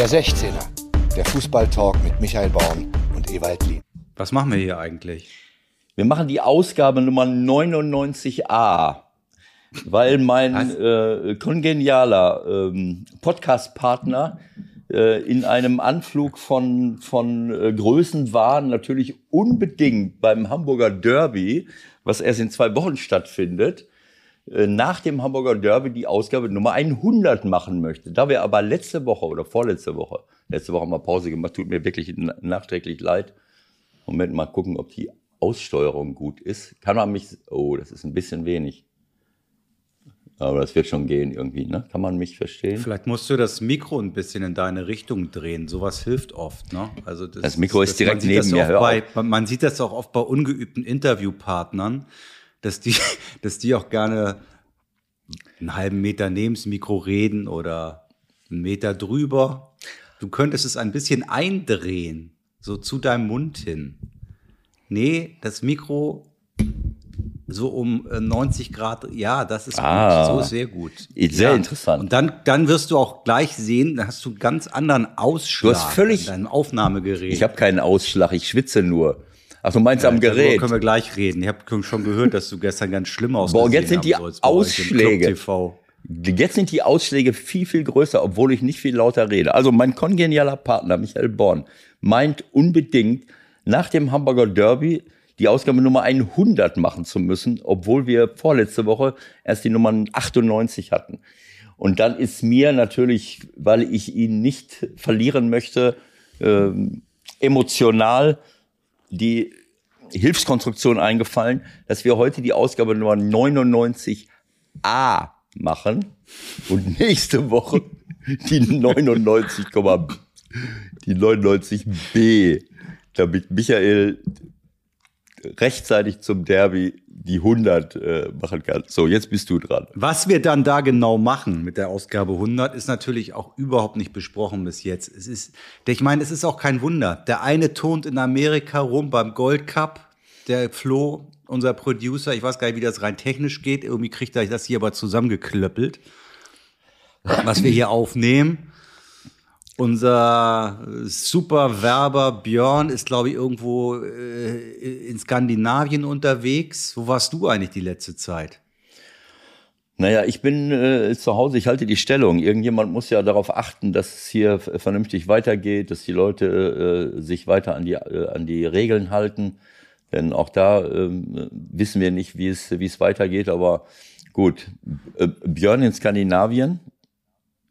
Der 0.00 0.08
16er, 0.08 1.14
der 1.14 1.26
Fußballtalk 1.26 2.02
mit 2.02 2.22
Michael 2.22 2.48
Baum 2.48 2.90
und 3.14 3.30
Ewald 3.30 3.66
Lien. 3.66 3.82
Was 4.16 4.32
machen 4.32 4.50
wir 4.50 4.56
hier 4.56 4.78
eigentlich? 4.78 5.28
Wir 5.94 6.06
machen 6.06 6.26
die 6.26 6.40
Ausgabe 6.40 7.02
Nummer 7.02 7.24
99a, 7.24 9.02
weil 9.84 10.16
mein 10.16 10.70
äh, 10.70 11.34
kongenialer 11.34 12.46
ähm, 12.48 13.04
Podcast-Partner 13.20 14.40
äh, 14.90 15.20
in 15.20 15.44
einem 15.44 15.80
Anflug 15.80 16.38
von, 16.38 16.96
von 17.02 17.50
äh, 17.50 17.70
Größenwahn 17.70 18.70
natürlich 18.70 19.16
unbedingt 19.28 20.22
beim 20.22 20.48
Hamburger 20.48 20.88
Derby, 20.88 21.68
was 22.04 22.22
erst 22.22 22.40
in 22.40 22.50
zwei 22.50 22.74
Wochen 22.74 22.96
stattfindet, 22.96 23.86
nach 24.46 25.00
dem 25.00 25.22
Hamburger 25.22 25.54
Derby 25.54 25.90
die 25.90 26.06
Ausgabe 26.06 26.48
Nummer 26.48 26.72
100 26.72 27.44
machen 27.44 27.80
möchte. 27.80 28.10
Da 28.10 28.28
wir 28.28 28.42
aber 28.42 28.62
letzte 28.62 29.06
Woche 29.06 29.26
oder 29.26 29.44
vorletzte 29.44 29.94
Woche, 29.94 30.20
letzte 30.48 30.72
Woche 30.72 30.82
haben 30.82 30.90
wir 30.90 30.98
Pause 30.98 31.30
gemacht, 31.30 31.54
tut 31.54 31.68
mir 31.68 31.84
wirklich 31.84 32.14
nachträglich 32.16 33.00
leid. 33.00 33.34
Moment 34.06 34.34
mal 34.34 34.46
gucken, 34.46 34.76
ob 34.76 34.88
die 34.90 35.10
Aussteuerung 35.38 36.14
gut 36.14 36.40
ist. 36.40 36.80
Kann 36.80 36.96
man 36.96 37.12
mich, 37.12 37.28
oh, 37.48 37.76
das 37.76 37.92
ist 37.92 38.04
ein 38.04 38.12
bisschen 38.14 38.44
wenig. 38.44 38.84
Aber 40.40 40.60
das 40.60 40.74
wird 40.74 40.86
schon 40.86 41.06
gehen 41.06 41.32
irgendwie, 41.32 41.66
ne? 41.66 41.84
Kann 41.92 42.00
man 42.00 42.16
mich 42.16 42.38
verstehen? 42.38 42.78
Vielleicht 42.78 43.06
musst 43.06 43.28
du 43.28 43.36
das 43.36 43.60
Mikro 43.60 44.00
ein 44.00 44.14
bisschen 44.14 44.42
in 44.42 44.54
deine 44.54 44.86
Richtung 44.86 45.30
drehen. 45.30 45.68
Sowas 45.68 46.02
hilft 46.02 46.32
oft, 46.32 46.72
ne? 46.72 46.88
Also 47.04 47.26
das, 47.26 47.42
das 47.42 47.56
Mikro 47.58 47.82
ist 47.82 48.00
direkt 48.00 48.24
neben 48.24 48.50
mir. 48.50 48.66
Bei, 48.80 49.02
man 49.22 49.46
sieht 49.46 49.62
das 49.62 49.78
auch 49.82 49.92
oft 49.92 50.12
bei 50.12 50.20
ungeübten 50.20 50.82
Interviewpartnern, 50.82 52.06
dass 52.60 52.80
die, 52.80 52.94
dass 53.42 53.58
die 53.58 53.74
auch 53.74 53.88
gerne 53.90 54.36
einen 55.58 55.76
halben 55.76 56.00
Meter 56.00 56.30
neben 56.30 56.54
das 56.54 56.66
Mikro 56.66 56.98
reden 56.98 57.48
oder 57.48 58.08
einen 58.50 58.62
Meter 58.62 58.94
drüber. 58.94 59.72
Du 60.18 60.28
könntest 60.28 60.64
es 60.64 60.76
ein 60.76 60.92
bisschen 60.92 61.28
eindrehen, 61.28 62.32
so 62.60 62.76
zu 62.76 62.98
deinem 62.98 63.26
Mund 63.26 63.58
hin. 63.58 63.94
Nee, 64.88 65.38
das 65.40 65.62
Mikro 65.62 66.26
so 67.52 67.68
um 67.68 68.06
90 68.10 68.68
äh, 68.68 68.72
Grad, 68.72 69.06
ja, 69.12 69.44
das 69.44 69.68
ist 69.68 69.78
ah, 69.78 70.28
gut. 70.28 70.44
So 70.44 70.48
sehr 70.48 70.66
gut. 70.66 70.92
Sehr 71.14 71.50
ja. 71.50 71.54
interessant. 71.54 72.02
Und 72.02 72.12
dann, 72.12 72.32
dann 72.44 72.68
wirst 72.68 72.90
du 72.90 72.98
auch 72.98 73.24
gleich 73.24 73.54
sehen, 73.56 73.96
da 73.96 74.06
hast 74.06 74.24
du 74.24 74.30
einen 74.30 74.38
ganz 74.38 74.66
anderen 74.66 75.18
Ausschlag 75.18 75.72
du 75.72 75.78
hast 75.78 75.94
völlig, 75.94 76.22
in 76.22 76.26
deinem 76.26 76.46
Aufnahmegerät. 76.46 77.32
Ich 77.32 77.42
habe 77.42 77.54
keinen 77.54 77.80
Ausschlag, 77.80 78.32
ich 78.32 78.48
schwitze 78.48 78.82
nur. 78.82 79.24
Ach, 79.62 79.72
du 79.72 79.80
meinst 79.80 80.04
ja, 80.04 80.10
am 80.10 80.20
Gerät. 80.20 80.38
Darüber 80.38 80.60
können 80.60 80.72
wir 80.72 80.78
gleich 80.80 81.16
reden. 81.16 81.42
Ich 81.42 81.48
habe 81.48 81.82
schon 81.82 82.04
gehört, 82.04 82.34
dass 82.34 82.48
du 82.48 82.58
gestern 82.58 82.90
ganz 82.90 83.08
schlimm 83.08 83.36
aussahst. 83.36 83.52
Boah, 83.52 83.70
jetzt 83.70 83.88
sind 83.88 84.04
die 84.04 84.16
Ausschläge. 84.16 85.36
Jetzt 86.08 86.54
sind 86.54 86.72
die 86.72 86.82
Ausschläge 86.82 87.32
viel, 87.32 87.66
viel 87.66 87.84
größer, 87.84 88.22
obwohl 88.24 88.52
ich 88.52 88.62
nicht 88.62 88.80
viel 88.80 88.96
lauter 88.96 89.30
rede. 89.30 89.54
Also 89.54 89.70
mein 89.70 89.94
kongenialer 89.94 90.56
Partner, 90.56 90.96
Michael 90.96 91.28
Born, 91.28 91.66
meint 92.00 92.44
unbedingt, 92.52 93.26
nach 93.64 93.90
dem 93.90 94.10
Hamburger 94.10 94.46
Derby 94.46 95.02
die 95.38 95.48
Ausgabe 95.48 95.80
Nummer 95.80 96.02
100 96.02 96.76
machen 96.76 97.04
zu 97.04 97.18
müssen, 97.18 97.60
obwohl 97.62 98.06
wir 98.06 98.30
vorletzte 98.34 98.86
Woche 98.86 99.14
erst 99.44 99.64
die 99.64 99.70
Nummer 99.70 100.04
98 100.12 100.92
hatten. 100.92 101.20
Und 101.76 101.98
dann 101.98 102.18
ist 102.18 102.42
mir 102.42 102.72
natürlich, 102.72 103.40
weil 103.56 103.82
ich 103.82 104.14
ihn 104.14 104.42
nicht 104.42 104.88
verlieren 104.96 105.48
möchte, 105.48 105.96
ähm, 106.40 107.02
emotional 107.40 108.38
die 109.10 109.52
Hilfskonstruktion 110.12 110.98
eingefallen, 110.98 111.62
dass 111.86 112.04
wir 112.04 112.16
heute 112.16 112.42
die 112.42 112.52
Ausgabe 112.52 112.94
Nummer 112.94 113.14
99a 113.14 114.26
machen 115.56 116.04
und 116.68 116.98
nächste 116.98 117.50
Woche 117.50 117.82
die 118.48 118.60
99, 118.60 119.66
die 121.06 121.14
99b, 121.14 122.62
damit 123.14 123.50
Michael 123.50 124.22
rechtzeitig 125.44 126.20
zum 126.20 126.44
Derby 126.44 127.02
die 127.06 127.36
100 127.36 127.96
äh, 127.96 128.32
machen 128.40 128.62
kann. 128.62 128.84
So, 128.86 129.06
jetzt 129.06 129.30
bist 129.30 129.50
du 129.50 129.58
dran. 129.58 129.86
Was 129.94 130.28
wir 130.28 130.40
dann 130.40 130.64
da 130.64 130.80
genau 130.80 131.18
machen 131.18 131.64
mit 131.64 131.76
der 131.76 131.88
Ausgabe 131.88 132.32
100 132.32 132.74
ist 132.74 132.88
natürlich 132.88 133.34
auch 133.34 133.56
überhaupt 133.58 133.96
nicht 133.96 134.12
besprochen 134.12 134.64
bis 134.64 134.84
jetzt. 134.84 135.08
Es 135.14 135.26
ist, 135.26 135.54
ich 135.86 136.00
meine, 136.00 136.22
es 136.22 136.30
ist 136.30 136.44
auch 136.44 136.56
kein 136.56 136.80
Wunder. 136.80 137.16
Der 137.26 137.42
eine 137.42 137.74
turnt 137.74 138.06
in 138.06 138.18
Amerika 138.18 138.80
rum 138.80 139.10
beim 139.10 139.34
Gold 139.34 139.66
Cup, 139.66 140.08
der 140.48 140.70
Flo, 140.70 141.30
unser 141.46 141.74
Producer, 141.74 142.32
ich 142.32 142.42
weiß 142.42 142.58
gar 142.58 142.68
nicht, 142.68 142.76
wie 142.76 142.80
das 142.80 143.02
rein 143.02 143.16
technisch 143.16 143.62
geht. 143.62 143.84
Irgendwie 143.84 144.10
kriegt 144.10 144.36
er 144.36 144.46
das 144.46 144.64
hier 144.64 144.78
aber 144.78 144.92
zusammengeklöppelt, 144.92 146.00
was 147.22 147.62
wir 147.62 147.70
hier 147.70 147.90
aufnehmen. 147.90 148.69
Unser 149.80 150.86
super 151.04 151.80
Werber 151.80 152.42
Björn 152.42 152.90
ist, 152.90 153.06
glaube 153.06 153.30
ich, 153.30 153.34
irgendwo 153.34 153.96
äh, 153.96 155.08
in 155.08 155.18
Skandinavien 155.18 156.04
unterwegs. 156.04 156.94
Wo 156.98 157.06
warst 157.06 157.32
du 157.32 157.48
eigentlich 157.48 157.70
die 157.70 157.80
letzte 157.80 158.14
Zeit? 158.14 158.60
Naja, 159.96 160.26
ich 160.26 160.42
bin 160.42 160.70
äh, 160.70 161.16
zu 161.16 161.34
Hause, 161.34 161.56
ich 161.56 161.66
halte 161.66 161.86
die 161.86 161.96
Stellung. 161.96 162.40
Irgendjemand 162.40 162.92
muss 162.92 163.08
ja 163.08 163.22
darauf 163.22 163.56
achten, 163.56 163.94
dass 163.94 164.14
es 164.16 164.26
hier 164.26 164.58
vernünftig 164.58 165.28
weitergeht, 165.28 165.90
dass 165.90 166.02
die 166.02 166.12
Leute 166.12 167.14
äh, 167.16 167.22
sich 167.22 167.46
weiter 167.46 167.74
an 167.74 167.86
die, 167.86 167.94
äh, 167.94 168.28
an 168.28 168.44
die 168.44 168.66
Regeln 168.66 169.08
halten. 169.08 169.56
Denn 170.12 170.34
auch 170.34 170.50
da 170.50 170.84
äh, 170.84 171.08
wissen 171.50 172.02
wir 172.02 172.10
nicht, 172.10 172.36
wie 172.36 172.48
es, 172.48 172.78
wie 172.78 172.84
es 172.84 173.00
weitergeht. 173.00 173.48
Aber 173.48 173.86
gut, 174.34 174.66
äh, 175.16 175.28
Björn 175.46 175.80
in 175.80 175.94
Skandinavien, 175.94 176.80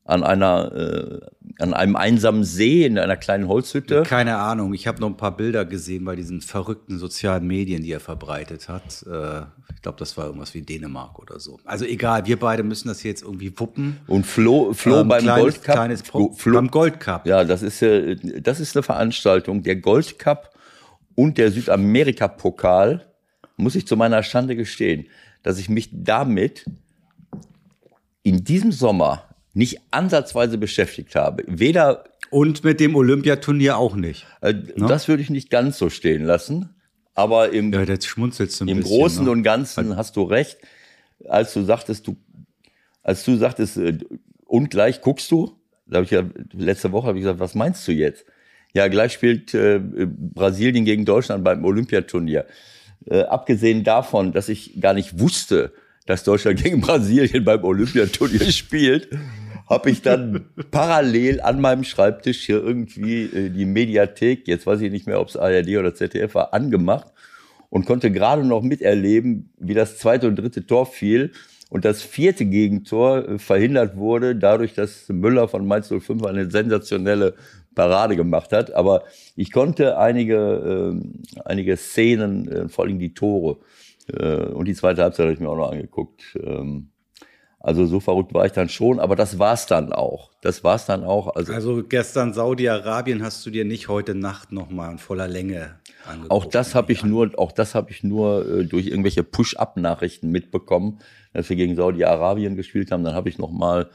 an 0.09 0.24
einer 0.24 0.72
äh, 0.75 1.20
an 1.59 1.74
einem 1.74 1.96
einsamen 1.97 2.46
See 2.46 2.86
in 2.86 2.97
einer 2.97 3.18
kleinen 3.18 3.47
Holzhütte. 3.47 4.03
Keine 4.03 4.38
Ahnung. 4.38 4.74
Ich 4.74 4.88
habe 4.88 5.02
noch 5.02 5.08
ein 5.08 5.18
paar 5.18 5.36
Bilder 5.36 5.66
gesehen 5.66 6.06
bei 6.06 6.16
diesen 6.16 6.42
verrückten 6.42 6.97
sozialen 6.97 7.46
Medien, 7.46 7.84
die 7.84 7.92
er 7.92 8.00
verbreitet 8.00 8.70
hat. 8.70 9.06
Äh, 9.06 9.42
ich 9.75 9.81
glaube, 9.81 9.97
das 9.97 10.18
war 10.18 10.25
irgendwas 10.25 10.53
wie 10.53 10.62
Dänemark 10.62 11.20
oder 11.20 11.40
so. 11.40 11.59
Also 11.66 11.86
egal, 11.86 12.25
wir 12.25 12.40
beide 12.40 12.64
müssen 12.64 12.88
das 12.88 13.03
jetzt 13.03 13.24
irgendwie 13.24 13.58
wuppen. 13.59 14.00
Und 14.08 14.25
Flo, 14.25 14.74
Flo 14.74 15.02
ähm, 15.02 15.09
beim 15.09 15.22
kleines, 15.22 15.42
Gold 15.42 15.64
Cup. 15.64 15.75
Kleines 15.75 16.02
Flo, 16.02 16.36
beim 16.46 16.72
Gold 16.72 17.00
Cup. 17.00 17.28
Ja, 17.28 17.44
das 17.44 17.62
ist 17.62 17.81
äh, 17.81 18.16
das 18.41 18.59
ist 18.59 18.76
eine 18.76 18.84
Veranstaltung. 18.84 19.62
Der 19.64 19.76
Gold 19.76 20.18
Cup 20.18 20.53
und 21.16 21.38
der 21.38 21.52
Südamerika 21.52 22.30
Pokal 22.30 23.06
muss 23.58 23.76
ich 23.76 23.86
zu 23.86 23.97
meiner 23.97 24.24
Schande 24.24 24.56
gestehen, 24.56 25.08
dass 25.44 25.59
ich 25.59 25.68
mich 25.68 25.90
damit 25.91 26.66
in 28.24 28.44
diesem 28.44 28.72
Sommer 28.72 29.28
nicht 29.59 29.81
ansatzweise 29.92 30.58
beschäftigt 30.58 31.16
habe. 31.16 31.44
Weder 31.46 32.06
und 32.31 32.64
mit 32.64 32.80
dem 32.80 32.96
Olympiaturnier 32.96 33.78
auch 33.78 33.96
nicht. 33.96 34.25
Äh, 34.42 34.53
ne? 34.53 34.88
Das 34.88 35.08
würde 35.08 35.22
ich 35.22 35.30
nicht 35.30 35.50
ganz 35.50 35.78
so 35.78 35.90
stehen 35.90 36.24
lassen. 36.24 36.70
Aber 37.14 37.52
im, 37.52 37.74
ja, 37.74 37.81
im 37.81 37.88
bisschen, 38.78 38.81
Großen 38.81 39.25
ne? 39.25 39.31
und 39.31 39.44
Ganzen 39.44 39.97
hast 39.97 40.16
du 40.16 40.24
recht. 40.24 40.58
Als 41.28 41.53
du 41.53 41.64
sagtest, 41.64 42.08
du, 42.08 42.16
als 43.03 43.25
du 43.25 43.36
sagtest, 43.36 43.78
äh, 43.78 43.97
und 44.46 44.70
gleich 44.70 45.02
guckst 45.02 45.30
du, 45.30 45.58
da 45.86 45.97
habe 45.97 46.06
ich 46.06 46.12
ja 46.12 46.24
letzte 46.53 46.91
Woche 46.91 47.08
habe 47.08 47.18
ich 47.18 47.24
gesagt, 47.24 47.40
was 47.40 47.56
meinst 47.56 47.86
du 47.88 47.91
jetzt? 47.91 48.26
Ja, 48.74 48.88
gleich 48.88 49.14
spielt 49.14 49.53
äh, 49.53 49.81
Brasilien 49.81 50.86
gegen 50.86 51.03
Deutschland 51.03 51.44
beim 51.44 51.66
Olympiaturnier. 51.66 52.46
Äh, 53.06 53.24
abgesehen 53.24 53.84
davon, 53.84 54.31
dass 54.31 54.47
ich 54.47 54.80
gar 54.80 54.94
nicht 54.94 55.20
wusste, 55.20 55.74
dass 56.06 56.24
Deutschland 56.24 56.64
gegen 56.64 56.80
Brasilien 56.80 57.44
beim 57.44 57.64
Olympiaturnier 57.64 58.50
spielt, 58.52 59.09
habe 59.69 59.91
ich 59.91 60.02
dann 60.02 60.46
parallel 60.72 61.41
an 61.41 61.62
meinem 61.62 61.84
Schreibtisch 61.84 62.46
hier 62.46 62.63
irgendwie 62.63 63.24
äh, 63.24 63.50
die 63.50 63.66
Mediathek, 63.66 64.47
jetzt 64.47 64.66
weiß 64.66 64.81
ich 64.81 64.91
nicht 64.91 65.07
mehr, 65.07 65.22
ob 65.22 65.30
es 65.30 65.38
ARD 65.38 65.78
oder 65.78 65.94
ZDF 65.94 66.35
war, 66.35 66.53
angemacht 66.53 67.07
und 67.69 67.85
konnte 67.85 68.12
gerade 68.12 68.44
noch 68.44 68.62
miterleben, 68.62 69.53
wie 69.58 69.75
das 69.75 69.97
zweite 69.97 70.28
und 70.28 70.38
dritte 70.38 70.66
Tor 70.66 70.85
fiel 70.85 71.31
und 71.69 71.85
das 71.85 72.02
vierte 72.02 72.46
Gegentor 72.46 73.29
äh, 73.29 73.40
verhindert 73.40 73.96
wurde, 73.96 74.35
dadurch, 74.35 74.74
dass 74.74 75.08
Müller 75.09 75.47
von 75.47 75.68
Mainz 75.68 75.90
05 75.90 76.24
eine 76.24 76.50
sensationelle 76.50 77.35
Parade 77.76 78.16
gemacht 78.16 78.52
hat. 78.52 78.73
Aber 78.73 79.03
ich 79.35 79.52
konnte 79.52 79.97
einige, 79.97 80.96
äh, 80.96 81.41
einige 81.46 81.78
Szenen, 81.78 82.47
äh, 82.47 82.70
vor 82.70 82.85
allem 82.85 82.99
die 82.99 83.14
Tore, 83.14 83.59
äh, 84.11 84.46
und 84.47 84.67
die 84.67 84.73
zweite 84.73 85.03
Halbzeit 85.03 85.26
habe 85.26 85.34
ich 85.34 85.40
mir 85.40 85.49
auch 85.49 85.58
noch 85.58 85.72
angeguckt. 85.72 86.38
Ähm, 86.44 86.90
also 87.61 87.85
so 87.85 88.00
verrückt 88.00 88.34
war 88.34 88.46
ich 88.46 88.53
dann 88.53 88.70
schon, 88.70 89.00
aber 89.00 89.17
das 89.17 89.38
war's 89.38 89.66
dann 89.66 89.91
auch. 89.91 90.32
Das 90.41 90.64
war's 90.64 90.85
dann 90.85 91.03
auch. 91.03 91.35
Also, 91.35 91.52
also 91.52 91.84
gestern 91.84 92.34
Saudi-Arabien 92.34 93.22
hast 93.22 93.46
du 93.46 93.50
dir 93.50 93.66
nicht 93.66 93.90
heute 93.90 94.16
Nacht 94.16 94.53
noch 94.53 94.70
mal 94.70 94.90
in 94.91 94.97
voller 94.97 95.28
Länge 95.28 95.78
angeguckt. 96.06 96.32
Auch 96.32 96.46
das 96.46 96.73
habe 96.73 96.94
ich 96.94 97.03
nur, 97.03 97.38
auch 97.38 97.52
das 97.52 97.76
habe 97.76 97.91
ich 97.91 98.02
nur 98.02 98.47
äh, 98.47 98.66
durch 98.66 98.88
irgendwelche 98.88 99.23
Push-up-Nachrichten 99.23 100.29
mitbekommen, 100.32 101.00
dass 101.34 101.50
wir 101.50 101.58
gegen 101.58 101.76
Saudi-Arabien 101.76 102.56
gespielt 102.56 102.91
haben. 102.91 103.03
Dann 103.03 103.14
habe 103.14 103.28
ich 103.28 103.38
noch 103.38 103.52
mal 103.52 103.90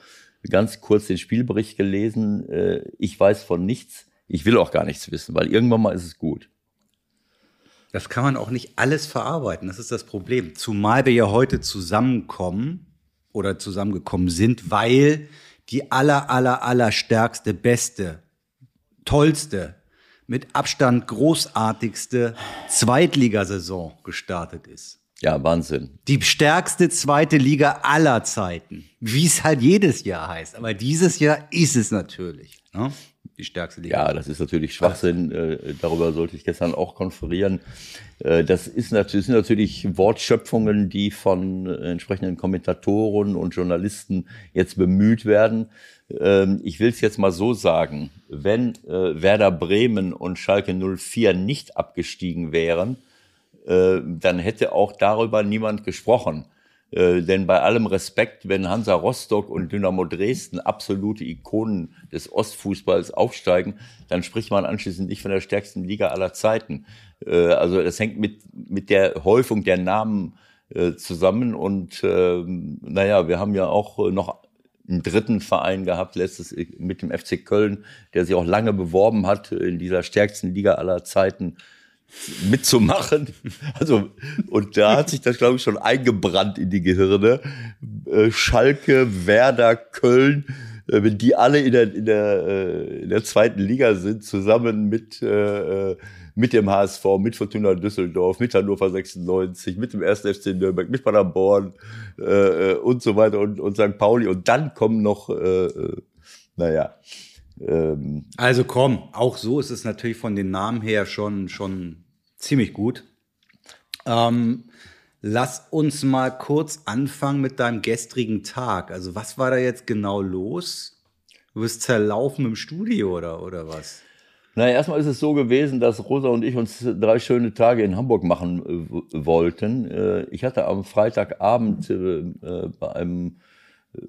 ganz 0.50 0.82
kurz 0.82 1.06
den 1.06 1.16
Spielbericht 1.16 1.78
gelesen. 1.78 2.46
Äh, 2.50 2.90
ich 2.98 3.18
weiß 3.18 3.44
von 3.44 3.64
nichts. 3.64 4.06
Ich 4.28 4.44
will 4.44 4.58
auch 4.58 4.72
gar 4.72 4.84
nichts 4.84 5.10
wissen, 5.10 5.34
weil 5.34 5.46
irgendwann 5.46 5.80
mal 5.80 5.94
ist 5.94 6.04
es 6.04 6.18
gut. 6.18 6.50
Das 7.92 8.10
kann 8.10 8.24
man 8.24 8.36
auch 8.36 8.50
nicht 8.50 8.72
alles 8.76 9.06
verarbeiten. 9.06 9.68
Das 9.68 9.78
ist 9.78 9.90
das 9.90 10.04
Problem. 10.04 10.54
Zumal 10.54 11.06
wir 11.06 11.12
ja 11.14 11.30
heute 11.30 11.60
zusammenkommen 11.60 12.93
oder 13.34 13.58
zusammengekommen 13.58 14.30
sind, 14.30 14.70
weil 14.70 15.28
die 15.68 15.92
aller, 15.92 16.30
aller, 16.30 16.62
aller 16.62 16.92
stärkste, 16.92 17.52
beste 17.52 18.22
tollste, 19.04 19.74
mit 20.26 20.46
Abstand 20.54 21.06
großartigste 21.06 22.34
Zweitligasaison 22.68 23.92
gestartet 24.04 24.66
ist. 24.66 25.00
Ja, 25.20 25.42
Wahnsinn. 25.42 25.98
Die 26.08 26.20
stärkste 26.22 26.88
zweite 26.88 27.36
Liga 27.36 27.80
aller 27.82 28.24
Zeiten. 28.24 28.84
Wie 29.00 29.26
es 29.26 29.44
halt 29.44 29.60
jedes 29.60 30.04
Jahr 30.04 30.28
heißt. 30.28 30.56
Aber 30.56 30.72
dieses 30.72 31.18
Jahr 31.18 31.46
ist 31.50 31.76
es 31.76 31.90
natürlich. 31.90 32.62
Ne? 32.72 32.90
Die 33.36 33.44
stärkste 33.44 33.80
Liga. 33.80 34.06
Ja, 34.06 34.12
das 34.12 34.28
ist 34.28 34.38
natürlich 34.38 34.74
Schwachsinn. 34.74 35.32
Äh, 35.32 35.74
darüber 35.80 36.12
sollte 36.12 36.36
ich 36.36 36.44
gestern 36.44 36.72
auch 36.72 36.94
konferieren. 36.94 37.60
Äh, 38.20 38.44
das, 38.44 38.68
ist 38.68 38.92
natürlich, 38.92 39.26
sind 39.26 39.34
natürlich 39.34 39.96
Wortschöpfungen, 39.96 40.88
die 40.88 41.10
von 41.10 41.66
äh, 41.66 41.90
entsprechenden 41.90 42.36
Kommentatoren 42.36 43.34
und 43.34 43.54
Journalisten 43.56 44.28
jetzt 44.52 44.76
bemüht 44.76 45.26
werden. 45.26 45.70
Ähm, 46.20 46.60
ich 46.62 46.78
will 46.78 46.90
es 46.90 47.00
jetzt 47.00 47.18
mal 47.18 47.32
so 47.32 47.54
sagen. 47.54 48.10
Wenn 48.28 48.74
äh, 48.86 49.20
Werder 49.20 49.50
Bremen 49.50 50.12
und 50.12 50.38
Schalke 50.38 50.72
04 50.72 51.34
nicht 51.34 51.76
abgestiegen 51.76 52.52
wären, 52.52 52.98
äh, 53.66 54.00
dann 54.04 54.38
hätte 54.38 54.72
auch 54.72 54.92
darüber 54.92 55.42
niemand 55.42 55.84
gesprochen. 55.84 56.44
Äh, 56.94 57.22
denn 57.22 57.46
bei 57.46 57.60
allem 57.60 57.86
Respekt, 57.86 58.48
wenn 58.48 58.68
Hansa 58.68 58.94
Rostock 58.94 59.50
und 59.50 59.72
Dynamo 59.72 60.04
Dresden 60.04 60.60
absolute 60.60 61.24
Ikonen 61.24 61.94
des 62.12 62.32
Ostfußballs 62.32 63.10
aufsteigen, 63.10 63.74
dann 64.08 64.22
spricht 64.22 64.52
man 64.52 64.64
anschließend 64.64 65.08
nicht 65.08 65.20
von 65.20 65.32
der 65.32 65.40
stärksten 65.40 65.82
Liga 65.82 66.08
aller 66.08 66.32
Zeiten. 66.32 66.86
Äh, 67.26 67.48
also 67.48 67.82
das 67.82 67.98
hängt 67.98 68.18
mit, 68.18 68.42
mit 68.52 68.90
der 68.90 69.24
Häufung 69.24 69.64
der 69.64 69.76
Namen 69.76 70.34
äh, 70.68 70.92
zusammen. 70.94 71.56
Und 71.56 72.04
äh, 72.04 72.44
naja, 72.46 73.26
wir 73.26 73.40
haben 73.40 73.56
ja 73.56 73.66
auch 73.66 73.98
noch 74.12 74.44
einen 74.88 75.02
dritten 75.02 75.40
Verein 75.40 75.84
gehabt, 75.84 76.14
letztes 76.14 76.54
mit 76.78 77.02
dem 77.02 77.10
FC 77.10 77.44
Köln, 77.44 77.84
der 78.12 78.24
sich 78.24 78.36
auch 78.36 78.44
lange 78.44 78.72
beworben 78.72 79.26
hat, 79.26 79.50
in 79.50 79.80
dieser 79.80 80.04
stärksten 80.04 80.54
Liga 80.54 80.74
aller 80.74 81.02
Zeiten 81.02 81.56
mitzumachen. 82.48 83.28
Also, 83.78 84.10
und 84.48 84.76
da 84.76 84.96
hat 84.96 85.10
sich 85.10 85.20
das, 85.20 85.38
glaube 85.38 85.56
ich, 85.56 85.62
schon 85.62 85.78
eingebrannt 85.78 86.58
in 86.58 86.70
die 86.70 86.82
Gehirne. 86.82 87.40
Äh, 88.06 88.30
Schalke, 88.30 89.26
Werder, 89.26 89.76
Köln, 89.76 90.46
äh, 90.88 91.02
wenn 91.02 91.18
die 91.18 91.34
alle 91.34 91.60
in 91.60 91.72
der, 91.72 91.94
in 91.94 92.04
der, 92.04 92.46
äh, 92.46 93.02
in 93.02 93.08
der 93.08 93.24
zweiten 93.24 93.60
Liga 93.60 93.94
sind, 93.94 94.24
zusammen 94.24 94.88
mit, 94.88 95.22
mit 96.36 96.52
dem 96.52 96.70
HSV, 96.70 97.04
mit 97.18 97.36
Fortuna 97.36 97.74
Düsseldorf, 97.74 98.40
mit 98.40 98.54
Hannover 98.54 98.90
96, 98.90 99.76
mit 99.76 99.92
dem 99.92 100.02
1. 100.02 100.20
FC 100.20 100.46
Nürnberg, 100.46 100.90
mit 100.90 101.04
Paderborn 101.04 101.74
und 102.16 103.02
so 103.02 103.16
weiter 103.16 103.38
und, 103.40 103.60
und 103.60 103.76
St. 103.76 103.98
Pauli. 103.98 104.26
Und 104.26 104.48
dann 104.48 104.74
kommen 104.74 105.02
noch, 105.02 105.28
naja, 106.56 106.94
ähm, 107.60 108.26
also 108.36 108.64
komm, 108.64 109.08
auch 109.12 109.36
so 109.36 109.60
ist 109.60 109.70
es 109.70 109.84
natürlich 109.84 110.16
von 110.16 110.36
den 110.36 110.50
Namen 110.50 110.80
her 110.80 111.06
schon, 111.06 111.48
schon 111.48 112.04
ziemlich 112.36 112.72
gut. 112.72 113.04
Ähm, 114.06 114.64
lass 115.20 115.66
uns 115.70 116.02
mal 116.02 116.30
kurz 116.30 116.82
anfangen 116.84 117.40
mit 117.40 117.60
deinem 117.60 117.82
gestrigen 117.82 118.42
Tag. 118.42 118.90
Also 118.90 119.14
was 119.14 119.38
war 119.38 119.50
da 119.50 119.56
jetzt 119.56 119.86
genau 119.86 120.20
los? 120.20 121.02
Du 121.54 121.60
bist 121.60 121.82
zerlaufen 121.82 122.44
im 122.44 122.56
Studio 122.56 123.16
oder, 123.16 123.42
oder 123.42 123.68
was? 123.68 124.02
Naja, 124.56 124.74
erstmal 124.74 125.00
ist 125.00 125.06
es 125.06 125.18
so 125.18 125.34
gewesen, 125.34 125.80
dass 125.80 126.08
Rosa 126.08 126.28
und 126.28 126.44
ich 126.44 126.56
uns 126.56 126.78
drei 126.80 127.18
schöne 127.18 127.54
Tage 127.54 127.82
in 127.82 127.96
Hamburg 127.96 128.22
machen 128.22 128.62
äh, 129.12 129.26
wollten. 129.26 129.90
Äh, 129.90 130.22
ich 130.30 130.44
hatte 130.44 130.66
am 130.66 130.84
Freitagabend 130.84 131.90
äh, 131.90 132.18
äh 132.18 132.68
bei 132.78 132.92
einem 132.94 133.36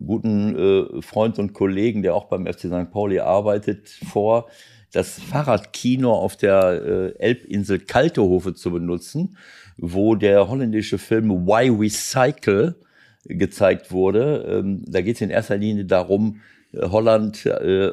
guten 0.06 0.56
äh, 0.56 1.02
Freund 1.02 1.40
und 1.40 1.54
Kollegen, 1.54 2.02
der 2.02 2.16
auch 2.16 2.26
beim 2.26 2.46
FC 2.46 2.62
St. 2.62 2.92
Pauli 2.92 3.20
arbeitet, 3.20 3.90
vor, 3.90 4.50
das 4.92 5.20
Fahrradkino 5.20 6.14
auf 6.14 6.38
der 6.38 7.14
äh, 7.20 7.20
Elbinsel 7.20 7.80
Kaltehofe 7.80 8.54
zu 8.54 8.72
benutzen, 8.72 9.38
wo 9.78 10.16
der 10.16 10.48
holländische 10.48 10.98
Film 10.98 11.46
Why 11.46 11.80
We 11.80 11.90
Cycle 11.90 12.76
gezeigt 13.26 13.92
wurde. 13.92 14.46
Ähm, 14.48 14.84
da 14.88 15.02
geht 15.02 15.16
es 15.16 15.22
in 15.22 15.30
erster 15.30 15.58
Linie 15.58 15.86
darum, 15.86 16.42
äh, 16.72 16.88
Holland 16.88 17.46
äh, 17.46 17.92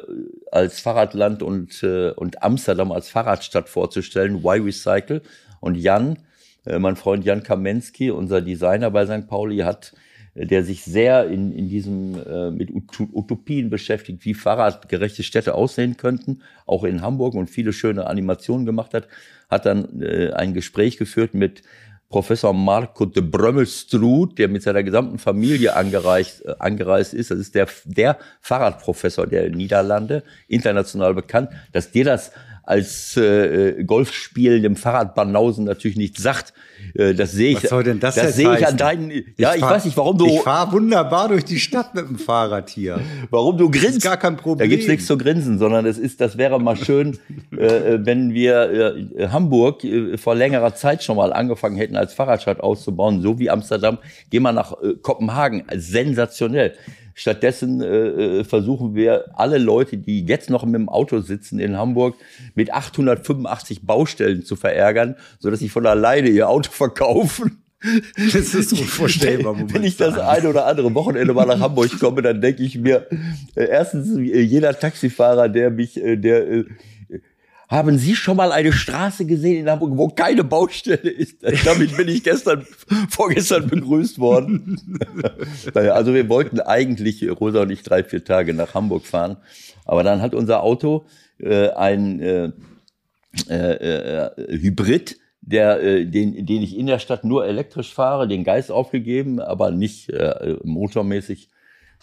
als 0.51 0.79
Fahrradland 0.79 1.43
und, 1.43 1.83
äh, 1.83 2.11
und 2.11 2.41
Amsterdam 2.41 2.91
als 2.91 3.09
Fahrradstadt 3.09 3.69
vorzustellen, 3.69 4.43
Why 4.43 4.63
We 4.63 4.71
Cycle. 4.71 5.21
Und 5.59 5.75
Jan, 5.75 6.19
äh, 6.65 6.79
mein 6.79 6.95
Freund 6.95 7.25
Jan 7.25 7.43
Kamensky, 7.43 8.11
unser 8.11 8.41
Designer 8.41 8.91
bei 8.91 9.05
St. 9.05 9.27
Pauli, 9.27 9.57
hat 9.57 9.93
der 10.35 10.63
sich 10.63 10.83
sehr 10.83 11.27
in, 11.27 11.51
in 11.51 11.69
diesem 11.69 12.15
äh, 12.25 12.51
mit 12.51 12.71
Utopien 12.71 13.69
beschäftigt, 13.69 14.25
wie 14.25 14.33
fahrradgerechte 14.33 15.23
Städte 15.23 15.53
aussehen 15.53 15.97
könnten, 15.97 16.41
auch 16.65 16.83
in 16.83 17.01
Hamburg 17.01 17.35
und 17.35 17.49
viele 17.49 17.73
schöne 17.73 18.07
Animationen 18.07 18.65
gemacht 18.65 18.93
hat, 18.93 19.07
hat 19.49 19.65
dann 19.65 20.01
äh, 20.01 20.31
ein 20.31 20.53
Gespräch 20.53 20.97
geführt 20.97 21.33
mit 21.33 21.61
Professor 22.09 22.53
Marco 22.53 23.05
de 23.05 23.23
Brömmelstruth, 23.23 24.37
der 24.37 24.47
mit 24.47 24.61
seiner 24.61 24.83
gesamten 24.83 25.17
Familie 25.17 25.75
angereist, 25.75 26.45
äh, 26.45 26.53
angereist 26.59 27.13
ist. 27.13 27.31
Das 27.31 27.39
ist 27.39 27.55
der, 27.55 27.67
der 27.85 28.17
Fahrradprofessor 28.39 29.25
der 29.25 29.49
Niederlande, 29.49 30.23
international 30.47 31.15
bekannt. 31.15 31.49
Dass 31.71 31.91
dir 31.91 32.05
das 32.05 32.31
als 32.63 33.17
äh, 33.17 33.69
äh 33.79 33.83
Golfspielendem 33.83 34.75
Fahrradbanausen 34.75 35.65
natürlich 35.65 35.97
nicht 35.97 36.17
sagt, 36.17 36.53
äh, 36.95 37.13
das 37.13 37.31
sehe 37.31 37.51
ich. 37.51 37.63
Was 37.63 37.69
soll 37.69 37.83
denn 37.83 37.99
das, 37.99 38.15
das 38.15 38.35
sehe 38.35 38.55
ich 38.57 38.67
an 38.67 38.77
deinen. 38.77 39.11
Ja, 39.37 39.53
ich, 39.53 39.59
fahr, 39.59 39.69
ich 39.69 39.75
weiß 39.75 39.85
nicht, 39.85 39.97
warum 39.97 40.17
du. 40.17 40.27
Ich 40.27 40.41
fahre 40.41 40.71
wunderbar 40.71 41.29
durch 41.29 41.45
die 41.45 41.59
Stadt 41.59 41.95
mit 41.95 42.07
dem 42.07 42.17
Fahrrad 42.17 42.69
hier. 42.69 42.99
Warum 43.29 43.57
du 43.57 43.69
grinst? 43.69 43.87
Das 43.87 43.95
ist 43.95 44.03
gar 44.03 44.17
kein 44.17 44.37
Problem. 44.37 44.57
Da 44.57 44.67
gibt's 44.67 44.87
nichts 44.87 45.05
zu 45.05 45.17
grinsen, 45.17 45.59
sondern 45.59 45.85
es 45.85 45.97
ist, 45.97 46.21
das 46.21 46.37
wäre 46.37 46.59
mal 46.59 46.75
schön, 46.75 47.17
äh, 47.57 47.65
äh, 47.65 48.05
wenn 48.05 48.33
wir 48.33 49.15
äh, 49.17 49.27
Hamburg 49.29 49.83
äh, 49.83 50.17
vor 50.17 50.35
längerer 50.35 50.75
Zeit 50.75 51.03
schon 51.03 51.17
mal 51.17 51.33
angefangen 51.33 51.75
hätten, 51.75 51.95
als 51.95 52.13
Fahrradstadt 52.13 52.59
auszubauen, 52.61 53.21
so 53.21 53.39
wie 53.39 53.49
Amsterdam. 53.49 53.97
Geh 54.29 54.39
mal 54.39 54.53
nach 54.53 54.73
äh, 54.81 54.93
Kopenhagen, 55.01 55.63
sensationell. 55.75 56.73
Stattdessen 57.13 57.81
äh, 57.81 58.39
äh, 58.39 58.43
versuchen 58.43 58.95
wir 58.95 59.25
alle 59.37 59.57
Leute, 59.57 59.97
die 59.97 60.25
jetzt 60.25 60.49
noch 60.49 60.65
mit 60.65 60.75
dem 60.75 60.89
Auto 60.89 61.19
sitzen 61.19 61.59
in 61.59 61.77
Hamburg, 61.77 62.15
mit 62.55 62.73
885 62.73 63.85
Baustellen 63.85 64.43
zu 64.43 64.55
verärgern, 64.55 65.15
so 65.39 65.49
dass 65.51 65.59
sie 65.59 65.69
von 65.69 65.85
alleine 65.85 66.29
ihr 66.29 66.49
Auto 66.49 66.71
verkaufen. 66.71 67.59
Das 68.15 68.55
ist 68.55 68.71
unvorstellbar. 68.71 69.57
Wenn, 69.57 69.73
wenn 69.73 69.83
ich 69.83 69.97
das 69.97 70.17
eine 70.17 70.47
oder 70.47 70.65
andere 70.67 70.93
Wochenende 70.95 71.33
mal 71.33 71.45
nach 71.45 71.59
Hamburg 71.59 71.99
komme, 71.99 72.21
dann 72.21 72.39
denke 72.39 72.63
ich 72.63 72.77
mir, 72.77 73.07
äh, 73.55 73.65
erstens, 73.65 74.17
äh, 74.17 74.41
jeder 74.41 74.77
Taxifahrer, 74.77 75.49
der 75.49 75.69
mich, 75.69 76.01
äh, 76.01 76.15
der 76.15 76.49
äh, 76.49 76.65
haben 77.73 77.97
Sie 77.97 78.15
schon 78.15 78.37
mal 78.37 78.51
eine 78.51 78.71
Straße 78.71 79.25
gesehen 79.25 79.61
in 79.61 79.69
Hamburg, 79.69 79.91
wo 79.95 80.07
keine 80.07 80.43
Baustelle 80.43 81.09
ist? 81.09 81.37
Damit 81.65 81.97
bin 81.97 82.07
ich 82.07 82.23
gestern, 82.23 82.65
vorgestern 83.09 83.67
begrüßt 83.67 84.19
worden. 84.19 84.79
naja, 85.73 85.93
also 85.93 86.13
wir 86.13 86.29
wollten 86.29 86.59
eigentlich, 86.59 87.27
Rosa 87.29 87.63
und 87.63 87.71
ich, 87.71 87.83
drei, 87.83 88.03
vier 88.03 88.23
Tage 88.23 88.53
nach 88.53 88.75
Hamburg 88.75 89.05
fahren. 89.05 89.37
Aber 89.85 90.03
dann 90.03 90.21
hat 90.21 90.35
unser 90.35 90.61
Auto 90.61 91.05
äh, 91.39 91.69
ein 91.69 92.19
äh, 92.21 92.51
äh, 93.49 94.27
äh, 94.27 94.59
Hybrid, 94.59 95.17
der, 95.41 95.81
äh, 95.81 96.05
den, 96.05 96.45
den 96.45 96.61
ich 96.61 96.77
in 96.77 96.85
der 96.85 96.99
Stadt 96.99 97.23
nur 97.23 97.45
elektrisch 97.47 97.91
fahre, 97.91 98.27
den 98.27 98.43
Geist 98.43 98.71
aufgegeben, 98.71 99.39
aber 99.39 99.71
nicht 99.71 100.09
äh, 100.09 100.57
motormäßig 100.63 101.49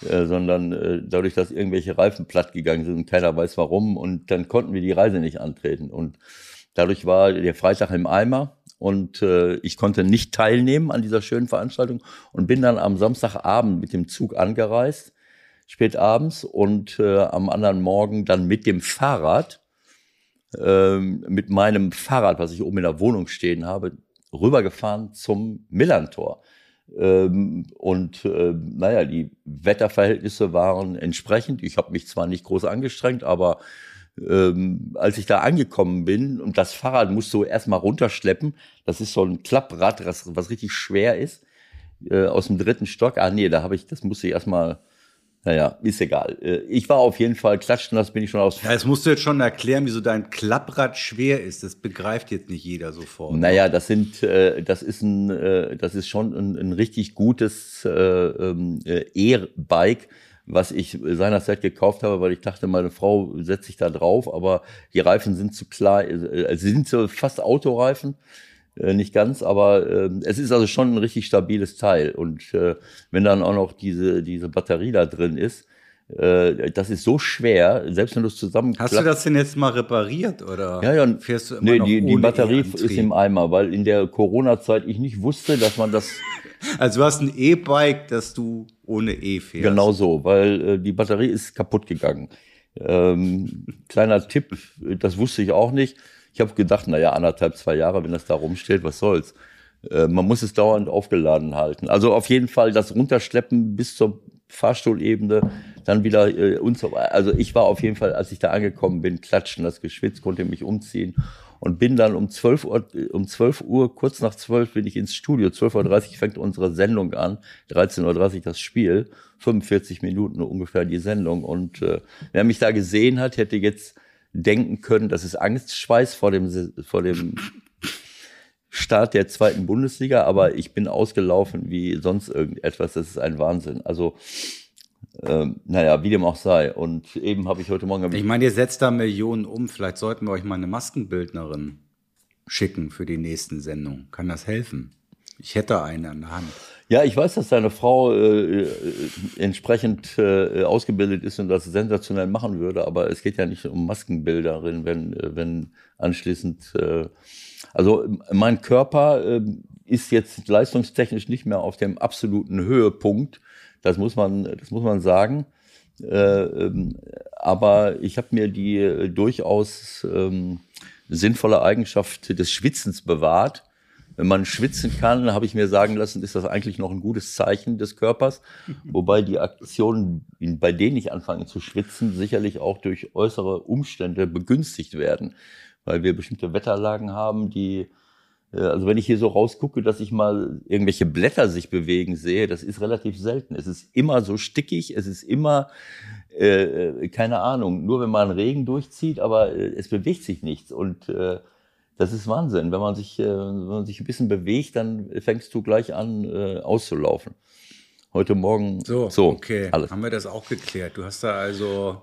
äh, 0.09 0.27
sondern 0.27 0.73
äh, 0.73 1.03
dadurch, 1.05 1.35
dass 1.35 1.51
irgendwelche 1.51 1.97
Reifen 1.99 2.27
platt 2.27 2.53
gegangen 2.53 2.85
sind 2.85 2.95
und 2.97 3.07
keiner 3.07 3.37
weiß 3.37 3.57
warum. 3.59 3.97
Und 3.97 4.31
dann 4.31 4.49
konnten 4.49 4.73
wir 4.73 4.81
die 4.81 4.93
Reise 4.93 5.21
nicht 5.21 5.41
antreten. 5.41 5.91
Und 5.91 6.19
dadurch 6.75 7.07
war 7.07 7.33
der 7.33 7.55
Freitag 7.55 7.91
im 7.91 8.07
Eimer 8.07 8.57
und 8.81 9.21
äh, 9.21 9.57
ich 9.57 9.77
konnte 9.77 10.05
nicht 10.05 10.33
teilnehmen 10.33 10.91
an 10.91 11.03
dieser 11.03 11.21
schönen 11.21 11.49
Veranstaltung 11.49 12.03
und 12.33 12.47
bin 12.47 12.63
dann 12.63 12.79
am 12.79 12.97
Samstagabend 12.97 13.79
mit 13.79 13.93
dem 13.93 14.09
Zug 14.09 14.35
angereist, 14.37 15.13
spät 15.67 15.97
abends 15.97 16.45
und 16.45 16.99
äh, 16.99 17.19
am 17.19 17.51
anderen 17.51 17.83
Morgen 17.83 18.25
dann 18.25 18.47
mit 18.47 18.65
dem 18.65 18.81
Fahrrad, 18.81 19.61
äh, 20.59 20.99
mit 20.99 21.51
meinem 21.51 21.93
Fahrrad, 21.93 22.39
was 22.39 22.53
ich 22.53 22.63
oben 22.63 22.79
in 22.79 22.85
der 22.85 23.01
Wohnung 23.01 23.27
stehen 23.27 23.67
habe, 23.67 23.99
rübergefahren 24.33 25.13
zum 25.13 25.67
Millantor. 25.69 26.43
Ähm, 26.99 27.67
und 27.77 28.25
äh, 28.25 28.53
naja, 28.55 29.05
die 29.05 29.31
Wetterverhältnisse 29.45 30.53
waren 30.53 30.97
entsprechend. 30.97 31.63
Ich 31.63 31.77
habe 31.77 31.93
mich 31.93 32.07
zwar 32.07 32.27
nicht 32.27 32.45
groß 32.45 32.65
angestrengt, 32.65 33.25
aber 33.25 33.59
ähm, 34.19 34.93
als 34.97 35.19
ich 35.19 35.27
da 35.27 35.39
angekommen 35.39 36.05
bin 36.05 36.41
und 36.41 36.59
das 36.59 36.75
Fahrrad 36.75 37.11
musst 37.11 37.33
du 37.33 37.45
erstmal 37.45 37.79
runterschleppen, 37.79 38.55
das 38.85 39.01
ist 39.01 39.13
so 39.13 39.25
ein 39.25 39.43
Klapprad, 39.43 40.05
was, 40.05 40.35
was 40.35 40.51
richtig 40.51 40.73
schwer 40.73 41.19
ist, 41.19 41.43
äh, 42.11 42.27
aus 42.27 42.49
dem 42.49 42.59
dritten 42.59 42.87
Stock. 42.87 43.19
Ah 43.19 43.31
nee, 43.31 43.49
da 43.49 43.63
habe 43.63 43.75
ich, 43.75 43.87
das 43.87 44.03
musste 44.03 44.27
ich 44.27 44.33
erstmal 44.33 44.81
naja, 45.43 45.79
ist 45.83 46.01
egal. 46.03 46.37
Äh, 46.43 46.59
ich 46.69 46.89
war 46.89 46.99
auf 46.99 47.19
jeden 47.19 47.35
Fall 47.35 47.59
klatschen, 47.59 47.97
das 47.97 48.11
bin 48.11 48.23
ich 48.23 48.31
schon 48.31 48.41
aus. 48.41 48.63
Ja, 48.63 48.73
das 48.73 48.85
musst 48.85 49.07
du 49.07 49.11
jetzt 49.11 49.23
schon 49.23 49.41
erklären, 49.41 49.87
wieso 49.87 50.01
dein 50.01 50.29
Klapprad 50.29 50.99
schwer 50.99 51.43
ist. 51.43 51.63
Das 51.63 51.77
begreift 51.77 52.31
jetzt 52.31 52.51
nicht 52.51 52.65
jeder 52.65 52.93
sofort. 52.93 53.37
Naja, 53.37 53.71
das 53.71 53.87
sind, 53.87 54.23
äh, 54.23 54.63
das 54.63 54.83
ist 54.83 55.01
ein, 55.01 55.31
äh, 55.31 55.77
das 55.77 55.95
ist 55.95 56.09
schon 56.09 56.35
ein, 56.35 56.57
ein 56.57 56.73
richtig 56.73 57.15
gutes 57.15 57.89
ähm, 57.91 58.81
E-Bike, 58.85 60.09
was 60.45 60.73
ich 60.73 60.99
seinerzeit 61.03 61.63
gekauft 61.63 62.03
habe, 62.03 62.21
weil 62.21 62.33
ich 62.33 62.41
dachte, 62.41 62.67
meine 62.67 62.91
Frau 62.91 63.33
setzt 63.39 63.65
sich 63.65 63.77
da 63.77 63.89
drauf, 63.89 64.33
aber 64.33 64.63
die 64.93 65.01
Reifen 65.01 65.37
sind 65.37 65.55
zu 65.55 65.65
klar, 65.65 66.05
sie 66.07 66.71
sind 66.71 66.89
so 66.89 67.09
fast 67.09 67.41
Autoreifen. 67.41 68.17
Äh, 68.77 68.95
nicht 68.95 69.13
ganz, 69.13 69.43
aber 69.43 69.87
äh, 69.87 70.11
es 70.25 70.39
ist 70.39 70.53
also 70.53 70.67
schon 70.67 70.95
ein 70.95 70.99
richtig 70.99 71.27
stabiles 71.27 71.77
Teil. 71.77 72.13
Und 72.13 72.55
äh, 72.55 72.77
wenn 73.11 73.25
dann 73.25 73.43
auch 73.43 73.55
noch 73.55 73.73
diese, 73.73 74.23
diese 74.23 74.49
Batterie 74.49 74.93
da 74.93 75.07
drin 75.07 75.37
ist, 75.37 75.67
äh, 76.17 76.71
das 76.71 76.91
ist 76.91 77.05
so 77.05 77.19
schwer, 77.19 77.85
selbst 77.89 78.17
wenn 78.17 78.23
du 78.23 78.29
es 78.29 78.37
zusammen. 78.37 78.75
Hast 78.79 78.95
du 78.95 79.03
das 79.03 79.23
denn 79.23 79.37
jetzt 79.37 79.57
mal 79.57 79.71
repariert 79.71 80.43
oder 80.43 80.81
ja, 80.83 80.95
ja, 80.95 81.19
fährst 81.19 81.51
du 81.51 81.57
immer 81.57 81.71
nee, 81.71 81.79
noch 81.79 81.87
die, 81.87 82.05
die 82.05 82.17
Batterie 82.17 82.61
ist 82.61 82.91
im 82.91 83.13
Eimer, 83.13 83.51
weil 83.51 83.73
in 83.73 83.85
der 83.85 84.07
Corona-Zeit 84.07 84.85
ich 84.87 84.99
nicht 84.99 85.23
wusste, 85.23 85.57
dass 85.57 85.77
man 85.77 85.93
das. 85.93 86.11
Also 86.79 87.01
du 87.01 87.07
hast 87.07 87.23
ein 87.23 87.33
E-Bike, 87.35 88.09
dass 88.09 88.35
du 88.35 88.67
ohne 88.85 89.15
E 89.15 89.41
fährst. 89.41 89.67
Genau 89.67 89.93
so, 89.93 90.23
weil 90.25 90.61
äh, 90.61 90.79
die 90.79 90.93
Batterie 90.93 91.29
ist 91.29 91.55
kaputt 91.55 91.87
gegangen. 91.87 92.29
Ähm, 92.79 93.65
kleiner 93.89 94.29
Tipp, 94.29 94.55
das 94.79 95.17
wusste 95.17 95.41
ich 95.41 95.53
auch 95.53 95.73
nicht. 95.73 95.97
Ich 96.33 96.41
habe 96.41 96.55
gedacht, 96.55 96.89
naja, 96.89 97.13
anderthalb, 97.13 97.57
zwei 97.57 97.75
Jahre, 97.77 98.03
wenn 98.05 98.13
das 98.13 98.25
da 98.25 98.35
rumsteht, 98.35 98.83
was 98.83 98.99
soll's. 98.99 99.35
Äh, 99.91 100.09
man 100.09 100.27
muss 100.27 100.43
es 100.43 100.53
dauernd 100.53 100.89
aufgeladen 100.89 101.55
halten. 101.55 101.89
Also 101.89 102.15
auf 102.15 102.29
jeden 102.29 102.49
Fall 102.49 102.73
das 102.73 102.95
Runterschleppen 102.95 103.77
bis 103.77 103.97
zur 103.97 104.21
Fahrstuhlebene, 104.49 105.51
dann 105.85 106.05
wieder 106.05 106.29
äh, 106.29 106.59
und 106.59 106.79
so 106.79 106.93
weiter. 106.93 107.15
Also 107.15 107.33
ich 107.33 107.55
war 107.55 107.65
auf 107.65 107.83
jeden 107.83 107.97
Fall, 107.97 108.13
als 108.13 108.33
ich 108.33 108.39
da 108.39 108.51
angekommen 108.51 109.01
bin, 109.01 109.21
klatschen, 109.21 109.65
das 109.65 109.81
geschwitzt, 109.81 110.23
konnte 110.23 110.45
mich 110.45 110.65
umziehen 110.65 111.15
und 111.61 111.79
bin 111.79 111.97
dann 111.97 112.15
um 112.15 112.29
12 112.29 112.65
Uhr, 112.65 112.89
um 113.13 113.27
12 113.27 113.61
Uhr, 113.63 113.95
kurz 113.95 114.21
nach 114.21 114.35
12 114.35 114.75
bin 114.75 114.87
ich 114.87 114.97
ins 114.97 115.15
Studio. 115.15 115.49
12.30 115.49 116.11
Uhr 116.11 116.17
fängt 116.17 116.39
unsere 116.39 116.73
Sendung 116.73 117.15
an, 117.15 117.39
13.30 117.71 118.35
Uhr 118.37 118.41
das 118.43 118.59
Spiel, 118.59 119.11
45 119.39 120.03
Minuten 120.03 120.43
ungefähr 120.43 120.85
die 120.85 120.99
Sendung. 120.99 121.45
Und 121.45 121.83
äh, 121.83 122.01
wer 122.33 122.45
mich 122.45 122.59
da 122.59 122.73
gesehen 122.73 123.21
hat, 123.21 123.37
hätte 123.37 123.57
jetzt 123.57 123.95
denken 124.33 124.81
können, 124.81 125.09
das 125.09 125.25
ist 125.25 125.37
Angstschweiß 125.37 126.15
vor 126.15 126.31
dem, 126.31 126.73
vor 126.83 127.03
dem 127.03 127.35
Start 128.69 129.15
der 129.15 129.27
zweiten 129.27 129.67
Bundesliga, 129.67 130.25
aber 130.25 130.55
ich 130.55 130.73
bin 130.73 130.87
ausgelaufen 130.87 131.71
wie 131.71 131.97
sonst 132.01 132.29
irgendetwas. 132.29 132.93
Das 132.93 133.09
ist 133.09 133.19
ein 133.19 133.39
Wahnsinn. 133.39 133.85
Also, 133.85 134.17
ähm, 135.23 135.57
naja, 135.65 136.05
wie 136.05 136.11
dem 136.11 136.25
auch 136.25 136.37
sei. 136.37 136.73
Und 136.73 137.17
eben 137.17 137.49
habe 137.49 137.63
ich 137.63 137.71
heute 137.71 137.87
Morgen. 137.87 138.13
Ich 138.15 138.25
meine, 138.25 138.45
ihr 138.45 138.53
setzt 138.53 138.81
da 138.81 138.93
Millionen 138.93 139.45
um. 139.45 139.69
Vielleicht 139.69 139.99
sollten 139.99 140.27
wir 140.27 140.33
euch 140.33 140.45
mal 140.45 140.55
eine 140.55 140.69
Maskenbildnerin 140.69 141.81
schicken 142.47 142.91
für 142.91 143.07
die 143.07 143.19
nächsten 143.19 143.61
Sendungen. 143.61 144.09
Kann 144.13 144.29
das 144.29 144.47
helfen? 144.47 144.93
Ich 145.39 145.57
hätte 145.57 145.83
eine 145.83 146.11
an 146.11 146.21
der 146.21 146.31
Hand. 146.31 146.53
Ja, 146.91 147.05
ich 147.05 147.17
weiß, 147.17 147.35
dass 147.37 147.49
deine 147.49 147.71
Frau 147.71 148.13
äh, 148.13 148.63
äh, 148.63 148.69
entsprechend 149.39 150.19
äh, 150.19 150.65
ausgebildet 150.65 151.23
ist 151.23 151.39
und 151.39 151.49
das 151.49 151.65
sensationell 151.65 152.27
machen 152.27 152.59
würde, 152.59 152.85
aber 152.85 153.09
es 153.09 153.23
geht 153.23 153.37
ja 153.37 153.47
nicht 153.47 153.65
um 153.67 153.87
Maskenbilderin, 153.87 154.85
wenn, 154.85 155.13
äh, 155.13 155.37
wenn 155.37 155.71
anschließend 155.99 156.75
äh, 156.75 157.09
also 157.73 158.09
mein 158.33 158.61
Körper 158.61 159.25
äh, 159.25 159.41
ist 159.87 160.11
jetzt 160.11 160.49
leistungstechnisch 160.49 161.29
nicht 161.29 161.47
mehr 161.47 161.61
auf 161.61 161.77
dem 161.77 161.97
absoluten 161.97 162.65
Höhepunkt. 162.65 163.41
Das 163.83 163.97
muss 163.97 164.17
man, 164.17 164.43
das 164.59 164.73
muss 164.73 164.83
man 164.83 165.01
sagen. 165.01 165.47
Äh, 166.03 166.43
ähm, 166.43 166.97
aber 167.37 168.03
ich 168.03 168.19
habe 168.19 168.29
mir 168.33 168.49
die 168.49 169.13
durchaus 169.15 170.05
ähm, 170.13 170.59
sinnvolle 171.09 171.63
Eigenschaft 171.63 172.37
des 172.37 172.51
Schwitzens 172.51 173.03
bewahrt. 173.03 173.63
Wenn 174.21 174.29
man 174.29 174.45
schwitzen 174.45 174.93
kann, 174.99 175.33
habe 175.33 175.47
ich 175.47 175.55
mir 175.55 175.67
sagen 175.67 175.97
lassen, 175.97 176.23
ist 176.23 176.35
das 176.35 176.45
eigentlich 176.45 176.79
noch 176.79 176.91
ein 176.91 177.01
gutes 177.01 177.35
Zeichen 177.35 177.79
des 177.79 177.97
Körpers. 177.97 178.43
Wobei 178.85 179.23
die 179.23 179.39
Aktionen, 179.39 180.27
bei 180.39 180.73
denen 180.73 180.97
ich 180.97 181.13
anfange 181.13 181.47
zu 181.47 181.61
schwitzen, 181.61 182.15
sicherlich 182.15 182.59
auch 182.59 182.79
durch 182.79 183.15
äußere 183.15 183.61
Umstände 183.61 184.27
begünstigt 184.27 184.99
werden 184.99 185.35
weil 185.85 186.03
wir 186.03 186.15
bestimmte 186.15 186.53
Wetterlagen 186.53 187.13
haben, 187.13 187.51
die, 187.51 187.89
äh, 188.53 188.61
also 188.61 188.87
wenn 188.87 188.99
ich 188.99 189.07
hier 189.07 189.19
so 189.19 189.29
rausgucke, 189.29 189.83
dass 189.83 190.01
ich 190.01 190.13
mal 190.13 190.61
irgendwelche 190.67 191.07
Blätter 191.07 191.49
sich 191.49 191.71
bewegen 191.71 192.17
sehe, 192.17 192.47
das 192.47 192.63
ist 192.63 192.81
relativ 192.81 193.19
selten. 193.19 193.55
Es 193.55 193.67
ist 193.67 193.95
immer 193.95 194.23
so 194.23 194.37
stickig, 194.37 194.97
es 194.97 195.07
ist 195.07 195.23
immer, 195.23 195.69
äh, 196.39 196.65
äh 196.65 197.09
keine 197.09 197.41
Ahnung, 197.41 197.85
nur 197.85 198.01
wenn 198.01 198.11
man 198.11 198.31
Regen 198.31 198.67
durchzieht, 198.67 199.21
aber 199.21 199.55
äh, 199.55 199.73
es 199.77 199.89
bewegt 199.89 200.25
sich 200.25 200.43
nichts 200.43 200.73
und 200.73 201.09
äh, 201.09 201.41
das 202.01 202.15
ist 202.15 202.27
Wahnsinn. 202.27 202.73
Wenn 202.73 202.81
man 202.81 202.95
sich, 202.95 203.19
äh, 203.19 203.27
wenn 203.27 203.67
man 203.67 203.85
sich 203.85 204.01
ein 204.01 204.07
bisschen 204.07 204.27
bewegt, 204.27 204.75
dann 204.75 205.11
fängst 205.21 205.53
du 205.53 205.61
gleich 205.61 205.95
an 205.95 206.25
äh, 206.25 206.61
auszulaufen. 206.61 207.35
Heute 208.15 208.35
Morgen. 208.35 208.83
So, 208.83 209.11
so 209.11 209.29
okay. 209.29 209.69
Alles. 209.71 209.91
Haben 209.91 210.03
wir 210.03 210.09
das 210.09 210.25
auch 210.25 210.49
geklärt? 210.49 210.97
Du 210.97 211.05
hast 211.05 211.23
da 211.23 211.35
also 211.35 212.01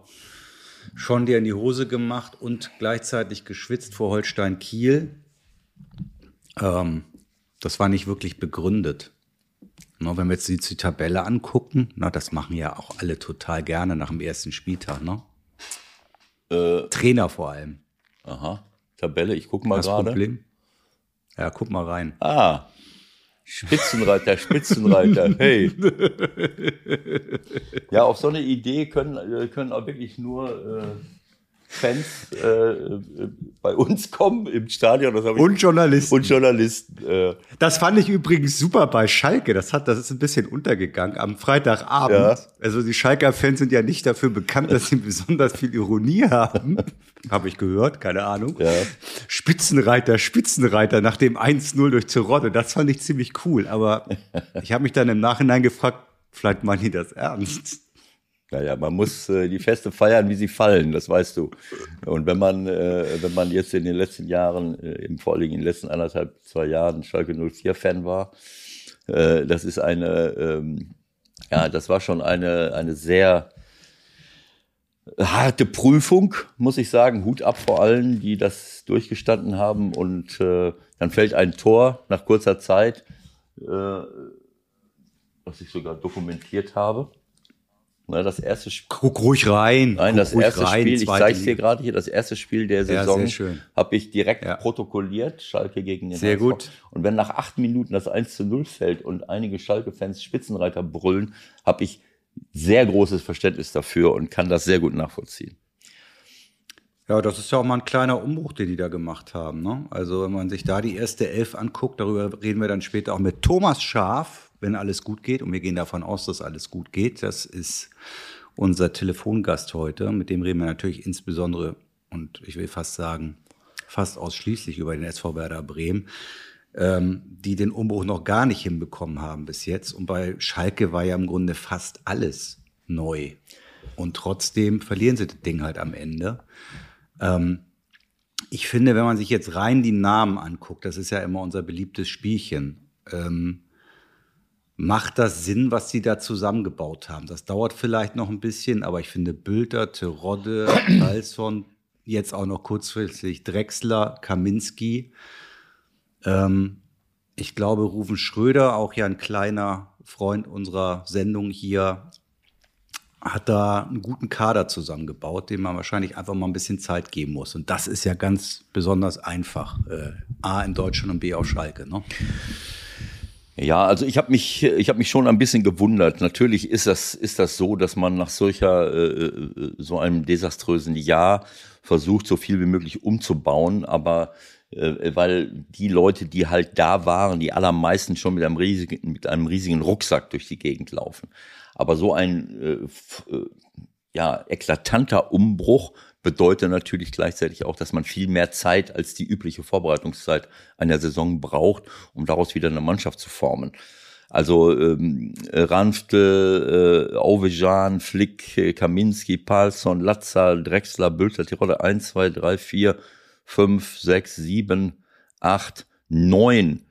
schon 0.93 1.25
dir 1.25 1.39
in 1.39 1.45
die 1.45 1.53
Hose 1.53 1.87
gemacht 1.87 2.39
und 2.39 2.69
gleichzeitig 2.77 3.43
geschwitzt 3.43 3.95
vor 3.95 4.11
Holstein 4.11 4.59
Kiel. 4.59 5.15
Ähm, 6.61 7.05
das 7.59 7.79
war 7.79 7.89
nicht 7.89 8.05
wirklich 8.05 8.39
begründet. 8.39 9.09
Na, 9.97 10.15
wenn 10.15 10.27
wir 10.27 10.35
jetzt 10.35 10.47
die, 10.47 10.57
die 10.57 10.77
Tabelle 10.77 11.25
angucken, 11.25 11.89
na, 11.95 12.11
das 12.11 12.31
machen 12.31 12.55
ja 12.55 12.77
auch 12.77 12.99
alle 12.99 13.17
total 13.17 13.63
gerne 13.63 13.95
nach 13.95 14.09
dem 14.09 14.21
ersten 14.21 14.51
Spieltag, 14.51 15.01
ne? 15.01 15.23
Äh, 16.51 16.87
Trainer 16.89 17.29
vor 17.29 17.49
allem. 17.49 17.79
Aha, 18.21 18.63
Tabelle, 18.97 19.35
ich 19.35 19.47
guck 19.47 19.65
mal 19.65 19.81
gerade. 19.81 20.09
Problem? 20.09 20.43
Ja, 21.37 21.49
guck 21.51 21.69
mal 21.69 21.85
rein. 21.85 22.13
Ah, 22.19 22.67
Spitzenreiter, 23.49 24.35
Spitzenreiter, 24.37 25.33
hey. 25.39 25.71
Ja, 27.91 28.03
auf 28.03 28.17
so 28.17 28.27
eine 28.27 28.41
Idee 28.41 28.87
können, 28.87 29.15
äh, 29.15 29.47
können 29.47 29.71
auch 29.71 29.87
wirklich 29.87 30.17
nur 30.17 30.49
äh, 30.81 31.16
Fans 31.69 32.05
äh, 32.31 32.47
äh, 32.47 33.01
bei 33.61 33.75
uns 33.75 34.09
kommen 34.09 34.47
im 34.47 34.69
Stadion. 34.69 35.13
Das 35.13 35.25
ich, 35.25 35.31
und 35.31 35.61
Journalisten. 35.61 36.15
Und 36.15 36.27
Journalisten. 36.27 37.05
Äh. 37.05 37.35
Das 37.59 37.77
fand 37.77 37.99
ich 37.99 38.07
übrigens 38.07 38.57
super 38.57 38.87
bei 38.87 39.07
Schalke. 39.07 39.53
Das 39.53 39.73
hat, 39.73 39.87
das 39.87 39.99
ist 39.99 40.09
ein 40.09 40.17
bisschen 40.17 40.47
untergegangen 40.47 41.17
am 41.17 41.37
Freitagabend. 41.37 42.17
Ja. 42.17 42.37
Also 42.61 42.81
die 42.81 42.93
Schalker 42.93 43.33
Fans 43.33 43.59
sind 43.59 43.73
ja 43.73 43.81
nicht 43.81 44.05
dafür 44.05 44.29
bekannt, 44.29 44.71
dass 44.71 44.87
sie 44.87 44.95
besonders 44.97 45.57
viel 45.57 45.73
Ironie 45.75 46.23
haben. 46.23 46.77
Habe 47.29 47.49
ich 47.49 47.57
gehört, 47.57 47.99
keine 47.99 48.23
Ahnung. 48.23 48.55
Ja. 48.59 48.71
Spitzenreiter, 49.27 50.17
Spitzenreiter 50.17 51.01
nach 51.01 51.17
dem 51.17 51.37
1-0 51.37 51.89
durch 51.89 52.07
Zerotte. 52.07 52.49
Das 52.49 52.73
fand 52.73 52.89
ich 52.89 53.01
ziemlich 53.01 53.33
cool. 53.45 53.67
Aber 53.67 54.05
ich 54.63 54.71
habe 54.71 54.83
mich 54.83 54.93
dann 54.93 55.09
im 55.09 55.19
Nachhinein 55.19 55.61
gefragt, 55.61 55.99
vielleicht 56.31 56.63
meinen 56.63 56.81
die 56.81 56.91
das 56.91 57.11
ernst. 57.11 57.86
Naja, 58.49 58.77
man 58.77 58.93
muss 58.93 59.27
äh, 59.27 59.49
die 59.49 59.59
Feste 59.59 59.91
feiern, 59.91 60.29
wie 60.29 60.35
sie 60.35 60.47
fallen, 60.47 60.93
das 60.93 61.09
weißt 61.09 61.35
du. 61.35 61.51
Und 62.05 62.25
wenn 62.25 62.37
man, 62.37 62.65
äh, 62.65 63.21
wenn 63.21 63.33
man 63.33 63.51
jetzt 63.51 63.73
in 63.73 63.83
den 63.83 63.95
letzten 63.95 64.27
Jahren, 64.27 64.79
äh, 64.79 64.93
im 65.05 65.17
vor 65.17 65.33
allem 65.33 65.43
in 65.43 65.51
den 65.51 65.63
letzten 65.63 65.89
anderthalb, 65.89 66.39
zwei 66.43 66.65
Jahren 66.65 67.03
Schalke 67.03 67.33
04-Fan 67.33 68.05
war, 68.05 68.31
äh, 69.07 69.45
das 69.45 69.65
ist 69.65 69.79
eine, 69.79 70.29
ähm, 70.37 70.95
ja, 71.51 71.67
das 71.67 71.89
war 71.89 71.99
schon 71.99 72.21
eine, 72.21 72.73
eine 72.73 72.95
sehr 72.95 73.49
harte 75.19 75.65
Prüfung, 75.65 76.35
muss 76.57 76.77
ich 76.77 76.89
sagen. 76.89 77.25
Hut 77.25 77.41
ab 77.41 77.57
vor 77.57 77.81
allen, 77.81 78.19
die 78.19 78.37
das 78.37 78.83
durchgestanden 78.85 79.57
haben. 79.57 79.93
Und 79.93 80.39
äh, 80.39 80.73
dann 80.99 81.11
fällt 81.11 81.33
ein 81.33 81.53
Tor 81.53 82.05
nach 82.09 82.25
kurzer 82.25 82.59
Zeit, 82.59 83.03
äh, 83.61 83.65
was 85.45 85.61
ich 85.61 85.69
sogar 85.69 85.95
dokumentiert 85.95 86.75
habe. 86.75 87.11
Ne, 88.09 88.23
das 88.23 88.39
erste 88.39 88.71
Spiel. 88.71 88.87
Guck 88.87 89.19
ruhig 89.19 89.49
rein. 89.49 89.95
Nein, 89.95 90.15
das 90.15 90.31
erste 90.31 90.65
rein, 90.65 90.83
Spiel, 90.83 90.93
ich 90.93 91.05
zeige 91.05 91.37
es 91.37 91.43
dir 91.43 91.55
gerade 91.55 91.83
hier, 91.83 91.91
das 91.91 92.07
erste 92.07 92.37
Spiel 92.37 92.65
der 92.65 92.85
Saison 92.85 93.25
ja, 93.25 93.55
habe 93.75 93.95
ich 93.97 94.11
direkt 94.11 94.45
ja. 94.45 94.55
protokolliert, 94.55 95.41
Schalke 95.41 95.83
gegen 95.83 96.09
den 96.09 96.17
Sehr 96.17 96.35
HSV. 96.35 96.41
gut. 96.41 96.71
Und 96.91 97.03
wenn 97.03 97.15
nach 97.15 97.31
acht 97.31 97.57
Minuten 97.57 97.91
das 97.91 98.07
1 98.07 98.33
zu 98.33 98.45
0 98.45 98.63
fällt 98.63 99.01
und 99.01 99.29
einige 99.29 99.59
Schalke-Fans 99.59 100.23
Spitzenreiter 100.23 100.83
brüllen, 100.83 101.33
habe 101.65 101.83
ich 101.83 101.99
sehr 102.53 102.85
großes 102.85 103.21
Verständnis 103.21 103.73
dafür 103.73 104.13
und 104.13 104.31
kann 104.31 104.47
das 104.47 104.63
sehr 104.63 104.79
gut 104.79 104.93
nachvollziehen. 104.93 105.57
Ja, 107.09 107.21
das 107.21 107.39
ist 107.39 107.51
ja 107.51 107.57
auch 107.57 107.63
mal 107.63 107.75
ein 107.75 107.85
kleiner 107.85 108.21
Umbruch, 108.23 108.53
den 108.53 108.67
die 108.67 108.75
da 108.77 108.87
gemacht 108.89 109.33
haben. 109.33 109.63
Ne? 109.63 109.85
Also 109.89 110.23
wenn 110.23 110.31
man 110.31 110.49
sich 110.49 110.63
da 110.63 110.79
die 110.79 110.95
erste 110.95 111.29
Elf 111.29 111.55
anguckt, 111.55 111.99
darüber 111.99 112.41
reden 112.41 112.61
wir 112.61 112.67
dann 112.69 112.81
später 112.81 113.13
auch 113.13 113.19
mit 113.19 113.41
Thomas 113.41 113.81
Schaf, 113.81 114.46
wenn 114.59 114.75
alles 114.75 115.03
gut 115.03 115.23
geht. 115.23 115.41
Und 115.41 115.51
wir 115.51 115.59
gehen 115.59 115.75
davon 115.75 116.03
aus, 116.03 116.25
dass 116.25 116.41
alles 116.41 116.69
gut 116.69 116.91
geht. 116.91 117.23
Das 117.23 117.45
ist 117.45 117.89
unser 118.55 118.93
Telefongast 118.93 119.73
heute. 119.73 120.11
Mit 120.11 120.29
dem 120.29 120.41
reden 120.41 120.59
wir 120.59 120.65
natürlich 120.65 121.05
insbesondere 121.05 121.75
und 122.09 122.41
ich 122.45 122.55
will 122.55 122.67
fast 122.67 122.95
sagen, 122.95 123.37
fast 123.87 124.17
ausschließlich 124.17 124.77
über 124.77 124.95
den 124.95 125.03
SV 125.03 125.35
Werder 125.35 125.63
Bremen, 125.63 126.07
ähm, 126.75 127.21
die 127.25 127.55
den 127.55 127.71
Umbruch 127.71 128.03
noch 128.03 128.23
gar 128.23 128.45
nicht 128.45 128.61
hinbekommen 128.61 129.21
haben 129.21 129.45
bis 129.45 129.65
jetzt. 129.65 129.93
Und 129.93 130.05
bei 130.05 130.35
Schalke 130.39 130.91
war 130.91 131.03
ja 131.03 131.15
im 131.15 131.27
Grunde 131.27 131.53
fast 131.53 132.01
alles 132.05 132.59
neu. 132.87 133.33
Und 133.95 134.15
trotzdem 134.15 134.81
verlieren 134.81 135.17
sie 135.17 135.27
das 135.27 135.39
Ding 135.41 135.61
halt 135.61 135.77
am 135.77 135.93
Ende. 135.93 136.43
Ähm, 137.19 137.59
ich 138.49 138.67
finde, 138.67 138.95
wenn 138.95 139.03
man 139.03 139.17
sich 139.17 139.29
jetzt 139.29 139.55
rein 139.55 139.83
die 139.83 139.91
Namen 139.91 140.37
anguckt, 140.37 140.85
das 140.85 140.97
ist 140.97 141.09
ja 141.09 141.19
immer 141.19 141.41
unser 141.41 141.63
beliebtes 141.63 142.07
Spielchen. 142.07 142.89
Ähm, 143.11 143.63
macht 144.77 145.17
das 145.17 145.43
Sinn, 145.43 145.71
was 145.71 145.89
sie 145.89 146.01
da 146.01 146.19
zusammengebaut 146.19 147.09
haben. 147.09 147.25
Das 147.25 147.45
dauert 147.45 147.73
vielleicht 147.73 148.15
noch 148.15 148.29
ein 148.29 148.39
bisschen, 148.39 148.83
aber 148.83 148.99
ich 148.99 149.09
finde 149.09 149.33
Bülter, 149.33 149.91
Terodde, 149.91 150.67
Alson, 151.01 151.65
jetzt 152.05 152.33
auch 152.33 152.45
noch 152.45 152.63
kurzfristig 152.63 153.43
Drexler, 153.43 154.19
Kaminski. 154.21 155.11
Ähm, 156.23 156.77
ich 157.35 157.55
glaube, 157.55 157.83
Rufen 157.83 158.17
Schröder, 158.17 158.75
auch 158.75 158.93
ja 158.93 159.05
ein 159.05 159.17
kleiner 159.17 159.93
Freund 160.03 160.47
unserer 160.47 161.03
Sendung 161.05 161.49
hier, 161.49 162.11
hat 163.19 163.49
da 163.49 163.83
einen 163.83 164.03
guten 164.03 164.29
Kader 164.29 164.67
zusammengebaut, 164.67 165.49
dem 165.49 165.61
man 165.61 165.75
wahrscheinlich 165.75 166.17
einfach 166.17 166.35
mal 166.35 166.45
ein 166.45 166.53
bisschen 166.53 166.79
Zeit 166.79 167.11
geben 167.11 167.33
muss. 167.33 167.55
Und 167.55 167.69
das 167.69 167.87
ist 167.87 168.03
ja 168.03 168.13
ganz 168.13 168.63
besonders 168.73 169.17
einfach. 169.17 169.79
Äh, 169.87 170.11
A 170.43 170.61
in 170.61 170.75
Deutschland 170.75 171.11
und 171.11 171.19
B 171.19 171.33
auf 171.33 171.47
Schalke. 171.47 171.89
Ne? 171.89 172.03
Ja, 173.59 173.85
also 173.85 174.05
ich 174.05 174.17
habe 174.19 174.31
mich, 174.31 174.61
ich 174.63 174.87
habe 174.87 174.99
mich 174.99 175.09
schon 175.09 175.27
ein 175.27 175.39
bisschen 175.39 175.63
gewundert. 175.63 176.21
Natürlich 176.21 176.69
ist 176.69 176.85
das, 176.85 177.15
ist 177.15 177.39
das 177.39 177.57
so, 177.57 177.75
dass 177.75 177.95
man 177.95 178.15
nach 178.15 178.29
solcher, 178.29 178.93
äh, 178.93 179.25
äh, 179.25 179.71
so 179.79 179.99
einem 179.99 180.25
desaströsen 180.25 180.95
Jahr 180.95 181.45
versucht, 181.81 182.27
so 182.27 182.37
viel 182.37 182.59
wie 182.59 182.67
möglich 182.67 183.01
umzubauen, 183.03 183.83
aber 183.83 184.33
äh, 184.69 185.15
weil 185.15 185.65
die 185.69 185.87
Leute, 185.87 186.25
die 186.25 186.45
halt 186.45 186.77
da 186.77 187.05
waren, 187.07 187.39
die 187.39 187.51
allermeisten 187.51 188.15
schon 188.15 188.35
mit 188.35 188.43
einem 188.43 188.57
riesigen, 188.57 189.11
mit 189.11 189.25
einem 189.25 189.47
riesigen 189.47 189.81
Rucksack 189.81 190.29
durch 190.29 190.47
die 190.47 190.59
Gegend 190.59 190.91
laufen. 190.91 191.29
Aber 191.73 191.95
so 191.95 192.13
ein 192.13 192.61
äh, 192.61 193.33
äh 193.35 193.45
ja, 194.13 194.45
eklatanter 194.47 195.31
Umbruch 195.31 195.93
bedeutet 196.27 196.69
natürlich 196.69 197.13
gleichzeitig 197.13 197.63
auch, 197.63 197.77
dass 197.77 197.93
man 197.93 198.03
viel 198.03 198.27
mehr 198.27 198.51
Zeit 198.51 198.93
als 198.93 199.13
die 199.13 199.25
übliche 199.25 199.63
Vorbereitungszeit 199.63 200.49
einer 200.77 200.99
Saison 200.99 201.39
braucht, 201.39 201.83
um 202.13 202.25
daraus 202.25 202.53
wieder 202.53 202.67
eine 202.67 202.81
Mannschaft 202.81 203.21
zu 203.21 203.29
formen. 203.29 203.71
Also 204.29 204.77
ähm, 204.77 205.33
Ranfte, 205.53 207.13
äh, 207.13 207.15
Auvejan, 207.15 208.01
Flick, 208.01 208.57
äh, 208.57 208.73
Kaminski, 208.73 209.37
Palsson, 209.37 210.01
Latzal, 210.01 210.63
Drexler, 210.63 211.11
Bülter, 211.11 211.45
Tirole 211.45 211.79
1, 211.79 212.09
2, 212.09 212.31
3, 212.31 212.57
4, 212.57 212.97
5, 213.45 213.99
6, 213.99 214.35
7, 214.35 215.03
8, 215.39 215.87
9, 216.09 216.81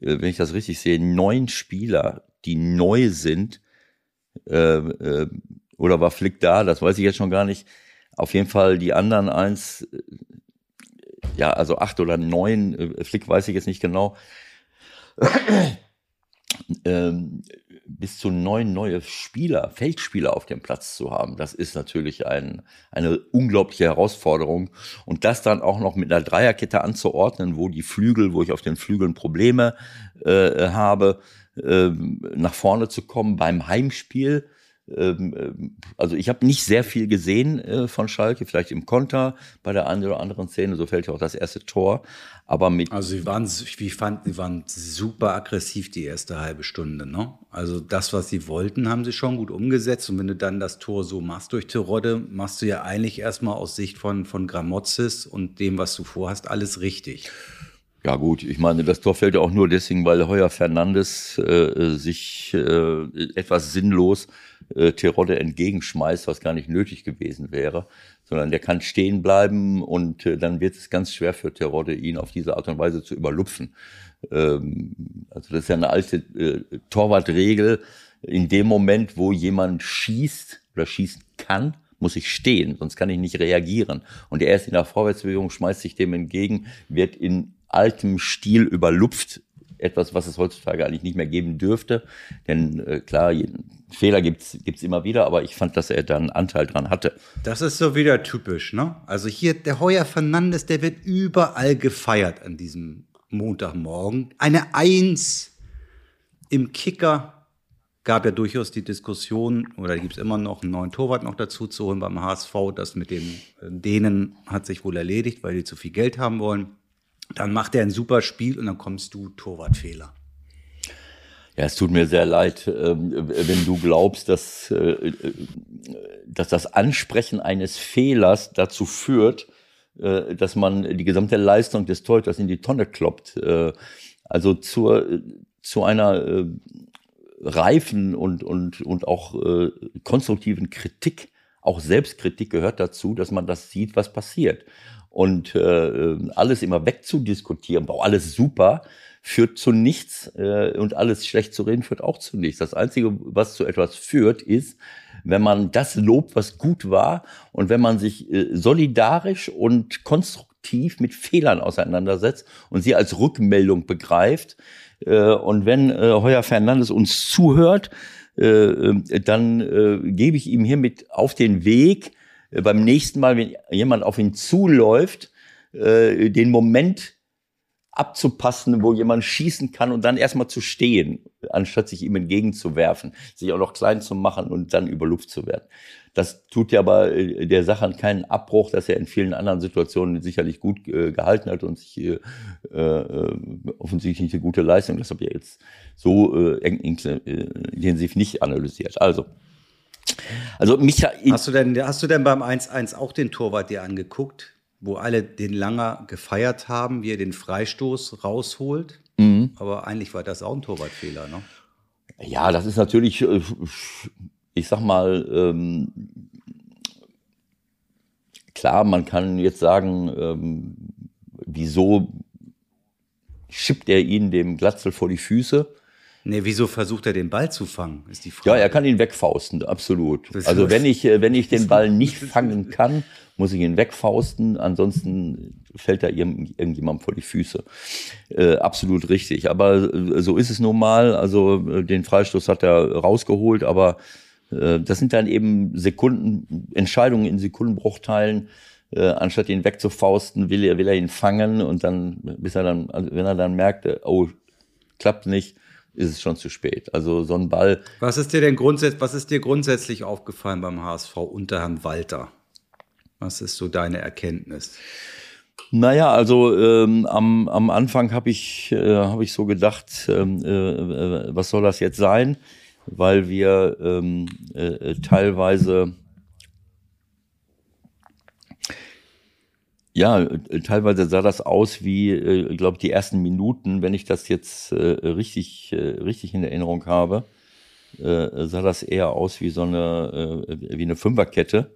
äh, 0.00 0.18
wenn 0.18 0.30
ich 0.30 0.38
das 0.38 0.54
richtig 0.54 0.80
sehe, 0.80 0.98
neun 0.98 1.48
Spieler, 1.48 2.24
die 2.46 2.56
neu 2.56 3.10
sind. 3.10 3.60
Äh, 4.48 4.78
äh, 4.78 5.28
oder 5.76 6.00
war 6.00 6.10
Flick 6.10 6.40
da? 6.40 6.64
Das 6.64 6.80
weiß 6.80 6.96
ich 6.96 7.04
jetzt 7.04 7.16
schon 7.16 7.28
gar 7.28 7.44
nicht 7.44 7.66
auf 8.18 8.34
jeden 8.34 8.48
Fall 8.48 8.78
die 8.78 8.92
anderen 8.92 9.28
eins, 9.28 9.82
äh, 9.92 10.02
ja, 11.36 11.50
also 11.50 11.78
acht 11.78 12.00
oder 12.00 12.16
neun, 12.16 12.74
äh, 12.74 13.04
Flick 13.04 13.28
weiß 13.28 13.48
ich 13.48 13.54
jetzt 13.54 13.66
nicht 13.66 13.80
genau, 13.80 14.16
ähm, 16.84 17.42
bis 17.86 18.18
zu 18.18 18.30
neun 18.30 18.72
neue 18.72 19.00
Spieler, 19.00 19.70
Feldspieler 19.70 20.36
auf 20.36 20.46
dem 20.46 20.60
Platz 20.60 20.96
zu 20.96 21.10
haben, 21.10 21.36
das 21.36 21.54
ist 21.54 21.74
natürlich 21.74 22.26
ein, 22.26 22.62
eine 22.90 23.18
unglaubliche 23.18 23.84
Herausforderung. 23.84 24.70
Und 25.06 25.24
das 25.24 25.42
dann 25.42 25.62
auch 25.62 25.80
noch 25.80 25.96
mit 25.96 26.12
einer 26.12 26.22
Dreierkette 26.22 26.82
anzuordnen, 26.82 27.56
wo 27.56 27.68
die 27.68 27.82
Flügel, 27.82 28.34
wo 28.34 28.42
ich 28.42 28.52
auf 28.52 28.60
den 28.60 28.76
Flügeln 28.76 29.14
Probleme 29.14 29.74
äh, 30.24 30.68
habe, 30.68 31.20
äh, 31.56 31.88
nach 31.88 32.54
vorne 32.54 32.88
zu 32.88 33.06
kommen 33.06 33.36
beim 33.36 33.66
Heimspiel 33.66 34.48
also 35.96 36.16
ich 36.16 36.28
habe 36.28 36.46
nicht 36.46 36.64
sehr 36.64 36.84
viel 36.84 37.06
gesehen 37.06 37.58
äh, 37.58 37.88
von 37.88 38.08
Schalke, 38.08 38.46
vielleicht 38.46 38.70
im 38.70 38.86
Konter 38.86 39.34
bei 39.62 39.72
der 39.72 39.86
einen 39.86 40.04
oder 40.04 40.20
anderen 40.20 40.48
Szene, 40.48 40.76
so 40.76 40.86
fällt 40.86 41.06
ja 41.06 41.12
auch 41.12 41.18
das 41.18 41.34
erste 41.34 41.60
Tor. 41.60 42.02
Aber 42.46 42.70
mit 42.70 42.90
also 42.90 43.10
sie 43.10 43.26
waren, 43.26 43.46
wie 43.46 43.90
fand, 43.90 44.24
sie 44.24 44.38
waren 44.38 44.64
super 44.66 45.34
aggressiv 45.34 45.90
die 45.90 46.04
erste 46.04 46.40
halbe 46.40 46.64
Stunde. 46.64 47.04
Ne? 47.04 47.34
Also 47.50 47.78
das, 47.78 48.14
was 48.14 48.30
sie 48.30 48.48
wollten, 48.48 48.88
haben 48.88 49.04
sie 49.04 49.12
schon 49.12 49.36
gut 49.36 49.50
umgesetzt. 49.50 50.08
Und 50.08 50.18
wenn 50.18 50.28
du 50.28 50.36
dann 50.36 50.58
das 50.58 50.78
Tor 50.78 51.04
so 51.04 51.20
machst 51.20 51.52
durch 51.52 51.66
Terodde, 51.66 52.16
machst 52.16 52.62
du 52.62 52.66
ja 52.66 52.82
eigentlich 52.82 53.18
erstmal 53.18 53.54
aus 53.54 53.76
Sicht 53.76 53.98
von, 53.98 54.24
von 54.24 54.46
Gramozis 54.46 55.26
und 55.26 55.60
dem, 55.60 55.76
was 55.76 55.94
du 55.94 56.04
vorhast, 56.04 56.50
alles 56.50 56.80
richtig. 56.80 57.30
Ja 58.06 58.16
gut, 58.16 58.42
ich 58.42 58.58
meine, 58.58 58.84
das 58.84 59.00
Tor 59.00 59.14
fällt 59.14 59.34
ja 59.34 59.40
auch 59.40 59.50
nur 59.50 59.68
deswegen, 59.68 60.04
weil 60.06 60.26
Heuer 60.26 60.48
Fernandes 60.48 61.36
äh, 61.36 61.96
sich 61.96 62.54
äh, 62.54 63.02
etwas 63.34 63.72
sinnlos 63.74 64.28
äh, 64.74 64.92
Terodde 64.92 65.38
entgegenschmeißt, 65.38 66.26
was 66.26 66.40
gar 66.40 66.54
nicht 66.54 66.68
nötig 66.68 67.04
gewesen 67.04 67.50
wäre, 67.52 67.86
sondern 68.24 68.50
der 68.50 68.60
kann 68.60 68.80
stehen 68.80 69.22
bleiben 69.22 69.82
und 69.82 70.26
äh, 70.26 70.36
dann 70.36 70.60
wird 70.60 70.76
es 70.76 70.90
ganz 70.90 71.12
schwer 71.12 71.34
für 71.34 71.52
Terodde, 71.52 71.94
ihn 71.94 72.18
auf 72.18 72.32
diese 72.32 72.56
Art 72.56 72.68
und 72.68 72.78
Weise 72.78 73.02
zu 73.02 73.14
überlupfen. 73.14 73.74
Ähm, 74.30 74.94
also 75.30 75.50
das 75.50 75.64
ist 75.64 75.68
ja 75.68 75.76
eine 75.76 75.90
alte 75.90 76.16
äh, 76.16 76.78
Torwartregel. 76.90 77.80
In 78.22 78.48
dem 78.48 78.66
Moment, 78.66 79.16
wo 79.16 79.32
jemand 79.32 79.82
schießt 79.82 80.60
oder 80.74 80.86
schießen 80.86 81.22
kann, 81.36 81.76
muss 82.00 82.16
ich 82.16 82.30
stehen, 82.30 82.76
sonst 82.76 82.96
kann 82.96 83.10
ich 83.10 83.18
nicht 83.18 83.38
reagieren. 83.40 84.02
Und 84.28 84.42
er 84.42 84.54
ist 84.54 84.66
in 84.66 84.74
der 84.74 84.84
Vorwärtsbewegung, 84.84 85.50
schmeißt 85.50 85.80
sich 85.80 85.94
dem 85.94 86.14
entgegen, 86.14 86.66
wird 86.88 87.16
in 87.16 87.54
altem 87.68 88.18
Stil 88.18 88.62
überlupft. 88.62 89.42
Etwas, 89.78 90.14
was 90.14 90.26
es 90.26 90.38
heutzutage 90.38 90.84
eigentlich 90.84 91.02
nicht 91.02 91.16
mehr 91.16 91.26
geben 91.26 91.58
dürfte. 91.58 92.04
Denn 92.46 92.80
äh, 92.80 93.00
klar, 93.00 93.32
Fehler 93.90 94.20
gibt's 94.22 94.58
gibt's 94.64 94.82
immer 94.82 95.04
wieder, 95.04 95.26
aber 95.26 95.42
ich 95.42 95.54
fand, 95.54 95.76
dass 95.76 95.90
er 95.90 96.02
da 96.02 96.16
einen 96.16 96.30
Anteil 96.30 96.66
dran 96.66 96.90
hatte. 96.90 97.14
Das 97.42 97.62
ist 97.62 97.78
so 97.78 97.94
wieder 97.94 98.22
typisch, 98.22 98.72
ne? 98.72 98.96
Also 99.06 99.28
hier, 99.28 99.54
der 99.54 99.80
Heuer 99.80 100.04
Fernandes, 100.04 100.66
der 100.66 100.82
wird 100.82 101.04
überall 101.04 101.76
gefeiert 101.76 102.42
an 102.42 102.56
diesem 102.56 103.06
Montagmorgen. 103.30 104.34
Eine 104.38 104.74
Eins 104.74 105.52
im 106.50 106.72
Kicker 106.72 107.46
gab 108.08 108.24
ja 108.24 108.30
durchaus 108.30 108.70
die 108.70 108.82
Diskussion, 108.82 109.68
oder 109.76 109.98
gibt 109.98 110.14
es 110.14 110.18
immer 110.18 110.38
noch 110.38 110.62
einen 110.62 110.72
neuen 110.72 110.90
Torwart 110.90 111.22
noch 111.22 111.34
dazu 111.34 111.66
zu 111.66 111.84
holen 111.84 112.00
beim 112.00 112.18
HSV. 112.20 112.54
Das 112.74 112.96
mit 112.96 113.10
den 113.10 113.22
äh, 113.60 113.70
Dänen 113.70 114.36
hat 114.46 114.64
sich 114.64 114.82
wohl 114.82 114.96
erledigt, 114.96 115.42
weil 115.42 115.54
die 115.54 115.64
zu 115.64 115.76
viel 115.76 115.90
Geld 115.90 116.16
haben 116.16 116.38
wollen. 116.38 116.77
Dann 117.34 117.52
macht 117.52 117.74
er 117.74 117.82
ein 117.82 117.90
super 117.90 118.22
Spiel 118.22 118.58
und 118.58 118.66
dann 118.66 118.78
kommst 118.78 119.14
du 119.14 119.28
Torwartfehler. 119.30 120.14
Ja, 121.58 121.64
es 121.64 121.74
tut 121.74 121.90
mir 121.90 122.06
sehr 122.06 122.24
leid, 122.24 122.68
ähm, 122.68 123.12
wenn 123.28 123.64
du 123.64 123.76
glaubst, 123.78 124.28
dass, 124.28 124.70
äh, 124.70 125.12
dass 126.24 126.48
das 126.48 126.66
Ansprechen 126.66 127.40
eines 127.40 127.76
Fehlers 127.76 128.52
dazu 128.52 128.86
führt, 128.86 129.48
äh, 129.98 130.36
dass 130.36 130.54
man 130.54 130.96
die 130.96 131.04
gesamte 131.04 131.36
Leistung 131.36 131.84
des 131.84 132.04
Torhüters 132.04 132.38
in 132.38 132.46
die 132.46 132.60
Tonne 132.60 132.86
kloppt. 132.86 133.38
Äh, 133.38 133.72
also 134.22 134.54
zur, 134.54 135.20
zu 135.60 135.82
einer 135.82 136.46
reifen 137.40 138.14
und, 138.14 138.44
und, 138.44 138.82
und 138.82 139.08
auch 139.08 139.34
konstruktiven 140.04 140.68
Kritik, 140.70 141.30
auch 141.62 141.80
Selbstkritik 141.80 142.50
gehört 142.50 142.78
dazu, 142.78 143.14
dass 143.14 143.30
man 143.30 143.46
das 143.46 143.70
sieht, 143.70 143.96
was 143.96 144.12
passiert. 144.12 144.64
Und 145.10 145.56
alles 145.56 146.62
immer 146.62 146.86
wegzudiskutieren, 146.86 147.86
boah, 147.86 148.04
alles 148.04 148.34
super, 148.34 148.82
führt 149.28 149.58
zu 149.58 149.72
nichts 149.72 150.32
äh, 150.36 150.76
und 150.78 150.94
alles 150.94 151.26
schlecht 151.26 151.52
zu 151.52 151.64
reden 151.64 151.82
führt 151.82 152.02
auch 152.02 152.18
zu 152.18 152.38
nichts. 152.38 152.60
Das 152.60 152.72
Einzige, 152.72 153.12
was 153.20 153.54
zu 153.54 153.66
etwas 153.66 153.94
führt, 153.94 154.40
ist, 154.40 154.78
wenn 155.24 155.42
man 155.42 155.70
das 155.70 155.96
lobt, 155.96 156.34
was 156.34 156.56
gut 156.56 156.88
war 156.88 157.24
und 157.52 157.68
wenn 157.68 157.80
man 157.80 157.98
sich 157.98 158.32
äh, 158.32 158.48
solidarisch 158.52 159.50
und 159.50 160.04
konstruktiv 160.04 161.00
mit 161.00 161.12
Fehlern 161.14 161.60
auseinandersetzt 161.60 162.46
und 162.70 162.82
sie 162.82 162.94
als 162.94 163.18
Rückmeldung 163.18 163.86
begreift. 163.86 164.56
Äh, 165.04 165.32
und 165.32 165.66
wenn 165.66 165.90
äh, 165.90 166.12
Heuer 166.12 166.42
Fernandes 166.42 166.90
uns 166.90 167.28
zuhört, 167.28 167.90
äh, 168.38 168.46
äh, 168.46 169.20
dann 169.20 169.60
äh, 169.60 170.10
gebe 170.12 170.36
ich 170.36 170.46
ihm 170.46 170.64
hiermit 170.64 171.10
auf 171.10 171.34
den 171.34 171.64
Weg, 171.64 172.06
äh, 172.06 172.17
beim 172.50 172.84
nächsten 172.84 173.20
Mal, 173.20 173.36
wenn 173.36 173.56
jemand 173.70 174.02
auf 174.02 174.18
ihn 174.18 174.34
zuläuft, 174.34 175.30
äh, 175.72 176.30
den 176.30 176.50
Moment 176.50 177.18
abzupassen, 177.98 178.80
wo 178.82 178.92
jemand 178.92 179.24
schießen 179.24 179.72
kann 179.72 179.90
und 179.90 180.04
dann 180.04 180.16
erstmal 180.16 180.46
zu 180.46 180.60
stehen, 180.60 181.24
anstatt 181.50 181.88
sich 181.88 182.02
ihm 182.02 182.14
entgegenzuwerfen, 182.14 183.12
sich 183.34 183.52
auch 183.52 183.58
noch 183.58 183.72
klein 183.72 184.00
zu 184.00 184.14
machen 184.14 184.46
und 184.46 184.72
dann 184.72 184.86
über 184.86 185.06
Luft 185.06 185.30
zu 185.30 185.46
werden. 185.46 185.64
Das 186.14 186.46
tut 186.46 186.72
ja 186.72 186.80
aber 186.80 187.12
äh, 187.12 187.46
der 187.46 187.64
Sache 187.64 187.92
keinen 187.98 188.24
Abbruch, 188.24 188.70
dass 188.70 188.88
er 188.88 188.96
in 188.96 189.06
vielen 189.06 189.34
anderen 189.34 189.60
Situationen 189.60 190.22
sicherlich 190.22 190.60
gut 190.60 190.86
äh, 190.86 191.12
gehalten 191.12 191.50
hat 191.50 191.64
und 191.64 191.78
sich 191.78 191.98
äh, 191.98 192.18
äh, 192.72 193.36
offensichtlich 193.78 194.32
eine 194.32 194.42
gute 194.42 194.62
Leistung. 194.62 194.96
Das 194.96 195.10
habe 195.10 195.24
ich 195.24 195.32
jetzt 195.32 195.60
so 195.96 196.36
äh, 196.36 196.58
intensiv 196.58 198.14
nicht 198.16 198.42
analysiert. 198.42 199.00
Also 199.00 199.26
also 200.58 200.76
Michael. 200.76 201.32
Hast 201.32 201.46
du 201.46 201.52
denn, 201.52 201.80
hast 201.82 202.02
du 202.02 202.06
denn 202.06 202.24
beim 202.24 202.42
1-1 202.42 202.94
auch 202.94 203.12
den 203.12 203.30
Torwart 203.30 203.70
dir 203.70 203.82
angeguckt? 203.82 204.52
wo 204.80 204.94
alle 204.94 205.22
den 205.22 205.52
Langer 205.52 206.04
gefeiert 206.06 206.68
haben, 206.68 207.02
wie 207.02 207.10
er 207.10 207.16
den 207.16 207.32
Freistoß 207.32 208.22
rausholt. 208.24 209.00
Mhm. 209.18 209.50
Aber 209.56 209.86
eigentlich 209.86 210.14
war 210.14 210.22
das 210.22 210.42
auch 210.42 210.54
ein 210.54 210.62
Torwartfehler, 210.62 211.26
ne? 211.28 211.42
Ja, 212.20 212.52
das 212.52 212.66
ist 212.66 212.76
natürlich, 212.76 213.22
äh, 213.22 213.40
ich 214.54 214.68
sag 214.68 214.80
mal, 214.80 215.26
ähm, 215.30 215.92
klar, 218.54 218.84
man 218.84 219.04
kann 219.04 219.38
jetzt 219.38 219.58
sagen, 219.58 220.12
ähm, 220.16 220.76
wieso 221.46 222.08
schippt 223.48 223.88
er 223.88 224.00
ihn 224.00 224.30
dem 224.30 224.56
Glatzel 224.56 224.92
vor 224.92 225.08
die 225.08 225.16
Füße? 225.16 225.74
Nee, 226.28 226.40
wieso 226.44 226.66
versucht 226.66 227.06
er 227.06 227.14
den 227.14 227.30
Ball 227.30 227.50
zu 227.50 227.64
fangen, 227.64 228.04
ist 228.10 228.24
die 228.26 228.30
Frage. 228.30 228.50
Ja, 228.50 228.56
er 228.56 228.68
kann 228.68 228.84
ihn 228.84 228.98
wegfausten, 228.98 229.62
absolut. 229.62 230.28
Das 230.34 230.46
Also 230.46 230.68
wenn 230.68 230.84
ich, 230.84 231.04
äh, 231.06 231.22
wenn 231.22 231.34
ich 231.34 231.48
den 231.54 231.66
Ball 231.68 231.88
nicht 231.90 232.16
fangen 232.18 232.68
kann, 232.68 233.02
muss 233.38 233.52
ich 233.54 233.60
ihn 233.60 233.76
wegfausten, 233.78 234.58
ansonsten 234.58 235.62
fällt 235.74 236.02
er 236.02 236.10
irgend- 236.10 236.50
irgendjemandem 236.58 237.02
vor 237.02 237.14
die 237.14 237.22
Füße. 237.22 237.64
Äh, 238.28 238.56
absolut 238.56 239.08
richtig. 239.08 239.48
Aber 239.48 239.92
äh, 239.94 240.20
so 240.20 240.36
ist 240.36 240.50
es 240.50 240.58
nun 240.60 240.78
mal. 240.78 241.14
Also 241.14 241.64
äh, 241.66 241.82
den 241.84 242.04
Freistoß 242.04 242.48
hat 242.48 242.62
er 242.62 242.92
rausgeholt, 242.96 243.62
aber 243.64 243.96
äh, 244.50 244.80
das 244.80 244.98
sind 244.98 245.14
dann 245.14 245.28
eben 245.28 245.78
Sekunden, 245.78 246.68
Entscheidungen 246.74 247.24
in 247.24 247.38
Sekundenbruchteilen. 247.38 248.48
Äh, 248.90 249.02
anstatt 249.06 249.48
ihn 249.48 249.64
wegzufausten, 249.64 250.50
will 250.50 250.62
er, 250.64 250.76
will 250.76 250.88
er 250.88 250.94
ihn 250.94 251.08
fangen 251.08 251.62
und 251.62 251.84
dann, 251.84 252.18
bis 252.38 252.54
er 252.54 252.64
dann, 252.64 252.90
also 252.90 253.08
wenn 253.12 253.24
er 253.24 253.34
dann 253.34 253.54
merkt, 253.54 253.86
oh, 254.04 254.28
klappt 254.98 255.26
nicht, 255.26 255.56
ist 255.98 256.10
es 256.10 256.20
schon 256.20 256.36
zu 256.36 256.48
spät. 256.48 256.94
Also 256.94 257.24
so 257.24 257.34
ein 257.34 257.48
Ball, 257.48 257.82
Was 258.00 258.18
ist 258.18 258.32
dir 258.32 258.40
denn 258.40 258.54
grundsätzlich, 258.54 259.00
was 259.00 259.14
ist 259.14 259.30
dir 259.30 259.40
grundsätzlich 259.40 260.04
aufgefallen 260.04 260.60
beim 260.60 260.82
HSV 260.82 261.16
unter 261.16 261.58
Herrn 261.58 261.82
Walter? 261.82 262.28
Was 263.18 263.40
ist 263.40 263.56
so 263.56 263.66
deine 263.66 263.98
Erkenntnis? 263.98 264.78
Naja, 265.72 266.12
also 266.12 266.56
ähm, 266.56 267.04
am, 267.06 267.48
am 267.48 267.70
Anfang 267.70 268.12
habe 268.12 268.30
ich, 268.30 268.70
äh, 268.70 268.94
hab 268.94 269.20
ich 269.20 269.32
so 269.32 269.44
gedacht, 269.44 270.08
ähm, 270.08 270.42
äh, 270.44 270.48
äh, 270.48 271.34
was 271.34 271.50
soll 271.50 271.62
das 271.62 271.80
jetzt 271.80 271.98
sein? 271.98 272.36
Weil 272.86 273.28
wir 273.28 273.76
ähm, 273.80 274.26
äh, 274.54 274.94
teilweise, 274.94 275.94
ja, 279.98 280.22
äh, 280.22 280.60
teilweise 280.60 281.06
sah 281.06 281.22
das 281.22 281.40
aus 281.40 281.84
wie, 281.84 282.10
äh, 282.10 282.52
ich 282.52 282.56
glaube, 282.56 282.78
die 282.78 282.90
ersten 282.90 283.20
Minuten, 283.20 283.82
wenn 283.82 283.94
ich 283.94 284.04
das 284.04 284.28
jetzt 284.28 284.72
äh, 284.72 284.76
richtig, 284.76 285.74
richtig 285.74 286.34
in 286.34 286.44
Erinnerung 286.44 286.86
habe, 286.86 287.24
sah 287.98 288.62
das 288.62 288.82
eher 288.82 289.10
aus 289.10 289.40
wie 289.40 289.48
so 289.48 289.62
eine, 289.62 290.44
wie 290.46 290.82
eine 290.82 290.94
Fünferkette. 290.94 291.74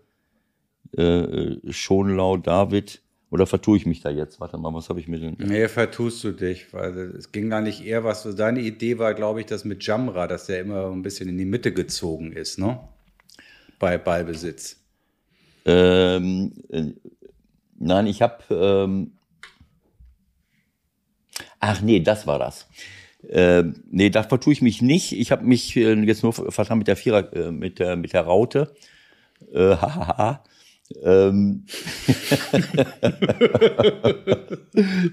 Schonlau, 1.71 2.37
David, 2.37 3.01
oder 3.31 3.47
vertue 3.47 3.79
ich 3.79 3.87
mich 3.87 4.03
da 4.03 4.11
jetzt? 4.11 4.39
Warte 4.39 4.59
mal, 4.59 4.75
was 4.75 4.91
habe 4.91 5.01
ich 5.01 5.09
mir 5.09 5.19
denn? 5.19 5.37
Nee, 5.39 5.69
vertust 5.69 6.23
du 6.23 6.33
dich, 6.33 6.73
weil 6.75 6.97
es 7.17 7.33
ging 7.33 7.49
da 7.49 7.63
nicht 7.63 7.83
eher 7.83 8.05
was. 8.05 8.23
Deine 8.37 8.61
Idee 8.61 8.99
war, 8.99 9.15
glaube 9.15 9.41
ich, 9.41 9.47
das 9.47 9.65
mit 9.65 9.85
Jamra, 9.85 10.27
dass 10.27 10.47
der 10.47 10.61
immer 10.61 10.91
ein 10.91 11.03
bisschen 11.03 11.31
in 11.31 11.39
die 11.39 11.47
Mitte 11.47 11.73
gezogen 11.73 12.33
ist, 12.33 12.59
ne? 12.59 12.79
Bei 13.79 13.97
Ballbesitz. 13.97 14.77
Ähm, 15.65 16.53
äh, 16.69 16.93
nein, 17.83 18.07
ich 18.07 18.23
habe. 18.23 18.43
Ähm, 18.51 19.13
ach 21.61 21.81
nee, 21.81 22.01
das 22.01 22.27
war 22.27 22.39
das. 22.39 22.69
Ähm, 23.29 23.85
nee, 23.91 24.11
da 24.11 24.23
vertue 24.23 24.53
ich 24.53 24.63
mich 24.63 24.83
nicht. 24.83 25.13
Ich 25.13 25.31
habe 25.31 25.45
mich 25.45 25.77
äh, 25.77 25.95
jetzt 25.95 26.23
nur 26.23 26.33
vertan 26.33 26.79
mit 26.79 26.89
der 26.89 26.97
Vierer, 26.97 27.33
äh, 27.33 27.53
mit 27.53 27.79
der 27.79 27.97
mit 27.97 28.13
der 28.13 28.23
Raute. 28.23 28.75
Äh, 29.53 29.77
hahaha. 29.81 30.45
ähm, 31.03 31.67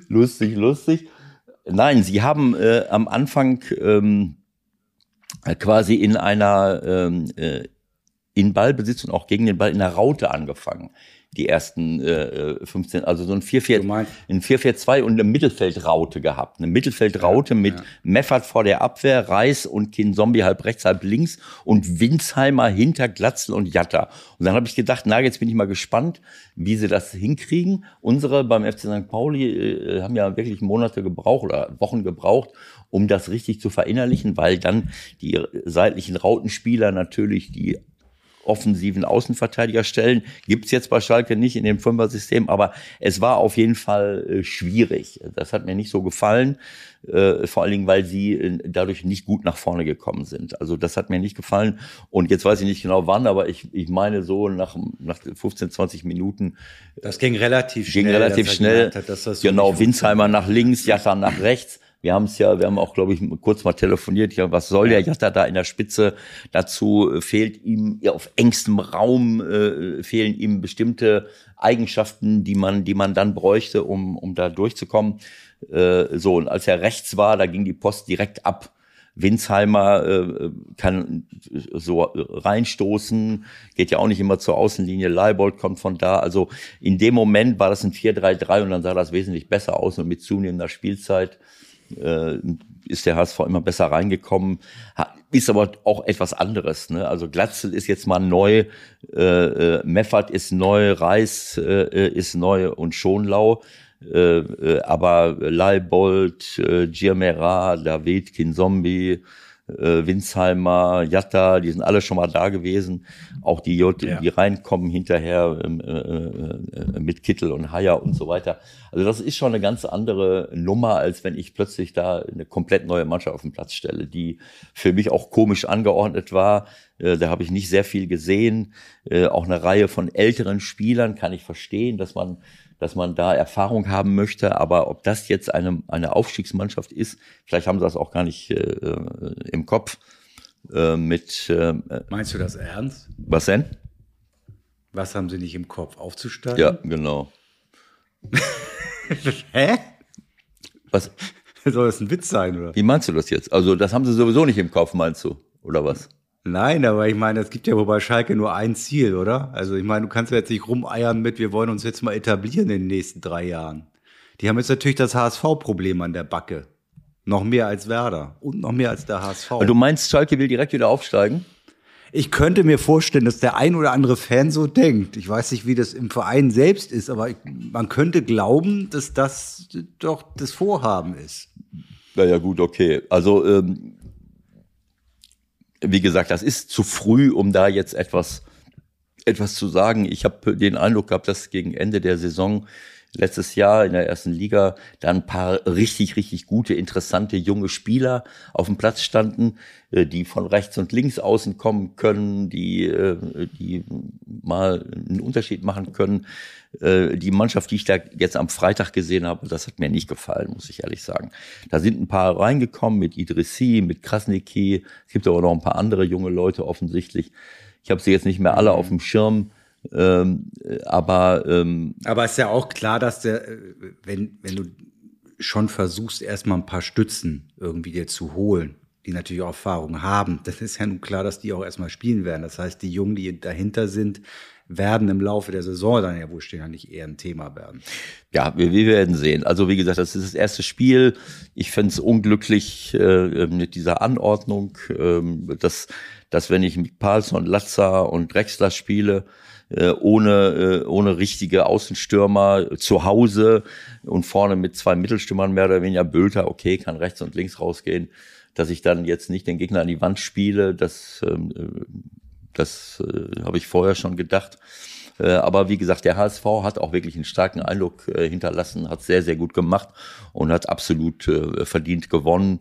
lustig, 0.08 0.56
lustig. 0.56 1.08
Nein, 1.66 2.04
sie 2.04 2.22
haben 2.22 2.56
äh, 2.56 2.86
am 2.90 3.08
Anfang 3.08 3.64
ähm, 3.80 4.38
quasi 5.60 5.96
in 5.96 6.18
einer 6.18 6.82
ähm, 6.84 7.32
äh, 7.36 7.68
in 8.34 8.54
Ballbesitz 8.54 9.04
und 9.04 9.12
auch 9.12 9.28
gegen 9.28 9.46
den 9.46 9.58
Ball 9.58 9.72
in 9.72 9.80
der 9.80 9.94
Raute 9.94 10.32
angefangen. 10.32 10.92
Die 11.38 11.48
ersten 11.48 12.02
äh, 12.02 12.66
15, 12.66 13.04
also 13.04 13.24
so 13.24 13.34
ein 13.34 13.42
4-4, 13.44 13.78
Du 13.82 13.84
meinst- 13.84 14.12
ein 14.28 14.42
4-4-2 14.42 15.04
und 15.04 15.12
eine 15.14 15.24
Mittelfeldraute 15.24 16.22
gehabt. 16.22 16.58
Eine 16.58 16.66
Mittelfeldraute 16.68 17.54
mit 17.54 17.76
Meffert 18.02 18.48
vor 18.48 18.64
der 18.64 18.82
Abwehr, 18.82 19.30
Reis 19.30 19.68
und 19.68 19.92
Kinzombie 19.92 20.44
halb 20.44 20.66
rechts, 20.66 20.86
halb 20.86 21.04
links 21.04 21.38
und 21.66 22.00
Winsheimer 22.00 22.68
hinter 22.68 23.08
Glatzel 23.08 23.54
und 23.54 23.72
Jatta. 23.72 24.10
Und 24.40 24.46
dann 24.48 24.56
habe 24.56 24.66
ich 24.68 24.76
gedacht, 24.76 25.04
na, 25.06 25.20
jetzt 25.20 25.40
bin 25.40 25.48
ich 25.50 25.54
mal 25.54 25.68
gespannt, 25.68 26.20
wie 26.56 26.76
sie 26.76 26.88
das 26.88 27.12
hinkriegen. 27.12 27.86
Unsere 28.02 28.44
beim 28.44 28.64
FC 28.64 28.80
St. 28.80 29.08
Pauli 29.08 29.46
äh, 29.50 30.02
haben 30.02 30.16
ja 30.16 30.36
wirklich 30.36 30.62
Monate 30.62 31.04
gebraucht 31.04 31.44
oder 31.46 31.76
Wochen 31.78 32.04
gebraucht, 32.04 32.50
um 32.90 33.08
das 33.08 33.30
richtig 33.30 33.62
zu 33.62 33.70
verinnerlichen, 33.70 34.36
weil 34.36 34.58
dann 34.58 34.90
die 35.22 35.40
seitlichen 35.66 36.16
Rautenspieler 36.16 36.92
natürlich 36.92 37.52
die 37.52 37.78
offensiven 38.50 39.06
Außenverteidiger 39.06 39.84
stellen. 39.84 40.24
Gibt's 40.48 40.72
jetzt 40.72 40.90
bei 40.90 41.00
Schalke 41.00 41.36
nicht 41.36 41.56
in 41.56 41.64
dem 41.64 41.80
Fünfer-System, 41.80 42.50
aber 42.50 42.74
es 43.00 43.22
war 43.22 43.38
auf 43.38 43.58
jeden 43.58 43.76
Fall 43.76 44.26
äh, 44.30 44.44
schwierig. 44.44 45.22
Das 45.36 45.54
hat 45.54 45.66
mir 45.66 45.76
nicht 45.76 45.92
so 45.92 46.02
gefallen, 46.02 46.58
äh, 47.08 47.48
vor 47.48 47.64
allen 47.64 47.72
Dingen, 47.72 47.88
weil 47.88 48.04
sie 48.04 48.34
äh, 48.34 48.58
dadurch 48.66 49.06
nicht 49.06 49.26
gut 49.26 49.46
nach 49.46 49.56
vorne 49.56 49.86
gekommen 49.86 50.26
sind. 50.26 50.60
Also 50.60 50.76
das 50.76 50.98
hat 50.98 51.10
mir 51.10 51.20
nicht 51.20 51.38
gefallen. 51.38 51.80
Und 52.10 52.32
jetzt 52.32 52.44
weiß 52.44 52.60
ich 52.62 52.68
nicht 52.68 52.82
genau 52.82 53.08
wann, 53.08 53.28
aber 53.28 53.48
ich, 53.48 53.74
ich 53.74 53.88
meine 53.90 54.24
so 54.24 54.50
nach, 54.50 54.76
nach 55.00 55.20
15, 55.20 55.70
20 55.70 56.04
Minuten 56.04 56.58
Das 57.02 57.20
ging 57.20 57.36
relativ 57.36 57.88
schnell. 57.88 58.04
ging 58.04 58.14
relativ 58.14 58.52
schnell. 58.52 58.92
hat, 58.94 59.08
das 59.08 59.42
genau, 59.42 59.72
nicht 59.72 59.80
Winsheimer 59.80 60.28
nach 60.28 60.48
links, 60.48 60.86
Jatta 60.86 61.16
nach 61.16 61.40
rechts. 61.40 61.80
Wir 62.02 62.14
haben 62.14 62.26
es 62.26 62.38
ja, 62.38 62.60
wir 62.60 62.66
haben 62.66 62.80
auch, 62.80 62.94
glaube 62.94 63.14
ich, 63.14 63.22
kurz 63.42 63.64
mal 63.66 63.74
telefoniert. 63.74 64.34
Ja, 64.34 64.52
was 64.52 64.70
soll 64.70 64.90
der 64.90 65.02
Jatta 65.02 65.32
da 65.32 65.44
in 65.44 65.54
der 65.54 65.66
Spitze? 65.66 66.16
Dazu 66.52 67.12
äh, 67.14 67.22
fehlt 67.22 67.64
ihm 67.64 68.00
ja, 68.02 68.14
auf 68.14 68.30
engstem 68.38 68.80
Raum 68.80 69.42
äh, 69.42 70.02
fehlen 70.04 70.34
ihm 70.36 70.62
bestimmte 70.62 71.28
Eigenschaften, 71.58 72.46
die 72.46 72.56
man, 72.56 72.86
die 72.86 72.94
man 72.94 73.14
dann 73.14 73.36
bräuchte, 73.36 73.84
um, 73.84 74.18
um 74.18 74.34
da 74.34 74.50
durchzukommen. 74.50 75.20
Äh, 75.70 76.18
so 76.18 76.36
und 76.36 76.48
als 76.48 76.68
er 76.68 76.82
rechts 76.82 77.18
war, 77.18 77.36
da 77.36 77.46
ging 77.48 77.66
die 77.66 77.74
Post 77.74 78.08
direkt 78.08 78.46
ab. 78.46 78.72
Winsheimer 79.16 80.06
äh, 80.06 80.52
kann 80.78 81.28
so 81.52 82.04
reinstoßen, 82.04 83.44
geht 83.76 83.92
ja 83.92 83.98
auch 83.98 84.08
nicht 84.08 84.22
immer 84.22 84.40
zur 84.40 84.56
Außenlinie. 84.56 85.10
Leibold 85.10 85.58
kommt 85.58 85.80
von 85.80 85.98
da. 85.98 86.20
Also 86.20 86.48
in 86.80 86.98
dem 86.98 87.16
Moment 87.16 87.60
war 87.60 87.70
das 87.70 87.84
ein 87.84 87.92
4-3-3 87.92 88.64
und 88.64 88.70
dann 88.70 88.82
sah 88.82 88.94
das 88.94 89.12
wesentlich 89.12 89.50
besser 89.50 89.78
aus 89.78 90.00
und 90.00 90.08
mit 90.08 90.22
zunehmender 90.22 90.70
Spielzeit 90.70 91.38
äh, 91.98 92.40
ist 92.88 93.06
der 93.06 93.16
HSV 93.16 93.40
immer 93.42 93.62
besser 93.62 93.86
reingekommen. 93.88 94.60
Ist 95.32 95.50
aber 95.50 95.72
auch 95.84 96.06
etwas 96.08 96.34
anderes. 96.34 96.90
Ne? 96.90 97.08
Also 97.08 97.30
Glatzel 97.30 97.74
ist 97.74 97.88
jetzt 97.88 98.08
mal 98.08 98.20
neu, 98.20 98.66
äh, 99.14 99.22
äh, 99.22 99.82
Meffert 99.86 100.32
ist 100.32 100.52
neu, 100.52 100.94
Reis 100.94 101.60
äh, 101.64 102.08
ist 102.08 102.36
neu 102.36 102.72
und 102.72 102.96
Schonlau. 102.96 103.62
Äh, 104.02 104.40
äh, 104.40 104.82
aber 104.82 105.36
Leibold, 105.40 106.58
äh, 106.60 106.88
Giamera, 106.88 107.76
David, 107.76 108.34
Kinzombie, 108.34 109.24
äh, 109.78 110.08
Winsheimer, 110.08 111.04
Jatta, 111.04 111.60
die 111.60 111.72
sind 111.72 111.82
alle 111.82 112.02
schon 112.02 112.18
mal 112.18 112.28
da 112.28 112.50
gewesen. 112.50 113.06
Auch 113.42 113.60
die, 113.62 113.78
J 113.78 114.02
Ja. 114.02 114.20
die 114.20 114.30
reinkommen 114.30 114.90
hinterher 114.90 115.60
ähm, 115.64 115.82
äh, 115.82 115.92
äh, 115.92 117.00
mit 117.00 117.24
Kittel 117.24 117.52
und 117.52 117.72
Haier 117.72 118.02
und 118.02 118.14
so 118.14 118.28
weiter. 118.28 118.60
Also 118.92 119.06
das 119.06 119.22
ist 119.22 119.36
schon 119.36 119.54
eine 119.54 119.62
ganz 119.62 119.86
andere 119.86 120.50
Nummer, 120.54 120.96
als 120.96 121.24
wenn 121.24 121.38
ich 121.38 121.54
plötzlich 121.54 121.94
da 121.94 122.20
eine 122.20 122.46
komplett 122.46 122.88
neue 122.88 123.06
Mannschaft 123.06 123.36
auf 123.36 123.42
den 123.42 123.52
Platz 123.52 123.74
stelle, 123.74 124.08
die 124.08 124.40
für 124.74 124.94
mich 124.94 125.12
auch 125.12 125.30
komisch 125.30 125.66
angeordnet 125.66 126.32
war. 126.32 126.68
Äh, 126.98 127.18
da 127.18 127.30
habe 127.30 127.44
ich 127.44 127.52
nicht 127.52 127.70
sehr 127.70 127.84
viel 127.84 128.08
gesehen. 128.08 128.74
Äh, 129.10 129.26
auch 129.28 129.46
eine 129.46 129.62
Reihe 129.64 129.88
von 129.88 130.14
älteren 130.14 130.60
Spielern 130.60 131.16
kann 131.16 131.34
ich 131.34 131.44
verstehen, 131.44 131.98
dass 131.98 132.16
man 132.16 132.38
dass 132.80 132.96
man 132.96 133.16
da 133.16 133.34
Erfahrung 133.34 133.90
haben 133.90 134.16
möchte, 134.16 134.60
aber 134.60 134.90
ob 134.90 135.04
das 135.04 135.28
jetzt 135.28 135.54
eine, 135.54 135.84
eine 135.88 136.16
Aufstiegsmannschaft 136.16 136.92
ist, 136.92 137.18
vielleicht 137.46 137.68
haben 137.68 137.80
sie 137.80 137.86
das 137.86 137.96
auch 137.96 138.12
gar 138.12 138.24
nicht 138.24 138.50
äh, 138.52 138.56
äh, 138.56 139.36
im 139.52 139.66
Kopf. 139.66 139.98
Äh, 140.74 140.98
mit 140.98 141.50
äh, 141.50 141.74
Meinst 142.10 142.34
du 142.34 142.38
das 142.38 142.56
ernst? 142.56 143.10
was 143.18 143.46
denn? 143.46 143.66
Was 144.92 145.14
haben 145.16 145.30
sie 145.30 145.38
nicht 145.38 145.56
im 145.56 145.68
Kopf? 145.68 145.98
Aufzusteigen? 145.98 146.60
Ja, 146.60 146.72
genau. 146.84 147.32
Hä? 149.52 149.78
Was, 150.92 151.12
Soll 151.66 151.86
das 151.86 152.00
ein 152.02 152.10
Witz 152.10 152.30
sein, 152.30 152.58
oder? 152.58 152.76
wie 152.76 152.84
meinst 152.84 153.08
du 153.08 153.14
das 153.14 153.30
jetzt? 153.30 153.52
Also, 153.54 153.76
das 153.76 153.94
haben 153.94 154.06
sie 154.06 154.14
sowieso 154.14 154.46
nicht 154.46 154.58
im 154.58 154.72
Kopf, 154.72 154.94
meinst 154.94 155.24
du? 155.24 155.38
Oder 155.62 155.84
was? 155.84 156.10
Nein, 156.46 156.86
aber 156.86 157.08
ich 157.08 157.16
meine, 157.16 157.42
es 157.42 157.50
gibt 157.50 157.68
ja 157.68 157.76
wohl 157.76 157.86
bei 157.86 158.00
Schalke 158.00 158.36
nur 158.36 158.54
ein 158.54 158.76
Ziel, 158.76 159.16
oder? 159.16 159.52
Also 159.54 159.76
ich 159.76 159.84
meine, 159.84 160.06
du 160.06 160.10
kannst 160.10 160.32
ja 160.32 160.38
jetzt 160.38 160.50
nicht 160.50 160.68
rumeiern 160.68 161.22
mit, 161.22 161.38
wir 161.38 161.52
wollen 161.52 161.70
uns 161.70 161.84
jetzt 161.84 162.02
mal 162.02 162.14
etablieren 162.14 162.70
in 162.70 162.80
den 162.80 162.88
nächsten 162.88 163.22
drei 163.22 163.44
Jahren. 163.44 163.88
Die 164.40 164.48
haben 164.48 164.58
jetzt 164.58 164.70
natürlich 164.70 164.96
das 164.96 165.16
HSV-Problem 165.16 166.02
an 166.02 166.14
der 166.14 166.24
Backe. 166.24 166.68
Noch 167.26 167.44
mehr 167.44 167.68
als 167.68 167.88
Werder 167.90 168.38
und 168.40 168.62
noch 168.62 168.72
mehr 168.72 168.90
als 168.90 169.06
der 169.06 169.22
HSV. 169.22 169.52
Du 169.68 169.74
meinst, 169.74 170.10
Schalke 170.10 170.40
will 170.40 170.48
direkt 170.48 170.74
wieder 170.74 170.88
aufsteigen? 170.88 171.46
Ich 172.12 172.32
könnte 172.32 172.64
mir 172.64 172.80
vorstellen, 172.80 173.26
dass 173.26 173.40
der 173.40 173.56
ein 173.56 173.76
oder 173.76 173.92
andere 173.92 174.18
Fan 174.18 174.50
so 174.50 174.66
denkt. 174.66 175.16
Ich 175.16 175.30
weiß 175.30 175.52
nicht, 175.52 175.68
wie 175.68 175.76
das 175.76 175.94
im 175.94 176.10
Verein 176.10 176.50
selbst 176.50 176.92
ist, 176.92 177.10
aber 177.10 177.30
ich, 177.30 177.36
man 177.44 177.88
könnte 177.90 178.24
glauben, 178.24 178.90
dass 178.90 179.14
das 179.14 179.68
doch 180.00 180.24
das 180.36 180.52
Vorhaben 180.52 181.16
ist. 181.16 181.50
Naja, 182.16 182.40
gut, 182.40 182.60
okay. 182.60 183.04
Also, 183.10 183.46
ähm, 183.46 183.94
wie 185.82 186.02
gesagt, 186.02 186.32
das 186.32 186.44
ist 186.44 186.70
zu 186.70 186.84
früh, 186.84 187.32
um 187.32 187.52
da 187.52 187.68
jetzt 187.68 187.94
etwas 187.94 188.44
etwas 189.26 189.56
zu 189.56 189.68
sagen. 189.68 190.06
Ich 190.10 190.26
habe 190.26 190.56
den 190.56 190.78
Eindruck 190.78 191.08
gehabt, 191.08 191.28
dass 191.28 191.50
gegen 191.50 191.74
Ende 191.74 192.02
der 192.02 192.18
Saison 192.18 192.68
letztes 193.16 193.56
Jahr 193.56 193.86
in 193.86 193.94
der 193.94 194.08
ersten 194.08 194.32
Liga 194.32 194.76
da 195.00 195.10
ein 195.10 195.26
paar 195.26 195.66
richtig, 195.66 196.16
richtig 196.16 196.46
gute, 196.46 196.74
interessante 196.74 197.38
junge 197.38 197.70
Spieler 197.70 198.24
auf 198.54 198.68
dem 198.68 198.78
Platz 198.78 199.02
standen, 199.02 199.58
äh, 199.92 200.06
die 200.06 200.26
von 200.26 200.46
rechts 200.46 200.78
und 200.78 200.92
links 200.92 201.18
außen 201.18 201.58
kommen 201.58 201.96
können, 201.96 202.50
die, 202.50 202.86
äh, 202.86 203.48
die 203.58 203.84
mal 204.26 204.86
einen 205.08 205.22
Unterschied 205.22 205.64
machen 205.64 205.92
können. 205.92 206.28
Äh, 206.80 207.18
die 207.18 207.32
Mannschaft, 207.32 207.72
die 207.72 207.76
ich 207.76 207.86
da 207.86 207.98
jetzt 208.18 208.38
am 208.38 208.50
Freitag 208.50 208.94
gesehen 208.94 209.26
habe, 209.26 209.48
das 209.48 209.66
hat 209.66 209.80
mir 209.80 209.90
nicht 209.90 210.08
gefallen, 210.08 210.52
muss 210.54 210.70
ich 210.70 210.84
ehrlich 210.84 211.02
sagen. 211.02 211.32
Da 211.70 211.80
sind 211.80 212.00
ein 212.00 212.08
paar 212.08 212.40
reingekommen 212.40 213.00
mit 213.00 213.18
Idrissi, 213.18 213.84
mit 213.86 214.04
Krasniki. 214.04 214.86
Es 215.08 215.14
gibt 215.14 215.28
aber 215.28 215.42
noch 215.42 215.52
ein 215.52 215.62
paar 215.62 215.78
andere 215.78 216.04
junge 216.04 216.30
Leute 216.30 216.68
offensichtlich. 216.68 217.32
Ich 217.84 217.90
habe 217.90 218.02
sie 218.02 218.12
jetzt 218.12 218.26
nicht 218.26 218.40
mehr 218.40 218.56
alle 218.56 218.74
auf 218.74 218.90
dem 218.90 219.00
Schirm. 219.00 219.52
Ähm, 219.92 220.52
aber 220.86 221.46
ähm, 221.48 221.96
aber 222.06 222.26
ist 222.26 222.38
ja 222.38 222.50
auch 222.50 222.70
klar, 222.70 223.00
dass 223.00 223.22
der, 223.22 223.46
wenn 224.04 224.38
wenn 224.42 224.56
du 224.56 224.64
schon 225.40 225.70
versuchst, 225.70 226.22
erstmal 226.22 226.58
ein 226.58 226.66
paar 226.66 226.82
Stützen 226.82 227.52
irgendwie 227.58 227.92
dir 227.92 228.08
zu 228.08 228.34
holen, 228.34 228.76
die 229.06 229.14
natürlich 229.14 229.42
auch 229.42 229.48
Erfahrung 229.48 230.02
haben, 230.02 230.42
dann 230.44 230.56
ist 230.60 230.80
ja 230.80 230.86
nun 230.86 231.02
klar, 231.02 231.24
dass 231.24 231.40
die 231.40 231.54
auch 231.54 231.64
erstmal 231.64 231.90
spielen 231.90 232.26
werden. 232.26 232.42
Das 232.42 232.60
heißt, 232.60 232.82
die 232.82 232.92
Jungen, 232.92 233.16
die 233.16 233.40
dahinter 233.40 233.88
sind, 233.88 234.22
werden 234.72 235.10
im 235.10 235.20
Laufe 235.20 235.52
der 235.52 235.64
Saison 235.64 236.02
dann 236.02 236.20
ja 236.20 236.30
wohl 236.30 236.42
stehen, 236.42 236.70
nicht 236.70 236.92
eher 236.92 237.06
ein 237.06 237.18
Thema 237.18 237.56
werden. 237.56 237.82
Ja, 238.32 238.54
wir, 238.56 238.72
wir 238.72 238.86
werden 238.86 239.16
sehen. 239.16 239.44
Also 239.44 239.68
wie 239.68 239.76
gesagt, 239.76 239.98
das 239.98 240.16
ist 240.16 240.26
das 240.26 240.34
erste 240.36 240.62
Spiel. 240.62 241.16
Ich 241.56 241.72
fände 241.72 241.90
es 241.90 242.00
unglücklich 242.00 242.94
äh, 242.94 243.48
mit 243.48 243.74
dieser 243.74 244.04
Anordnung, 244.04 244.78
äh, 244.90 245.56
dass, 245.56 245.88
dass 246.30 246.52
wenn 246.52 246.62
ich 246.62 246.78
mit 246.78 247.00
Palsson, 247.00 247.48
Latza 247.48 248.02
und 248.02 248.32
Drexler 248.32 248.70
spiele, 248.70 249.26
äh, 249.70 249.92
ohne, 249.92 250.84
äh, 250.84 250.86
ohne 250.86 251.18
richtige 251.18 251.66
Außenstürmer 251.66 252.78
zu 252.78 253.04
Hause 253.04 253.64
und 254.04 254.26
vorne 254.26 254.56
mit 254.56 254.76
zwei 254.76 254.96
Mittelstürmern 254.96 255.52
mehr 255.52 255.66
oder 255.66 255.82
weniger 255.82 256.04
Bülter, 256.04 256.48
okay, 256.48 256.78
kann 256.78 256.98
rechts 256.98 257.22
und 257.22 257.36
links 257.36 257.60
rausgehen, 257.60 258.10
dass 258.54 258.70
ich 258.70 258.82
dann 258.82 259.06
jetzt 259.06 259.30
nicht 259.30 259.48
den 259.48 259.58
Gegner 259.58 259.82
an 259.82 259.88
die 259.88 260.02
Wand 260.02 260.20
spiele, 260.20 260.74
das 260.74 261.22
ähm, 261.28 261.52
äh, 261.56 261.86
das 262.54 263.02
äh, 263.08 263.44
habe 263.44 263.58
ich 263.58 263.68
vorher 263.68 263.96
schon 263.96 264.18
gedacht. 264.18 264.58
Äh, 265.18 265.32
aber 265.32 265.70
wie 265.70 265.78
gesagt, 265.78 266.06
der 266.06 266.18
HSV 266.18 266.46
hat 266.64 266.78
auch 266.78 266.92
wirklich 266.92 267.16
einen 267.16 267.26
starken 267.26 267.62
Eindruck 267.62 268.08
äh, 268.08 268.28
hinterlassen, 268.30 268.90
hat 268.90 269.02
sehr, 269.02 269.24
sehr 269.24 269.36
gut 269.36 269.54
gemacht 269.54 269.90
und 270.34 270.52
hat 270.52 270.70
absolut 270.70 271.28
äh, 271.28 271.66
verdient 271.66 272.10
gewonnen. 272.10 272.60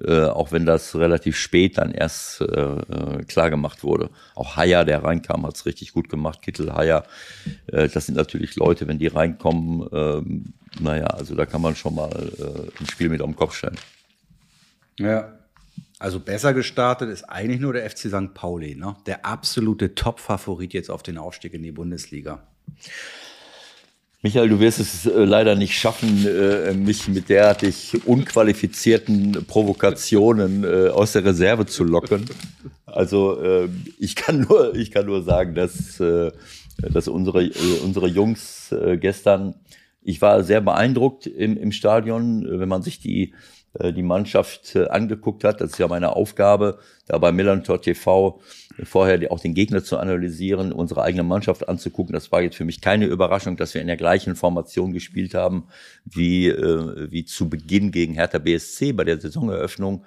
Äh, 0.00 0.24
auch 0.24 0.50
wenn 0.50 0.66
das 0.66 0.96
relativ 0.96 1.36
spät 1.36 1.78
dann 1.78 1.92
erst 1.92 2.40
äh, 2.40 2.44
äh 2.44 3.24
klar 3.24 3.48
gemacht 3.48 3.84
wurde. 3.84 4.10
Auch 4.34 4.56
Haier, 4.56 4.84
der 4.84 5.04
reinkam, 5.04 5.46
hat 5.46 5.54
es 5.54 5.66
richtig 5.66 5.92
gut 5.92 6.08
gemacht. 6.08 6.42
Kittel, 6.42 6.74
Haier, 6.74 7.04
äh, 7.68 7.88
das 7.88 8.06
sind 8.06 8.16
natürlich 8.16 8.56
Leute, 8.56 8.88
wenn 8.88 8.98
die 8.98 9.06
reinkommen, 9.06 9.86
äh, 9.92 10.82
naja, 10.82 11.06
also 11.06 11.36
da 11.36 11.46
kann 11.46 11.62
man 11.62 11.76
schon 11.76 11.94
mal 11.94 12.10
äh, 12.10 12.80
ein 12.80 12.86
Spiel 12.86 13.08
mit 13.08 13.22
am 13.22 13.36
Kopf 13.36 13.54
stellen. 13.54 13.78
Ja, 14.98 15.38
also 16.00 16.18
besser 16.18 16.54
gestartet 16.54 17.08
ist 17.08 17.24
eigentlich 17.24 17.60
nur 17.60 17.72
der 17.72 17.88
FC 17.88 18.08
St. 18.08 18.34
Pauli, 18.34 18.74
ne? 18.74 18.96
der 19.06 19.24
absolute 19.24 19.94
Top-Favorit 19.94 20.74
jetzt 20.74 20.90
auf 20.90 21.04
den 21.04 21.18
Aufstieg 21.18 21.54
in 21.54 21.62
die 21.62 21.72
Bundesliga. 21.72 22.42
Michael, 24.24 24.48
du 24.48 24.58
wirst 24.58 24.80
es 24.80 25.04
äh, 25.04 25.22
leider 25.22 25.54
nicht 25.54 25.78
schaffen, 25.78 26.26
äh, 26.26 26.72
mich 26.72 27.08
mit 27.08 27.28
derartig 27.28 27.92
unqualifizierten 28.06 29.44
Provokationen 29.46 30.64
äh, 30.64 30.88
aus 30.88 31.12
der 31.12 31.26
Reserve 31.26 31.66
zu 31.66 31.84
locken. 31.84 32.24
Also 32.86 33.66
ich 33.98 34.14
kann 34.14 34.46
nur, 34.48 34.74
ich 34.76 34.92
kann 34.92 35.06
nur 35.06 35.24
sagen, 35.24 35.56
dass, 35.56 35.96
dass 35.98 37.08
unsere, 37.08 37.50
unsere 37.84 38.06
Jungs 38.06 38.72
gestern, 39.00 39.56
ich 40.00 40.22
war 40.22 40.44
sehr 40.44 40.60
beeindruckt 40.60 41.26
im, 41.26 41.56
im 41.56 41.72
Stadion, 41.72 42.46
wenn 42.48 42.68
man 42.68 42.82
sich 42.82 43.00
die 43.00 43.34
die 43.92 44.02
Mannschaft 44.02 44.76
äh, 44.76 44.86
angeguckt 44.86 45.44
hat. 45.44 45.60
Das 45.60 45.72
ist 45.72 45.78
ja 45.78 45.88
meine 45.88 46.14
Aufgabe, 46.14 46.78
da 47.06 47.18
bei 47.18 47.32
Millantor 47.32 47.82
TV 47.82 48.40
vorher 48.84 49.30
auch 49.30 49.40
den 49.40 49.54
Gegner 49.54 49.82
zu 49.82 49.98
analysieren, 49.98 50.72
unsere 50.72 51.02
eigene 51.02 51.22
Mannschaft 51.22 51.68
anzugucken. 51.68 52.12
Das 52.12 52.30
war 52.32 52.42
jetzt 52.42 52.56
für 52.56 52.64
mich 52.64 52.80
keine 52.80 53.06
Überraschung, 53.06 53.56
dass 53.56 53.74
wir 53.74 53.80
in 53.80 53.86
der 53.86 53.96
gleichen 53.96 54.36
Formation 54.36 54.92
gespielt 54.92 55.34
haben 55.34 55.64
wie, 56.04 56.48
äh, 56.48 57.10
wie 57.10 57.24
zu 57.24 57.48
Beginn 57.48 57.90
gegen 57.90 58.14
Hertha 58.14 58.38
BSC 58.38 58.92
bei 58.92 59.04
der 59.04 59.20
Saisoneröffnung. 59.20 60.04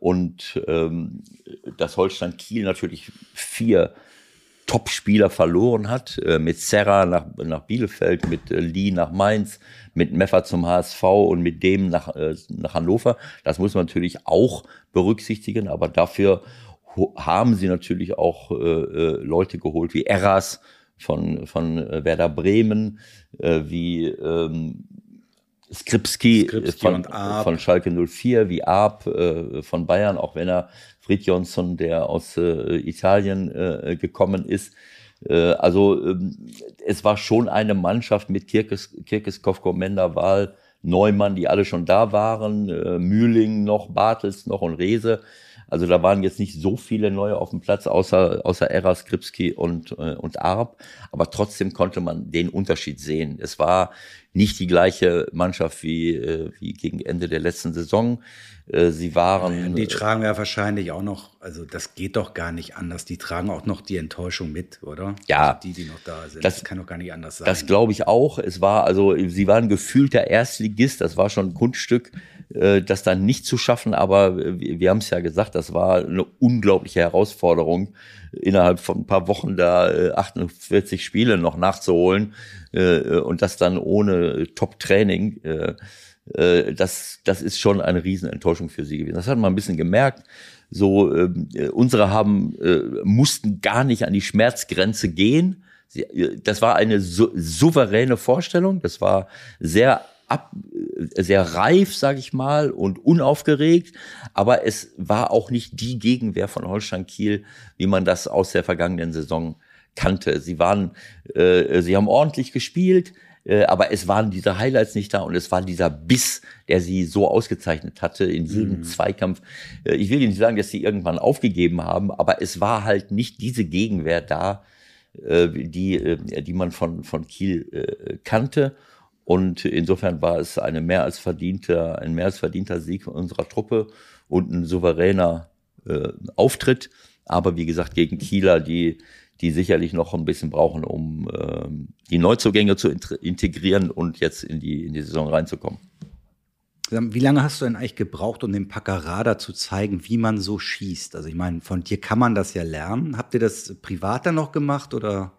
und 0.00 0.62
ähm, 0.66 1.22
dass 1.76 1.98
Holstein 1.98 2.38
Kiel 2.38 2.64
natürlich 2.64 3.12
vier 3.34 3.94
Top-Spieler 4.66 5.30
verloren 5.30 5.88
hat, 5.88 6.18
äh, 6.18 6.38
mit 6.38 6.58
Serra 6.58 7.06
nach, 7.06 7.26
nach 7.36 7.60
Bielefeld, 7.60 8.28
mit 8.28 8.50
äh, 8.50 8.60
Lee 8.60 8.90
nach 8.90 9.12
Mainz, 9.12 9.60
mit 9.94 10.12
Meffer 10.12 10.44
zum 10.44 10.66
HSV 10.66 11.02
und 11.02 11.42
mit 11.42 11.62
dem 11.62 11.88
nach, 11.88 12.14
äh, 12.14 12.34
nach 12.48 12.74
Hannover. 12.74 13.16
Das 13.44 13.58
muss 13.58 13.74
man 13.74 13.86
natürlich 13.86 14.26
auch 14.26 14.64
berücksichtigen, 14.92 15.68
aber 15.68 15.88
dafür 15.88 16.42
haben 17.16 17.56
sie 17.56 17.68
natürlich 17.68 18.16
auch 18.16 18.50
äh, 18.52 18.54
Leute 18.54 19.58
geholt 19.58 19.94
wie 19.94 20.04
Eras 20.04 20.60
von, 20.96 21.46
von 21.46 21.76
Werder 21.76 22.28
Bremen, 22.28 23.00
äh, 23.38 23.62
wie 23.66 24.06
ähm, 24.06 24.84
Skripski, 25.72 26.46
Skripski 26.48 26.86
von, 26.86 27.04
von 27.04 27.58
Schalke 27.58 27.90
04, 27.90 28.48
wie 28.48 28.64
Arp 28.64 29.06
äh, 29.06 29.62
von 29.62 29.86
Bayern, 29.86 30.18
auch 30.18 30.34
wenn 30.36 30.48
er 30.48 30.68
Fred 31.04 31.22
Jonsson, 31.22 31.76
der 31.76 32.08
aus 32.08 32.36
äh, 32.36 32.76
Italien 32.76 33.50
äh, 33.50 33.96
gekommen 33.96 34.46
ist. 34.46 34.74
Äh, 35.28 35.52
also 35.52 36.02
ähm, 36.04 36.36
es 36.86 37.04
war 37.04 37.16
schon 37.16 37.48
eine 37.48 37.74
Mannschaft 37.74 38.30
mit 38.30 38.48
Kirkes, 38.48 38.96
Kirkes 39.04 39.42
Kofko, 39.42 39.72
Mender, 39.72 40.14
Wahl, 40.14 40.54
Neumann, 40.82 41.34
die 41.36 41.48
alle 41.48 41.64
schon 41.64 41.86
da 41.86 42.12
waren, 42.12 42.68
äh, 42.68 42.98
Mühling 42.98 43.64
noch, 43.64 43.90
Bartels 43.90 44.46
noch 44.46 44.62
und 44.62 44.74
Rehse. 44.74 45.22
Also 45.68 45.86
da 45.86 46.02
waren 46.02 46.22
jetzt 46.22 46.38
nicht 46.38 46.60
so 46.60 46.76
viele 46.76 47.10
neue 47.10 47.36
auf 47.36 47.50
dem 47.50 47.60
Platz, 47.60 47.86
außer, 47.86 48.40
außer 48.44 48.70
Era, 48.70 48.94
Skripski 48.94 49.52
und, 49.52 49.92
äh, 49.92 50.14
und 50.14 50.40
Arp. 50.40 50.76
Aber 51.12 51.30
trotzdem 51.30 51.72
konnte 51.72 52.00
man 52.00 52.30
den 52.30 52.48
Unterschied 52.48 53.00
sehen. 53.00 53.38
Es 53.40 53.58
war 53.58 53.90
nicht 54.32 54.58
die 54.58 54.66
gleiche 54.66 55.28
Mannschaft 55.32 55.82
wie, 55.82 56.14
äh, 56.14 56.50
wie 56.58 56.72
gegen 56.72 57.00
Ende 57.00 57.28
der 57.28 57.40
letzten 57.40 57.72
Saison. 57.72 58.22
Äh, 58.66 58.90
sie 58.90 59.14
waren. 59.14 59.74
Die 59.74 59.86
tragen 59.86 60.22
ja 60.22 60.36
wahrscheinlich 60.38 60.90
auch 60.90 61.02
noch, 61.02 61.30
also 61.40 61.64
das 61.64 61.94
geht 61.94 62.16
doch 62.16 62.32
gar 62.34 62.50
nicht 62.50 62.76
anders. 62.76 63.04
Die 63.04 63.18
tragen 63.18 63.50
auch 63.50 63.66
noch 63.66 63.80
die 63.82 63.98
Enttäuschung 63.98 64.52
mit, 64.52 64.82
oder? 64.82 65.14
Ja. 65.28 65.48
Also 65.48 65.60
die, 65.62 65.72
die 65.72 65.84
noch 65.84 66.00
da 66.04 66.28
sind. 66.28 66.44
Das, 66.44 66.56
das 66.56 66.64
kann 66.64 66.78
doch 66.78 66.86
gar 66.86 66.96
nicht 66.96 67.12
anders 67.12 67.38
sein. 67.38 67.46
Das 67.46 67.66
glaube 67.66 67.92
ich 67.92 68.08
auch. 68.08 68.38
Es 68.38 68.60
war, 68.60 68.84
also, 68.84 69.16
sie 69.16 69.46
waren 69.46 69.68
gefühlter 69.68 70.26
Erstligist. 70.26 71.00
Das 71.00 71.16
war 71.16 71.28
schon 71.28 71.50
ein 71.50 71.54
Kunststück, 71.54 72.10
äh, 72.14 72.18
das 72.54 73.02
dann 73.02 73.26
nicht 73.26 73.46
zu 73.46 73.58
schaffen. 73.58 73.94
Aber 73.94 74.36
wir, 74.36 74.78
wir 74.78 74.90
haben 74.90 74.98
es 74.98 75.10
ja 75.10 75.18
gesagt, 75.18 75.56
das 75.56 75.74
war 75.74 76.06
eine 76.06 76.24
unglaubliche 76.38 77.00
Herausforderung, 77.00 77.94
innerhalb 78.32 78.78
von 78.78 78.98
ein 78.98 79.06
paar 79.06 79.26
Wochen 79.26 79.56
da 79.56 80.12
48 80.14 81.04
Spiele 81.04 81.36
noch 81.36 81.56
nachzuholen 81.56 82.34
und 82.72 83.42
das 83.42 83.56
dann 83.56 83.76
ohne 83.76 84.46
Top-Training 84.54 85.40
äh, 86.32 86.72
das, 86.72 87.20
das 87.24 87.42
ist 87.42 87.58
schon 87.58 87.80
eine 87.80 88.04
Riesenenttäuschung 88.04 88.68
für 88.68 88.84
sie 88.84 88.98
gewesen. 88.98 89.16
Das 89.16 89.28
hat 89.28 89.38
man 89.38 89.52
ein 89.52 89.56
bisschen 89.56 89.76
gemerkt. 89.76 90.22
So, 90.70 91.14
ähm, 91.14 91.48
äh, 91.54 91.68
unsere 91.68 92.10
haben, 92.10 92.56
äh, 92.60 92.80
mussten 93.04 93.60
gar 93.60 93.84
nicht 93.84 94.06
an 94.06 94.12
die 94.12 94.22
Schmerzgrenze 94.22 95.10
gehen. 95.10 95.64
Äh, 95.94 96.38
das 96.42 96.62
war 96.62 96.76
eine 96.76 97.00
so, 97.00 97.30
souveräne 97.34 98.16
Vorstellung. 98.16 98.80
Das 98.80 99.00
war 99.00 99.28
sehr 99.60 100.04
ab, 100.34 100.52
äh, 101.16 101.22
sehr 101.22 101.42
reif, 101.54 101.94
sage 101.94 102.18
ich 102.18 102.32
mal, 102.32 102.70
und 102.70 102.98
unaufgeregt. 103.04 103.96
Aber 104.32 104.66
es 104.66 104.92
war 104.96 105.30
auch 105.30 105.50
nicht 105.50 105.80
die 105.80 105.98
Gegenwehr 105.98 106.48
von 106.48 106.66
Holstein 106.66 107.06
Kiel, 107.06 107.44
wie 107.76 107.86
man 107.86 108.04
das 108.04 108.26
aus 108.26 108.52
der 108.52 108.64
vergangenen 108.64 109.12
Saison 109.12 109.56
kannte. 109.94 110.40
Sie 110.40 110.58
waren, 110.58 110.92
äh, 111.34 111.80
sie 111.82 111.96
haben 111.96 112.08
ordentlich 112.08 112.52
gespielt. 112.52 113.12
Äh, 113.44 113.64
aber 113.64 113.92
es 113.92 114.08
waren 114.08 114.30
diese 114.30 114.58
Highlights 114.58 114.94
nicht 114.94 115.12
da 115.12 115.20
und 115.20 115.34
es 115.34 115.50
war 115.50 115.62
dieser 115.62 115.90
Biss, 115.90 116.40
der 116.68 116.80
sie 116.80 117.04
so 117.04 117.28
ausgezeichnet 117.28 118.00
hatte 118.02 118.24
in 118.24 118.46
jedem 118.46 118.78
mhm. 118.78 118.84
Zweikampf. 118.84 119.42
Äh, 119.84 119.94
ich 119.96 120.10
will 120.10 120.20
Ihnen 120.20 120.30
nicht 120.30 120.38
sagen, 120.38 120.56
dass 120.56 120.70
sie 120.70 120.82
irgendwann 120.82 121.18
aufgegeben 121.18 121.82
haben, 121.82 122.10
aber 122.10 122.40
es 122.40 122.60
war 122.60 122.84
halt 122.84 123.10
nicht 123.10 123.40
diese 123.40 123.64
Gegenwehr 123.64 124.22
da, 124.22 124.64
äh, 125.22 125.48
die, 125.48 126.16
die 126.42 126.52
man 126.54 126.70
von, 126.70 127.04
von 127.04 127.26
Kiel 127.26 128.18
kannte. 128.24 128.74
Und 129.24 129.64
insofern 129.64 130.20
war 130.20 130.38
es 130.38 130.58
eine 130.58 130.80
mehr 130.80 131.02
als 131.02 131.18
verdienter, 131.18 131.98
ein 132.00 132.14
mehr 132.14 132.26
als 132.26 132.38
verdienter 132.38 132.80
Sieg 132.80 133.06
unserer 133.06 133.48
Truppe 133.48 133.86
und 134.28 134.50
ein 134.50 134.64
souveräner 134.64 135.50
äh, 135.86 136.08
Auftritt. 136.36 136.90
Aber 137.24 137.56
wie 137.56 137.66
gesagt, 137.66 137.94
gegen 137.94 138.18
Kieler, 138.18 138.60
die 138.60 138.98
die 139.40 139.50
sicherlich 139.50 139.92
noch 139.92 140.14
ein 140.14 140.24
bisschen 140.24 140.50
brauchen, 140.50 140.84
um 140.84 141.28
ähm, 141.36 141.88
die 142.10 142.18
Neuzugänge 142.18 142.76
zu 142.76 142.88
integrieren 142.88 143.90
und 143.90 144.20
jetzt 144.20 144.44
in 144.44 144.60
die, 144.60 144.86
in 144.86 144.92
die 144.92 145.02
Saison 145.02 145.28
reinzukommen. 145.28 145.80
Wie 146.90 147.18
lange 147.18 147.42
hast 147.42 147.60
du 147.60 147.64
denn 147.64 147.76
eigentlich 147.76 147.96
gebraucht, 147.96 148.44
um 148.44 148.52
dem 148.52 148.68
Packerada 148.68 149.38
zu 149.38 149.52
zeigen, 149.52 150.06
wie 150.06 150.18
man 150.18 150.38
so 150.38 150.58
schießt? 150.58 151.16
Also 151.16 151.28
ich 151.28 151.34
meine, 151.34 151.62
von 151.62 151.82
dir 151.82 152.00
kann 152.00 152.18
man 152.18 152.34
das 152.34 152.54
ja 152.54 152.62
lernen. 152.62 153.16
Habt 153.16 153.34
ihr 153.34 153.40
das 153.40 153.74
privat 153.80 154.26
dann 154.26 154.36
noch 154.36 154.52
gemacht 154.52 154.94
oder? 154.94 155.32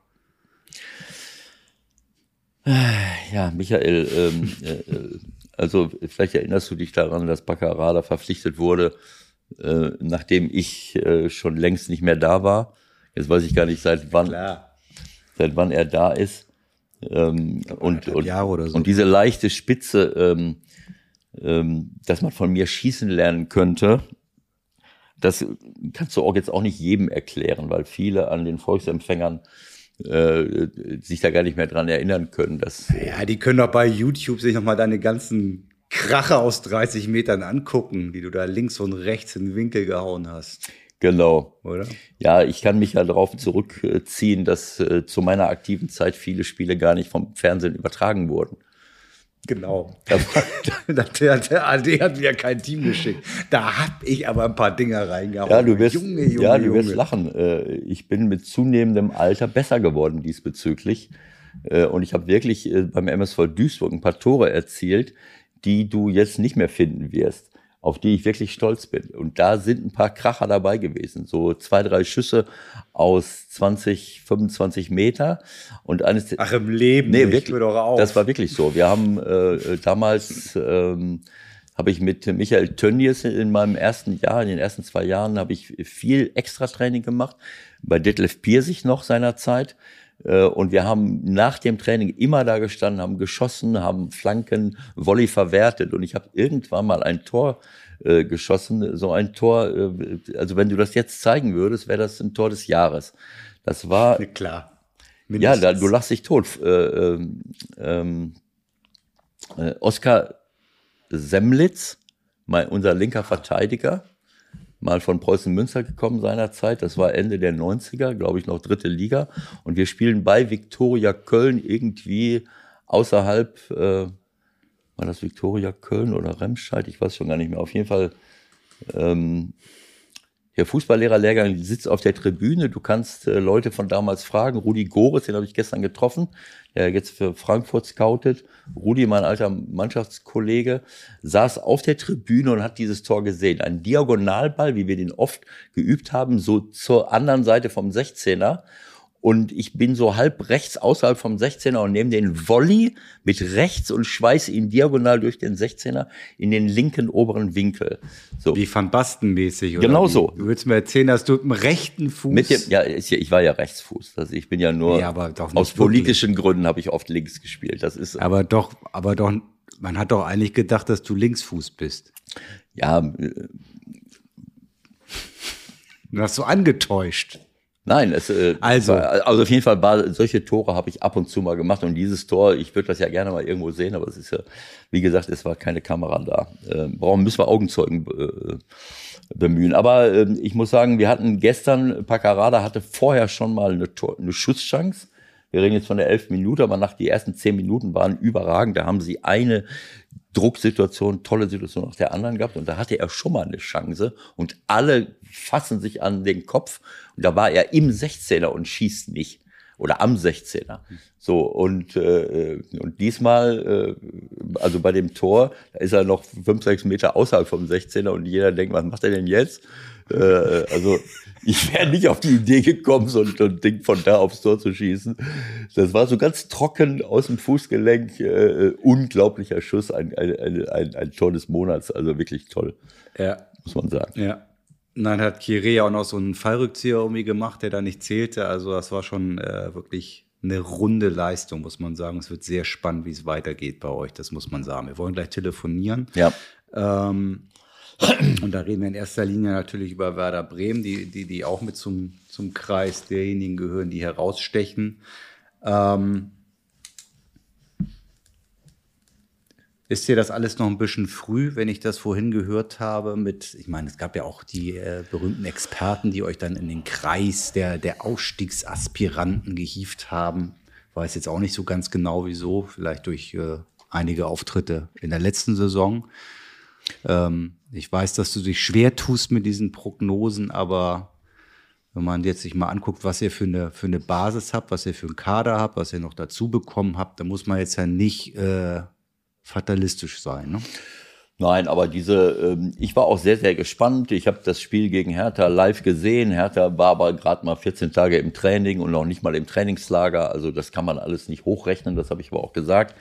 Ja, 2.66 3.52
Michael, 3.56 4.08
ähm, 4.16 4.52
äh, 4.64 4.72
äh, 4.72 5.20
also 5.56 5.92
vielleicht 6.08 6.36
erinnerst 6.36 6.70
du 6.72 6.76
dich 6.76 6.92
daran, 6.92 7.28
dass 7.28 7.46
Packerada 7.46 8.02
verpflichtet 8.02 8.58
wurde, 8.58 8.96
äh, 9.60 9.92
nachdem 10.00 10.50
ich 10.52 10.96
äh, 10.96 11.30
schon 11.30 11.58
längst 11.58 11.90
nicht 11.90 12.02
mehr 12.02 12.16
da 12.16 12.44
war. 12.44 12.74
Jetzt 13.16 13.30
weiß 13.30 13.44
ich 13.44 13.54
gar 13.54 13.66
nicht, 13.66 13.82
seit 13.82 14.12
wann, 14.12 14.28
Klar. 14.30 14.76
seit 15.38 15.56
wann 15.56 15.72
er 15.72 15.86
da 15.86 16.12
ist. 16.12 16.48
Ähm, 17.02 17.62
und, 17.80 18.08
und, 18.08 18.36
so. 18.36 18.74
und 18.74 18.88
diese 18.88 19.04
leichte 19.04 19.50
Spitze, 19.50 20.14
ähm, 20.18 20.58
ähm, 21.40 21.92
dass 22.06 22.22
man 22.22 22.32
von 22.32 22.52
mir 22.52 22.66
schießen 22.66 23.10
lernen 23.10 23.48
könnte, 23.48 24.02
das 25.20 25.46
kannst 25.94 26.18
du 26.18 26.24
auch 26.24 26.36
jetzt 26.36 26.50
auch 26.50 26.62
nicht 26.62 26.80
jedem 26.80 27.10
erklären, 27.10 27.70
weil 27.70 27.86
viele 27.86 28.30
an 28.30 28.44
den 28.44 28.58
Volksempfängern 28.58 29.42
äh, 30.04 30.68
sich 31.02 31.22
da 31.22 31.32
gar 31.32 31.44
nicht 31.44 31.58
mehr 31.58 31.68
dran 31.68 31.88
erinnern 31.88 32.32
können. 32.32 32.60
Dass, 32.60 32.88
Ja, 33.06 33.26
die 33.26 33.40
können 33.40 33.60
doch 33.60 33.72
bei 33.72 33.86
YouTube 33.86 34.42
sich 34.42 34.54
nochmal 34.54 34.76
deine 34.76 35.00
ganzen 35.00 35.70
Krache 35.90 36.38
aus 36.38 36.62
30 36.64 37.08
Metern 37.08 37.44
angucken, 37.44 38.12
die 38.12 38.22
du 38.22 38.30
da 38.30 38.46
links 38.46 38.80
und 38.80 38.94
rechts 38.94 39.36
in 39.36 39.46
den 39.46 39.56
Winkel 39.56 39.86
gehauen 39.86 40.28
hast, 40.28 40.70
genau. 41.00 41.58
oder? 41.64 41.88
Ja, 42.18 42.44
ich 42.44 42.62
kann 42.62 42.80
mich 42.80 42.94
ja 42.94 43.04
darauf 43.04 43.38
zurückziehen, 43.38 44.44
dass 44.44 44.80
äh, 44.80 45.06
zu 45.06 45.22
meiner 45.22 45.48
aktiven 45.48 45.88
Zeit 45.88 46.16
viele 46.16 46.44
Spiele 46.44 46.78
gar 46.78 46.96
nicht 46.96 47.10
vom 47.10 47.36
Fernsehen 47.36 47.76
übertragen 47.76 48.30
wurden. 48.30 48.58
Genau. 49.48 49.96
der, 51.20 51.38
der 51.40 51.68
AD 51.68 52.00
hat 52.02 52.20
mir 52.20 52.34
kein 52.34 52.62
Team 52.62 52.84
geschickt. 52.84 53.24
Da 53.50 53.78
hab 53.78 54.04
ich 54.04 54.28
aber 54.28 54.46
ein 54.46 54.56
paar 54.56 54.76
Dinger 54.76 55.08
reingehauen. 55.10 55.50
Ja, 55.52 55.62
du 55.62 55.78
wirst, 55.78 55.96
Junge, 55.96 56.24
Junge, 56.24 56.42
ja, 56.44 56.58
du 56.58 56.66
Junge. 56.66 56.80
wirst 56.86 56.96
lachen. 56.96 57.34
Äh, 57.36 57.76
Ich 57.86 58.08
bin 58.08 58.28
mit 58.28 58.46
zunehmendem 58.46 59.12
Alter 59.12 59.48
besser 59.48 59.80
geworden 59.80 60.24
diesbezüglich. 60.24 61.10
Äh, 61.64 61.86
Und 61.86 62.04
ich 62.04 62.14
habe 62.14 62.28
wirklich 62.28 62.72
äh, 62.72 62.84
beim 62.84 63.08
MSV 63.08 63.48
Duisburg 63.56 63.94
ein 63.94 64.02
paar 64.02 64.20
Tore 64.20 64.52
erzielt, 64.52 65.14
die 65.64 65.90
du 65.90 66.10
jetzt 66.10 66.40
nicht 66.40 66.56
mehr 66.56 66.70
finden 66.70 67.12
wirst, 67.12 67.50
auf 67.86 68.00
die 68.00 68.16
ich 68.16 68.26
wirklich 68.26 68.52
stolz 68.52 68.88
bin. 68.88 69.10
Und 69.12 69.38
da 69.38 69.60
sind 69.60 69.86
ein 69.86 69.92
paar 69.92 70.12
Kracher 70.12 70.48
dabei 70.48 70.80
gewesen. 70.80 71.28
So 71.28 71.54
zwei, 71.54 71.84
drei 71.84 72.04
Schüsse 72.04 72.46
aus 72.94 73.48
20, 73.50 74.22
25 74.26 74.90
Meter. 74.90 75.38
Und 75.84 76.04
eines 76.04 76.34
Ach, 76.40 76.52
im 76.52 76.72
Leben 76.72 77.12
Nee, 77.12 77.32
wirklich. 77.32 77.52
Hör 77.52 77.60
doch 77.60 77.76
auf. 77.76 78.00
Das 78.00 78.16
war 78.16 78.26
wirklich 78.26 78.54
so. 78.54 78.74
Wir 78.74 78.88
haben 78.88 79.20
äh, 79.20 79.78
damals 79.84 80.56
ähm, 80.56 81.22
habe 81.78 81.92
ich 81.92 82.02
mit 82.02 82.26
Michael 82.26 82.70
Tönnies 82.70 83.24
in 83.24 83.52
meinem 83.52 83.76
ersten 83.76 84.20
Jahr, 84.20 84.42
in 84.42 84.48
den 84.48 84.58
ersten 84.58 84.84
zwei 84.84 85.04
Jahren, 85.04 85.38
habe 85.38 85.54
ich 85.54 85.76
viel 85.84 86.32
Extra-Training 86.34 87.04
gemacht. 87.04 87.36
Bei 87.84 88.00
Detlef 88.00 88.42
Piersig 88.42 88.84
noch 88.84 89.04
seinerzeit. 89.04 89.74
Äh, 89.74 89.76
Und 90.24 90.72
wir 90.72 90.86
haben 90.86 91.24
nach 91.24 91.60
dem 91.60 91.78
Training 91.78 92.10
immer 92.10 92.44
da 92.44 92.58
gestanden, 92.58 93.02
haben 93.02 93.20
geschossen, 93.20 93.80
haben 93.80 94.12
Flanken, 94.12 94.78
Volley 94.96 95.28
verwertet. 95.28 95.94
Und 95.94 96.02
ich 96.02 96.16
habe 96.16 96.30
irgendwann 96.34 96.88
mal 96.88 97.04
ein 97.04 97.26
Tor 97.26 97.60
äh, 98.04 98.26
geschossen. 98.26 98.98
So 98.98 99.12
ein 99.14 99.34
Tor, 99.34 99.68
äh, 99.70 100.38
also 100.38 100.56
wenn 100.56 100.70
du 100.70 100.76
das 100.76 100.94
jetzt 100.96 101.22
zeigen 101.22 101.54
würdest, 101.56 101.88
wäre 101.88 102.00
das 102.00 102.20
ein 102.20 102.34
Tor 102.34 102.50
des 102.50 102.68
Jahres. 102.68 103.14
Das 103.64 103.90
war 103.90 104.18
Klar. 104.34 104.80
ja, 105.30 105.38
da, 105.38 105.56
Mindestens. 105.56 105.80
du 105.80 105.88
lachst 105.88 106.10
dich 106.10 106.22
tot. 106.22 106.60
Äh, 106.62 106.68
ähm, 106.68 107.42
ähm, 107.78 108.34
äh, 109.58 109.76
Oskar 109.80 110.36
Semlitz, 111.10 111.98
mein, 112.46 112.68
unser 112.68 112.94
linker 112.94 113.24
Verteidiger, 113.24 114.04
mal 114.80 115.00
von 115.00 115.20
Preußen 115.20 115.54
Münster 115.54 115.84
gekommen 115.84 116.22
seinerzeit. 116.22 116.82
Das 116.82 116.98
war 116.98 117.14
Ende 117.16 117.40
der 117.40 117.54
90er, 117.54 118.14
glaube 118.14 118.40
ich, 118.40 118.48
noch 118.48 118.62
dritte 118.62 118.88
Liga. 118.88 119.30
Und 119.64 119.78
wir 119.78 119.86
spielen 119.86 120.24
bei 120.24 120.50
Viktoria 120.50 121.14
Köln 121.14 121.64
irgendwie 121.64 122.46
außerhalb, 122.86 123.72
äh, 123.72 124.08
war 124.98 125.06
das 125.06 125.22
Viktoria 125.22 125.72
Köln 125.72 126.14
oder 126.14 126.40
Remscheid? 126.40 126.88
Ich 126.88 127.02
weiß 127.02 127.16
schon 127.16 127.28
gar 127.28 127.38
nicht 127.38 127.50
mehr. 127.50 127.60
Auf 127.60 127.74
jeden 127.74 127.88
Fall 127.88 128.12
ähm, 128.94 129.54
der 130.58 130.66
Fußballlehrerlehrgang 130.66 131.58
sitzt 131.58 131.88
auf 131.88 132.02
der 132.02 132.14
Tribüne. 132.14 132.70
Du 132.70 132.80
kannst 132.80 133.28
äh, 133.28 133.40
Leute 133.40 133.72
von 133.72 133.88
damals 133.88 134.24
fragen. 134.24 134.58
Rudi 134.58 134.86
Goretz, 134.86 135.26
den 135.26 135.36
habe 135.36 135.46
ich 135.46 135.54
gestern 135.54 135.82
getroffen, 135.82 136.30
der 136.76 136.92
jetzt 136.92 137.12
für 137.12 137.34
Frankfurt 137.34 137.86
scoutet. 137.86 138.46
Rudi, 138.76 139.06
mein 139.06 139.26
alter 139.26 139.50
Mannschaftskollege, 139.50 140.82
saß 141.22 141.58
auf 141.58 141.82
der 141.82 141.98
Tribüne 141.98 142.52
und 142.54 142.64
hat 142.64 142.78
dieses 142.78 143.04
Tor 143.04 143.24
gesehen. 143.24 143.60
Ein 143.62 143.84
Diagonalball, 143.84 144.76
wie 144.76 144.88
wir 144.88 144.96
den 144.96 145.12
oft 145.12 145.42
geübt 145.74 146.14
haben, 146.14 146.40
so 146.40 146.60
zur 146.62 147.12
anderen 147.12 147.44
Seite 147.44 147.70
vom 147.70 147.90
16er. 147.90 148.64
Und 149.26 149.52
ich 149.52 149.74
bin 149.74 149.96
so 149.96 150.16
halb 150.16 150.50
rechts 150.50 150.78
außerhalb 150.78 151.18
vom 151.18 151.38
16er 151.38 151.78
und 151.78 151.94
nehme 151.94 152.12
den 152.12 152.48
Volley 152.48 152.94
mit 153.24 153.42
rechts 153.42 153.90
und 153.90 154.04
schweiße 154.04 154.52
ihn 154.52 154.70
diagonal 154.70 155.20
durch 155.20 155.40
den 155.40 155.56
16er 155.56 156.06
in 156.38 156.52
den 156.52 156.68
linken 156.68 157.10
oberen 157.10 157.56
Winkel. 157.56 157.98
So. 158.38 158.56
Wie 158.56 158.72
Van 158.72 158.92
Basten 158.92 159.34
mäßig. 159.34 159.80
oder 159.80 159.88
Genau 159.88 160.06
wie? 160.06 160.12
so. 160.12 160.32
Du 160.38 160.46
willst 160.46 160.68
mir 160.68 160.76
erzählen, 160.76 161.08
dass 161.08 161.24
du 161.24 161.34
mit 161.34 161.42
dem 161.42 161.52
rechten 161.54 162.12
Fuß. 162.12 162.32
Mit 162.32 162.52
dem, 162.52 162.62
ja, 162.70 162.86
ich 162.86 163.32
war 163.32 163.42
ja 163.42 163.54
Rechtsfuß. 163.54 164.14
Also 164.16 164.32
ich 164.36 164.48
bin 164.48 164.60
ja 164.60 164.72
nur 164.72 165.00
Ja, 165.00 165.10
aber 165.10 165.30
doch 165.30 165.56
aus 165.56 165.72
politischen 165.72 166.36
Gründen 166.36 166.68
habe 166.68 166.80
ich 166.80 166.92
oft 166.92 167.10
links 167.10 167.42
gespielt. 167.42 167.82
Das 167.82 167.98
ist 167.98 168.18
aber 168.18 168.44
doch, 168.44 168.76
aber 168.92 169.16
doch, 169.16 169.34
man 169.80 169.98
hat 169.98 170.12
doch 170.12 170.24
eigentlich 170.24 170.54
gedacht, 170.54 170.88
dass 170.88 171.02
du 171.02 171.16
Linksfuß 171.16 171.72
bist. 171.72 172.14
ja 172.76 173.00
äh, 173.00 173.48
Du 176.12 176.22
hast 176.22 176.36
so 176.36 176.44
angetäuscht. 176.44 177.40
Nein, 177.86 178.12
es 178.12 178.30
äh, 178.30 178.56
Also. 178.60 178.94
war, 178.94 179.26
also 179.28 179.44
auf 179.44 179.50
jeden 179.50 179.64
Fall 179.64 179.82
war 179.82 180.14
solche 180.14 180.44
Tore 180.44 180.76
habe 180.76 180.90
ich 180.90 181.02
ab 181.02 181.16
und 181.16 181.30
zu 181.30 181.42
mal 181.42 181.56
gemacht 181.56 181.84
und 181.84 181.96
dieses 181.96 182.28
Tor, 182.28 182.56
ich 182.56 182.76
würde 182.76 182.88
das 182.88 183.00
ja 183.00 183.08
gerne 183.10 183.32
mal 183.32 183.44
irgendwo 183.44 183.72
sehen, 183.72 183.96
aber 183.96 184.08
es 184.08 184.18
ist 184.18 184.32
ja 184.32 184.40
wie 184.96 185.02
gesagt, 185.02 185.28
es 185.30 185.44
war 185.44 185.56
keine 185.58 185.82
Kamera 185.82 186.24
da. 186.24 186.48
Äh, 186.70 186.88
brauchen 186.88 187.24
müssen 187.24 187.40
wir 187.40 187.50
Augenzeugen 187.50 188.06
äh, 188.18 188.56
bemühen. 189.36 189.74
Aber 189.74 190.12
äh, 190.12 190.32
ich 190.42 190.56
muss 190.56 190.70
sagen, 190.70 191.00
wir 191.00 191.10
hatten 191.10 191.40
gestern 191.42 192.06
Paccarada 192.06 192.64
hatte 192.64 192.80
vorher 192.80 193.28
schon 193.28 193.54
mal 193.54 193.74
eine, 193.74 193.94
Tor, 193.94 194.18
eine 194.18 194.32
Schusschance. 194.32 195.08
Wir 195.52 195.62
reden 195.62 195.74
jetzt 195.74 195.88
von 195.88 195.98
der 195.98 196.10
elften 196.10 196.34
Minute, 196.34 196.64
aber 196.64 196.78
nach 196.78 196.94
die 196.94 197.10
ersten 197.10 197.36
zehn 197.36 197.58
Minuten 197.58 197.94
waren 197.94 198.18
überragend. 198.18 198.78
Da 198.78 198.86
haben 198.86 199.02
sie 199.02 199.24
eine 199.24 199.66
Drucksituation, 200.36 201.24
tolle 201.24 201.50
Situation 201.50 201.86
nach 201.86 201.96
der 201.96 202.14
anderen 202.14 202.38
gehabt. 202.38 202.58
Und 202.58 202.68
da 202.68 202.78
hatte 202.78 203.00
er 203.00 203.10
schon 203.10 203.34
mal 203.34 203.46
eine 203.46 203.58
Chance. 203.58 204.16
Und 204.36 204.58
alle 204.68 205.16
fassen 205.24 205.80
sich 205.80 206.04
an 206.04 206.24
den 206.24 206.46
Kopf. 206.46 206.82
Und 207.16 207.26
da 207.26 207.36
war 207.36 207.50
er 207.50 207.74
im 207.74 207.90
16er 207.90 208.48
und 208.48 208.68
schießt 208.68 209.10
nicht. 209.10 209.42
Oder 209.78 210.02
am 210.02 210.16
16er. 210.16 210.80
So 211.18 211.40
und 211.40 211.96
äh, 211.96 212.62
und 212.80 213.00
diesmal 213.00 213.98
äh, 214.00 214.08
also 214.58 214.80
bei 214.80 214.92
dem 214.92 215.14
Tor, 215.14 215.52
da 215.74 215.80
ist 215.80 215.94
er 215.94 216.04
noch 216.04 216.24
fünf 216.24 216.64
sechs 216.64 216.86
Meter 216.86 217.16
außerhalb 217.16 217.48
vom 217.48 217.66
16er 217.66 218.10
und 218.10 218.26
jeder 218.26 218.52
denkt, 218.52 218.74
was 218.74 218.84
macht 218.84 219.04
er 219.04 219.12
denn 219.12 219.28
jetzt? 219.28 219.62
Äh, 220.10 220.16
also 220.18 221.00
ich 221.46 221.74
wäre 221.74 221.90
nicht 221.90 222.08
auf 222.08 222.20
die 222.20 222.36
Idee 222.36 222.62
gekommen, 222.62 223.08
so 223.08 223.22
ein, 223.22 223.34
so 223.38 223.46
ein 223.46 223.60
Ding 223.60 223.84
von 223.84 224.02
da 224.04 224.18
aufs 224.18 224.42
Tor 224.42 224.60
zu 224.60 224.74
schießen. 224.74 225.16
Das 225.76 225.94
war 225.94 226.08
so 226.08 226.18
ganz 226.18 226.48
trocken 226.48 227.04
aus 227.04 227.28
dem 227.28 227.38
Fußgelenk, 227.38 228.20
äh, 228.20 228.74
unglaublicher 228.82 229.62
Schuss, 229.62 229.92
ein, 229.92 230.18
ein, 230.18 230.68
ein, 230.70 230.96
ein, 230.96 231.12
Tor 231.12 231.32
des 231.32 231.50
Monats, 231.50 231.92
also 231.92 232.18
wirklich 232.18 232.50
toll, 232.50 232.76
Ja. 233.18 233.38
muss 233.64 233.76
man 233.76 233.90
sagen. 233.90 234.20
Ja. 234.20 234.46
Dann 234.98 235.20
hat 235.20 235.42
Kire 235.42 235.84
auch 235.84 235.90
noch 235.90 236.06
so 236.06 236.16
einen 236.16 236.36
Fallrückzieher 236.36 236.96
irgendwie 236.96 237.26
gemacht, 237.26 237.62
der 237.62 237.70
da 237.70 237.82
nicht 237.82 238.02
zählte. 238.02 238.48
Also 238.48 238.72
das 238.72 238.94
war 238.94 239.04
schon 239.04 239.38
äh, 239.40 239.76
wirklich 239.76 240.25
eine 240.46 240.60
runde 240.60 241.10
Leistung, 241.10 241.62
muss 241.62 241.80
man 241.80 241.96
sagen. 241.96 242.20
Es 242.20 242.30
wird 242.30 242.44
sehr 242.44 242.64
spannend, 242.64 243.06
wie 243.06 243.12
es 243.12 243.26
weitergeht 243.26 243.80
bei 243.80 243.90
euch, 243.90 244.14
das 244.14 244.32
muss 244.32 244.50
man 244.52 244.64
sagen. 244.64 244.88
Wir 244.88 244.98
wollen 244.98 245.14
gleich 245.14 245.30
telefonieren. 245.30 246.08
Ja, 246.16 246.34
Ähm, 246.74 247.48
und 248.42 248.52
da 248.52 248.62
reden 248.62 248.82
wir 248.82 248.90
in 248.90 248.94
erster 248.94 249.24
Linie 249.26 249.52
natürlich 249.52 249.92
über 249.92 250.18
Werder 250.18 250.44
Bremen, 250.44 250.84
die, 250.84 251.06
die, 251.06 251.26
die 251.26 251.46
auch 251.46 251.62
mit 251.62 251.78
zum, 251.78 252.14
zum 252.28 252.54
Kreis 252.54 253.06
derjenigen 253.08 253.56
gehören, 253.56 253.90
die 253.90 254.02
herausstechen. 254.02 255.00
Ähm, 255.64 256.32
ist 259.88 260.08
dir 260.08 260.16
das 260.16 260.32
alles 260.32 260.58
noch 260.58 260.66
ein 260.68 260.80
bisschen 260.80 261.08
früh, 261.08 261.56
wenn 261.56 261.68
ich 261.68 261.80
das 261.80 261.98
vorhin 261.98 262.32
gehört 262.32 262.80
habe 262.80 263.16
mit, 263.16 263.54
ich 263.54 263.68
meine, 263.68 263.88
es 263.88 263.98
gab 263.98 264.16
ja 264.16 264.24
auch 264.24 264.44
die 264.44 264.78
äh, 264.78 265.04
berühmten 265.12 265.46
Experten, 265.46 266.12
die 266.12 266.24
euch 266.24 266.40
dann 266.40 266.56
in 266.56 266.68
den 266.68 266.84
Kreis 266.84 267.52
der, 267.54 267.78
der 267.78 268.04
Ausstiegsaspiranten 268.04 269.56
gehievt 269.56 270.10
haben. 270.10 270.56
Weiß 270.96 271.14
jetzt 271.14 271.28
auch 271.28 271.40
nicht 271.40 271.54
so 271.54 271.64
ganz 271.64 271.92
genau 271.92 272.26
wieso, 272.26 272.64
vielleicht 272.64 273.06
durch 273.06 273.36
äh, 273.36 273.60
einige 273.90 274.26
Auftritte 274.26 274.90
in 275.00 275.12
der 275.12 275.20
letzten 275.20 275.56
Saison. 275.56 276.10
Ähm, 277.04 277.58
ich 277.72 277.92
weiß, 277.92 278.14
dass 278.14 278.34
du 278.34 278.42
dich 278.42 278.64
schwer 278.64 278.96
tust 278.96 279.32
mit 279.32 279.46
diesen 279.46 279.72
Prognosen, 279.72 280.50
aber 280.50 281.12
wenn 281.94 282.04
man 282.04 282.24
jetzt 282.24 282.42
sich 282.42 282.56
mal 282.56 282.70
anguckt, 282.70 283.04
was 283.04 283.22
ihr 283.22 283.30
für 283.30 283.44
eine, 283.44 283.72
für 283.72 283.88
eine 283.88 284.00
Basis 284.00 284.54
habt, 284.54 284.72
was 284.72 284.86
ihr 284.86 284.96
für 284.96 285.08
einen 285.08 285.16
Kader 285.16 285.60
habt, 285.60 285.78
was 285.78 285.94
ihr 285.94 286.00
noch 286.00 286.14
dazu 286.16 286.50
bekommen 286.50 286.98
habt, 286.98 287.20
dann 287.20 287.28
muss 287.28 287.46
man 287.46 287.60
jetzt 287.60 287.76
ja 287.76 287.86
nicht 287.86 288.36
äh, 288.36 288.82
fatalistisch 289.46 290.22
sein. 290.22 290.52
Ne? 290.52 290.62
Nein, 291.38 291.68
aber 291.68 291.88
diese, 291.88 292.32
ähm, 292.32 292.74
ich 292.80 292.96
war 292.96 293.06
auch 293.06 293.20
sehr, 293.20 293.38
sehr 293.38 293.56
gespannt. 293.56 294.12
Ich 294.12 294.26
habe 294.26 294.40
das 294.44 294.60
Spiel 294.60 294.90
gegen 294.90 295.12
Hertha 295.12 295.48
live 295.48 295.84
gesehen. 295.84 296.32
Hertha 296.32 296.78
war 296.78 296.92
aber 296.92 297.14
gerade 297.14 297.46
mal 297.46 297.56
14 297.56 297.92
Tage 297.92 298.18
im 298.18 298.34
Training 298.34 298.80
und 298.80 298.92
noch 298.92 299.06
nicht 299.06 299.22
mal 299.22 299.36
im 299.36 299.46
Trainingslager. 299.46 300.32
Also 300.32 300.52
das 300.52 300.72
kann 300.72 300.86
man 300.86 300.98
alles 300.98 301.30
nicht 301.30 301.46
hochrechnen, 301.46 301.96
das 301.96 302.10
habe 302.10 302.22
ich 302.22 302.32
aber 302.32 302.44
auch 302.44 302.54
gesagt. 302.54 302.96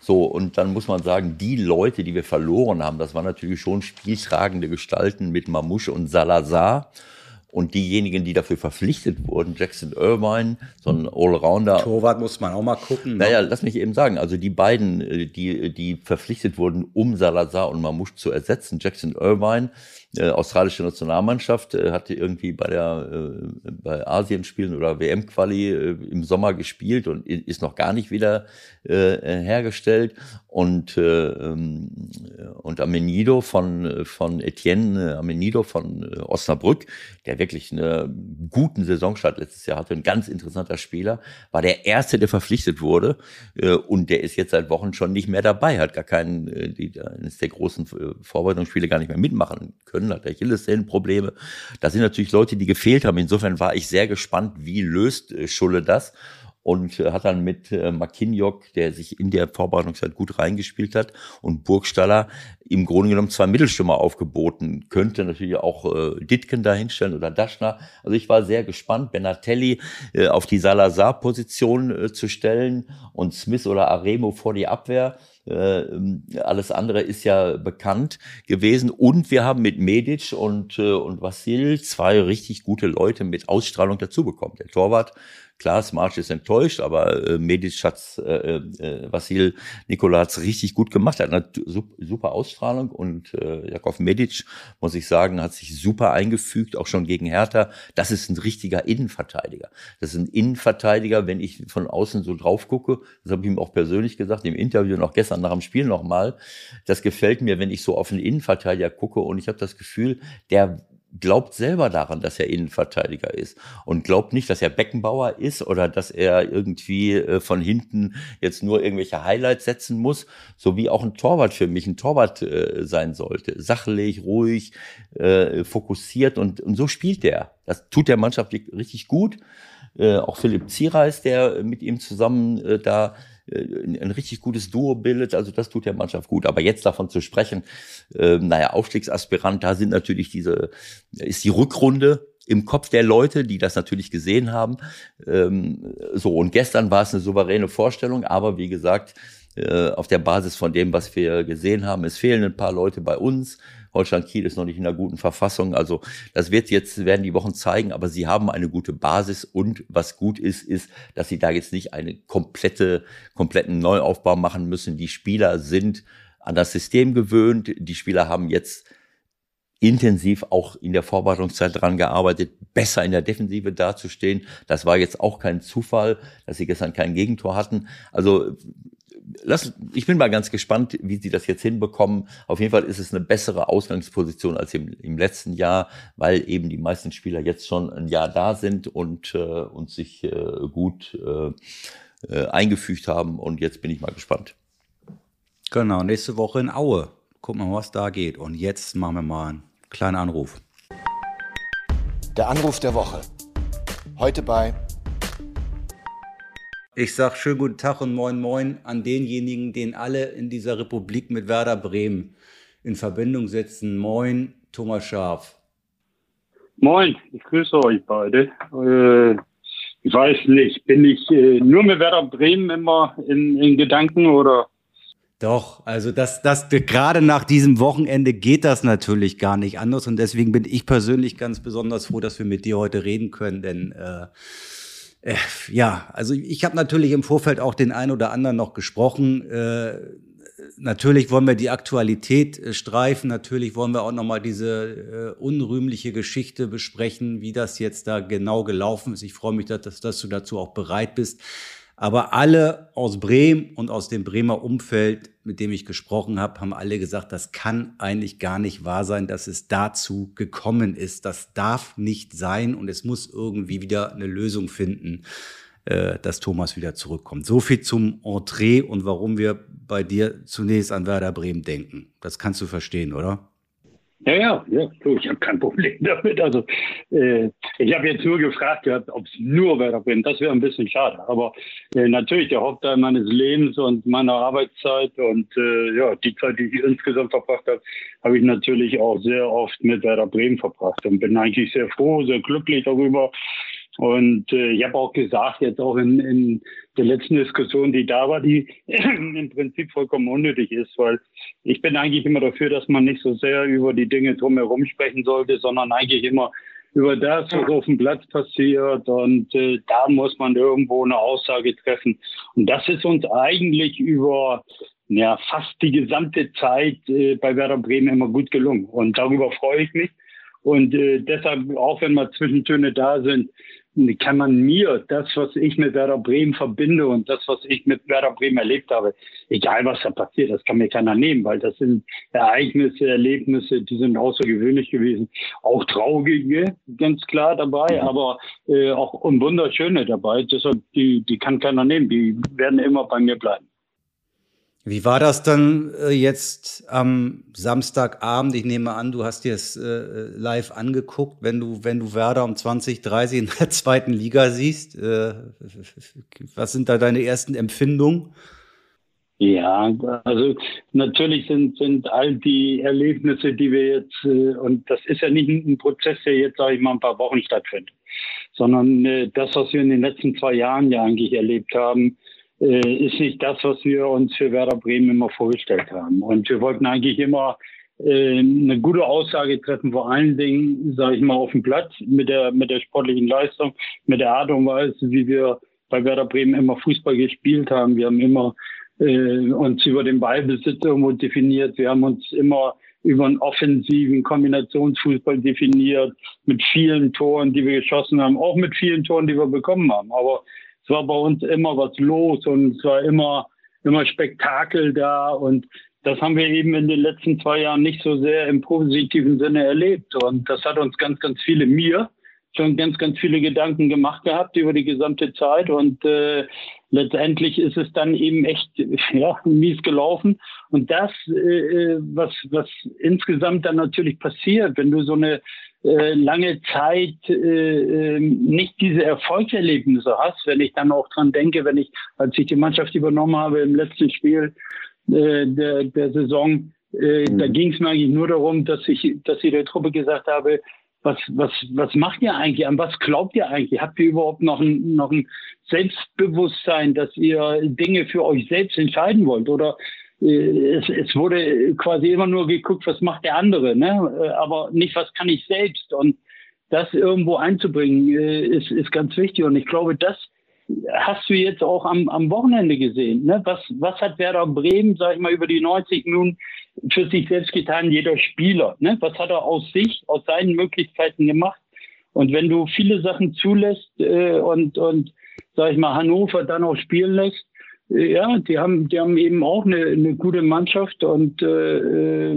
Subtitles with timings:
[0.00, 3.60] So, und dann muss man sagen, die Leute, die wir verloren haben, das waren natürlich
[3.60, 6.90] schon spieltragende Gestalten mit Mamouche und Salazar.
[7.52, 11.78] Und diejenigen, die dafür verpflichtet wurden, Jackson Irvine, so ein Allrounder.
[11.78, 13.12] Torwart muss man auch mal gucken.
[13.12, 13.24] Ne?
[13.24, 17.68] Naja, lass mich eben sagen, also die beiden, äh, die, die verpflichtet wurden, um Salazar
[17.70, 19.70] und Mamouche zu ersetzen, Jackson Irvine,
[20.16, 26.24] äh, australische Nationalmannschaft, äh, hatte irgendwie bei der äh, bei Asienspielen oder WM-Quali äh, im
[26.24, 28.46] Sommer gespielt und ist noch gar nicht wieder
[28.82, 30.14] äh, hergestellt.
[30.48, 32.10] Und, äh, ähm,
[32.56, 36.86] und Amenido von, von Etienne Amenido von äh, Osnabrück,
[37.24, 41.20] der wirklich einen guten Saisonstart letztes Jahr hatte, ein ganz interessanter Spieler,
[41.52, 43.16] war der erste, der verpflichtet wurde.
[43.54, 46.70] Äh, und der ist jetzt seit Wochen schon nicht mehr dabei, hat gar keinen, äh,
[46.70, 51.34] die, eines der großen äh, Vorbereitungsspiele gar nicht mehr mitmachen können, hat Achillessehnenprobleme.
[51.80, 53.18] Da sind natürlich Leute, die gefehlt haben.
[53.18, 56.14] Insofern war ich sehr gespannt, wie löst äh, Schulle das
[56.62, 61.12] und äh, hat dann mit äh, Makinjok, der sich in der Vorbereitungszeit gut reingespielt hat,
[61.40, 62.28] und Burgstaller
[62.68, 64.86] im Grunde genommen zwei Mittelstürmer aufgeboten.
[64.88, 67.78] Könnte natürlich auch äh, Ditken dahinstellen oder Daschner.
[68.02, 69.80] Also ich war sehr gespannt, Benatelli
[70.28, 75.18] auf die Salazar-Position zu stellen und Smith oder Aremo vor die Abwehr.
[75.46, 75.84] Äh,
[76.40, 78.90] alles andere ist ja bekannt gewesen.
[78.90, 83.98] Und wir haben mit Medic und, äh, und Vassil zwei richtig gute Leute mit Ausstrahlung
[83.98, 84.54] dazu bekommen.
[84.58, 85.12] Der Torwart
[85.60, 89.54] Klar, Smarch ist enttäuscht, aber äh, Medic hat's, äh, äh, Vasil
[89.88, 91.20] Nikola hat's richtig gut gemacht.
[91.20, 94.46] Er hat eine super Ausstrahlung und äh, Jakov Medic,
[94.80, 97.68] muss ich sagen, hat sich super eingefügt, auch schon gegen Hertha.
[97.94, 99.68] Das ist ein richtiger Innenverteidiger.
[100.00, 103.58] Das ist ein Innenverteidiger, wenn ich von außen so drauf gucke, das habe ich ihm
[103.58, 106.38] auch persönlich gesagt, im Interview noch gestern nach dem Spiel nochmal,
[106.86, 110.20] das gefällt mir, wenn ich so auf einen Innenverteidiger gucke und ich habe das Gefühl,
[110.48, 110.86] der
[111.18, 115.88] glaubt selber daran, dass er Innenverteidiger ist und glaubt nicht, dass er Beckenbauer ist oder
[115.88, 121.02] dass er irgendwie äh, von hinten jetzt nur irgendwelche Highlights setzen muss, so wie auch
[121.02, 123.60] ein Torwart für mich ein Torwart äh, sein sollte.
[123.60, 124.72] Sachlich, ruhig,
[125.14, 127.52] äh, fokussiert und, und so spielt er.
[127.66, 129.38] Das tut der Mannschaft richtig gut.
[129.98, 133.14] Äh, auch Philipp Ziereis, der mit ihm zusammen da
[133.52, 135.34] ein richtig gutes Duo bildet.
[135.34, 136.46] Also das tut der Mannschaft gut.
[136.46, 137.64] Aber jetzt davon zu sprechen,
[138.14, 140.70] äh, naja, Aufstiegsaspirant, da sind natürlich diese,
[141.12, 144.78] ist die Rückrunde im Kopf der Leute, die das natürlich gesehen haben.
[145.26, 149.14] Ähm, so, und gestern war es eine souveräne Vorstellung, aber wie gesagt,
[149.56, 153.00] äh, auf der Basis von dem, was wir gesehen haben, es fehlen ein paar Leute
[153.00, 153.58] bei uns.
[153.92, 155.74] Holstein Kiel ist noch nicht in einer guten Verfassung.
[155.74, 156.00] Also
[156.32, 160.16] das wird jetzt, werden die Wochen zeigen, aber sie haben eine gute Basis und was
[160.16, 164.96] gut ist, ist, dass sie da jetzt nicht eine komplette, kompletten Neuaufbau machen müssen.
[164.96, 166.04] Die Spieler sind
[166.38, 167.72] an das System gewöhnt.
[167.78, 168.86] Die Spieler haben jetzt
[169.80, 174.46] intensiv auch in der Vorbereitungszeit daran gearbeitet, besser in der Defensive dazustehen.
[174.66, 177.88] Das war jetzt auch kein Zufall, dass sie gestern kein Gegentor hatten.
[178.12, 178.56] Also
[179.42, 182.28] lass, ich bin mal ganz gespannt, wie sie das jetzt hinbekommen.
[182.46, 186.68] Auf jeden Fall ist es eine bessere Ausgangsposition als im, im letzten Jahr, weil eben
[186.68, 190.30] die meisten Spieler jetzt schon ein Jahr da sind und, äh, und sich äh,
[190.72, 191.52] gut äh,
[192.28, 193.38] äh, eingefügt haben.
[193.38, 194.54] Und jetzt bin ich mal gespannt.
[195.70, 197.08] Genau, nächste Woche in Aue.
[197.40, 198.38] Gucken wir mal, was da geht.
[198.38, 200.60] Und jetzt machen wir mal einen kleinen Anruf.
[202.36, 203.20] Der Anruf der Woche.
[204.18, 204.74] Heute bei
[207.00, 211.30] ich sage schönen guten Tag und moin moin an denjenigen, den alle in dieser Republik
[211.30, 212.34] mit Werder Bremen
[212.84, 213.96] in Verbindung setzen.
[213.96, 215.58] Moin, Thomas Scharf.
[216.76, 218.50] Moin, ich grüße euch beide.
[218.72, 219.32] Äh,
[220.02, 224.66] ich weiß nicht, bin ich äh, nur mit Werder Bremen immer in, in Gedanken oder?
[225.38, 230.18] Doch, also das, das gerade nach diesem Wochenende geht das natürlich gar nicht anders und
[230.18, 233.92] deswegen bin ich persönlich ganz besonders froh, dass wir mit dir heute reden können, denn
[233.92, 234.26] äh,
[235.22, 235.34] äh,
[235.68, 239.48] ja, also ich habe natürlich im Vorfeld auch den einen oder anderen noch gesprochen.
[239.50, 239.98] Äh,
[240.76, 243.28] natürlich wollen wir die Aktualität äh, streifen.
[243.28, 248.20] Natürlich wollen wir auch noch mal diese äh, unrühmliche Geschichte besprechen, wie das jetzt da
[248.20, 249.22] genau gelaufen ist.
[249.22, 251.40] Ich freue mich, dass, dass du dazu auch bereit bist.
[252.02, 256.72] Aber alle aus Bremen und aus dem Bremer Umfeld, mit dem ich gesprochen habe, haben
[256.72, 261.26] alle gesagt, das kann eigentlich gar nicht wahr sein, dass es dazu gekommen ist.
[261.26, 265.26] Das darf nicht sein und es muss irgendwie wieder eine Lösung finden,
[265.84, 267.44] äh, dass Thomas wieder zurückkommt.
[267.44, 272.14] So viel zum Entree und warum wir bei dir zunächst an Werder Bremen denken.
[272.22, 273.49] Das kannst du verstehen, oder?
[274.26, 276.40] Ja, ja, ja, so, ich habe kein Problem damit.
[276.40, 276.64] Also
[277.10, 277.48] äh,
[277.78, 280.88] ich habe jetzt nur gefragt gehabt, ob es nur Werder Bremen, das wäre ein bisschen
[280.88, 281.18] schade.
[281.26, 281.52] Aber
[281.94, 286.64] äh, natürlich der Hauptteil meines Lebens und meiner Arbeitszeit und äh, ja, die Zeit, die
[286.64, 287.80] ich insgesamt verbracht habe,
[288.22, 292.22] habe ich natürlich auch sehr oft mit Werder Bremen verbracht und bin eigentlich sehr froh,
[292.24, 293.30] sehr glücklich darüber.
[293.98, 296.62] Und äh, ich habe auch gesagt, jetzt auch in, in
[296.96, 301.18] der letzten Diskussion, die da war, die im Prinzip vollkommen unnötig ist, weil
[301.64, 305.24] ich bin eigentlich immer dafür, dass man nicht so sehr über die Dinge drumherum sprechen
[305.24, 306.50] sollte, sondern eigentlich immer
[306.94, 309.08] über das, was auf dem Platz passiert.
[309.08, 312.18] Und äh, da muss man irgendwo eine Aussage treffen.
[312.54, 314.64] Und das ist uns eigentlich über
[315.08, 318.84] ja, fast die gesamte Zeit äh, bei Werder Bremen immer gut gelungen.
[318.84, 320.10] Und darüber freue ich mich.
[320.62, 323.50] Und äh, deshalb, auch wenn mal Zwischentöne da sind,
[324.18, 328.06] kann man mir das, was ich mit Werder Bremen verbinde und das, was ich mit
[328.08, 329.14] Werder Bremen erlebt habe,
[329.48, 333.98] egal was da passiert, das kann mir keiner nehmen, weil das sind Ereignisse, Erlebnisse, die
[333.98, 335.28] sind außergewöhnlich gewesen.
[335.62, 340.42] Auch traurige, ganz klar dabei, aber äh, auch wunderschöne dabei.
[340.42, 343.69] Deshalb, die, die kann keiner nehmen, die werden immer bei mir bleiben.
[344.90, 348.56] Wie war das dann äh, jetzt am Samstagabend?
[348.56, 352.42] Ich nehme an, du hast dir es äh, live angeguckt, wenn du, wenn du Werder
[352.42, 354.98] um 2030 in der zweiten Liga siehst.
[354.98, 355.34] Äh,
[356.56, 358.34] was sind da deine ersten Empfindungen?
[359.38, 360.56] Ja, also
[360.92, 365.48] natürlich sind, sind all die Erlebnisse, die wir jetzt, äh, und das ist ja nicht
[365.48, 367.94] ein Prozess, der jetzt, sage ich mal, ein paar Wochen stattfindet,
[368.54, 372.29] sondern äh, das, was wir in den letzten zwei Jahren ja eigentlich erlebt haben, äh,
[372.66, 376.22] ist nicht das, was wir uns für Werder Bremen immer vorgestellt haben.
[376.22, 377.56] Und wir wollten eigentlich immer
[377.98, 382.28] äh, eine gute Aussage treffen, vor allen Dingen, sage ich mal, auf dem Platz mit
[382.28, 383.74] der, mit der sportlichen Leistung,
[384.06, 385.58] mit der Art und Weise, wie wir
[385.88, 387.96] bei Werder Bremen immer Fußball gespielt haben.
[387.96, 388.54] Wir haben immer
[389.00, 391.76] äh, uns über den Ballbesitz irgendwo definiert.
[391.78, 396.12] Wir haben uns immer über einen offensiven Kombinationsfußball definiert,
[396.44, 400.12] mit vielen Toren, die wir geschossen haben, auch mit vielen Toren, die wir bekommen haben.
[400.12, 400.42] Aber
[400.90, 403.46] es war bei uns immer was los und es war immer,
[403.84, 405.66] immer Spektakel da und
[406.02, 409.64] das haben wir eben in den letzten zwei Jahren nicht so sehr im positiven Sinne
[409.64, 410.14] erlebt.
[410.24, 412.08] Und das hat uns ganz, ganz viele, mir,
[412.56, 415.68] schon ganz, ganz viele Gedanken gemacht gehabt über die gesamte Zeit.
[415.68, 416.46] Und äh,
[416.90, 418.70] letztendlich ist es dann eben echt
[419.12, 420.40] ja, mies gelaufen.
[420.70, 422.68] Und das, äh, was, was
[422.98, 425.42] insgesamt dann natürlich passiert, wenn du so eine
[425.84, 431.64] äh, lange Zeit äh, ähm, nicht diese Erfolgserlebnisse hast, wenn ich dann auch dran denke,
[431.64, 434.54] wenn ich, als ich die Mannschaft übernommen habe im letzten Spiel
[435.08, 437.38] äh, der, der Saison, äh, mhm.
[437.38, 440.60] da ging es mir eigentlich nur darum, dass ich, dass ich der Truppe gesagt habe,
[441.02, 442.66] was, was, was macht ihr eigentlich?
[442.66, 443.80] An was glaubt ihr eigentlich?
[443.80, 445.28] Habt ihr überhaupt noch ein, noch ein
[445.70, 449.48] Selbstbewusstsein, dass ihr Dinge für euch selbst entscheiden wollt?
[449.48, 449.76] Oder
[450.20, 454.12] es, es wurde quasi immer nur geguckt, was macht der andere, ne?
[454.22, 455.92] Äh, aber nicht, was kann ich selbst.
[455.92, 456.16] Und
[456.68, 459.44] das irgendwo einzubringen, äh, ist, ist ganz wichtig.
[459.44, 460.16] Und ich glaube, das
[460.92, 463.24] hast du jetzt auch am, am Wochenende gesehen.
[463.24, 463.40] Ne?
[463.44, 466.38] Was, was hat Werder Bremen, sag ich mal, über die 90 Minuten
[466.92, 468.76] für sich selbst getan, jeder Spieler?
[468.78, 468.96] Ne?
[469.00, 471.60] Was hat er aus sich, aus seinen Möglichkeiten gemacht?
[472.12, 475.12] Und wenn du viele Sachen zulässt äh, und, und,
[475.54, 477.44] sag ich mal, Hannover dann auch spielen lässt,
[477.90, 482.34] ja, die haben, die haben eben auch eine, eine gute Mannschaft und äh,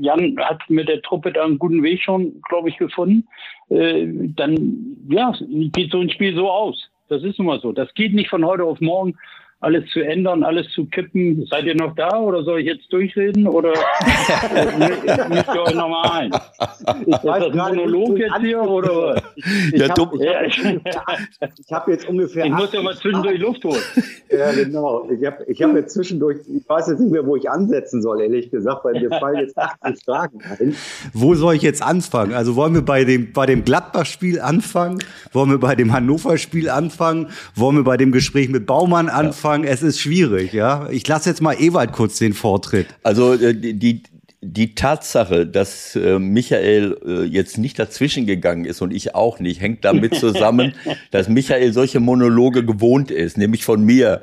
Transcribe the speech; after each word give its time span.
Jan 0.00 0.36
hat 0.38 0.60
mit 0.68 0.88
der 0.88 1.02
Truppe 1.02 1.32
da 1.32 1.44
einen 1.44 1.58
guten 1.58 1.82
Weg 1.82 2.02
schon, 2.02 2.40
glaube 2.48 2.68
ich, 2.68 2.76
gefunden. 2.76 3.26
Äh, 3.68 4.06
dann 4.36 4.96
ja, 5.08 5.32
geht 5.48 5.92
so 5.92 6.00
ein 6.00 6.10
Spiel 6.10 6.34
so 6.34 6.50
aus. 6.50 6.90
Das 7.08 7.22
ist 7.22 7.38
nun 7.38 7.46
mal 7.46 7.60
so. 7.60 7.72
Das 7.72 7.92
geht 7.94 8.12
nicht 8.12 8.28
von 8.28 8.44
heute 8.44 8.64
auf 8.64 8.80
morgen 8.80 9.16
alles 9.60 9.90
zu 9.90 10.00
ändern, 10.00 10.44
alles 10.44 10.70
zu 10.72 10.84
kippen. 10.86 11.44
Seid 11.50 11.64
ihr 11.64 11.74
noch 11.74 11.94
da 11.96 12.16
oder 12.16 12.44
soll 12.44 12.60
ich 12.60 12.66
jetzt 12.66 12.92
durchreden 12.92 13.46
oder 13.48 13.70
mischt 15.28 15.48
ihr 15.52 15.62
euch 15.62 15.74
nochmal 15.74 16.10
ein? 16.12 16.32
Ist 16.32 17.24
das 17.24 17.42
ein 17.42 17.56
Monolog 17.56 18.18
jetzt 18.18 18.36
hier 18.40 18.62
oder 18.62 18.88
was? 18.88 19.22
Ich, 19.36 19.80
ja, 19.80 19.88
habe 19.88 20.24
ja, 20.24 20.42
ich, 20.44 20.64
ich 20.64 21.72
hab 21.72 21.88
jetzt 21.88 22.08
ungefähr. 22.08 22.44
Ich 22.44 22.52
muss 22.52 22.72
ja 22.72 22.82
mal 22.82 22.96
zwischendurch 22.96 23.38
Luft 23.38 23.64
holen. 23.64 23.82
Ja, 24.30 24.52
genau. 24.52 25.08
Ich 25.10 25.24
habe 25.24 25.44
ich 25.46 25.62
hab 25.62 25.74
jetzt 25.74 25.94
zwischendurch, 25.94 26.36
ich 26.54 26.68
weiß 26.68 26.88
jetzt 26.88 27.00
nicht 27.00 27.10
mehr, 27.10 27.26
wo 27.26 27.34
ich 27.34 27.48
ansetzen 27.48 28.02
soll, 28.02 28.20
ehrlich 28.20 28.50
gesagt, 28.50 28.84
weil 28.84 29.00
mir 29.00 29.08
fallen 29.08 29.38
jetzt 29.38 29.56
80 29.56 30.04
Fragen 30.04 30.40
ein. 30.42 30.76
Wo 31.14 31.34
soll 31.34 31.54
ich 31.54 31.62
jetzt 31.62 31.82
anfangen? 31.82 32.34
Also 32.34 32.54
wollen 32.54 32.74
wir 32.74 32.82
bei 32.82 33.04
dem, 33.04 33.32
bei 33.32 33.46
dem 33.46 33.64
Gladbach-Spiel 33.64 34.40
anfangen? 34.40 34.98
Wollen 35.32 35.48
wir 35.48 35.58
bei 35.58 35.74
dem 35.74 35.94
Hannover-Spiel 35.94 36.68
anfangen? 36.68 37.28
Wollen 37.54 37.76
wir 37.76 37.84
bei 37.84 37.96
dem 37.96 38.12
Gespräch 38.12 38.50
mit 38.50 38.66
Baumann 38.66 39.08
anfangen? 39.08 39.47
Anfang, 39.48 39.64
es 39.64 39.82
ist 39.82 40.00
schwierig, 40.00 40.52
ja. 40.52 40.88
Ich 40.90 41.06
lasse 41.06 41.28
jetzt 41.28 41.42
mal 41.42 41.54
Ewald 41.54 41.92
kurz 41.92 42.18
den 42.18 42.34
Vortritt. 42.34 42.86
Also 43.02 43.34
äh, 43.34 43.54
die, 43.54 44.02
die 44.40 44.76
Tatsache, 44.76 45.46
dass 45.46 45.96
äh, 45.96 46.20
Michael 46.20 46.96
äh, 47.04 47.24
jetzt 47.24 47.58
nicht 47.58 47.76
dazwischen 47.76 48.24
gegangen 48.24 48.66
ist 48.66 48.80
und 48.80 48.94
ich 48.94 49.16
auch 49.16 49.40
nicht, 49.40 49.60
hängt 49.60 49.84
damit 49.84 50.14
zusammen, 50.14 50.74
dass 51.10 51.28
Michael 51.28 51.72
solche 51.72 51.98
Monologe 51.98 52.64
gewohnt 52.64 53.10
ist, 53.10 53.36
nämlich 53.36 53.64
von 53.64 53.84
mir. 53.84 54.22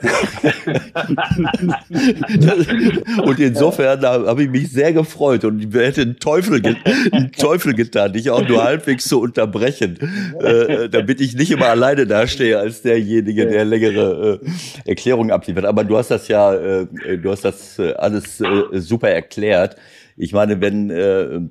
und 3.26 3.39
insofern 3.39 4.01
habe 4.03 4.43
ich 4.43 4.49
mich 4.49 4.72
sehr 4.72 4.93
gefreut 4.93 5.43
und 5.43 5.74
wir 5.74 5.82
hätten 5.82 6.01
einen 6.01 6.20
Teufel, 6.20 6.61
einen 7.11 7.34
Teufel 7.34 7.74
getan, 7.74 8.13
dich 8.13 8.30
auch 8.30 8.47
nur 8.47 8.63
halbwegs 8.63 9.09
zu 9.09 9.20
unterbrechen, 9.20 9.99
äh, 10.39 10.88
damit 10.88 11.20
ich 11.20 11.36
nicht 11.36 11.51
immer 11.51 11.68
alleine 11.68 12.07
dastehe 12.07 12.57
als 12.57 12.84
derjenige, 12.84 13.47
der 13.47 13.66
längere 13.66 14.39
äh, 14.41 14.89
Erklärungen 14.89 15.32
abliefert. 15.32 15.66
Aber 15.66 15.84
du 15.84 15.97
hast 15.97 16.09
das 16.09 16.30
ja, 16.30 16.53
äh, 16.53 16.88
du 17.18 17.32
hast 17.32 17.43
das 17.43 17.78
äh, 17.80 17.91
alles 17.95 18.39
äh, 18.39 18.80
super 18.80 19.09
erklärt. 19.09 19.76
Ich 20.18 20.34
meine, 20.34 20.61
wenn 20.61 20.89
äh, 20.89 21.41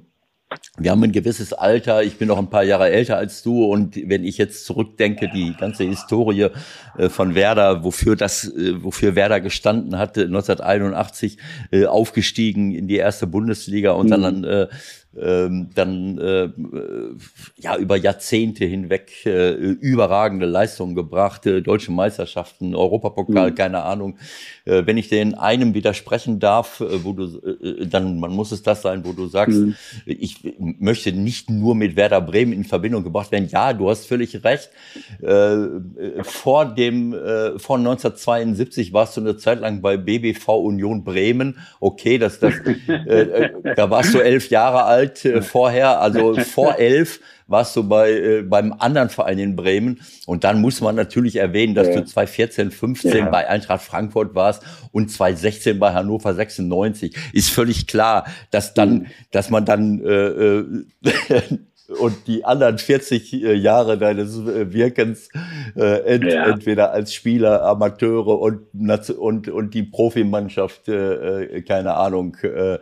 wir 0.79 0.91
haben 0.91 1.03
ein 1.03 1.13
gewisses 1.13 1.53
Alter, 1.53 2.03
ich 2.03 2.17
bin 2.17 2.29
noch 2.29 2.39
ein 2.39 2.51
paar 2.51 2.63
Jahre 2.63 2.91
älter 2.91 3.17
als 3.17 3.43
du 3.43 3.65
und 3.65 3.97
wenn 4.09 4.25
ich 4.25 4.39
jetzt 4.39 4.67
zurückdenke, 4.67 5.31
die 5.33 5.55
ganze 5.55 5.85
Historie 5.85 6.49
äh, 6.97 7.09
von 7.09 7.35
Werder, 7.35 7.85
wofür 7.85 8.17
das, 8.17 8.45
äh, 8.45 8.83
wofür 8.83 9.15
Werder 9.15 9.41
gestanden 9.41 9.99
hatte, 9.99 10.23
1981 10.23 11.39
äh, 11.71 11.87
aufgestiegen 11.87 12.73
in 12.73 12.89
die 12.89 12.97
erste 12.97 13.27
Bundesliga 13.27 13.93
und 13.93 14.07
mhm. 14.07 14.23
dann 14.45 14.69
dann 15.17 16.19
äh, 16.19 16.49
ja 17.61 17.77
über 17.77 17.97
Jahrzehnte 17.97 18.65
hinweg 18.65 19.25
äh, 19.27 19.53
überragende 19.53 20.47
Leistungen 20.47 20.95
gebracht, 20.95 21.47
äh, 21.47 21.63
deutsche 21.63 21.93
Meisterschaften, 21.93 22.75
Europapokal, 22.75 23.51
mhm. 23.51 23.55
keine 23.55 23.83
Ahnung. 23.85 24.19
Äh, 24.65 24.87
wenn 24.87 24.97
ich 24.97 25.09
dir 25.09 25.23
in 25.23 25.35
einem 25.35 25.75
widersprechen 25.75 26.41
darf, 26.41 26.81
äh, 26.81 27.05
wo 27.05 27.13
du 27.13 27.25
äh, 27.39 27.87
dann 27.87 28.19
man 28.19 28.33
muss 28.33 28.51
es 28.51 28.63
das 28.63 28.83
sein, 28.83 29.05
wo 29.05 29.13
du 29.13 29.27
sagst, 29.27 29.59
mhm. 29.59 29.77
ich 30.05 30.39
möchte 30.59 31.13
nicht 31.13 31.51
nur 31.51 31.75
mit 31.75 31.97
Werder 31.97 32.21
Bremen 32.21 32.53
in 32.53 32.65
Verbindung 32.65 33.05
gebracht 33.05 33.31
werden. 33.31 33.49
Ja, 33.51 33.73
du 33.73 33.91
hast 33.91 34.07
völlig 34.07 34.43
recht. 34.43 34.71
Äh, 35.23 36.23
vor 36.23 36.65
dem 36.75 37.13
äh, 37.13 37.59
vor 37.59 37.79
1972 37.79 38.93
warst 38.93 39.17
du 39.17 39.21
eine 39.21 39.37
Zeit 39.37 39.61
lang 39.61 39.81
bei 39.81 39.97
BBV 39.97 40.49
Union 40.49 41.05
Bremen. 41.05 41.59
Okay, 41.79 42.19
das 42.19 42.41
das 42.41 42.55
äh, 42.89 43.51
da 43.77 43.91
warst 43.91 44.15
du 44.15 44.19
elf 44.19 44.51
Jahre 44.51 44.85
alt 44.85 45.04
alt 45.05 45.25
äh, 45.25 45.43
vorher, 45.43 46.01
also 46.01 46.35
vor 46.41 46.79
elf 46.79 47.21
warst 47.47 47.77
du 47.77 47.87
bei 47.87 48.11
äh, 48.11 48.43
beim 48.43 48.73
anderen 48.73 49.11
Verein 49.11 49.39
in 49.39 49.57
Bremen 49.57 50.01
und 50.27 50.45
dann 50.45 50.61
muss 50.61 50.81
man 50.81 50.97
natürlich 50.97 51.37
erwähnen, 51.37 51.75
dass 51.75 51.89
ja. 51.89 51.97
du 51.97 52.05
2014, 52.05 52.71
15 52.71 53.17
ja. 53.17 53.31
bei 53.31 53.49
Eintracht 53.49 53.83
Frankfurt 53.83 54.35
warst 54.35 54.63
und 54.93 55.11
2016 55.11 55.79
bei 55.79 55.93
Hannover 55.93 56.35
96. 56.35 57.15
Ist 57.33 57.51
völlig 57.51 57.87
klar, 57.87 58.27
dass 58.51 58.75
dann, 58.75 58.95
mhm. 58.95 59.07
dass 59.31 59.51
man 59.51 59.65
dann 59.67 60.01
äh, 60.01 60.29
äh, 60.29 60.65
und 61.99 62.27
die 62.27 62.47
anderen 62.47 62.79
40 62.79 63.33
äh, 63.33 63.53
Jahre 63.53 63.99
deines 63.99 64.39
äh, 64.39 64.73
Wirkens 64.73 65.29
äh, 65.77 66.15
ent, 66.15 66.25
ja. 66.25 66.47
entweder 66.47 66.93
als 66.93 67.13
Spieler, 67.13 67.63
Amateure 67.63 68.41
und 68.41 68.63
und 69.19 69.49
und 69.49 69.75
die 69.75 69.83
Profimannschaft, 69.83 70.89
äh, 70.89 71.61
keine 71.63 71.95
Ahnung, 71.95 72.37
äh, 72.43 72.79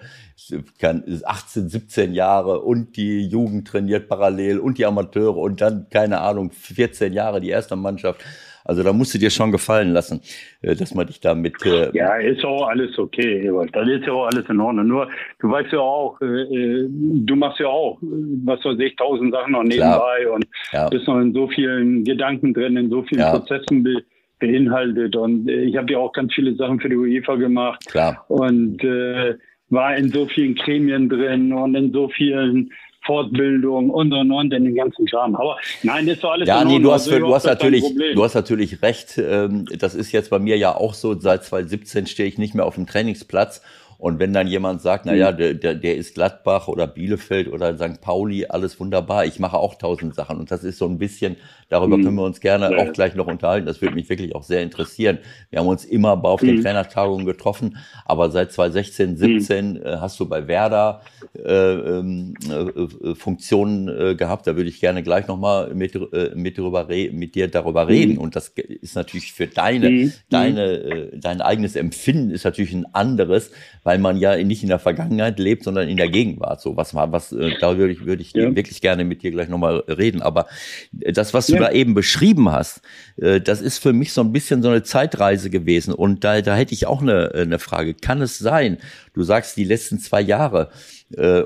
kann, 0.78 1.04
18, 1.24 1.68
17 1.68 2.14
Jahre 2.14 2.60
und 2.60 2.96
die 2.96 3.26
Jugend 3.26 3.68
trainiert 3.68 4.08
parallel 4.08 4.58
und 4.58 4.78
die 4.78 4.86
Amateure 4.86 5.36
und 5.36 5.60
dann, 5.60 5.86
keine 5.90 6.20
Ahnung, 6.20 6.50
14 6.50 7.12
Jahre 7.12 7.40
die 7.40 7.50
erste 7.50 7.76
Mannschaft. 7.76 8.24
Also 8.64 8.82
da 8.82 8.92
musst 8.92 9.14
du 9.14 9.18
dir 9.18 9.30
schon 9.30 9.50
gefallen 9.50 9.92
lassen, 9.92 10.20
äh, 10.62 10.74
dass 10.74 10.94
man 10.94 11.06
dich 11.06 11.20
damit. 11.20 11.54
Äh 11.66 11.90
ja, 11.96 12.16
ist 12.16 12.44
auch 12.44 12.68
alles 12.68 12.98
okay, 12.98 13.46
Ewald. 13.46 13.74
Das 13.74 13.88
ist 13.88 14.06
ja 14.06 14.12
auch 14.12 14.26
alles 14.26 14.48
in 14.48 14.60
Ordnung. 14.60 14.86
Nur, 14.86 15.08
du 15.40 15.50
weißt 15.50 15.72
ja 15.72 15.80
auch, 15.80 16.20
äh, 16.20 16.24
äh 16.24 16.88
du 16.88 17.36
machst 17.36 17.58
ja 17.58 17.66
auch, 17.66 17.98
was 18.00 18.64
weiß 18.64 18.78
ich, 18.78 18.96
tausend 18.96 19.32
Sachen 19.32 19.52
noch 19.52 19.62
nebenbei 19.62 20.22
Klar. 20.22 20.34
und 20.34 20.46
ja. 20.72 20.88
bist 20.88 21.06
noch 21.08 21.18
in 21.18 21.32
so 21.32 21.48
vielen 21.48 22.04
Gedanken 22.04 22.54
drin, 22.54 22.76
in 22.76 22.90
so 22.90 23.02
vielen 23.02 23.22
ja. 23.22 23.36
Prozessen 23.36 23.82
be 23.82 24.02
beinhaltet. 24.38 25.14
Und 25.14 25.48
ich 25.48 25.76
habe 25.76 25.92
ja 25.92 25.98
auch 25.98 26.12
ganz 26.12 26.34
viele 26.34 26.56
Sachen 26.56 26.80
für 26.80 26.88
die 26.88 26.96
UEFA 26.96 27.36
gemacht. 27.36 27.86
Klar. 27.86 28.24
Und 28.26 28.82
äh, 28.82 29.36
war 29.72 29.96
in 29.96 30.10
so 30.12 30.26
vielen 30.26 30.54
Gremien 30.54 31.08
drin 31.08 31.52
und 31.52 31.74
in 31.74 31.92
so 31.92 32.08
vielen 32.08 32.70
Fortbildung 33.04 33.90
und 33.90 34.12
und 34.12 34.30
und 34.30 34.54
in 34.54 34.64
den 34.64 34.74
ganzen 34.76 35.06
Kram. 35.06 35.34
Aber 35.34 35.56
nein, 35.82 36.06
das 36.06 36.22
war 36.22 36.32
alles. 36.32 36.46
Ja, 36.46 36.64
nee, 36.64 36.78
du 36.78 36.92
hast, 36.92 37.08
also, 37.08 37.18
du 37.18 37.34
hast 37.34 37.46
natürlich, 37.46 37.84
du 38.14 38.22
hast 38.22 38.34
natürlich 38.34 38.80
recht. 38.82 39.18
Ähm, 39.18 39.66
das 39.76 39.96
ist 39.96 40.12
jetzt 40.12 40.30
bei 40.30 40.38
mir 40.38 40.56
ja 40.56 40.74
auch 40.76 40.94
so. 40.94 41.18
Seit 41.18 41.42
2017 41.42 42.06
stehe 42.06 42.28
ich 42.28 42.38
nicht 42.38 42.54
mehr 42.54 42.64
auf 42.64 42.76
dem 42.76 42.86
Trainingsplatz 42.86 43.62
und 44.02 44.18
wenn 44.18 44.32
dann 44.32 44.48
jemand 44.48 44.82
sagt, 44.82 45.06
na 45.06 45.14
ja, 45.14 45.30
mhm. 45.30 45.36
der, 45.36 45.54
der, 45.54 45.74
der 45.76 45.96
ist 45.96 46.16
Gladbach 46.16 46.66
oder 46.66 46.88
Bielefeld 46.88 47.46
oder 47.46 47.76
St. 47.76 48.00
Pauli, 48.00 48.46
alles 48.46 48.80
wunderbar. 48.80 49.26
Ich 49.26 49.38
mache 49.38 49.56
auch 49.56 49.76
tausend 49.76 50.16
Sachen. 50.16 50.38
Und 50.38 50.50
das 50.50 50.64
ist 50.64 50.78
so 50.78 50.86
ein 50.86 50.98
bisschen, 50.98 51.36
darüber 51.72 51.96
mhm. 51.96 52.04
können 52.04 52.16
wir 52.16 52.24
uns 52.24 52.40
gerne 52.40 52.70
ja. 52.70 52.78
auch 52.78 52.92
gleich 52.92 53.14
noch 53.14 53.26
unterhalten. 53.26 53.66
Das 53.66 53.80
würde 53.80 53.94
mich 53.94 54.08
wirklich 54.10 54.34
auch 54.34 54.42
sehr 54.42 54.62
interessieren. 54.62 55.18
Wir 55.48 55.58
haben 55.58 55.66
uns 55.66 55.86
immer 55.86 56.22
auf 56.22 56.40
den 56.42 56.56
mhm. 56.56 56.62
Trainertagungen 56.62 57.24
getroffen, 57.24 57.78
aber 58.04 58.30
seit 58.30 58.52
2016, 58.52 59.16
17 59.16 59.70
mhm. 59.70 59.76
äh, 59.76 59.96
hast 59.96 60.20
du 60.20 60.28
bei 60.28 60.46
Werder 60.48 61.00
äh, 61.34 61.50
ähm, 61.50 62.34
äh, 62.46 62.52
äh, 62.52 63.14
Funktionen 63.14 63.88
äh, 63.88 64.14
gehabt. 64.14 64.46
Da 64.46 64.56
würde 64.56 64.68
ich 64.68 64.80
gerne 64.80 65.02
gleich 65.02 65.26
nochmal 65.28 65.74
mit, 65.74 65.94
äh, 65.94 66.32
mit, 66.34 66.58
mit 66.58 67.34
dir 67.34 67.48
darüber 67.48 67.88
reden. 67.88 68.14
Mhm. 68.14 68.18
Und 68.18 68.36
das 68.36 68.48
ist 68.50 68.94
natürlich 68.94 69.32
für 69.32 69.46
deine, 69.46 69.88
mhm. 69.88 70.12
deine, 70.28 70.72
äh, 70.72 71.18
dein 71.18 71.40
eigenes 71.40 71.74
Empfinden 71.74 72.32
ist 72.32 72.44
natürlich 72.44 72.74
ein 72.74 72.84
anderes, 72.92 73.50
weil 73.82 73.98
man 73.98 74.18
ja 74.18 74.36
nicht 74.36 74.62
in 74.62 74.68
der 74.68 74.78
Vergangenheit 74.78 75.38
lebt, 75.38 75.64
sondern 75.64 75.88
in 75.88 75.96
der 75.96 76.10
Gegenwart. 76.10 76.60
So 76.60 76.76
was 76.76 76.94
was 76.94 77.30
da 77.30 77.78
würde 77.78 77.94
ich 77.94 78.04
würde 78.04 78.20
ich 78.20 78.34
ja. 78.34 78.54
wirklich 78.54 78.82
gerne 78.82 79.04
mit 79.04 79.22
dir 79.22 79.30
gleich 79.30 79.48
nochmal 79.48 79.78
reden. 79.88 80.20
Aber 80.20 80.46
das, 80.92 81.32
was 81.32 81.46
du 81.46 81.54
ja. 81.54 81.61
Da 81.62 81.70
eben 81.70 81.94
beschrieben 81.94 82.50
hast, 82.50 82.82
äh, 83.16 83.40
das 83.40 83.60
ist 83.60 83.78
für 83.78 83.92
mich 83.92 84.12
so 84.12 84.20
ein 84.20 84.32
bisschen 84.32 84.62
so 84.62 84.68
eine 84.68 84.82
Zeitreise 84.82 85.50
gewesen. 85.50 85.94
Und 85.94 86.24
da 86.24 86.40
da 86.40 86.54
hätte 86.56 86.74
ich 86.74 86.86
auch 86.86 87.02
eine 87.02 87.32
eine 87.34 87.58
Frage. 87.58 87.94
Kann 87.94 88.22
es 88.22 88.38
sein? 88.38 88.78
Du 89.14 89.22
sagst 89.22 89.56
die 89.56 89.64
letzten 89.64 89.98
zwei 89.98 90.20
Jahre. 90.20 90.70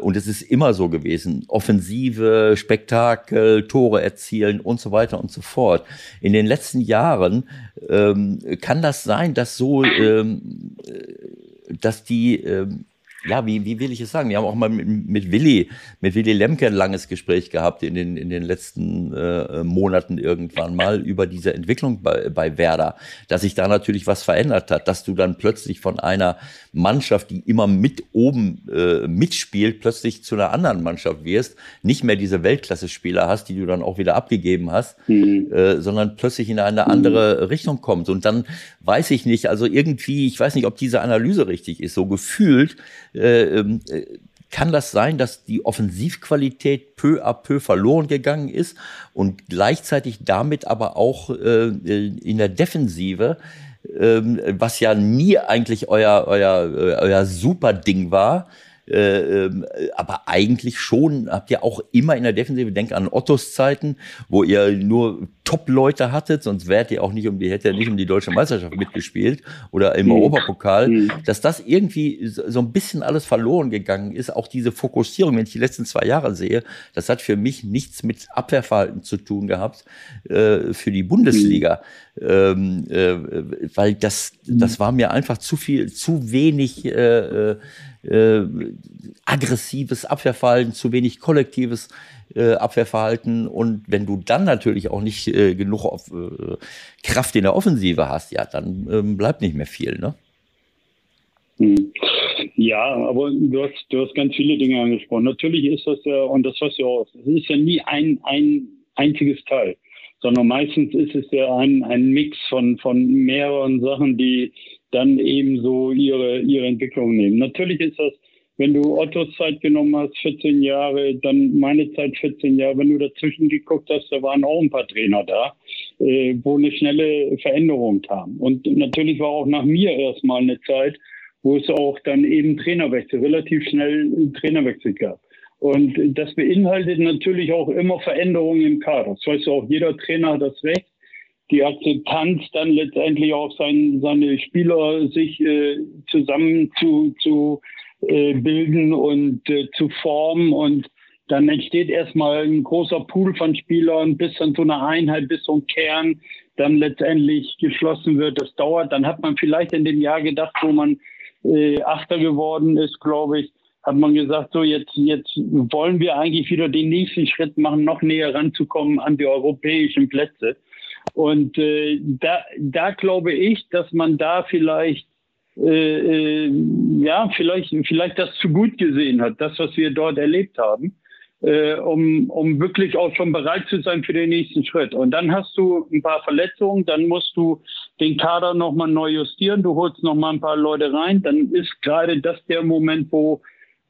Und 0.00 0.16
es 0.16 0.28
ist 0.28 0.42
immer 0.42 0.74
so 0.74 0.88
gewesen. 0.88 1.44
Offensive, 1.48 2.54
Spektakel, 2.56 3.66
Tore 3.66 4.00
erzielen 4.00 4.60
und 4.60 4.80
so 4.80 4.92
weiter 4.92 5.18
und 5.18 5.32
so 5.32 5.40
fort. 5.40 5.84
In 6.20 6.32
den 6.32 6.46
letzten 6.46 6.80
Jahren 6.80 7.48
ähm, 7.88 8.38
kann 8.60 8.80
das 8.80 9.02
sein, 9.02 9.34
dass 9.34 9.56
so 9.56 9.82
ähm, 9.82 10.76
dass 11.68 12.04
die, 12.04 12.36
ähm, 12.42 12.84
ja, 13.28 13.44
wie, 13.46 13.64
wie 13.64 13.78
will 13.78 13.92
ich 13.92 14.00
es 14.00 14.10
sagen? 14.10 14.28
Wir 14.30 14.38
haben 14.38 14.44
auch 14.44 14.54
mal 14.54 14.68
mit, 14.68 14.86
mit 14.86 15.32
Willi, 15.32 15.68
mit 16.00 16.14
Willi 16.14 16.32
Lemke 16.32 16.66
ein 16.66 16.74
langes 16.74 17.08
Gespräch 17.08 17.50
gehabt 17.50 17.82
in 17.82 17.94
den, 17.94 18.16
in 18.16 18.30
den 18.30 18.42
letzten 18.42 19.12
äh, 19.12 19.64
Monaten 19.64 20.18
irgendwann 20.18 20.76
mal 20.76 21.00
über 21.00 21.26
diese 21.26 21.54
Entwicklung 21.54 22.02
bei, 22.02 22.28
bei 22.28 22.58
Werder, 22.58 22.96
dass 23.28 23.42
sich 23.42 23.54
da 23.54 23.68
natürlich 23.68 24.06
was 24.06 24.22
verändert 24.22 24.70
hat, 24.70 24.88
dass 24.88 25.04
du 25.04 25.14
dann 25.14 25.38
plötzlich 25.38 25.80
von 25.80 25.98
einer 25.98 26.36
Mannschaft, 26.72 27.30
die 27.30 27.40
immer 27.40 27.66
mit 27.66 28.04
oben 28.12 28.62
äh, 28.72 29.08
mitspielt, 29.08 29.80
plötzlich 29.80 30.22
zu 30.22 30.34
einer 30.34 30.52
anderen 30.52 30.82
Mannschaft 30.82 31.24
wirst, 31.24 31.56
nicht 31.82 32.04
mehr 32.04 32.16
diese 32.16 32.42
Weltklasse-Spieler 32.42 33.26
hast, 33.28 33.48
die 33.48 33.56
du 33.56 33.66
dann 33.66 33.82
auch 33.82 33.98
wieder 33.98 34.14
abgegeben 34.14 34.70
hast, 34.70 34.96
mhm. 35.08 35.52
äh, 35.52 35.80
sondern 35.80 36.16
plötzlich 36.16 36.48
in 36.50 36.58
eine 36.58 36.86
andere 36.86 37.38
mhm. 37.40 37.46
Richtung 37.46 37.80
kommst. 37.80 38.10
Und 38.10 38.24
dann 38.24 38.44
weiß 38.80 39.10
ich 39.10 39.26
nicht, 39.26 39.48
also 39.48 39.66
irgendwie, 39.66 40.26
ich 40.26 40.38
weiß 40.38 40.54
nicht, 40.54 40.66
ob 40.66 40.76
diese 40.76 41.00
Analyse 41.00 41.48
richtig 41.48 41.82
ist, 41.82 41.94
so 41.94 42.06
gefühlt, 42.06 42.76
äh, 43.16 43.58
ähm, 43.58 43.80
äh, 43.88 44.04
kann 44.50 44.70
das 44.72 44.92
sein, 44.92 45.18
dass 45.18 45.44
die 45.44 45.64
Offensivqualität 45.64 46.96
peu 46.96 47.24
à 47.24 47.34
peu 47.34 47.60
verloren 47.60 48.06
gegangen 48.06 48.48
ist 48.48 48.76
und 49.12 49.48
gleichzeitig 49.48 50.20
damit 50.24 50.66
aber 50.66 50.96
auch 50.96 51.30
äh, 51.30 51.68
in 51.68 52.38
der 52.38 52.48
Defensive 52.48 53.38
ähm, 53.98 54.40
was 54.58 54.80
ja 54.80 54.94
nie 54.94 55.38
eigentlich 55.38 55.88
euer, 55.88 56.24
euer, 56.26 56.64
äh, 56.74 56.94
euer 56.96 57.26
super 57.26 57.72
Ding 57.72 58.10
war, 58.10 58.48
äh, 58.88 59.46
ähm, 59.46 59.66
aber 59.96 60.28
eigentlich 60.28 60.78
schon 60.78 61.28
habt 61.30 61.50
ihr 61.50 61.64
auch 61.64 61.80
immer 61.92 62.16
in 62.16 62.22
der 62.22 62.32
Defensive, 62.32 62.70
denk 62.70 62.92
an 62.92 63.08
Ottos 63.08 63.52
Zeiten, 63.52 63.96
wo 64.28 64.44
ihr 64.44 64.72
nur 64.72 65.28
Top-Leute 65.42 66.12
hattet, 66.12 66.42
sonst 66.42 66.66
wärt 66.66 66.90
ihr 66.90 67.02
auch 67.02 67.12
nicht 67.12 67.28
um 67.28 67.38
die, 67.38 67.50
hätte 67.50 67.68
ihr 67.68 67.74
nicht 67.74 67.88
um 67.88 67.96
die 67.96 68.06
deutsche 68.06 68.30
Meisterschaft 68.30 68.76
mitgespielt 68.76 69.42
oder 69.70 69.94
im 69.96 70.06
mhm. 70.06 70.12
Europapokal, 70.12 70.88
mhm. 70.88 71.12
dass 71.24 71.40
das 71.40 71.60
irgendwie 71.60 72.20
so 72.26 72.60
ein 72.60 72.72
bisschen 72.72 73.02
alles 73.02 73.24
verloren 73.24 73.70
gegangen 73.70 74.12
ist. 74.12 74.34
Auch 74.34 74.48
diese 74.48 74.72
Fokussierung, 74.72 75.36
wenn 75.36 75.44
ich 75.44 75.52
die 75.52 75.58
letzten 75.58 75.84
zwei 75.84 76.06
Jahre 76.06 76.34
sehe, 76.34 76.62
das 76.94 77.08
hat 77.08 77.22
für 77.22 77.36
mich 77.36 77.64
nichts 77.64 78.02
mit 78.02 78.26
Abwehrverhalten 78.30 79.02
zu 79.02 79.16
tun 79.16 79.46
gehabt 79.46 79.84
äh, 80.28 80.72
für 80.72 80.90
die 80.90 81.02
Bundesliga. 81.02 81.80
Mhm. 82.16 82.26
Ähm, 82.28 82.84
äh, 82.88 83.16
weil 83.74 83.94
das, 83.94 84.32
das 84.46 84.80
war 84.80 84.90
mir 84.90 85.10
einfach 85.10 85.36
zu 85.38 85.56
viel, 85.56 85.92
zu 85.92 86.30
wenig 86.32 86.86
äh, 86.86 87.56
äh 88.08 88.46
aggressives 89.24 90.04
Abwehrverhalten, 90.04 90.72
zu 90.72 90.92
wenig 90.92 91.20
kollektives 91.20 91.88
äh, 92.34 92.52
Abwehrverhalten. 92.52 93.46
Und 93.46 93.84
wenn 93.86 94.06
du 94.06 94.22
dann 94.24 94.44
natürlich 94.44 94.90
auch 94.90 95.02
nicht 95.02 95.28
äh, 95.28 95.54
genug 95.54 95.84
auf, 95.84 96.10
äh, 96.12 96.56
Kraft 97.02 97.36
in 97.36 97.42
der 97.42 97.56
Offensive 97.56 98.08
hast, 98.08 98.32
ja, 98.32 98.44
dann 98.44 98.88
ähm, 98.90 99.16
bleibt 99.16 99.40
nicht 99.40 99.54
mehr 99.54 99.66
viel, 99.66 99.98
ne? 99.98 100.14
Hm. 101.58 101.92
Ja, 102.56 102.94
aber 102.94 103.30
du 103.30 103.62
hast, 103.62 103.86
du 103.88 104.04
hast 104.04 104.14
ganz 104.14 104.34
viele 104.34 104.58
Dinge 104.58 104.80
angesprochen. 104.80 105.24
Natürlich 105.24 105.64
ist 105.64 105.86
das 105.86 105.98
ja, 106.04 106.22
und 106.22 106.42
das 106.42 106.56
was 106.60 106.76
ja 106.76 106.84
auch, 106.84 107.06
es 107.14 107.26
ist 107.26 107.48
ja 107.48 107.56
nie 107.56 107.80
ein, 107.80 108.20
ein 108.24 108.68
einziges 108.94 109.42
Teil, 109.44 109.76
sondern 110.20 110.46
meistens 110.46 110.94
ist 110.94 111.14
es 111.14 111.24
ja 111.30 111.56
ein, 111.56 111.82
ein 111.84 112.10
Mix 112.10 112.36
von, 112.48 112.76
von 112.78 113.06
mehreren 113.06 113.80
Sachen, 113.80 114.18
die, 114.18 114.52
dann 114.90 115.18
eben 115.18 115.60
so 115.60 115.92
ihre, 115.92 116.40
ihre 116.40 116.66
Entwicklung 116.66 117.16
nehmen. 117.16 117.38
Natürlich 117.38 117.80
ist 117.80 117.98
das, 117.98 118.12
wenn 118.58 118.72
du 118.72 118.98
Ottos 118.98 119.28
Zeit 119.36 119.60
genommen 119.60 119.94
hast, 119.96 120.16
14 120.18 120.62
Jahre, 120.62 121.14
dann 121.16 121.58
meine 121.58 121.92
Zeit 121.92 122.16
14 122.16 122.58
Jahre, 122.58 122.78
wenn 122.78 122.88
du 122.88 122.98
dazwischen 122.98 123.48
geguckt 123.48 123.90
hast, 123.90 124.10
da 124.10 124.22
waren 124.22 124.44
auch 124.44 124.62
ein 124.62 124.70
paar 124.70 124.86
Trainer 124.88 125.24
da, 125.24 125.54
äh, 125.98 126.34
wo 126.42 126.56
eine 126.56 126.72
schnelle 126.72 127.36
Veränderung 127.38 128.00
kam. 128.00 128.38
Und 128.38 128.66
natürlich 128.66 129.18
war 129.18 129.28
auch 129.28 129.46
nach 129.46 129.64
mir 129.64 129.90
erstmal 129.90 130.40
eine 130.40 130.58
Zeit, 130.62 130.96
wo 131.42 131.58
es 131.58 131.68
auch 131.68 131.98
dann 132.04 132.24
eben 132.24 132.56
Trainerwechsel, 132.56 133.20
relativ 133.20 133.62
schnell 133.68 134.32
Trainerwechsel 134.40 134.94
gab. 134.94 135.20
Und 135.58 135.96
das 136.18 136.34
beinhaltet 136.34 136.98
natürlich 136.98 137.52
auch 137.52 137.68
immer 137.68 138.00
Veränderungen 138.00 138.62
im 138.62 138.80
Kader. 138.80 139.10
Das 139.10 139.26
weißt 139.26 139.46
du 139.46 139.52
auch, 139.52 139.68
jeder 139.68 139.96
Trainer 139.96 140.32
hat 140.34 140.42
das 140.42 140.62
Recht, 140.64 140.86
die 141.50 141.64
Akzeptanz 141.64 142.42
dann 142.52 142.70
letztendlich 142.70 143.32
auch 143.32 143.56
sein, 143.56 144.00
seine 144.02 144.38
Spieler 144.38 145.08
sich 145.08 145.40
äh, 145.40 145.78
zusammen 146.10 146.72
zu, 146.78 147.14
zu 147.20 147.60
äh, 148.02 148.34
bilden 148.34 148.92
und 148.92 149.48
äh, 149.48 149.68
zu 149.76 149.88
formen 150.02 150.52
und 150.52 150.86
dann 151.28 151.48
entsteht 151.48 151.88
erstmal 151.88 152.44
ein 152.44 152.62
großer 152.62 153.00
Pool 153.00 153.34
von 153.34 153.54
Spielern 153.56 154.16
bis 154.16 154.34
dann 154.38 154.54
zu 154.54 154.62
einer 154.62 154.86
Einheit, 154.86 155.28
bis 155.28 155.44
so 155.44 155.56
ein 155.56 155.66
Kern 155.66 156.20
dann 156.56 156.76
letztendlich 156.76 157.56
geschlossen 157.58 158.18
wird. 158.18 158.40
Das 158.40 158.54
dauert. 158.54 158.92
Dann 158.92 159.06
hat 159.06 159.20
man 159.22 159.36
vielleicht 159.36 159.72
in 159.72 159.84
dem 159.84 160.00
Jahr 160.00 160.22
gedacht, 160.22 160.54
wo 160.62 160.72
man 160.72 160.98
äh, 161.44 161.82
Achter 161.82 162.18
geworden 162.18 162.76
ist, 162.76 163.00
glaube 163.00 163.40
ich, 163.40 163.52
hat 163.82 163.96
man 163.96 164.14
gesagt, 164.14 164.52
so 164.52 164.62
jetzt, 164.62 164.92
jetzt 164.94 165.36
wollen 165.36 166.00
wir 166.00 166.16
eigentlich 166.16 166.50
wieder 166.50 166.68
den 166.68 166.88
nächsten 166.88 167.26
Schritt 167.26 167.56
machen, 167.56 167.84
noch 167.84 168.02
näher 168.02 168.34
ranzukommen 168.34 168.98
an 168.98 169.16
die 169.16 169.26
europäischen 169.26 170.08
Plätze. 170.08 170.56
Und 171.14 171.56
äh, 171.58 172.00
da, 172.02 172.44
da 172.58 172.90
glaube 172.90 173.32
ich, 173.32 173.68
dass 173.70 173.90
man 173.92 174.18
da 174.18 174.42
vielleicht 174.44 175.06
äh, 175.56 176.46
äh, 176.46 176.52
ja, 176.98 177.30
vielleicht, 177.34 177.74
vielleicht 177.86 178.18
das 178.18 178.34
zu 178.40 178.50
gut 178.50 178.76
gesehen 178.76 179.22
hat, 179.22 179.40
das, 179.40 179.58
was 179.58 179.74
wir 179.76 179.90
dort 179.90 180.18
erlebt 180.18 180.58
haben, 180.58 180.94
äh, 181.40 181.74
um, 181.74 182.28
um 182.28 182.60
wirklich 182.60 182.94
auch 182.94 183.14
schon 183.16 183.32
bereit 183.32 183.66
zu 183.68 183.80
sein 183.80 184.04
für 184.04 184.12
den 184.12 184.28
nächsten 184.28 184.66
Schritt. 184.66 184.92
Und 184.92 185.12
dann 185.12 185.32
hast 185.32 185.56
du 185.56 185.88
ein 185.90 186.02
paar 186.02 186.22
Verletzungen, 186.24 186.84
dann 186.84 187.06
musst 187.06 187.34
du 187.36 187.62
den 188.00 188.18
Kader 188.18 188.52
nochmal 188.52 188.88
neu 188.88 189.08
justieren, 189.08 189.62
du 189.62 189.74
holst 189.74 190.02
nochmal 190.02 190.34
ein 190.34 190.40
paar 190.40 190.56
Leute 190.56 190.92
rein, 190.92 191.22
dann 191.22 191.50
ist 191.52 191.80
gerade 191.80 192.20
das 192.20 192.44
der 192.46 192.62
Moment, 192.62 193.10
wo 193.10 193.40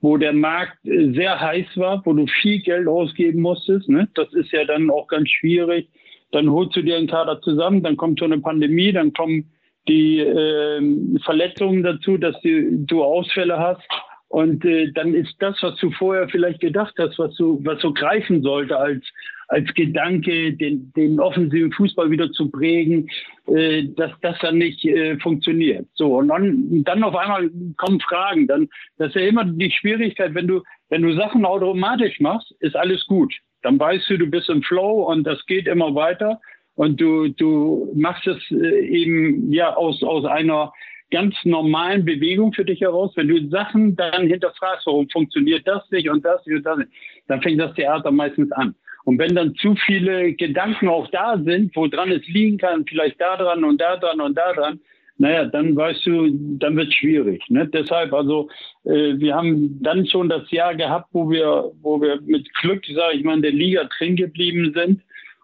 wo 0.02 0.18
der 0.18 0.34
Markt 0.34 0.78
sehr 0.84 1.40
heiß 1.40 1.66
war, 1.76 2.04
wo 2.04 2.12
du 2.12 2.26
viel 2.26 2.60
Geld 2.60 2.86
ausgeben 2.86 3.40
musstest. 3.40 3.88
Ne? 3.88 4.06
Das 4.14 4.32
ist 4.34 4.52
ja 4.52 4.64
dann 4.64 4.90
auch 4.90 5.08
ganz 5.08 5.30
schwierig. 5.30 5.88
Dann 6.36 6.50
holst 6.50 6.76
du 6.76 6.82
dir 6.82 6.98
einen 6.98 7.08
Kader 7.08 7.40
zusammen, 7.40 7.82
dann 7.82 7.96
kommt 7.96 8.18
so 8.18 8.26
eine 8.26 8.38
Pandemie, 8.38 8.92
dann 8.92 9.14
kommen 9.14 9.50
die 9.88 10.18
äh, 10.18 11.18
Verletzungen 11.24 11.82
dazu, 11.82 12.18
dass 12.18 12.38
du, 12.42 12.84
du 12.84 13.02
Ausfälle 13.02 13.58
hast. 13.58 13.88
Und 14.28 14.62
äh, 14.66 14.92
dann 14.92 15.14
ist 15.14 15.34
das, 15.38 15.56
was 15.62 15.76
du 15.76 15.90
vorher 15.92 16.28
vielleicht 16.28 16.60
gedacht 16.60 16.92
hast, 16.98 17.18
was 17.18 17.34
du, 17.36 17.58
was 17.64 17.80
so 17.80 17.94
greifen 17.94 18.42
sollte 18.42 18.76
als, 18.76 19.02
als 19.48 19.72
Gedanke, 19.72 20.52
den, 20.52 20.92
den 20.94 21.20
offensiven 21.20 21.72
Fußball 21.72 22.10
wieder 22.10 22.30
zu 22.32 22.50
prägen, 22.50 23.08
äh, 23.46 23.84
dass 23.96 24.10
das 24.20 24.36
dann 24.40 24.58
nicht 24.58 24.84
äh, 24.84 25.16
funktioniert. 25.20 25.86
So, 25.94 26.18
und 26.18 26.28
dann, 26.28 26.84
dann 26.84 27.02
auf 27.02 27.16
einmal 27.16 27.48
kommen 27.78 28.00
Fragen. 28.00 28.46
Dann, 28.46 28.68
das 28.98 29.08
ist 29.08 29.14
ja 29.14 29.22
immer 29.22 29.44
die 29.46 29.70
Schwierigkeit, 29.70 30.34
wenn 30.34 30.48
du, 30.48 30.62
wenn 30.90 31.00
du 31.00 31.14
Sachen 31.14 31.46
automatisch 31.46 32.20
machst, 32.20 32.54
ist 32.60 32.76
alles 32.76 33.06
gut. 33.06 33.32
Dann 33.62 33.78
weißt 33.78 34.08
du, 34.10 34.18
du 34.18 34.26
bist 34.26 34.48
im 34.48 34.62
Flow 34.62 35.04
und 35.04 35.24
das 35.24 35.44
geht 35.46 35.66
immer 35.66 35.94
weiter 35.94 36.40
und 36.74 37.00
du, 37.00 37.28
du 37.28 37.90
machst 37.94 38.26
es 38.26 38.38
äh, 38.50 38.86
eben 38.86 39.52
ja 39.52 39.74
aus, 39.74 40.02
aus 40.02 40.24
einer 40.24 40.72
ganz 41.10 41.34
normalen 41.44 42.04
Bewegung 42.04 42.52
für 42.52 42.64
dich 42.64 42.80
heraus. 42.80 43.12
Wenn 43.16 43.28
du 43.28 43.48
Sachen 43.48 43.96
dann 43.96 44.26
hinterfragst, 44.26 44.86
warum 44.86 45.08
funktioniert 45.08 45.66
das 45.66 45.88
nicht 45.90 46.10
und 46.10 46.24
das 46.24 46.44
nicht 46.46 46.56
und 46.56 46.64
das 46.64 46.78
nicht, 46.78 46.90
dann 47.28 47.42
fängt 47.42 47.60
das 47.60 47.74
Theater 47.74 48.10
meistens 48.10 48.50
an. 48.52 48.74
Und 49.04 49.18
wenn 49.18 49.36
dann 49.36 49.54
zu 49.54 49.76
viele 49.76 50.32
Gedanken 50.32 50.88
auch 50.88 51.08
da 51.10 51.38
sind, 51.38 51.74
woran 51.76 52.10
es 52.10 52.26
liegen 52.26 52.58
kann, 52.58 52.84
vielleicht 52.86 53.20
da 53.20 53.36
dran 53.36 53.62
und 53.62 53.80
da 53.80 53.96
dran 53.96 54.20
und 54.20 54.36
da 54.36 54.52
dran, 54.52 54.80
naja, 55.18 55.46
dann 55.46 55.74
weißt 55.74 56.04
du, 56.06 56.28
dann 56.58 56.76
wird 56.76 56.88
es 56.88 56.94
schwierig. 56.94 57.42
Ne? 57.48 57.66
Deshalb, 57.66 58.12
also 58.12 58.48
äh, 58.84 59.14
wir 59.16 59.34
haben 59.34 59.82
dann 59.82 60.06
schon 60.06 60.28
das 60.28 60.50
Jahr 60.50 60.74
gehabt, 60.74 61.08
wo 61.12 61.30
wir, 61.30 61.72
wo 61.80 62.00
wir 62.00 62.20
mit 62.22 62.52
Glück, 62.54 62.84
sage 62.86 63.16
ich 63.16 63.24
mal, 63.24 63.36
in 63.36 63.42
der 63.42 63.52
Liga 63.52 63.88
drin 63.96 64.16
geblieben 64.16 64.72
sind 64.74 65.00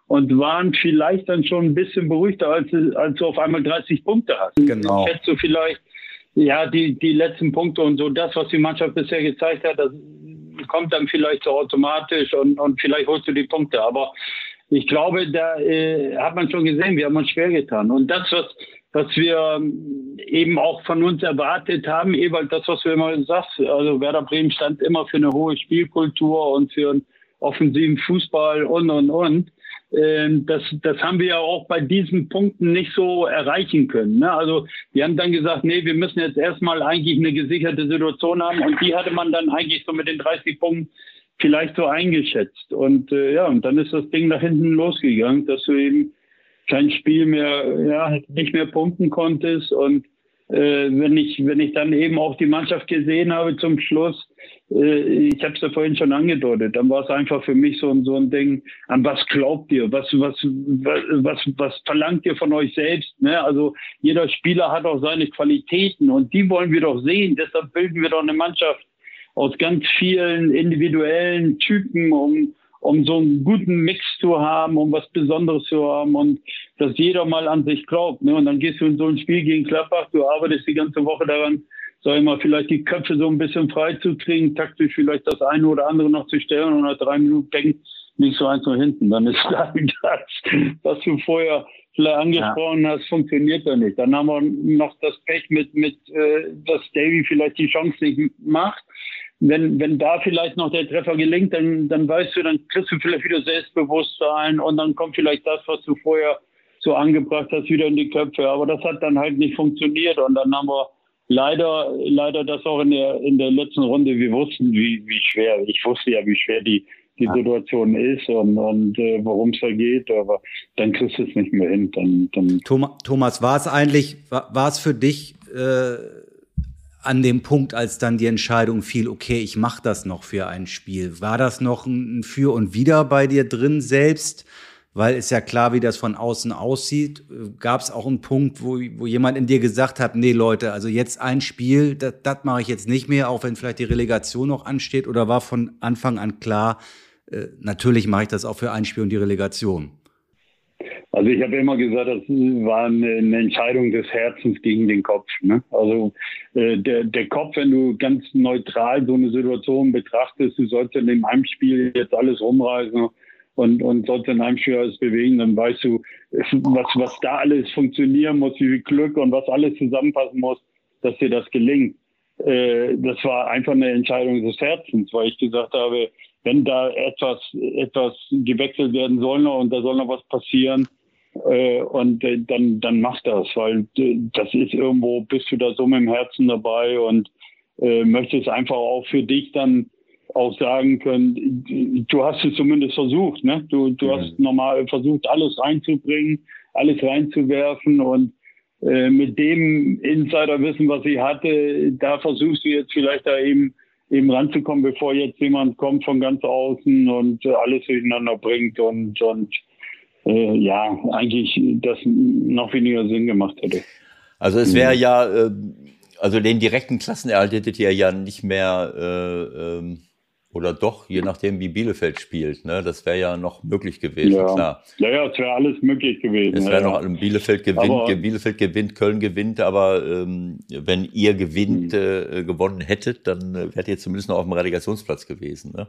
und 0.07 0.37
waren 0.37 0.73
vielleicht 0.75 1.27
dann 1.27 1.43
schon 1.43 1.65
ein 1.65 1.73
bisschen 1.73 2.07
beruhigter, 2.07 2.49
als, 2.49 2.67
als 2.95 3.17
du 3.17 3.25
auf 3.25 3.39
einmal 3.39 3.63
30 3.63 4.03
Punkte 4.03 4.35
hast. 4.39 4.55
Genau. 4.57 5.07
Hättest 5.07 5.27
du 5.27 5.35
vielleicht, 5.37 5.81
ja, 6.35 6.67
die, 6.67 6.97
die 6.99 7.13
letzten 7.13 7.51
Punkte 7.51 7.81
und 7.81 7.97
so, 7.97 8.09
das, 8.09 8.35
was 8.35 8.49
die 8.49 8.59
Mannschaft 8.59 8.93
bisher 8.93 9.23
gezeigt 9.23 9.63
hat, 9.63 9.79
das 9.79 9.91
kommt 10.67 10.93
dann 10.93 11.07
vielleicht 11.07 11.43
so 11.45 11.51
automatisch 11.51 12.31
und, 12.33 12.59
und 12.59 12.79
vielleicht 12.79 13.07
holst 13.07 13.27
du 13.27 13.31
die 13.31 13.45
Punkte. 13.45 13.81
Aber 13.81 14.13
ich 14.69 14.87
glaube, 14.87 15.31
da 15.31 15.59
äh, 15.59 16.15
hat 16.17 16.35
man 16.35 16.49
schon 16.49 16.65
gesehen, 16.65 16.95
wir 16.95 17.05
haben 17.05 17.17
uns 17.17 17.31
schwer 17.31 17.49
getan. 17.49 17.89
Und 17.89 18.07
das, 18.07 18.31
was, 18.31 18.45
was 18.93 19.07
wir 19.15 19.61
eben 20.27 20.59
auch 20.59 20.83
von 20.83 21.03
uns 21.03 21.23
erwartet 21.23 21.87
haben, 21.87 22.13
Ewald, 22.13 22.51
das, 22.51 22.67
was 22.67 22.81
du 22.83 22.89
immer 22.89 23.21
sagst, 23.23 23.59
also 23.59 23.99
Werder 23.99 24.21
Bremen 24.21 24.51
stand 24.51 24.81
immer 24.81 25.07
für 25.07 25.17
eine 25.17 25.31
hohe 25.31 25.57
Spielkultur 25.57 26.51
und 26.51 26.71
für 26.71 26.91
einen 26.91 27.05
offensiven 27.39 27.97
Fußball 27.97 28.63
und, 28.63 28.89
und, 28.89 29.09
und. 29.09 29.51
Ähm, 29.91 30.45
das, 30.45 30.63
das 30.81 30.97
haben 30.99 31.19
wir 31.19 31.27
ja 31.27 31.37
auch 31.37 31.67
bei 31.67 31.79
diesen 31.79 32.29
Punkten 32.29 32.71
nicht 32.71 32.93
so 32.93 33.25
erreichen 33.25 33.87
können. 33.87 34.19
Ne? 34.19 34.31
Also 34.31 34.67
wir 34.91 35.03
haben 35.03 35.17
dann 35.17 35.31
gesagt, 35.31 35.63
nee, 35.63 35.83
wir 35.85 35.93
müssen 35.93 36.19
jetzt 36.19 36.37
erstmal 36.37 36.81
eigentlich 36.81 37.17
eine 37.17 37.33
gesicherte 37.33 37.87
Situation 37.87 38.41
haben 38.41 38.61
und 38.61 38.79
die 38.81 38.95
hatte 38.95 39.11
man 39.11 39.31
dann 39.31 39.49
eigentlich 39.49 39.83
so 39.85 39.93
mit 39.93 40.07
den 40.07 40.17
30 40.17 40.59
Punkten 40.59 40.89
vielleicht 41.39 41.75
so 41.75 41.85
eingeschätzt. 41.85 42.71
Und 42.71 43.11
äh, 43.11 43.33
ja, 43.33 43.47
und 43.47 43.65
dann 43.65 43.77
ist 43.77 43.93
das 43.93 44.09
Ding 44.09 44.27
nach 44.29 44.41
hinten 44.41 44.73
losgegangen, 44.73 45.45
dass 45.45 45.63
du 45.63 45.73
eben 45.73 46.13
kein 46.69 46.91
Spiel 46.91 47.25
mehr, 47.25 47.81
ja, 47.85 48.19
nicht 48.27 48.53
mehr 48.53 48.65
punkten 48.67 49.09
konntest 49.09 49.71
und 49.71 50.05
äh, 50.49 50.89
wenn 50.91 51.17
ich 51.17 51.43
wenn 51.45 51.59
ich 51.59 51.73
dann 51.73 51.93
eben 51.93 52.19
auch 52.19 52.37
die 52.37 52.45
Mannschaft 52.45 52.87
gesehen 52.87 53.33
habe 53.33 53.55
zum 53.57 53.79
Schluss, 53.79 54.27
äh, 54.69 55.29
ich 55.29 55.43
habe 55.43 55.55
es 55.55 55.61
ja 55.61 55.69
vorhin 55.69 55.95
schon 55.95 56.11
angedeutet, 56.11 56.75
dann 56.75 56.89
war 56.89 57.03
es 57.03 57.09
einfach 57.09 57.43
für 57.43 57.55
mich 57.55 57.79
so, 57.79 57.89
ein 57.89 58.03
so 58.03 58.15
ein 58.15 58.29
Ding, 58.29 58.61
an 58.87 59.03
was 59.03 59.25
glaubt 59.27 59.71
ihr, 59.71 59.91
was 59.91 60.07
was 60.13 60.35
was 60.43 61.39
was 61.57 61.81
verlangt 61.85 62.25
ihr 62.25 62.35
von 62.35 62.53
euch 62.53 62.73
selbst? 62.75 63.19
Ne? 63.21 63.41
Also 63.41 63.73
jeder 64.01 64.27
Spieler 64.29 64.71
hat 64.71 64.85
auch 64.85 65.01
seine 65.01 65.27
Qualitäten 65.27 66.09
und 66.09 66.33
die 66.33 66.49
wollen 66.49 66.71
wir 66.71 66.81
doch 66.81 66.99
sehen. 67.01 67.35
Deshalb 67.35 67.73
bilden 67.73 68.01
wir 68.01 68.09
doch 68.09 68.21
eine 68.21 68.33
Mannschaft 68.33 68.85
aus 69.35 69.57
ganz 69.57 69.85
vielen 69.97 70.53
individuellen 70.53 71.57
Typen, 71.59 72.11
um 72.11 72.53
um 72.83 73.05
so 73.05 73.17
einen 73.17 73.43
guten 73.43 73.77
Mix 73.77 74.03
zu 74.19 74.39
haben, 74.39 74.77
um 74.77 74.91
was 74.91 75.09
Besonderes 75.11 75.63
zu 75.63 75.83
haben 75.89 76.15
und 76.15 76.39
dass 76.77 76.97
jeder 76.97 77.25
mal 77.25 77.47
an 77.47 77.63
sich 77.63 77.85
glaubt. 77.85 78.21
Ne? 78.21 78.35
Und 78.35 78.45
dann 78.45 78.59
gehst 78.59 78.81
du 78.81 78.85
in 78.85 78.97
so 78.97 79.07
ein 79.07 79.17
Spiel 79.17 79.43
gegen 79.43 79.65
Klappbach, 79.65 80.09
du 80.11 80.27
arbeitest 80.27 80.67
die 80.67 80.73
ganze 80.73 81.03
Woche 81.05 81.25
daran, 81.25 81.63
sag 82.01 82.17
ich 82.17 82.23
mal, 82.23 82.39
vielleicht 82.39 82.69
die 82.69 82.83
Köpfe 82.83 83.15
so 83.15 83.27
ein 83.27 83.37
bisschen 83.37 83.69
frei 83.69 83.93
zu 83.95 84.17
kriegen, 84.17 84.53
taktisch 84.55 84.93
vielleicht 84.95 85.25
das 85.25 85.41
eine 85.41 85.67
oder 85.67 85.87
andere 85.87 86.09
noch 86.09 86.27
zu 86.27 86.39
stellen 86.41 86.73
und 86.73 86.81
nach 86.81 86.97
drei 86.97 87.17
Minuten 87.17 87.49
denkt 87.51 87.79
nicht 88.17 88.37
so 88.37 88.47
eins 88.47 88.65
nach 88.65 88.75
hinten. 88.75 89.09
Dann 89.09 89.27
ist 89.27 89.39
das, 89.49 90.19
was 90.83 90.99
du 90.99 91.17
vorher 91.19 91.65
vielleicht 91.95 92.17
angesprochen 92.17 92.83
ja. 92.83 92.89
hast, 92.89 93.07
funktioniert 93.07 93.65
da 93.65 93.77
nicht. 93.77 93.97
Dann 93.97 94.13
haben 94.13 94.27
wir 94.27 94.41
noch 94.41 94.93
das 95.01 95.17
Pech 95.25 95.49
mit, 95.49 95.73
mit 95.73 95.95
äh, 96.09 96.51
dass 96.65 96.81
Davy 96.93 97.23
vielleicht 97.27 97.57
die 97.57 97.69
Chance 97.69 97.95
nicht 98.01 98.33
macht 98.39 98.83
wenn, 99.39 99.79
wenn 99.79 99.99
da 99.99 100.19
vielleicht 100.21 100.55
noch 100.57 100.71
der 100.71 100.87
Treffer 100.87 101.17
gelingt, 101.17 101.53
dann, 101.53 101.89
dann 101.89 102.07
weißt 102.07 102.35
du, 102.35 102.43
dann 102.43 102.59
kriegst 102.69 102.91
du 102.91 102.99
vielleicht 102.99 103.25
wieder 103.25 103.41
Selbstbewusstsein 103.41 104.59
und 104.59 104.77
dann 104.77 104.95
kommt 104.95 105.15
vielleicht 105.15 105.45
das, 105.45 105.59
was 105.65 105.81
du 105.83 105.95
vorher 105.97 106.39
so 106.79 106.95
angebracht 106.95 107.49
hast, 107.51 107.69
wieder 107.69 107.85
in 107.87 107.95
die 107.95 108.09
Köpfe. 108.09 108.47
Aber 108.47 108.65
das 108.65 108.81
hat 108.83 109.01
dann 109.01 109.17
halt 109.17 109.37
nicht 109.37 109.55
funktioniert 109.55 110.17
und 110.17 110.35
dann 110.35 110.53
haben 110.53 110.67
wir 110.67 110.87
leider, 111.27 111.93
leider 112.05 112.43
das 112.43 112.65
auch 112.65 112.81
in 112.81 112.91
der, 112.91 113.19
in 113.21 113.37
der 113.37 113.51
letzten 113.51 113.83
Runde. 113.83 114.15
Wir 114.15 114.31
wussten, 114.31 114.71
wie, 114.71 115.03
wie 115.05 115.19
schwer, 115.21 115.61
ich 115.67 115.81
wusste 115.83 116.11
ja, 116.11 116.25
wie 116.25 116.35
schwer 116.35 116.61
die, 116.61 116.85
die 117.19 117.25
ja. 117.25 117.33
Situation 117.33 117.95
ist 117.95 118.27
und, 118.29 118.57
und 118.57 118.97
äh, 118.97 119.19
worum 119.23 119.49
es 119.49 119.59
da 119.59 119.71
geht, 119.71 120.09
aber 120.09 120.41
dann 120.77 120.93
kriegst 120.93 121.17
du 121.17 121.23
es 121.23 121.35
nicht 121.35 121.51
mehr 121.53 121.69
hin. 121.69 121.91
Dann, 121.91 122.29
dann 122.33 122.61
Thomas, 123.03 123.41
war 123.41 123.57
es 123.57 123.67
eigentlich, 123.67 124.17
war, 124.29 124.53
war 124.53 124.69
es 124.69 124.79
für 124.79 124.93
dich 124.93 125.35
äh 125.53 126.23
an 127.03 127.21
dem 127.21 127.41
Punkt, 127.41 127.73
als 127.73 127.97
dann 127.97 128.17
die 128.17 128.25
Entscheidung 128.25 128.81
fiel, 128.81 129.07
okay, 129.07 129.39
ich 129.39 129.57
mache 129.57 129.81
das 129.81 130.05
noch 130.05 130.23
für 130.23 130.47
ein 130.47 130.67
Spiel, 130.67 131.19
war 131.21 131.37
das 131.37 131.61
noch 131.61 131.85
ein 131.85 132.23
Für 132.23 132.53
und 132.53 132.73
Wider 132.73 133.03
bei 133.05 133.27
dir 133.27 133.47
drin 133.47 133.81
selbst? 133.81 134.45
Weil 134.95 135.15
ist 135.15 135.31
ja 135.31 135.41
klar, 135.41 135.73
wie 135.73 135.79
das 135.79 135.97
von 135.97 136.13
außen 136.15 136.51
aussieht. 136.51 137.23
Gab 137.59 137.81
es 137.81 137.89
auch 137.89 138.05
einen 138.05 138.21
Punkt, 138.21 138.61
wo, 138.61 138.79
wo 138.97 139.07
jemand 139.07 139.37
in 139.37 139.47
dir 139.47 139.59
gesagt 139.59 139.99
hat, 139.99 140.15
nee 140.15 140.33
Leute, 140.33 140.71
also 140.71 140.87
jetzt 140.87 141.19
ein 141.19 141.41
Spiel, 141.41 141.95
das, 141.95 142.13
mache 142.43 142.61
ich 142.61 142.67
jetzt 142.67 142.87
nicht 142.87 143.09
mehr, 143.09 143.29
auch 143.29 143.43
wenn 143.43 143.55
vielleicht 143.55 143.79
die 143.79 143.85
Relegation 143.85 144.47
noch 144.47 144.65
ansteht? 144.65 145.07
Oder 145.07 145.27
war 145.27 145.41
von 145.41 145.71
Anfang 145.79 146.19
an 146.19 146.39
klar, 146.39 146.77
äh, 147.31 147.47
natürlich 147.59 148.05
mache 148.07 148.23
ich 148.23 148.27
das 148.27 148.45
auch 148.45 148.57
für 148.57 148.71
ein 148.71 148.85
Spiel 148.85 149.01
und 149.01 149.09
die 149.09 149.17
Relegation? 149.17 149.91
Also 151.11 151.29
ich 151.29 151.41
habe 151.41 151.55
immer 151.57 151.77
gesagt, 151.77 152.07
das 152.07 152.23
war 152.27 152.85
eine, 152.85 153.37
Entscheidung 153.37 153.91
des 153.91 154.07
Herzens 154.07 154.61
gegen 154.61 154.87
den 154.87 155.03
Kopf. 155.03 155.27
Ne? 155.41 155.63
Also 155.71 156.13
äh, 156.55 156.77
der, 156.77 157.03
der 157.03 157.27
Kopf, 157.27 157.55
wenn 157.55 157.71
du 157.71 157.97
ganz 157.97 158.25
neutral 158.33 159.05
so 159.05 159.13
eine 159.13 159.29
Situation 159.29 159.91
betrachtest, 159.91 160.57
du 160.57 160.65
sollst 160.67 160.95
in 160.95 161.07
dem 161.07 161.25
Heimspiel 161.25 161.91
jetzt 161.95 162.13
alles 162.13 162.41
rumreißen 162.41 163.09
und, 163.55 163.83
und 163.83 164.07
sollst 164.07 164.27
in 164.27 164.41
einem 164.41 164.57
Spiel 164.57 164.77
alles 164.77 164.97
bewegen, 164.97 165.37
dann 165.37 165.55
weißt 165.55 165.83
du, 165.83 166.01
was, 166.31 166.87
was 166.95 167.19
da 167.21 167.37
alles 167.37 167.69
funktionieren 167.71 168.39
muss, 168.39 168.55
wie 168.55 168.69
viel 168.69 168.81
Glück 168.81 169.17
und 169.17 169.31
was 169.31 169.47
alles 169.47 169.77
zusammenpassen 169.77 170.39
muss, 170.39 170.59
dass 171.01 171.17
dir 171.17 171.29
das 171.29 171.49
gelingt. 171.51 171.95
Äh, 172.39 172.95
das 172.97 173.23
war 173.23 173.49
einfach 173.49 173.73
eine 173.73 173.91
Entscheidung 173.91 174.43
des 174.43 174.59
Herzens, 174.59 175.13
weil 175.13 175.27
ich 175.27 175.37
gesagt 175.37 175.73
habe, 175.73 176.09
wenn 176.43 176.65
da 176.65 176.89
etwas, 176.91 177.39
etwas 177.53 178.13
gewechselt 178.31 178.93
werden 178.93 179.19
soll 179.19 179.39
noch 179.39 179.59
und 179.59 179.71
da 179.71 179.81
soll 179.81 179.95
noch 179.95 180.07
was 180.07 180.23
passieren, 180.27 180.87
äh, 181.45 181.81
und 181.81 182.23
äh, 182.23 182.39
dann, 182.39 182.79
dann 182.79 183.01
mach 183.01 183.19
das, 183.21 183.47
weil 183.55 183.87
äh, 183.97 184.17
das 184.33 184.53
ist 184.53 184.73
irgendwo, 184.73 185.21
bist 185.21 185.51
du 185.51 185.57
da 185.57 185.73
so 185.73 185.87
mit 185.87 186.01
dem 186.01 186.07
Herzen 186.07 186.47
dabei 186.47 186.99
und 186.99 187.29
äh, 187.79 188.03
möchtest 188.03 188.47
einfach 188.47 188.75
auch 188.75 189.05
für 189.07 189.23
dich 189.23 189.51
dann 189.51 189.89
auch 190.35 190.57
sagen 190.57 190.99
können, 190.99 192.05
du 192.07 192.23
hast 192.23 192.43
es 192.43 192.55
zumindest 192.55 192.95
versucht, 192.95 193.43
ne? 193.43 193.65
Du, 193.69 193.89
du 193.91 194.07
mhm. 194.07 194.11
hast 194.11 194.39
normal 194.39 194.87
versucht, 194.87 195.27
alles 195.27 195.57
reinzubringen, 195.59 196.43
alles 196.73 197.01
reinzuwerfen 197.03 197.99
und 197.99 198.33
äh, 198.81 199.09
mit 199.09 199.37
dem 199.37 200.01
Insiderwissen, 200.01 200.87
was 200.87 201.05
ich 201.05 201.19
hatte, 201.19 201.91
da 201.93 202.19
versuchst 202.19 202.63
du 202.63 202.69
jetzt 202.69 202.93
vielleicht 202.93 203.25
da 203.25 203.39
eben 203.39 203.73
eben 204.13 204.31
ranzukommen, 204.31 204.83
bevor 204.83 205.13
jetzt 205.13 205.39
jemand 205.39 205.77
kommt 205.77 206.05
von 206.05 206.19
ganz 206.19 206.43
außen 206.43 207.09
und 207.09 207.43
äh, 207.45 207.49
alles 207.49 207.85
durcheinander 207.85 208.37
bringt 208.37 208.79
und 208.79 209.19
und 209.21 209.53
äh, 210.25 210.57
ja, 210.57 210.97
eigentlich 211.11 211.59
das 211.81 211.97
noch 212.05 212.71
weniger 212.73 213.07
Sinn 213.07 213.25
gemacht 213.27 213.57
hätte. 213.61 213.81
Also 214.39 214.59
es 214.59 214.73
wäre 214.73 214.93
mhm. 214.93 215.01
ja, 215.01 215.45
äh, 215.45 215.51
also 216.19 216.39
den 216.39 216.59
direkten 216.59 216.99
Klassenerhalt 216.99 217.51
hättet 217.51 217.79
ihr 217.79 217.93
ja 217.93 218.11
nicht 218.11 218.43
mehr 218.43 218.93
äh, 218.95 219.77
ähm 219.79 219.99
oder 220.53 220.73
doch, 220.73 221.09
je 221.09 221.21
nachdem, 221.21 221.59
wie 221.59 221.69
Bielefeld 221.69 222.19
spielt. 222.19 222.65
Ne? 222.65 222.81
Das 222.83 223.05
wäre 223.05 223.19
ja 223.19 223.37
noch 223.37 223.63
möglich 223.63 223.99
gewesen, 223.99 224.33
ja. 224.33 224.53
klar. 224.53 224.83
Ja, 224.97 225.09
ja, 225.09 225.25
es 225.25 225.37
wäre 225.37 225.51
alles 225.51 225.81
möglich 225.81 226.21
gewesen. 226.21 226.57
Es 226.57 226.65
wäre 226.65 226.81
ja, 226.81 227.01
noch, 227.01 227.19
Bielefeld 227.19 227.63
gewinnt, 227.63 227.91
aber, 227.91 228.15
Bielefeld 228.15 228.57
gewinnt, 228.57 228.95
Köln 228.95 229.19
gewinnt, 229.19 229.59
aber 229.59 230.03
ähm, 230.05 230.59
wenn 230.69 231.09
ihr 231.13 231.33
gewinnt, 231.33 231.93
hm. 231.93 232.39
äh, 232.39 232.43
gewonnen 232.43 232.81
hättet, 232.81 233.27
dann 233.27 233.55
äh, 233.55 233.75
wärt 233.75 233.87
ihr 233.87 233.97
zumindest 233.97 234.29
noch 234.29 234.37
auf 234.37 234.45
dem 234.45 234.53
Relegationsplatz 234.53 235.25
gewesen. 235.25 235.73
Ne? 235.75 235.87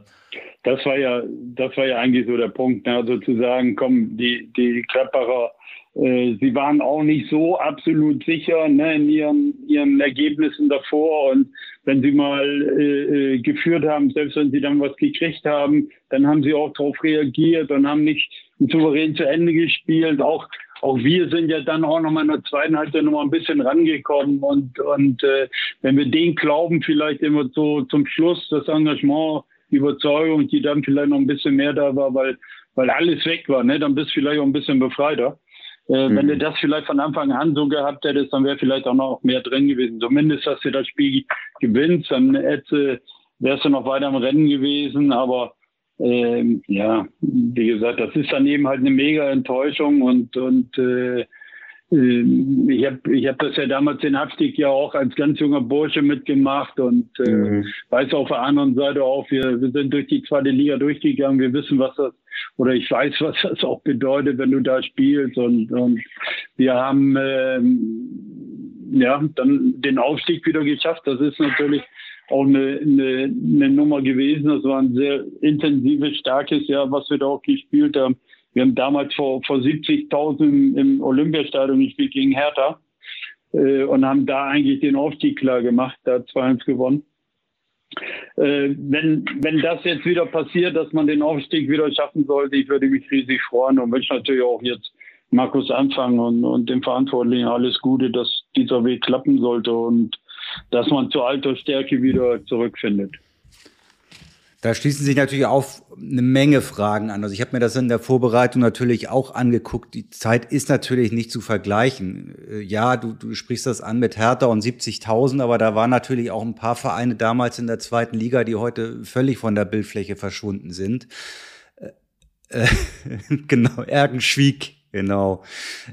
Das 0.63 0.83
war 0.85 0.97
ja, 0.97 1.21
das 1.55 1.75
war 1.77 1.85
ja 1.85 1.97
eigentlich 1.97 2.25
so 2.25 2.35
der 2.37 2.47
Punkt, 2.47 2.85
ne? 2.87 2.95
also 2.95 3.17
zu 3.17 3.37
sagen, 3.37 3.75
komm, 3.75 4.17
die, 4.17 4.51
die 4.57 4.83
Klapperer 4.89 5.51
äh, 5.95 6.35
sie 6.39 6.53
waren 6.53 6.81
auch 6.81 7.03
nicht 7.03 7.29
so 7.29 7.57
absolut 7.57 8.23
sicher 8.25 8.67
ne, 8.67 8.95
in 8.95 9.09
ihren, 9.09 9.53
ihren 9.67 9.99
Ergebnissen 9.99 10.69
davor. 10.69 11.31
Und 11.31 11.47
wenn 11.85 12.01
sie 12.01 12.11
mal 12.11 12.45
äh, 12.79 13.35
äh, 13.35 13.39
geführt 13.39 13.85
haben, 13.85 14.09
selbst 14.11 14.35
wenn 14.35 14.51
sie 14.51 14.61
dann 14.61 14.79
was 14.79 14.95
gekriegt 14.97 15.45
haben, 15.45 15.89
dann 16.09 16.27
haben 16.27 16.43
sie 16.43 16.53
auch 16.53 16.73
darauf 16.73 17.01
reagiert 17.03 17.71
und 17.71 17.87
haben 17.87 18.03
nicht 18.03 18.29
souverän 18.59 19.15
zu 19.15 19.23
Ende 19.23 19.53
gespielt. 19.53 20.21
Auch 20.21 20.47
auch 20.81 20.97
wir 20.97 21.29
sind 21.29 21.49
ja 21.49 21.61
dann 21.61 21.83
auch 21.83 21.99
nochmal 21.99 22.25
in 22.25 22.31
der 22.31 22.43
zweiten 22.43 22.77
Halbzeit 22.77 23.03
nochmal 23.03 23.23
ein 23.23 23.31
bisschen 23.31 23.61
rangekommen 23.61 24.39
und, 24.39 24.79
und 24.79 25.23
äh, 25.23 25.47
wenn 25.81 25.97
wir 25.97 26.05
den 26.05 26.35
glauben, 26.35 26.81
vielleicht 26.81 27.21
immer 27.21 27.47
so 27.53 27.81
zum 27.83 28.05
Schluss 28.05 28.47
das 28.49 28.67
Engagement, 28.67 29.45
die 29.71 29.77
Überzeugung, 29.77 30.47
die 30.47 30.61
dann 30.61 30.83
vielleicht 30.83 31.09
noch 31.09 31.17
ein 31.17 31.27
bisschen 31.27 31.55
mehr 31.55 31.73
da 31.73 31.95
war, 31.95 32.13
weil, 32.13 32.37
weil 32.75 32.89
alles 32.89 33.25
weg 33.25 33.47
war, 33.47 33.63
ne? 33.63 33.79
dann 33.79 33.95
bist 33.95 34.09
du 34.09 34.13
vielleicht 34.15 34.39
auch 34.39 34.45
ein 34.45 34.53
bisschen 34.53 34.79
befreiter. 34.79 35.39
Äh, 35.87 36.09
mhm. 36.09 36.15
Wenn 36.15 36.27
du 36.27 36.37
das 36.37 36.57
vielleicht 36.59 36.87
von 36.87 36.99
Anfang 36.99 37.31
an 37.31 37.55
so 37.55 37.67
gehabt 37.67 38.05
hättest, 38.05 38.33
dann 38.33 38.43
wäre 38.43 38.57
vielleicht 38.57 38.87
auch 38.87 38.93
noch 38.93 39.19
mehr 39.23 39.41
drin 39.41 39.67
gewesen. 39.67 39.99
Zumindest, 39.99 40.47
dass 40.47 40.59
du 40.61 40.71
das 40.71 40.87
Spiel 40.87 41.25
gewinnst, 41.59 42.11
dann 42.11 42.35
hätte, 42.35 43.01
wärst 43.39 43.65
du 43.65 43.69
noch 43.69 43.85
weiter 43.85 44.07
im 44.07 44.15
Rennen 44.15 44.49
gewesen. 44.49 45.11
Aber 45.11 45.53
ähm, 45.99 46.61
ja, 46.67 47.05
wie 47.21 47.67
gesagt, 47.67 47.99
das 47.99 48.15
ist 48.15 48.31
dann 48.31 48.47
eben 48.47 48.67
halt 48.67 48.79
eine 48.79 48.91
mega 48.91 49.29
Enttäuschung 49.29 50.01
und, 50.01 50.35
und 50.35 50.77
äh, 50.77 51.25
ähm, 51.91 52.69
ich 52.69 52.85
habe 52.85 53.15
ich 53.15 53.27
hab 53.27 53.39
das 53.39 53.55
ja 53.55 53.67
damals 53.67 54.01
den 54.01 54.15
Abstieg 54.15 54.57
ja 54.57 54.69
auch 54.69 54.95
als 54.95 55.15
ganz 55.15 55.39
junger 55.39 55.61
Bursche 55.61 56.01
mitgemacht 56.01 56.79
und 56.79 57.09
äh, 57.19 57.31
mhm. 57.31 57.65
weiß 57.89 58.13
auf 58.13 58.27
der 58.27 58.41
anderen 58.41 58.75
Seite 58.75 59.03
auch, 59.03 59.29
wir, 59.29 59.61
wir 59.61 59.71
sind 59.71 59.93
durch 59.93 60.07
die 60.07 60.23
zweite 60.23 60.49
Liga 60.49 60.77
durchgegangen, 60.77 61.39
wir 61.39 61.53
wissen, 61.53 61.79
was 61.79 61.95
das, 61.95 62.13
oder 62.57 62.73
ich 62.73 62.89
weiß, 62.89 63.15
was 63.19 63.35
das 63.41 63.63
auch 63.63 63.81
bedeutet, 63.81 64.37
wenn 64.37 64.51
du 64.51 64.61
da 64.61 64.81
spielst 64.81 65.37
und, 65.37 65.71
und 65.71 66.01
wir 66.57 66.73
haben 66.73 67.15
äh, 67.15 67.59
ja 68.91 69.23
dann 69.35 69.81
den 69.81 69.97
Aufstieg 69.97 70.45
wieder 70.45 70.63
geschafft. 70.63 71.01
Das 71.05 71.19
ist 71.19 71.39
natürlich 71.39 71.83
auch 72.29 72.45
eine, 72.45 72.79
eine, 72.81 73.23
eine 73.23 73.69
Nummer 73.69 74.01
gewesen. 74.01 74.47
Das 74.47 74.63
war 74.63 74.79
ein 74.79 74.93
sehr 74.93 75.23
intensives, 75.41 76.17
starkes 76.17 76.67
Jahr, 76.67 76.91
was 76.91 77.09
wir 77.09 77.17
da 77.17 77.25
auch 77.27 77.41
gespielt 77.41 77.95
haben. 77.95 78.17
Wir 78.53 78.61
haben 78.61 78.75
damals 78.75 79.13
vor, 79.13 79.41
vor 79.43 79.57
70.000 79.57 80.77
im 80.77 81.01
Olympiastadion 81.01 81.79
gespielt 81.79 82.13
gegen 82.13 82.31
Hertha 82.31 82.79
äh, 83.51 83.83
und 83.83 84.05
haben 84.05 84.25
da 84.25 84.45
eigentlich 84.45 84.79
den 84.79 84.95
Aufstieg 84.95 85.39
klar 85.39 85.61
gemacht, 85.61 85.97
da 86.05 86.17
2-1 86.17 86.65
gewonnen. 86.65 87.03
Äh, 88.37 88.75
wenn, 88.77 89.25
wenn 89.41 89.59
das 89.61 89.83
jetzt 89.83 90.05
wieder 90.05 90.25
passiert, 90.25 90.75
dass 90.75 90.91
man 90.91 91.07
den 91.07 91.21
Aufstieg 91.21 91.69
wieder 91.69 91.91
schaffen 91.93 92.25
sollte, 92.25 92.57
ich 92.57 92.67
würde 92.67 92.87
mich 92.87 93.09
riesig 93.09 93.41
freuen 93.43 93.79
und 93.79 93.91
wünsche 93.91 94.13
natürlich 94.13 94.43
auch 94.43 94.61
jetzt 94.61 94.91
Markus 95.31 95.71
Anfang 95.71 96.19
und, 96.19 96.43
und 96.43 96.69
dem 96.69 96.83
Verantwortlichen 96.83 97.47
alles 97.47 97.79
Gute, 97.79 98.09
dass 98.09 98.43
dieser 98.55 98.83
Weg 98.83 99.03
klappen 99.03 99.39
sollte 99.39 99.73
und 99.73 100.17
dass 100.71 100.87
man 100.89 101.09
zur 101.09 101.27
alter 101.27 101.55
Stärke 101.55 102.01
wieder 102.01 102.43
zurückfindet. 102.45 103.11
Da 104.65 104.73
schließen 104.73 105.05
sich 105.05 105.15
natürlich 105.15 105.45
auch 105.45 105.63
eine 105.95 106.23
Menge 106.23 106.59
Fragen 106.59 107.11
an. 107.11 107.23
Also 107.23 107.35
ich 107.35 107.41
habe 107.41 107.51
mir 107.53 107.59
das 107.59 107.75
in 107.75 107.87
der 107.87 107.99
Vorbereitung 107.99 108.63
natürlich 108.63 109.09
auch 109.09 109.35
angeguckt. 109.35 109.93
Die 109.93 110.09
Zeit 110.09 110.51
ist 110.51 110.69
natürlich 110.69 111.11
nicht 111.11 111.29
zu 111.29 111.39
vergleichen. 111.39 112.33
Äh, 112.49 112.61
ja, 112.61 112.97
du, 112.97 113.13
du 113.13 113.35
sprichst 113.35 113.67
das 113.67 113.81
an 113.81 113.99
mit 113.99 114.17
Hertha 114.17 114.47
und 114.47 114.63
70.000, 114.63 115.39
aber 115.39 115.59
da 115.59 115.75
waren 115.75 115.91
natürlich 115.91 116.31
auch 116.31 116.41
ein 116.41 116.55
paar 116.55 116.75
Vereine 116.75 117.13
damals 117.13 117.59
in 117.59 117.67
der 117.67 117.77
zweiten 117.77 118.17
Liga, 118.17 118.43
die 118.43 118.55
heute 118.55 119.05
völlig 119.05 119.37
von 119.37 119.53
der 119.53 119.65
Bildfläche 119.65 120.15
verschwunden 120.15 120.73
sind. 120.73 121.09
Äh, 121.75 122.63
äh 122.63 122.67
genau, 123.47 123.83
Ergenschwieg, 123.83 124.77
genau. 124.91 125.43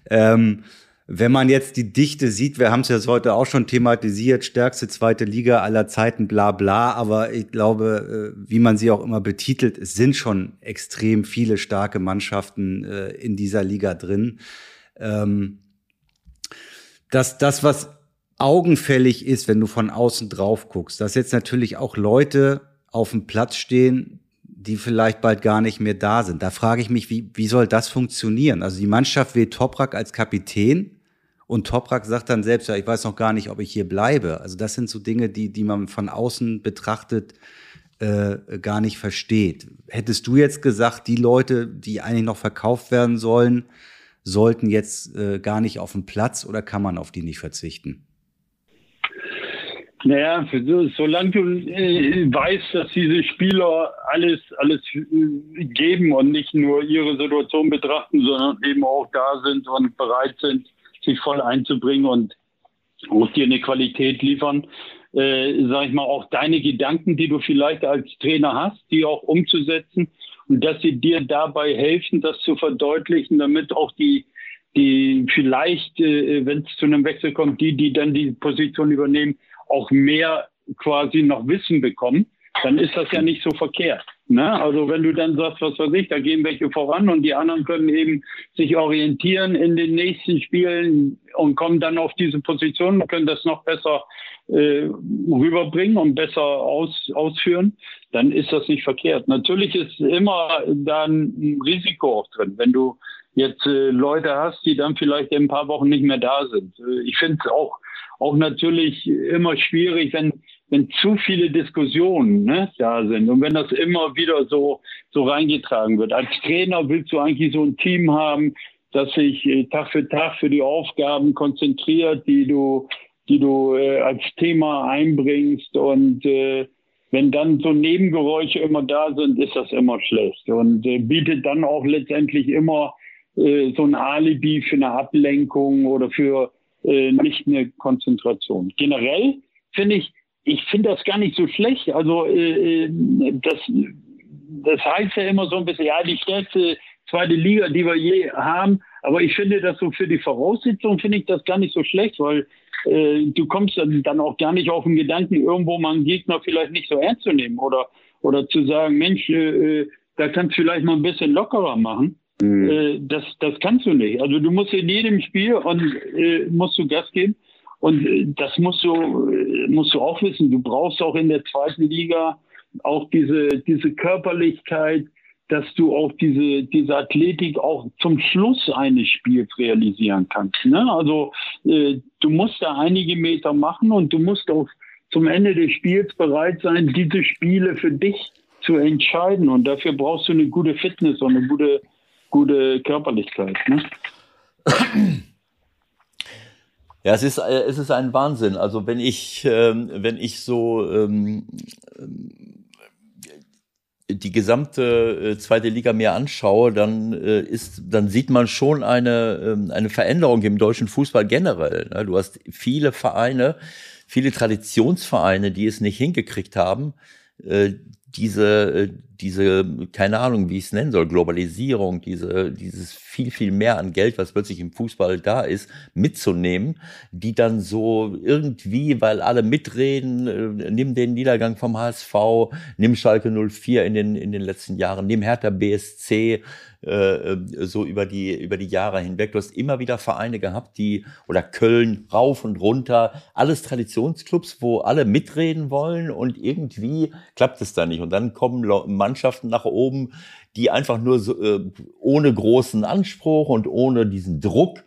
Ähm, 0.08 0.64
wenn 1.06 1.32
man 1.32 1.48
jetzt 1.48 1.76
die 1.76 1.92
Dichte 1.92 2.30
sieht, 2.30 2.58
wir 2.58 2.70
haben 2.70 2.82
es 2.82 2.88
ja 2.88 2.98
heute 3.06 3.34
auch 3.34 3.46
schon 3.46 3.66
thematisiert, 3.66 4.44
stärkste 4.44 4.88
zweite 4.88 5.24
Liga 5.24 5.60
aller 5.60 5.88
Zeiten, 5.88 6.28
bla 6.28 6.52
bla, 6.52 6.92
aber 6.92 7.32
ich 7.32 7.50
glaube, 7.50 8.34
äh, 8.36 8.42
wie 8.48 8.60
man 8.60 8.76
sie 8.76 8.90
auch 8.90 9.02
immer 9.02 9.20
betitelt, 9.20 9.78
es 9.78 9.94
sind 9.94 10.14
schon 10.14 10.54
extrem 10.60 11.24
viele 11.24 11.58
starke 11.58 11.98
Mannschaften 11.98 12.84
äh, 12.84 13.10
in 13.10 13.36
dieser 13.36 13.64
Liga 13.64 13.94
drin. 13.94 14.38
Ähm, 14.96 15.58
dass 17.10 17.36
das, 17.36 17.62
was 17.62 17.90
augenfällig 18.38 19.26
ist, 19.26 19.48
wenn 19.48 19.60
du 19.60 19.66
von 19.66 19.90
außen 19.90 20.28
drauf 20.28 20.68
guckst, 20.68 21.00
dass 21.00 21.14
jetzt 21.14 21.32
natürlich 21.32 21.76
auch 21.76 21.96
Leute 21.96 22.62
auf 22.90 23.10
dem 23.10 23.26
Platz 23.26 23.56
stehen, 23.56 24.21
die 24.62 24.76
vielleicht 24.76 25.20
bald 25.20 25.42
gar 25.42 25.60
nicht 25.60 25.80
mehr 25.80 25.94
da 25.94 26.22
sind. 26.22 26.42
Da 26.42 26.50
frage 26.50 26.82
ich 26.82 26.90
mich, 26.90 27.10
wie, 27.10 27.30
wie 27.34 27.48
soll 27.48 27.66
das 27.66 27.88
funktionieren? 27.88 28.62
Also 28.62 28.78
die 28.78 28.86
Mannschaft 28.86 29.34
wählt 29.34 29.52
Toprak 29.52 29.94
als 29.94 30.12
Kapitän 30.12 30.98
und 31.46 31.66
Toprak 31.66 32.06
sagt 32.06 32.30
dann 32.30 32.42
selbst, 32.42 32.68
ja, 32.68 32.76
ich 32.76 32.86
weiß 32.86 33.04
noch 33.04 33.16
gar 33.16 33.32
nicht, 33.32 33.50
ob 33.50 33.60
ich 33.60 33.72
hier 33.72 33.88
bleibe. 33.88 34.40
Also 34.40 34.56
das 34.56 34.74
sind 34.74 34.88
so 34.88 34.98
Dinge, 34.98 35.28
die, 35.28 35.52
die 35.52 35.64
man 35.64 35.88
von 35.88 36.08
außen 36.08 36.62
betrachtet 36.62 37.34
äh, 37.98 38.58
gar 38.60 38.80
nicht 38.80 38.98
versteht. 38.98 39.68
Hättest 39.88 40.26
du 40.26 40.36
jetzt 40.36 40.62
gesagt, 40.62 41.08
die 41.08 41.16
Leute, 41.16 41.66
die 41.66 42.00
eigentlich 42.00 42.24
noch 42.24 42.36
verkauft 42.36 42.90
werden 42.90 43.18
sollen, 43.18 43.64
sollten 44.24 44.70
jetzt 44.70 45.16
äh, 45.16 45.40
gar 45.40 45.60
nicht 45.60 45.78
auf 45.78 45.92
den 45.92 46.06
Platz 46.06 46.44
oder 46.44 46.62
kann 46.62 46.82
man 46.82 46.98
auf 46.98 47.10
die 47.10 47.22
nicht 47.22 47.40
verzichten? 47.40 48.06
Naja, 50.04 50.48
solange 50.96 51.30
du 51.30 51.40
äh, 51.70 52.26
weißt, 52.32 52.74
dass 52.74 52.90
diese 52.92 53.22
Spieler 53.22 53.92
alles, 54.08 54.40
alles 54.58 54.80
äh, 54.94 55.64
geben 55.64 56.12
und 56.12 56.32
nicht 56.32 56.52
nur 56.54 56.82
ihre 56.82 57.16
Situation 57.16 57.70
betrachten, 57.70 58.20
sondern 58.20 58.58
eben 58.64 58.82
auch 58.84 59.06
da 59.12 59.40
sind 59.44 59.68
und 59.68 59.96
bereit 59.96 60.34
sind, 60.40 60.68
sich 61.04 61.20
voll 61.20 61.40
einzubringen 61.40 62.06
und 62.06 62.34
auch 63.10 63.30
dir 63.32 63.44
eine 63.44 63.60
Qualität 63.60 64.22
liefern. 64.22 64.66
Äh, 65.12 65.66
sag 65.68 65.86
ich 65.86 65.92
mal, 65.92 66.02
auch 66.02 66.28
deine 66.30 66.60
Gedanken, 66.60 67.16
die 67.16 67.28
du 67.28 67.38
vielleicht 67.38 67.84
als 67.84 68.06
Trainer 68.18 68.54
hast, 68.54 68.82
die 68.90 69.04
auch 69.04 69.22
umzusetzen 69.22 70.08
und 70.48 70.64
dass 70.64 70.80
sie 70.82 70.96
dir 70.96 71.20
dabei 71.20 71.76
helfen, 71.76 72.22
das 72.22 72.40
zu 72.40 72.56
verdeutlichen, 72.56 73.38
damit 73.38 73.72
auch 73.72 73.92
die, 73.92 74.26
die 74.74 75.26
vielleicht, 75.32 76.00
äh, 76.00 76.44
wenn 76.44 76.64
es 76.64 76.76
zu 76.76 76.86
einem 76.86 77.04
Wechsel 77.04 77.32
kommt, 77.32 77.60
die, 77.60 77.76
die 77.76 77.92
dann 77.92 78.14
die 78.14 78.32
Position 78.32 78.90
übernehmen, 78.90 79.38
auch 79.72 79.90
mehr 79.90 80.48
quasi 80.76 81.22
noch 81.22 81.46
Wissen 81.46 81.80
bekommen, 81.80 82.26
dann 82.62 82.78
ist 82.78 82.94
das 82.96 83.10
ja 83.12 83.22
nicht 83.22 83.42
so 83.42 83.50
verkehrt. 83.50 84.04
Ne? 84.28 84.60
Also 84.60 84.88
wenn 84.88 85.02
du 85.02 85.12
dann 85.12 85.36
sagst, 85.36 85.60
was 85.60 85.78
weiß 85.78 85.92
ich, 85.94 86.08
da 86.08 86.18
gehen 86.18 86.44
welche 86.44 86.70
voran 86.70 87.08
und 87.08 87.22
die 87.22 87.34
anderen 87.34 87.64
können 87.64 87.88
eben 87.88 88.22
sich 88.54 88.76
orientieren 88.76 89.54
in 89.54 89.76
den 89.76 89.94
nächsten 89.94 90.40
Spielen 90.40 91.18
und 91.34 91.54
kommen 91.56 91.80
dann 91.80 91.98
auf 91.98 92.12
diese 92.14 92.40
Position 92.40 93.00
und 93.00 93.08
können 93.08 93.26
das 93.26 93.44
noch 93.44 93.64
besser 93.64 94.04
äh, 94.48 94.88
rüberbringen 95.30 95.96
und 95.96 96.14
besser 96.14 96.42
aus, 96.42 97.10
ausführen, 97.14 97.76
dann 98.12 98.32
ist 98.32 98.52
das 98.52 98.68
nicht 98.68 98.84
verkehrt. 98.84 99.28
Natürlich 99.28 99.74
ist 99.74 99.98
immer 100.00 100.62
dann 100.66 101.34
ein 101.38 101.60
Risiko 101.64 102.20
auch 102.20 102.30
drin, 102.30 102.54
wenn 102.56 102.72
du 102.72 102.98
jetzt 103.34 103.66
äh, 103.66 103.90
Leute 103.90 104.34
hast, 104.34 104.64
die 104.64 104.76
dann 104.76 104.96
vielleicht 104.96 105.32
in 105.32 105.44
ein 105.44 105.48
paar 105.48 105.68
Wochen 105.68 105.88
nicht 105.88 106.04
mehr 106.04 106.18
da 106.18 106.46
sind. 106.48 106.78
Äh, 106.78 107.02
ich 107.04 107.16
finde 107.16 107.38
es 107.44 107.50
auch, 107.50 107.78
auch 108.22 108.36
natürlich 108.36 109.06
immer 109.06 109.56
schwierig, 109.56 110.12
wenn 110.12 110.32
wenn 110.72 110.88
zu 111.02 111.16
viele 111.16 111.50
Diskussionen 111.50 112.44
ne, 112.44 112.72
da 112.78 113.06
sind. 113.06 113.28
Und 113.28 113.42
wenn 113.42 113.52
das 113.52 113.70
immer 113.72 114.16
wieder 114.16 114.46
so, 114.46 114.80
so 115.10 115.24
reingetragen 115.24 115.98
wird. 115.98 116.14
Als 116.14 116.30
Trainer 116.44 116.88
willst 116.88 117.12
du 117.12 117.18
eigentlich 117.18 117.52
so 117.52 117.62
ein 117.62 117.76
Team 117.76 118.10
haben, 118.10 118.54
das 118.92 119.12
sich 119.12 119.44
äh, 119.44 119.64
Tag 119.64 119.92
für 119.92 120.08
Tag 120.08 120.36
für 120.40 120.48
die 120.48 120.62
Aufgaben 120.62 121.34
konzentriert, 121.34 122.26
die 122.26 122.46
du 122.46 122.88
die 123.28 123.38
du 123.38 123.76
äh, 123.76 124.00
als 124.00 124.22
Thema 124.36 124.88
einbringst. 124.90 125.76
Und 125.76 126.24
äh, 126.24 126.66
wenn 127.10 127.30
dann 127.30 127.60
so 127.60 127.72
Nebengeräusche 127.72 128.58
immer 128.58 128.82
da 128.82 129.14
sind, 129.14 129.38
ist 129.38 129.54
das 129.54 129.70
immer 129.72 130.00
schlecht. 130.00 130.48
Und 130.48 130.86
äh, 130.86 130.98
bietet 130.98 131.44
dann 131.44 131.64
auch 131.64 131.84
letztendlich 131.84 132.48
immer 132.48 132.94
äh, 133.36 133.72
so 133.76 133.84
ein 133.84 133.94
Alibi 133.94 134.62
für 134.62 134.76
eine 134.76 134.90
Ablenkung 134.90 135.86
oder 135.86 136.10
für 136.10 136.50
äh, 136.84 137.12
nicht 137.12 137.46
eine 137.46 137.70
Konzentration. 137.72 138.72
Generell 138.76 139.36
finde 139.72 139.96
ich, 139.96 140.12
ich 140.44 140.62
finde 140.64 140.90
das 140.90 141.04
gar 141.04 141.18
nicht 141.18 141.36
so 141.36 141.46
schlecht. 141.46 141.90
Also 141.90 142.26
äh, 142.26 142.84
äh, 142.84 142.90
das, 143.42 143.60
das 144.64 144.84
heißt 144.84 145.16
ja 145.16 145.24
immer 145.24 145.46
so 145.46 145.56
ein 145.56 145.64
bisschen, 145.64 145.86
ja, 145.86 146.02
die 146.02 146.16
stärkste 146.16 146.76
zweite 147.08 147.34
Liga, 147.34 147.68
die 147.68 147.84
wir 147.84 147.96
je 147.96 148.30
haben. 148.30 148.80
Aber 149.02 149.20
ich 149.20 149.34
finde 149.34 149.60
das 149.60 149.78
so 149.78 149.90
für 149.90 150.06
die 150.06 150.18
Voraussetzungen 150.18 150.98
finde 150.98 151.18
ich 151.18 151.26
das 151.26 151.44
gar 151.44 151.58
nicht 151.58 151.74
so 151.74 151.84
schlecht, 151.84 152.18
weil 152.18 152.46
äh, 152.84 153.26
du 153.26 153.46
kommst 153.46 153.76
dann, 153.76 154.02
dann 154.02 154.20
auch 154.20 154.36
gar 154.36 154.52
nicht 154.52 154.70
auf 154.70 154.84
den 154.84 154.96
Gedanken, 154.96 155.36
irgendwo 155.36 155.78
mal 155.78 155.94
einen 155.94 156.04
Gegner 156.04 156.40
vielleicht 156.40 156.72
nicht 156.72 156.88
so 156.88 156.98
ernst 156.98 157.22
zu 157.22 157.32
nehmen 157.32 157.58
oder, 157.58 157.88
oder 158.22 158.48
zu 158.48 158.64
sagen, 158.66 158.98
Mensch, 158.98 159.28
äh, 159.28 159.80
äh 159.80 159.90
da 160.16 160.28
kannst 160.28 160.56
du 160.58 160.62
vielleicht 160.62 160.84
mal 160.84 160.96
ein 160.96 161.02
bisschen 161.02 161.32
lockerer 161.32 161.76
machen. 161.76 162.18
Mhm. 162.40 162.70
Äh, 162.70 163.00
das, 163.00 163.24
das 163.40 163.58
kannst 163.60 163.86
du 163.86 163.94
nicht. 163.94 164.20
Also 164.20 164.38
du 164.38 164.50
musst 164.50 164.72
in 164.72 164.88
jedem 164.88 165.20
Spiel 165.20 165.54
und 165.54 165.80
äh, 166.16 166.46
musst 166.50 166.78
du 166.78 166.86
Gas 166.86 167.10
geben. 167.12 167.36
Und 167.80 168.06
äh, 168.06 168.26
das 168.36 168.56
musst 168.58 168.82
du, 168.84 168.94
äh, 169.30 169.68
musst 169.68 169.94
du 169.94 170.00
auch 170.00 170.22
wissen. 170.22 170.50
Du 170.50 170.60
brauchst 170.60 171.02
auch 171.02 171.14
in 171.14 171.28
der 171.28 171.44
zweiten 171.44 171.88
Liga 171.88 172.38
auch 172.84 173.10
diese, 173.10 173.48
diese 173.66 173.92
Körperlichkeit, 173.92 175.06
dass 175.48 175.66
du 175.74 175.94
auch 175.94 176.12
diese, 176.12 176.62
diese 176.64 176.96
Athletik 176.96 177.58
auch 177.58 177.86
zum 178.00 178.18
Schluss 178.18 178.70
eines 178.70 179.08
Spiels 179.08 179.50
realisieren 179.58 180.26
kannst. 180.30 180.64
Ne? 180.64 180.90
Also 180.90 181.32
äh, 181.64 181.98
du 182.20 182.30
musst 182.30 182.62
da 182.62 182.78
einige 182.78 183.16
Meter 183.16 183.52
machen 183.52 183.90
und 183.90 184.12
du 184.12 184.18
musst 184.18 184.50
auch 184.50 184.66
zum 185.10 185.26
Ende 185.26 185.54
des 185.54 185.72
Spiels 185.72 186.14
bereit 186.14 186.60
sein, 186.62 186.92
diese 186.94 187.22
Spiele 187.22 187.76
für 187.76 187.92
dich 187.92 188.32
zu 188.62 188.76
entscheiden. 188.76 189.48
Und 189.48 189.64
dafür 189.64 189.92
brauchst 189.92 190.28
du 190.28 190.32
eine 190.32 190.46
gute 190.46 190.74
Fitness 190.74 191.20
und 191.20 191.36
eine 191.36 191.46
gute, 191.46 191.82
gute 192.32 192.80
Körperlichkeit. 192.80 193.56
Ne? 193.68 193.84
Ja, 197.04 197.14
es 197.14 197.24
ist, 197.24 197.38
äh, 197.38 197.64
es 197.64 197.78
ist 197.78 197.90
ein 197.90 198.12
Wahnsinn. 198.12 198.56
Also 198.56 198.86
wenn 198.86 199.00
ich, 199.00 199.44
ähm, 199.44 199.90
wenn 199.92 200.18
ich 200.18 200.40
so 200.40 200.88
ähm, 200.88 201.48
die 204.08 204.30
gesamte 204.30 205.32
äh, 205.32 205.38
zweite 205.38 205.68
Liga 205.68 205.92
mir 205.92 206.12
anschaue, 206.12 206.72
dann 206.72 207.12
äh, 207.12 207.40
ist, 207.40 207.82
dann 207.88 208.08
sieht 208.08 208.30
man 208.30 208.46
schon 208.46 208.84
eine 208.84 209.40
ähm, 209.44 209.72
eine 209.72 209.90
Veränderung 209.90 210.42
im 210.42 210.58
deutschen 210.58 210.86
Fußball 210.86 211.26
generell. 211.26 211.88
Ne? 211.92 212.06
Du 212.06 212.16
hast 212.16 212.38
viele 212.48 212.92
Vereine, 212.92 213.56
viele 214.06 214.30
Traditionsvereine, 214.30 215.50
die 215.50 215.66
es 215.66 215.80
nicht 215.80 215.98
hingekriegt 215.98 216.54
haben, 216.54 216.94
diese, 218.14 218.90
diese, 219.22 219.64
keine 219.92 220.18
Ahnung, 220.18 220.48
wie 220.48 220.58
ich 220.58 220.66
es 220.66 220.72
nennen 220.72 220.92
soll, 220.92 221.06
Globalisierung, 221.06 222.00
diese, 222.00 222.50
dieses 222.50 222.92
viel, 222.92 223.30
viel 223.30 223.52
mehr 223.52 223.78
an 223.78 223.92
Geld, 223.92 224.18
was 224.18 224.32
plötzlich 224.32 224.58
im 224.58 224.72
Fußball 224.72 225.20
da 225.20 225.42
ist, 225.42 225.70
mitzunehmen, 225.94 226.80
die 227.12 227.34
dann 227.34 227.60
so 227.60 228.16
irgendwie, 228.22 229.00
weil 229.00 229.22
alle 229.22 229.42
mitreden, 229.42 230.26
äh, 230.26 230.70
nimm 230.70 230.94
den 230.94 231.14
Niedergang 231.14 231.56
vom 231.56 231.78
HSV, 231.78 232.14
nimm 232.76 232.96
Schalke 232.96 233.30
04 233.30 233.84
in 233.84 233.94
den, 233.94 234.16
in 234.16 234.32
den 234.32 234.42
letzten 234.42 234.76
Jahren, 234.76 235.06
nimm 235.06 235.22
Hertha 235.22 235.50
BSC, 235.50 236.42
äh, 236.82 237.36
so 237.60 237.84
über 237.84 238.06
die, 238.06 238.34
über 238.34 238.56
die 238.56 238.66
Jahre 238.66 239.00
hinweg. 239.00 239.30
Du 239.32 239.38
hast 239.38 239.56
immer 239.56 239.78
wieder 239.78 239.98
Vereine 239.98 240.40
gehabt, 240.40 240.78
die, 240.78 241.04
oder 241.28 241.42
Köln, 241.42 242.08
rauf 242.12 242.44
und 242.44 242.56
runter, 242.60 243.22
alles 243.34 243.62
Traditionsclubs, 243.62 244.60
wo 244.60 244.78
alle 244.78 245.04
mitreden 245.04 245.70
wollen 245.70 246.10
und 246.10 246.36
irgendwie 246.38 247.12
klappt 247.36 247.60
es 247.60 247.72
da 247.72 247.86
nicht. 247.86 248.00
Und 248.00 248.10
dann 248.10 248.34
kommen 248.34 248.64
Mannschaften 249.12 249.48
nach 249.48 249.66
oben, 249.66 250.12
die 250.56 250.70
einfach 250.70 250.98
nur 250.98 251.18
so, 251.18 251.40
äh, 251.40 251.70
ohne 252.00 252.32
großen 252.32 252.84
Anspruch 252.84 253.48
und 253.48 253.66
ohne 253.66 254.06
diesen 254.06 254.40
Druck 254.40 254.84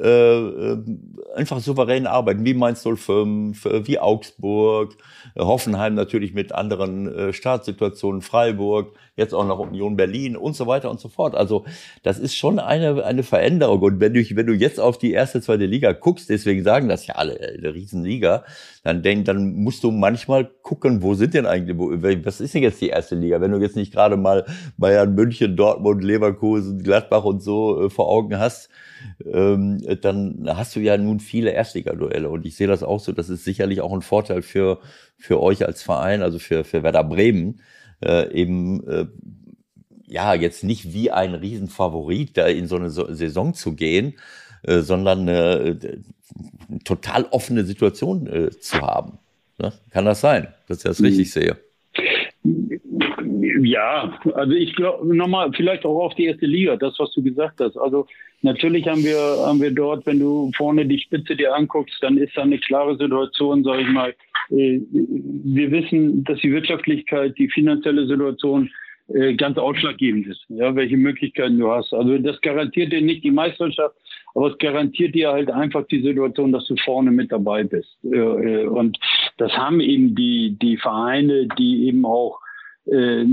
äh, 0.00 0.72
äh 0.72 0.78
einfach 1.34 1.60
souverän 1.60 2.06
arbeiten, 2.06 2.44
wie 2.44 2.54
Mainz 2.54 2.82
05, 2.82 3.64
äh, 3.64 3.86
wie 3.86 3.98
Augsburg, 3.98 4.96
äh, 5.34 5.40
Hoffenheim 5.40 5.94
natürlich 5.94 6.34
mit 6.34 6.52
anderen 6.52 7.12
äh, 7.12 7.32
Startsituationen, 7.32 8.22
Freiburg, 8.22 8.94
jetzt 9.16 9.34
auch 9.34 9.46
noch 9.46 9.58
Union 9.58 9.96
Berlin 9.96 10.36
und 10.36 10.56
so 10.56 10.66
weiter 10.66 10.90
und 10.90 11.00
so 11.00 11.08
fort. 11.08 11.34
Also 11.34 11.64
das 12.02 12.18
ist 12.18 12.34
schon 12.34 12.58
eine, 12.58 13.04
eine 13.04 13.22
Veränderung. 13.22 13.80
Und 13.80 14.00
wenn 14.00 14.14
du, 14.14 14.20
wenn 14.36 14.46
du 14.46 14.52
jetzt 14.52 14.80
auf 14.80 14.98
die 14.98 15.12
erste, 15.12 15.40
zweite 15.40 15.66
Liga 15.66 15.92
guckst, 15.92 16.28
deswegen 16.28 16.62
sagen 16.62 16.88
das 16.88 17.06
ja 17.06 17.16
alle, 17.16 17.38
eine 17.40 17.74
Riesenliga, 17.74 18.44
dann 18.82 19.02
denk, 19.02 19.26
dann 19.26 19.54
musst 19.54 19.84
du 19.84 19.90
manchmal 19.90 20.50
gucken, 20.62 21.02
wo 21.02 21.14
sind 21.14 21.34
denn 21.34 21.46
eigentlich, 21.46 21.78
wo, 21.78 21.90
was 22.24 22.40
ist 22.40 22.54
denn 22.54 22.62
jetzt 22.62 22.80
die 22.80 22.88
erste 22.88 23.14
Liga? 23.14 23.40
Wenn 23.40 23.52
du 23.52 23.58
jetzt 23.58 23.76
nicht 23.76 23.92
gerade 23.92 24.16
mal 24.16 24.46
Bayern, 24.76 25.14
München, 25.14 25.56
Dortmund, 25.56 26.02
Leverkusen, 26.02 26.82
Gladbach 26.82 27.24
und 27.24 27.42
so 27.42 27.86
äh, 27.86 27.90
vor 27.90 28.08
Augen 28.08 28.38
hast, 28.38 28.70
ähm, 29.24 29.82
dann 30.00 30.44
hast 30.46 30.76
du 30.76 30.80
ja 30.80 30.96
nun 30.96 31.20
viele 31.20 31.50
Erstliga-Duelle. 31.50 32.28
Und 32.28 32.46
ich 32.46 32.56
sehe 32.56 32.66
das 32.66 32.82
auch 32.82 33.00
so, 33.00 33.12
das 33.12 33.28
ist 33.28 33.44
sicherlich 33.44 33.80
auch 33.80 33.92
ein 33.92 34.02
Vorteil 34.02 34.42
für, 34.42 34.80
für 35.16 35.40
euch 35.40 35.64
als 35.66 35.82
Verein, 35.82 36.22
also 36.22 36.38
für, 36.38 36.64
für 36.64 36.82
Werder 36.82 37.04
Bremen, 37.04 37.60
äh, 38.04 38.32
eben 38.32 38.86
äh, 38.86 39.06
ja 40.06 40.34
jetzt 40.34 40.64
nicht 40.64 40.92
wie 40.92 41.10
ein 41.10 41.34
Riesenfavorit 41.34 42.36
da 42.36 42.46
in 42.46 42.66
so 42.66 42.76
eine 42.76 42.90
so 42.90 43.12
Saison 43.12 43.54
zu 43.54 43.74
gehen, 43.74 44.14
äh, 44.62 44.80
sondern 44.80 45.28
eine, 45.28 45.78
eine 45.80 46.82
total 46.84 47.24
offene 47.30 47.64
Situation 47.64 48.26
äh, 48.26 48.50
zu 48.50 48.80
haben. 48.80 49.18
Ne? 49.58 49.72
Kann 49.90 50.04
das 50.04 50.20
sein, 50.20 50.48
dass 50.68 50.78
ich 50.78 50.84
das 50.84 51.00
mhm. 51.00 51.06
richtig 51.06 51.30
sehe? 51.30 51.56
Ja, 53.62 54.18
also 54.34 54.52
ich 54.52 54.74
glaube 54.74 55.14
nochmal 55.14 55.52
vielleicht 55.52 55.84
auch 55.84 56.04
auf 56.04 56.14
die 56.14 56.26
erste 56.26 56.46
Liga, 56.46 56.76
das 56.76 56.98
was 56.98 57.12
du 57.12 57.22
gesagt 57.22 57.60
hast. 57.60 57.76
Also 57.76 58.06
natürlich 58.42 58.86
haben 58.86 59.04
wir 59.04 59.18
haben 59.18 59.60
wir 59.60 59.70
dort, 59.70 60.06
wenn 60.06 60.20
du 60.20 60.50
vorne 60.56 60.86
die 60.86 60.98
Spitze 60.98 61.36
dir 61.36 61.54
anguckst, 61.54 61.96
dann 62.02 62.16
ist 62.18 62.36
da 62.36 62.42
eine 62.42 62.58
klare 62.58 62.96
Situation, 62.96 63.64
sage 63.64 63.82
ich 63.82 63.88
mal. 63.88 64.10
Äh, 64.50 64.80
wir 64.90 65.70
wissen, 65.70 66.24
dass 66.24 66.38
die 66.40 66.52
Wirtschaftlichkeit, 66.52 67.38
die 67.38 67.48
finanzielle 67.48 68.06
Situation 68.06 68.70
äh, 69.08 69.34
ganz 69.34 69.58
ausschlaggebend 69.58 70.26
ist, 70.26 70.44
ja, 70.48 70.74
welche 70.74 70.96
Möglichkeiten 70.96 71.58
du 71.58 71.70
hast. 71.70 71.92
Also 71.92 72.18
das 72.18 72.40
garantiert 72.40 72.92
dir 72.92 73.02
nicht 73.02 73.24
die 73.24 73.30
Meisterschaft, 73.30 73.96
aber 74.34 74.52
es 74.52 74.58
garantiert 74.58 75.14
dir 75.14 75.32
halt 75.32 75.50
einfach 75.50 75.86
die 75.88 76.02
Situation, 76.02 76.52
dass 76.52 76.66
du 76.66 76.76
vorne 76.76 77.10
mit 77.10 77.32
dabei 77.32 77.64
bist. 77.64 77.96
Äh, 78.04 78.66
und 78.66 78.98
das 79.38 79.52
haben 79.52 79.80
eben 79.80 80.14
die 80.14 80.56
die 80.60 80.76
Vereine, 80.76 81.48
die 81.58 81.86
eben 81.88 82.04
auch 82.04 82.40
äh, 82.86 83.24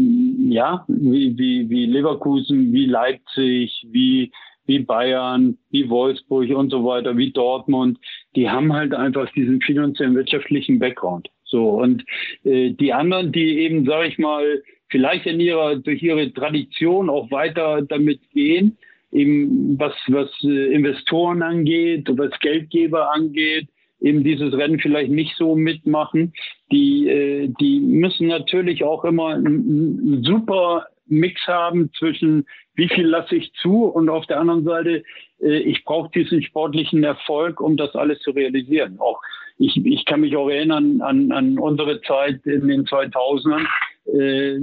ja, 0.50 0.86
wie, 0.88 1.38
wie, 1.38 1.70
wie 1.70 1.86
Leverkusen, 1.86 2.72
wie 2.72 2.86
Leipzig, 2.86 3.86
wie, 3.90 4.32
wie 4.70 4.80
Bayern, 4.80 5.58
wie 5.72 5.90
Wolfsburg 5.90 6.50
und 6.52 6.70
so 6.70 6.86
weiter, 6.86 7.18
wie 7.18 7.32
Dortmund, 7.32 7.98
die 8.36 8.50
haben 8.50 8.72
halt 8.72 8.94
einfach 8.94 9.30
diesen 9.34 9.60
finanziellen 9.62 10.16
wirtschaftlichen 10.16 10.80
Background. 10.80 11.28
So 11.44 11.70
und 11.82 12.06
äh, 12.44 12.70
die 12.72 12.94
anderen, 12.94 13.32
die 13.32 13.60
eben, 13.60 13.86
sage 13.86 14.08
ich 14.08 14.20
mal, 14.20 14.62
vielleicht 14.90 15.26
in 15.26 15.40
ihrer 15.40 15.76
durch 15.76 16.02
ihre 16.04 16.32
Tradition 16.32 17.10
auch 17.10 17.32
weiter 17.32 17.82
damit 17.82 18.22
gehen, 18.32 18.78
eben 19.12 19.78
was 19.80 19.94
was 20.08 20.30
äh, 20.44 20.72
Investoren 20.72 21.42
angeht, 21.42 22.08
was 22.12 22.40
Geldgeber 22.40 23.12
angeht, 23.12 23.68
eben 24.02 24.24
dieses 24.24 24.54
Rennen 24.54 24.80
vielleicht 24.80 25.12
nicht 25.12 25.36
so 25.36 25.56
mitmachen. 25.56 26.34
Die, 26.72 27.08
äh, 27.08 27.52
die 27.60 27.80
müssen 27.80 28.28
natürlich 28.28 28.84
auch 28.84 29.04
immer 29.04 29.30
einen 29.30 30.24
super 30.24 30.86
Mix 31.08 31.42
haben 31.48 31.92
zwischen 31.98 32.46
wie 32.80 32.88
viel 32.88 33.06
lasse 33.06 33.36
ich 33.36 33.52
zu 33.62 33.86
und 33.86 34.10
auf 34.10 34.26
der 34.26 34.40
anderen 34.40 34.64
Seite, 34.64 35.04
äh, 35.42 35.58
ich 35.58 35.84
brauche 35.84 36.10
diesen 36.12 36.42
sportlichen 36.42 37.04
Erfolg, 37.04 37.60
um 37.60 37.76
das 37.76 37.94
alles 37.94 38.20
zu 38.20 38.32
realisieren. 38.32 38.98
Auch 39.00 39.22
ich, 39.58 39.86
ich 39.86 40.06
kann 40.06 40.22
mich 40.22 40.36
auch 40.38 40.50
erinnern 40.50 41.02
an, 41.02 41.32
an 41.34 41.60
unsere 41.60 42.02
Zeit 42.02 42.46
in 42.46 42.68
den 42.68 42.86
2000ern. 42.86 43.66
Äh, 44.06 44.60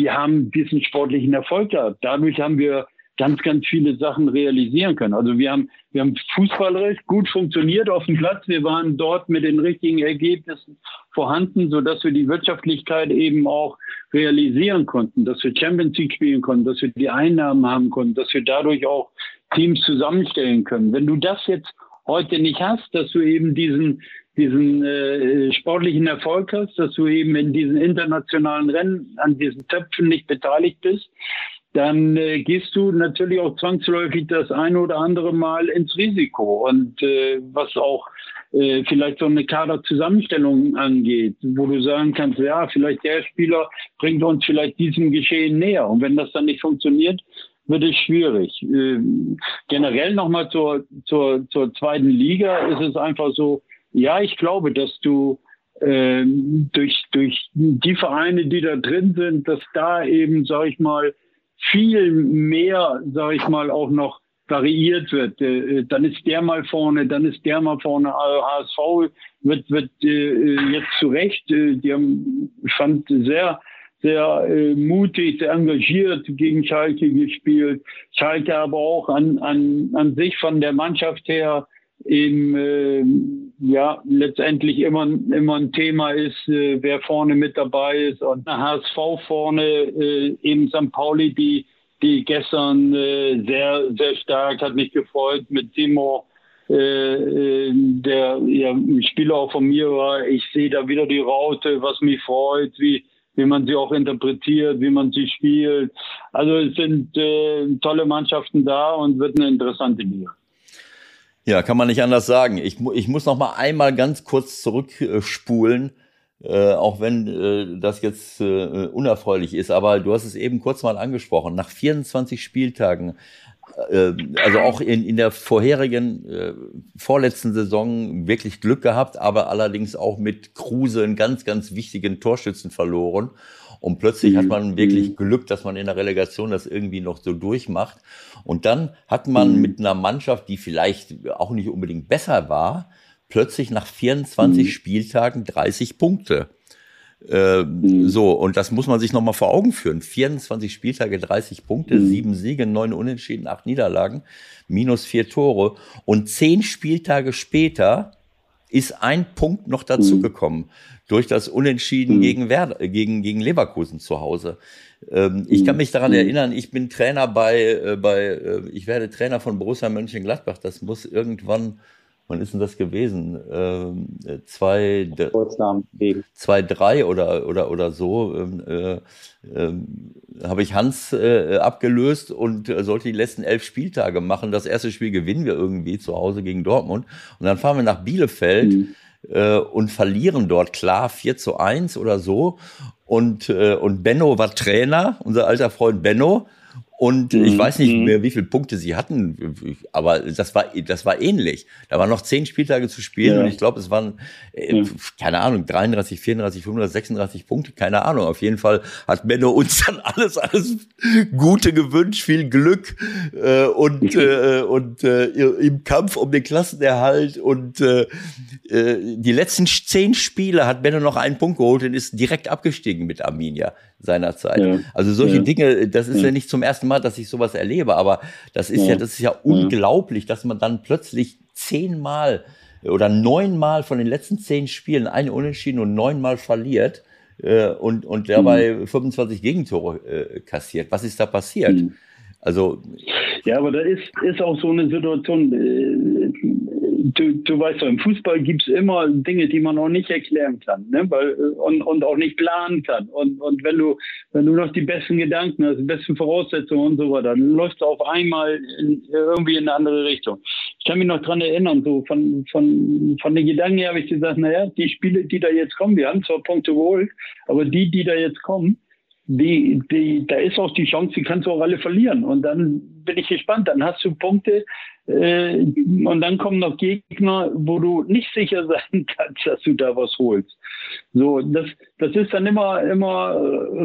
wir 0.00 0.12
haben 0.12 0.50
diesen 0.50 0.82
sportlichen 0.82 1.32
Erfolg 1.32 1.70
gehabt. 1.70 1.98
Dadurch 2.02 2.40
haben 2.40 2.58
wir 2.58 2.86
ganz, 3.22 3.40
ganz 3.42 3.64
viele 3.68 3.94
Sachen 3.98 4.28
realisieren 4.28 4.96
können. 4.96 5.14
Also 5.14 5.38
wir 5.38 5.52
haben, 5.52 5.70
wir 5.92 6.00
haben 6.00 6.16
fußballerisch 6.34 6.98
gut 7.06 7.28
funktioniert 7.28 7.88
auf 7.88 8.04
dem 8.06 8.16
Platz. 8.16 8.42
Wir 8.48 8.64
waren 8.64 8.96
dort 8.96 9.28
mit 9.28 9.44
den 9.44 9.60
richtigen 9.60 10.00
Ergebnissen 10.00 10.76
vorhanden, 11.14 11.70
so 11.70 11.80
dass 11.80 12.02
wir 12.02 12.10
die 12.10 12.26
Wirtschaftlichkeit 12.26 13.10
eben 13.10 13.46
auch 13.46 13.78
realisieren 14.12 14.86
konnten, 14.86 15.24
dass 15.24 15.40
wir 15.44 15.54
Champions 15.56 15.96
League 15.98 16.14
spielen 16.14 16.42
konnten, 16.42 16.64
dass 16.64 16.82
wir 16.82 16.88
die 16.96 17.10
Einnahmen 17.10 17.64
haben 17.64 17.90
konnten, 17.90 18.14
dass 18.14 18.34
wir 18.34 18.42
dadurch 18.42 18.84
auch 18.86 19.10
Teams 19.54 19.80
zusammenstellen 19.82 20.64
können. 20.64 20.92
Wenn 20.92 21.06
du 21.06 21.14
das 21.14 21.46
jetzt 21.46 21.72
heute 22.08 22.40
nicht 22.40 22.58
hast, 22.58 22.92
dass 22.92 23.08
du 23.12 23.20
eben 23.20 23.54
diesen 23.54 24.02
diesen 24.36 24.82
äh, 24.82 25.52
sportlichen 25.52 26.06
Erfolg 26.06 26.52
hast, 26.54 26.78
dass 26.78 26.94
du 26.94 27.06
eben 27.06 27.36
in 27.36 27.52
diesen 27.52 27.76
internationalen 27.76 28.70
Rennen 28.70 29.14
an 29.18 29.36
diesen 29.38 29.66
Töpfen 29.68 30.08
nicht 30.08 30.26
beteiligt 30.26 30.80
bist, 30.80 31.10
dann 31.74 32.16
äh, 32.16 32.42
gehst 32.42 32.74
du 32.76 32.92
natürlich 32.92 33.40
auch 33.40 33.56
zwangsläufig 33.56 34.26
das 34.26 34.50
eine 34.50 34.78
oder 34.80 34.98
andere 34.98 35.32
Mal 35.32 35.68
ins 35.68 35.96
Risiko. 35.96 36.68
Und 36.68 37.02
äh, 37.02 37.40
was 37.52 37.74
auch 37.76 38.06
äh, 38.52 38.84
vielleicht 38.84 39.18
so 39.18 39.26
eine 39.26 39.46
Kaderzusammenstellung 39.46 40.76
angeht, 40.76 41.36
wo 41.42 41.66
du 41.66 41.80
sagen 41.80 42.12
kannst, 42.12 42.38
ja, 42.38 42.68
vielleicht 42.68 43.02
der 43.04 43.22
Spieler 43.22 43.70
bringt 43.98 44.22
uns 44.22 44.44
vielleicht 44.44 44.78
diesem 44.78 45.10
Geschehen 45.10 45.58
näher. 45.58 45.88
Und 45.88 46.02
wenn 46.02 46.16
das 46.16 46.30
dann 46.32 46.44
nicht 46.44 46.60
funktioniert, 46.60 47.20
wird 47.66 47.84
es 47.84 47.96
schwierig. 47.96 48.52
Ähm, 48.62 49.38
generell 49.68 50.14
nochmal 50.14 50.50
zur, 50.50 50.84
zur, 51.06 51.48
zur 51.50 51.72
zweiten 51.74 52.08
Liga 52.08 52.66
ist 52.68 52.80
es 52.80 52.96
einfach 52.96 53.30
so, 53.32 53.62
ja, 53.92 54.20
ich 54.20 54.36
glaube, 54.36 54.72
dass 54.72 54.98
du 55.00 55.38
ähm, 55.80 56.68
durch, 56.72 57.02
durch 57.12 57.48
die 57.54 57.96
Vereine, 57.96 58.46
die 58.46 58.60
da 58.60 58.76
drin 58.76 59.14
sind, 59.16 59.48
dass 59.48 59.60
da 59.72 60.04
eben, 60.04 60.44
sag 60.44 60.66
ich 60.68 60.78
mal, 60.78 61.14
viel 61.70 62.12
mehr, 62.12 63.00
sag 63.12 63.34
ich 63.34 63.48
mal, 63.48 63.70
auch 63.70 63.90
noch 63.90 64.20
variiert 64.48 65.12
wird. 65.12 65.40
Äh, 65.40 65.78
äh, 65.78 65.84
dann 65.84 66.04
ist 66.04 66.26
der 66.26 66.42
mal 66.42 66.64
vorne, 66.64 67.06
dann 67.06 67.24
ist 67.24 67.44
der 67.44 67.60
mal 67.60 67.78
vorne. 67.80 68.12
HSV 68.12 68.78
also 68.78 69.08
wird, 69.42 69.70
wird 69.70 69.90
äh, 70.02 70.72
jetzt 70.72 70.92
zu 70.98 71.08
Recht, 71.08 71.44
die 71.48 71.92
haben, 71.92 72.50
ich 72.64 72.72
fand, 72.74 73.08
sehr, 73.08 73.60
sehr 74.02 74.74
mutig, 74.74 75.38
sehr 75.38 75.52
engagiert 75.52 76.26
gegen 76.26 76.64
Schalke 76.64 77.08
gespielt. 77.08 77.82
Schalke 78.10 78.56
aber 78.56 78.76
auch 78.76 79.08
an, 79.08 79.38
an, 79.38 79.90
an 79.94 80.16
sich 80.16 80.36
von 80.38 80.60
der 80.60 80.72
Mannschaft 80.72 81.28
her 81.28 81.68
eben 82.04 82.56
äh, 82.56 83.04
ja 83.60 84.02
letztendlich 84.04 84.80
immer 84.80 85.04
immer 85.04 85.56
ein 85.56 85.72
Thema 85.72 86.10
ist, 86.10 86.48
äh, 86.48 86.82
wer 86.82 87.00
vorne 87.00 87.34
mit 87.34 87.56
dabei 87.56 87.96
ist 87.96 88.22
und 88.22 88.46
HSV 88.46 88.96
vorne 89.26 89.64
äh, 89.64 90.36
eben 90.42 90.68
St. 90.68 90.90
Pauli, 90.92 91.34
die 91.34 91.66
die 92.02 92.24
gestern 92.24 92.92
äh, 92.94 93.42
sehr, 93.46 93.94
sehr 93.96 94.16
stark, 94.16 94.60
hat 94.60 94.74
mich 94.74 94.92
gefreut 94.92 95.46
mit 95.48 95.72
Timo, 95.72 96.26
äh, 96.68 96.74
äh, 96.74 97.70
der 97.74 98.38
ja, 98.46 98.74
Spieler 99.08 99.36
auch 99.36 99.52
von 99.52 99.64
mir 99.64 99.90
war. 99.90 100.26
Ich 100.26 100.44
sehe 100.52 100.68
da 100.68 100.86
wieder 100.86 101.06
die 101.06 101.20
Raute, 101.20 101.80
was 101.80 102.00
mich 102.00 102.20
freut, 102.22 102.72
wie, 102.78 103.04
wie 103.36 103.44
man 103.44 103.66
sie 103.66 103.76
auch 103.76 103.92
interpretiert, 103.92 104.80
wie 104.80 104.90
man 104.90 105.12
sie 105.12 105.28
spielt. 105.28 105.92
Also 106.32 106.56
es 106.56 106.74
sind 106.74 107.16
äh, 107.16 107.68
tolle 107.80 108.04
Mannschaften 108.04 108.64
da 108.64 108.92
und 108.94 109.18
wird 109.18 109.38
eine 109.38 109.48
interessante 109.48 110.02
Liga. 110.02 110.34
Ja, 111.44 111.62
kann 111.62 111.76
man 111.76 111.88
nicht 111.88 112.02
anders 112.02 112.26
sagen. 112.26 112.58
Ich, 112.58 112.78
ich 112.94 113.08
muss 113.08 113.24
noch 113.24 113.36
mal 113.36 113.54
einmal 113.54 113.94
ganz 113.94 114.24
kurz 114.24 114.62
zurückspulen 114.62 115.92
äh, 116.44 116.72
auch 116.72 117.00
wenn 117.00 117.26
äh, 117.28 117.80
das 117.80 118.02
jetzt 118.02 118.40
äh, 118.40 118.86
unerfreulich 118.86 119.54
ist. 119.54 119.70
Aber 119.70 120.00
du 120.00 120.12
hast 120.12 120.24
es 120.24 120.34
eben 120.34 120.60
kurz 120.60 120.82
mal 120.82 120.98
angesprochen. 120.98 121.54
Nach 121.54 121.68
24 121.68 122.42
Spieltagen, 122.42 123.16
äh, 123.88 124.12
also 124.42 124.58
auch 124.58 124.80
in, 124.80 125.04
in 125.04 125.16
der 125.16 125.30
vorherigen, 125.30 126.28
äh, 126.28 126.54
vorletzten 126.96 127.52
Saison 127.52 128.26
wirklich 128.26 128.60
Glück 128.60 128.82
gehabt, 128.82 129.18
aber 129.18 129.50
allerdings 129.50 129.94
auch 129.94 130.18
mit 130.18 130.54
Kruse 130.54 131.04
einen 131.04 131.16
ganz, 131.16 131.44
ganz 131.44 131.74
wichtigen 131.74 132.20
Torschützen 132.20 132.70
verloren. 132.70 133.30
Und 133.82 133.98
plötzlich 133.98 134.34
mhm. 134.34 134.38
hat 134.38 134.46
man 134.46 134.76
wirklich 134.76 135.10
mhm. 135.10 135.16
Glück, 135.16 135.48
dass 135.48 135.64
man 135.64 135.74
in 135.74 135.86
der 135.86 135.96
Relegation 135.96 136.52
das 136.52 136.66
irgendwie 136.66 137.00
noch 137.00 137.20
so 137.20 137.32
durchmacht. 137.32 137.98
Und 138.44 138.64
dann 138.64 138.90
hat 139.08 139.26
man 139.26 139.56
mhm. 139.56 139.60
mit 139.60 139.80
einer 139.80 139.94
Mannschaft, 139.94 140.48
die 140.48 140.56
vielleicht 140.56 141.28
auch 141.30 141.50
nicht 141.50 141.68
unbedingt 141.68 142.08
besser 142.08 142.48
war, 142.48 142.90
plötzlich 143.28 143.72
nach 143.72 143.88
24 143.88 144.66
mhm. 144.66 144.70
Spieltagen 144.70 145.42
30 145.42 145.98
Punkte. 145.98 146.50
Äh, 147.28 147.64
mhm. 147.64 148.08
So, 148.08 148.30
und 148.30 148.56
das 148.56 148.70
muss 148.70 148.86
man 148.86 149.00
sich 149.00 149.12
nochmal 149.12 149.34
vor 149.34 149.52
Augen 149.52 149.72
führen. 149.72 150.00
24 150.00 150.72
Spieltage, 150.72 151.18
30 151.18 151.66
Punkte, 151.66 151.96
mhm. 151.96 152.06
sieben 152.06 152.34
Siege, 152.36 152.66
neun 152.66 152.92
Unentschieden, 152.92 153.48
acht 153.48 153.66
Niederlagen, 153.66 154.22
minus 154.68 155.04
vier 155.04 155.28
Tore. 155.28 155.74
Und 156.04 156.28
zehn 156.28 156.62
Spieltage 156.62 157.32
später 157.32 158.12
ist 158.72 159.02
ein 159.02 159.26
Punkt 159.34 159.68
noch 159.68 159.82
dazugekommen 159.82 160.60
mhm. 160.60 160.70
durch 161.06 161.26
das 161.26 161.48
Unentschieden 161.48 162.16
mhm. 162.16 162.20
gegen, 162.22 162.48
Werder, 162.48 162.88
gegen, 162.88 163.22
gegen 163.22 163.40
Leverkusen 163.40 164.00
zu 164.00 164.18
Hause. 164.18 164.56
Ähm, 165.10 165.46
ich 165.48 165.64
kann 165.64 165.76
mhm. 165.76 165.78
mich 165.78 165.90
daran 165.90 166.12
mhm. 166.12 166.18
erinnern, 166.18 166.52
ich 166.52 166.70
bin 166.70 166.88
Trainer 166.88 167.28
bei, 167.28 167.60
äh, 167.60 167.96
bei 167.96 168.24
äh, 168.24 168.68
ich 168.72 168.86
werde 168.86 169.10
Trainer 169.10 169.40
von 169.40 169.58
Borussia 169.58 169.90
Mönchengladbach. 169.90 170.58
Das 170.58 170.80
muss 170.80 171.04
irgendwann 171.04 171.80
wann 172.28 172.40
ist 172.40 172.52
denn 172.52 172.60
das 172.60 172.76
gewesen? 172.76 173.38
Ähm, 173.50 174.06
zwei, 174.46 175.10
zwei, 176.32 176.62
drei 176.62 177.04
oder, 177.04 177.46
oder, 177.46 177.70
oder 177.70 177.90
so, 177.90 178.34
ähm, 178.36 178.62
äh, 178.66 178.92
äh, 179.48 179.72
habe 180.44 180.62
ich 180.62 180.74
Hans 180.74 181.12
äh, 181.12 181.56
abgelöst 181.56 182.30
und 182.30 182.68
äh, 182.68 182.84
sollte 182.84 183.08
die 183.08 183.16
letzten 183.16 183.42
elf 183.42 183.62
Spieltage 183.62 184.20
machen. 184.20 184.52
Das 184.52 184.66
erste 184.66 184.90
Spiel 184.92 185.10
gewinnen 185.10 185.44
wir 185.44 185.54
irgendwie 185.54 185.98
zu 185.98 186.14
Hause 186.14 186.42
gegen 186.42 186.64
Dortmund. 186.64 187.06
Und 187.38 187.46
dann 187.46 187.58
fahren 187.58 187.76
wir 187.76 187.82
nach 187.82 188.02
Bielefeld 188.02 188.72
mhm. 188.72 188.94
äh, 189.28 189.58
und 189.58 189.90
verlieren 189.90 190.48
dort 190.48 190.72
klar 190.72 191.08
4 191.08 191.36
zu 191.36 191.58
1 191.58 191.96
oder 191.96 192.18
so. 192.18 192.58
Und, 193.04 193.50
äh, 193.50 193.74
und 193.74 194.02
Benno 194.02 194.38
war 194.38 194.54
Trainer, 194.54 195.18
unser 195.20 195.46
alter 195.46 195.70
Freund 195.70 196.02
Benno. 196.02 196.46
Und 196.98 197.34
ich 197.34 197.58
weiß 197.58 197.80
nicht 197.80 197.96
mhm. 197.96 198.04
mehr, 198.04 198.22
wie 198.22 198.30
viele 198.30 198.44
Punkte 198.44 198.76
sie 198.76 198.94
hatten, 198.94 199.56
aber 199.90 200.20
das 200.20 200.54
war, 200.54 200.66
das 200.86 201.04
war 201.04 201.20
ähnlich. 201.20 201.66
Da 201.88 201.98
waren 201.98 202.08
noch 202.08 202.20
zehn 202.20 202.46
Spieltage 202.46 202.88
zu 202.88 203.02
spielen 203.02 203.38
ja. 203.38 203.40
und 203.40 203.48
ich 203.48 203.58
glaube, 203.58 203.80
es 203.80 203.90
waren, 203.90 204.20
äh, 204.52 204.84
keine 205.18 205.40
Ahnung, 205.40 205.66
33, 205.66 206.20
34, 206.20 206.62
35, 206.62 206.92
36 206.92 207.46
Punkte, 207.48 207.72
keine 207.72 208.04
Ahnung. 208.04 208.26
Auf 208.26 208.40
jeden 208.40 208.56
Fall 208.56 208.82
hat 209.08 209.26
Benno 209.26 209.50
uns 209.50 209.84
dann 209.84 209.98
alles, 209.98 210.38
alles 210.38 210.76
Gute 211.36 211.72
gewünscht, 211.72 212.22
viel 212.22 212.48
Glück 212.48 212.94
äh, 213.34 213.64
und, 213.64 214.14
äh, 214.14 214.60
und 214.60 215.02
äh, 215.02 215.24
im 215.24 215.82
Kampf 215.82 216.16
um 216.16 216.30
den 216.30 216.44
Klassenerhalt 216.44 217.36
und 217.36 217.80
äh, 217.80 218.06
äh, 218.68 219.16
die 219.16 219.32
letzten 219.32 219.66
zehn 219.66 220.14
Spiele 220.14 220.66
hat 220.66 220.84
Benno 220.84 221.00
noch 221.00 221.16
einen 221.16 221.38
Punkt 221.38 221.58
geholt 221.58 221.82
und 221.82 221.94
ist 221.94 222.16
direkt 222.16 222.46
abgestiegen 222.46 223.06
mit 223.06 223.24
Arminia 223.24 223.72
seinerzeit. 224.02 224.58
Ja. 224.58 224.78
Also 224.94 225.14
solche 225.14 225.36
ja. 225.36 225.42
Dinge, 225.42 225.88
das 225.88 226.08
ist 226.08 226.18
ja. 226.18 226.24
ja. 226.24 226.30
nicht 226.30 226.50
zum 226.50 226.62
ersten 226.62 226.81
Mal, 226.82 227.00
dass 227.00 227.18
ich 227.18 227.28
sowas 227.28 227.54
erlebe, 227.54 227.96
aber 227.96 228.20
das 228.52 228.70
ist 228.70 228.86
ja, 228.86 228.96
das 228.96 229.10
ist 229.10 229.20
ja 229.20 229.30
unglaublich, 229.30 230.26
dass 230.26 230.44
man 230.44 230.58
dann 230.58 230.82
plötzlich 230.82 231.38
zehnmal 231.52 232.44
oder 232.84 233.08
neunmal 233.08 233.82
von 233.82 233.98
den 233.98 234.06
letzten 234.06 234.38
zehn 234.38 234.66
Spielen 234.66 235.06
ein 235.06 235.30
Unentschieden 235.30 235.78
und 235.78 235.94
neunmal 235.94 236.36
verliert 236.36 237.02
äh, 237.42 237.68
und, 237.68 238.04
und 238.04 238.28
dabei 238.28 238.72
mhm. 238.72 238.86
25 238.86 239.42
Gegentore 239.42 239.96
äh, 240.06 240.40
kassiert. 240.40 240.90
Was 240.90 241.04
ist 241.04 241.20
da 241.20 241.26
passiert? 241.26 241.74
Mhm. 241.74 241.94
Also 242.40 242.82
ja, 243.44 243.58
aber 243.58 243.70
da 243.72 243.80
ist, 243.80 244.02
ist 244.22 244.40
auch 244.40 244.60
so 244.60 244.70
eine 244.70 244.88
Situation, 244.88 245.52
äh, 245.52 246.81
du, 247.02 247.32
du 247.32 247.58
weißt 247.58 247.82
doch, 247.82 247.86
im 247.86 247.98
Fußball 247.98 248.40
gibt 248.42 248.62
es 248.62 248.68
immer 248.68 249.08
Dinge, 249.08 249.48
die 249.48 249.60
man 249.60 249.78
auch 249.78 249.88
nicht 249.88 250.10
erklären 250.10 250.60
kann, 250.60 250.86
ne? 250.90 251.04
Weil, 251.10 251.30
äh, 251.30 251.60
und, 251.60 251.82
und 251.82 252.04
auch 252.04 252.16
nicht 252.16 252.36
planen 252.36 252.82
kann. 252.82 253.08
Und, 253.08 253.40
und 253.40 253.62
wenn 253.64 253.78
du, 253.78 253.96
wenn 254.32 254.46
du 254.46 254.52
noch 254.52 254.72
die 254.72 254.82
besten 254.82 255.16
Gedanken 255.16 255.64
hast, 255.64 255.78
die 255.78 255.84
besten 255.84 256.16
Voraussetzungen 256.16 256.92
und 256.92 256.96
so 256.98 257.10
weiter, 257.10 257.30
dann 257.30 257.50
läufst 257.50 257.80
du 257.80 257.86
auf 257.86 258.00
einmal 258.06 258.60
in, 258.78 259.02
irgendwie 259.10 259.56
in 259.56 259.68
eine 259.68 259.74
andere 259.74 260.04
Richtung. 260.04 260.40
Ich 260.78 260.84
kann 260.86 260.98
mich 260.98 261.08
noch 261.08 261.22
dran 261.22 261.40
erinnern, 261.40 261.82
so 261.82 262.04
von, 262.06 262.44
von, 262.50 263.16
von 263.20 263.34
den 263.34 263.46
Gedanken 263.46 263.78
her 263.78 263.90
habe 263.90 264.00
ich 264.00 264.10
gesagt, 264.10 264.38
naja, 264.38 264.66
die 264.76 264.88
Spiele, 264.88 265.24
die 265.24 265.40
da 265.40 265.48
jetzt 265.48 265.76
kommen, 265.76 265.96
wir 265.96 266.08
haben 266.08 266.24
zwar 266.24 266.42
Punkte 266.42 266.72
geholt, 266.72 267.10
aber 267.46 267.64
die, 267.64 267.90
die 267.90 268.04
da 268.04 268.14
jetzt 268.14 268.42
kommen, 268.42 268.78
die, 269.26 269.82
die, 269.90 270.26
da 270.26 270.36
ist 270.36 270.58
auch 270.58 270.74
die 270.74 270.84
Chance, 270.84 271.14
die 271.14 271.22
kannst 271.22 271.46
du 271.46 271.52
auch 271.52 271.60
alle 271.60 271.78
verlieren. 271.78 272.24
Und 272.24 272.42
dann 272.42 272.80
bin 273.04 273.18
ich 273.18 273.28
gespannt. 273.28 273.68
Dann 273.68 273.82
hast 273.82 274.04
du 274.04 274.14
Punkte 274.14 274.64
äh, 275.06 275.58
und 275.58 276.20
dann 276.20 276.38
kommen 276.38 276.58
noch 276.58 276.76
Gegner, 276.76 277.50
wo 277.54 277.78
du 277.78 278.02
nicht 278.04 278.32
sicher 278.34 278.66
sein 278.92 279.06
kannst, 279.06 279.46
dass 279.46 279.60
du 279.62 279.74
da 279.74 279.94
was 279.94 280.16
holst. 280.18 280.56
So, 281.12 281.40
das, 281.40 281.66
das 281.98 282.14
ist 282.14 282.32
dann 282.32 282.46
immer, 282.46 282.82
immer 282.82 283.36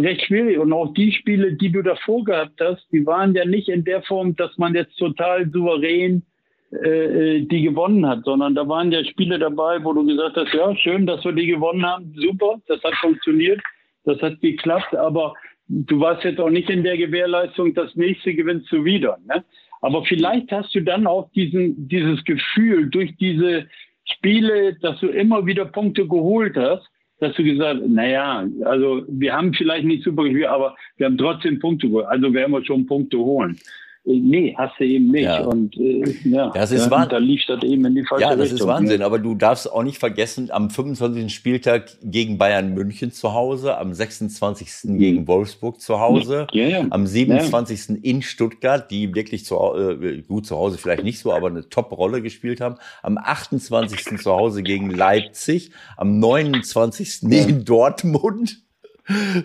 recht 0.02 0.26
schwierig. 0.26 0.58
Und 0.58 0.74
auch 0.74 0.94
die 0.94 1.12
Spiele, 1.12 1.54
die 1.54 1.72
du 1.72 1.82
davor 1.82 2.24
gehabt 2.24 2.60
hast, 2.60 2.86
die 2.92 3.06
waren 3.06 3.36
ja 3.36 3.46
nicht 3.46 3.70
in 3.70 3.84
der 3.84 4.02
Form, 4.04 4.36
dass 4.36 4.58
man 4.58 4.74
jetzt 4.74 4.98
total 4.98 5.50
souverän 5.52 6.24
äh, 6.72 7.42
die 7.42 7.62
gewonnen 7.62 8.06
hat, 8.06 8.24
sondern 8.26 8.54
da 8.54 8.68
waren 8.68 8.92
ja 8.92 9.04
Spiele 9.06 9.40
dabei, 9.40 9.84
wo 9.84 9.94
du 9.94 10.06
gesagt 10.06 10.36
hast, 10.36 10.54
ja, 10.54 10.76
schön, 10.76 11.06
dass 11.06 11.24
wir 11.24 11.32
die 11.32 11.48
gewonnen 11.48 11.86
haben, 11.86 12.14
super, 12.16 12.60
das 12.68 12.84
hat 12.84 12.96
funktioniert. 12.96 13.62
Das 14.08 14.22
hat 14.22 14.40
geklappt, 14.40 14.96
aber 14.96 15.34
du 15.68 16.00
warst 16.00 16.24
jetzt 16.24 16.40
auch 16.40 16.50
nicht 16.50 16.70
in 16.70 16.84
der 16.84 16.98
Gewährleistung, 16.98 17.74
das 17.74 17.94
nächste 17.96 18.34
gewinnst 18.34 18.72
du 18.72 18.86
wieder. 18.86 19.18
Ne? 19.28 19.44
Aber 19.82 20.06
vielleicht 20.06 20.50
hast 20.52 20.74
du 20.74 20.80
dann 20.80 21.06
auch 21.06 21.30
diesen, 21.34 21.90
dieses 21.90 22.24
Gefühl 22.24 22.90
durch 22.90 23.16
diese 23.18 23.68
Spiele, 24.06 24.76
dass 24.76 24.98
du 25.02 25.08
immer 25.08 25.46
wieder 25.46 25.66
Punkte 25.66 26.08
geholt 26.08 26.56
hast, 26.56 26.88
dass 27.20 27.36
du 27.36 27.44
gesagt, 27.44 27.82
naja, 27.86 28.48
also 28.64 29.04
wir 29.10 29.34
haben 29.34 29.54
vielleicht 29.54 29.86
nicht 29.86 30.06
super 30.06 30.24
gespielt, 30.24 30.48
aber 30.48 30.78
wir 30.96 31.08
haben 31.08 31.18
trotzdem 31.18 31.60
Punkte 31.60 31.88
geholt. 31.88 32.06
Also 32.06 32.34
werden 32.34 32.54
wir 32.54 32.64
schon 32.64 32.86
Punkte 32.86 33.18
holen. 33.18 33.60
Nee, 34.08 34.56
hast 34.58 34.74
du 34.80 34.86
eben 34.86 35.12
nicht. 35.12 35.24
Ja. 35.26 35.44
Und 35.44 35.76
äh, 35.78 36.04
ja, 36.24 36.50
Das 36.52 36.72
ist 36.72 36.86
ja, 36.86 36.92
Wahnsinn. 36.92 37.10
da 37.10 37.18
lief 37.18 37.42
das 37.48 37.64
eben 37.64 37.86
in 37.86 37.96
die 37.96 38.06
falsche 38.06 38.22
Ja, 38.24 38.30
das 38.36 38.40
Richtung. 38.52 38.58
ist 38.60 38.68
Wahnsinn. 38.68 39.02
Aber 39.02 39.20
du 39.20 39.36
darfst 39.36 39.72
auch 39.72 39.84
nicht 39.84 39.98
vergessen, 39.98 40.50
am 40.52 40.70
25. 40.70 41.34
Spieltag 41.34 41.90
gegen 42.04 42.38
Bayern 42.38 42.74
München 42.74 43.12
zu 43.12 43.34
Hause, 43.34 43.78
am 43.78 43.94
26. 43.94 44.98
gegen 44.98 45.28
Wolfsburg 45.28 45.82
zu 45.82 46.00
Hause, 46.00 46.48
Ja, 46.52 46.68
ja. 46.68 46.86
am 46.90 47.06
27. 47.06 48.04
in 48.04 48.22
Stuttgart, 48.22 48.90
die 48.90 49.14
wirklich 49.14 49.46
zu, 49.46 49.56
äh, 49.76 50.22
gut 50.22 50.46
zu 50.46 50.56
Hause 50.58 50.78
vielleicht 50.78 51.04
nicht 51.04 51.20
so, 51.20 51.34
aber 51.34 51.48
eine 51.48 51.68
Top-Rolle 51.70 52.22
gespielt 52.22 52.62
haben, 52.62 52.76
am 53.04 53.18
28. 53.18 54.18
zu 54.20 54.32
Hause 54.32 54.64
gegen 54.64 54.90
Leipzig, 54.90 55.72
am 55.98 56.20
29. 56.20 57.24
in 57.32 57.66
Dortmund. 57.66 58.62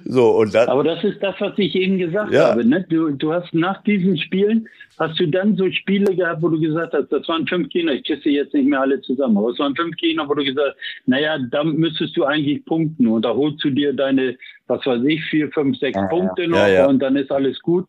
So, 0.04 0.30
und 0.38 0.54
dann, 0.54 0.68
Aber 0.68 0.82
das 0.82 1.02
ist 1.04 1.22
das, 1.22 1.36
was 1.38 1.52
ich 1.56 1.74
eben 1.76 1.98
gesagt 1.98 2.32
Ja. 2.32 2.48
habe. 2.48 2.64
Ne? 2.64 2.84
Du, 2.88 3.10
du 3.10 3.32
hast 3.32 3.54
nach 3.54 3.82
diesen 3.84 4.16
Spielen, 4.18 4.68
hast 4.98 5.18
du 5.20 5.26
dann 5.26 5.56
so 5.56 5.70
Spiele 5.70 6.14
gehabt, 6.16 6.42
wo 6.42 6.48
du 6.48 6.60
gesagt 6.60 6.92
hast, 6.94 7.12
das 7.12 7.28
waren 7.28 7.46
fünf 7.46 7.68
Gegner, 7.68 7.92
ich 7.92 8.02
sie 8.22 8.30
jetzt 8.30 8.54
nicht 8.54 8.66
mehr 8.68 8.80
alle 8.80 9.00
zusammen, 9.02 9.36
aber 9.36 9.50
es 9.50 9.58
waren 9.58 9.76
fünf 9.76 9.96
Gegner, 9.96 10.28
wo 10.28 10.34
du 10.34 10.44
gesagt 10.44 10.74
hast, 10.76 11.06
naja, 11.06 11.38
da 11.50 11.62
müsstest 11.62 12.16
du 12.16 12.24
eigentlich 12.24 12.64
punkten 12.64 13.06
und 13.06 13.24
da 13.24 13.34
holst 13.34 13.62
du 13.62 13.70
dir 13.70 13.92
deine, 13.92 14.36
was 14.66 14.84
weiß 14.84 15.02
ich, 15.06 15.22
vier, 15.26 15.50
fünf, 15.52 15.78
sechs 15.78 15.98
Punkte 16.10 16.48
noch 16.48 16.58
Ja, 16.58 16.68
ja. 16.68 16.86
und 16.86 16.98
dann 16.98 17.16
ist 17.16 17.30
alles 17.30 17.60
gut. 17.60 17.86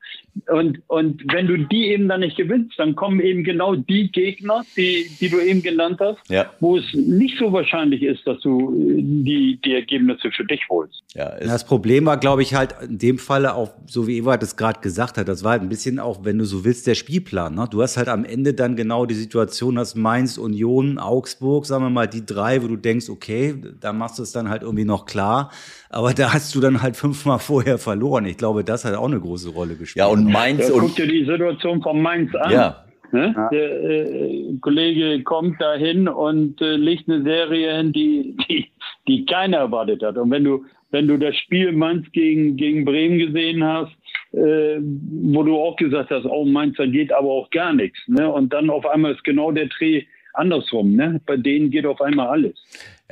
Und, 0.52 0.82
und 0.88 1.22
wenn 1.32 1.46
du 1.48 1.58
die 1.60 1.90
eben 1.90 2.08
dann 2.08 2.22
nicht 2.22 2.38
gewinnst, 2.38 2.74
dann 2.80 2.96
kommen 2.96 3.20
eben 3.20 3.44
genau 3.44 3.76
die 3.76 4.12
Gegner, 4.12 4.64
die, 4.76 5.06
die 5.20 5.30
du 5.30 5.40
eben 5.40 5.62
genannt 5.62 6.00
hast, 6.00 6.18
Ja. 6.30 6.48
wo 6.60 6.78
es 6.78 6.86
nicht 6.94 7.38
so 7.38 7.52
wahrscheinlich 7.54 8.02
ist, 8.02 8.26
dass 8.26 8.40
du 8.42 8.72
äh, 8.72 9.02
die, 9.02 9.60
die 9.64 9.74
Ergebnisse 9.76 10.32
für 10.32 10.44
dich 10.44 10.62
holst. 10.70 11.04
ja, 11.14 11.38
Das 11.40 11.64
Problem 11.66 12.06
war, 12.08 12.18
glaube 12.18 12.42
ich, 12.42 12.56
halt 12.56 12.74
in 12.88 12.98
dem 12.98 13.18
Falle 13.20 13.54
auch, 13.54 13.74
so 13.86 14.08
wie 14.08 14.18
Ewart 14.18 14.42
es 14.42 14.56
gerade 14.56 14.80
gesagt 14.82 15.18
hat, 15.18 15.28
das 15.28 15.44
war 15.44 15.52
halt 15.52 15.62
ein 15.62 15.70
bisschen 15.70 16.00
auch, 16.00 16.26
wenn 16.26 16.40
du 16.40 16.46
so 16.46 16.66
willst, 16.66 16.88
der 16.88 16.96
Spielplan. 16.96 17.54
Ne? 17.56 17.68
Du 17.70 17.82
hast 17.84 17.98
halt 17.98 18.08
am 18.10 18.26
Ende 18.26 18.54
dann 18.56 18.76
genau 18.76 19.06
die 19.06 19.14
Situation, 19.16 19.76
dass 19.76 19.94
Mainz, 19.96 20.38
Union, 20.40 20.98
Augsburg, 20.98 21.66
sagen 21.68 21.84
wir 21.86 21.90
mal, 21.92 22.08
die 22.08 22.26
drei, 22.26 22.64
wo 22.64 22.68
du 22.68 22.76
denkst, 22.76 23.08
okay, 23.10 23.56
da 23.80 23.94
machst 23.94 24.18
du 24.18 24.24
es 24.24 24.32
dann 24.32 24.50
halt 24.50 24.64
irgendwie 24.64 24.86
noch 24.86 25.06
klar. 25.06 25.52
Aber 25.90 26.14
da 26.16 26.34
hast 26.34 26.56
du 26.56 26.60
dann 26.60 26.82
halt 26.82 26.96
fünfmal 26.98 27.38
vorher 27.40 27.78
verloren. 27.78 28.26
Ich 28.26 28.38
glaube, 28.38 28.64
das 28.64 28.84
hat 28.84 28.96
auch 28.96 29.06
eine 29.08 29.20
große 29.20 29.50
Rolle 29.50 29.76
gespielt. 29.76 30.02
ja, 30.04 30.08
und 30.08 30.23
Mainz 30.32 30.68
Ja, 30.68 30.74
guck 30.74 30.84
und, 30.84 30.98
dir 30.98 31.08
die 31.08 31.26
Situation 31.26 31.82
von 31.82 32.02
Mainz 32.02 32.34
an. 32.36 32.52
ja, 32.52 32.84
Ne? 33.14 33.48
Der 33.52 33.84
äh, 33.84 34.58
Kollege 34.60 35.22
kommt 35.22 35.62
dahin 35.62 36.08
und 36.08 36.60
äh, 36.62 36.76
legt 36.78 37.08
eine 37.08 37.22
Serie 37.22 37.78
hin, 37.78 37.94
die, 37.94 38.36
die, 38.50 38.72
die 39.08 39.26
keiner 39.26 39.58
erwartet 39.58 40.02
hat. 40.02 40.18
Und 40.18 40.32
wenn 40.32 40.44
du, 40.44 40.66
wenn 40.90 41.08
du 41.08 41.18
das 41.18 41.36
Spiel 41.38 41.72
Mainz 41.74 42.12
gegen, 42.12 42.58
gegen 42.58 42.86
Bremen 42.86 43.20
gesehen 43.20 43.64
hast, 43.64 43.92
äh, 44.32 44.80
wo 44.82 45.44
du 45.44 45.56
auch 45.56 45.76
gesagt 45.76 46.10
hast, 46.10 46.26
oh 46.26 46.44
Mainz, 46.46 46.76
da 46.78 46.88
geht 46.88 47.14
aber 47.14 47.30
auch 47.30 47.52
gar 47.52 47.72
nichts. 47.74 48.00
Ne? 48.08 48.28
Und 48.28 48.52
dann 48.52 48.72
auf 48.72 48.86
einmal 48.88 49.14
ist 49.14 49.24
genau 49.24 49.52
der 49.52 49.68
Dreh 49.68 50.06
andersrum. 50.34 50.96
Ne? 50.96 51.22
Bei 51.28 51.38
denen 51.38 51.70
geht 51.70 51.86
auf 51.86 52.02
einmal 52.02 52.30
alles. 52.30 52.56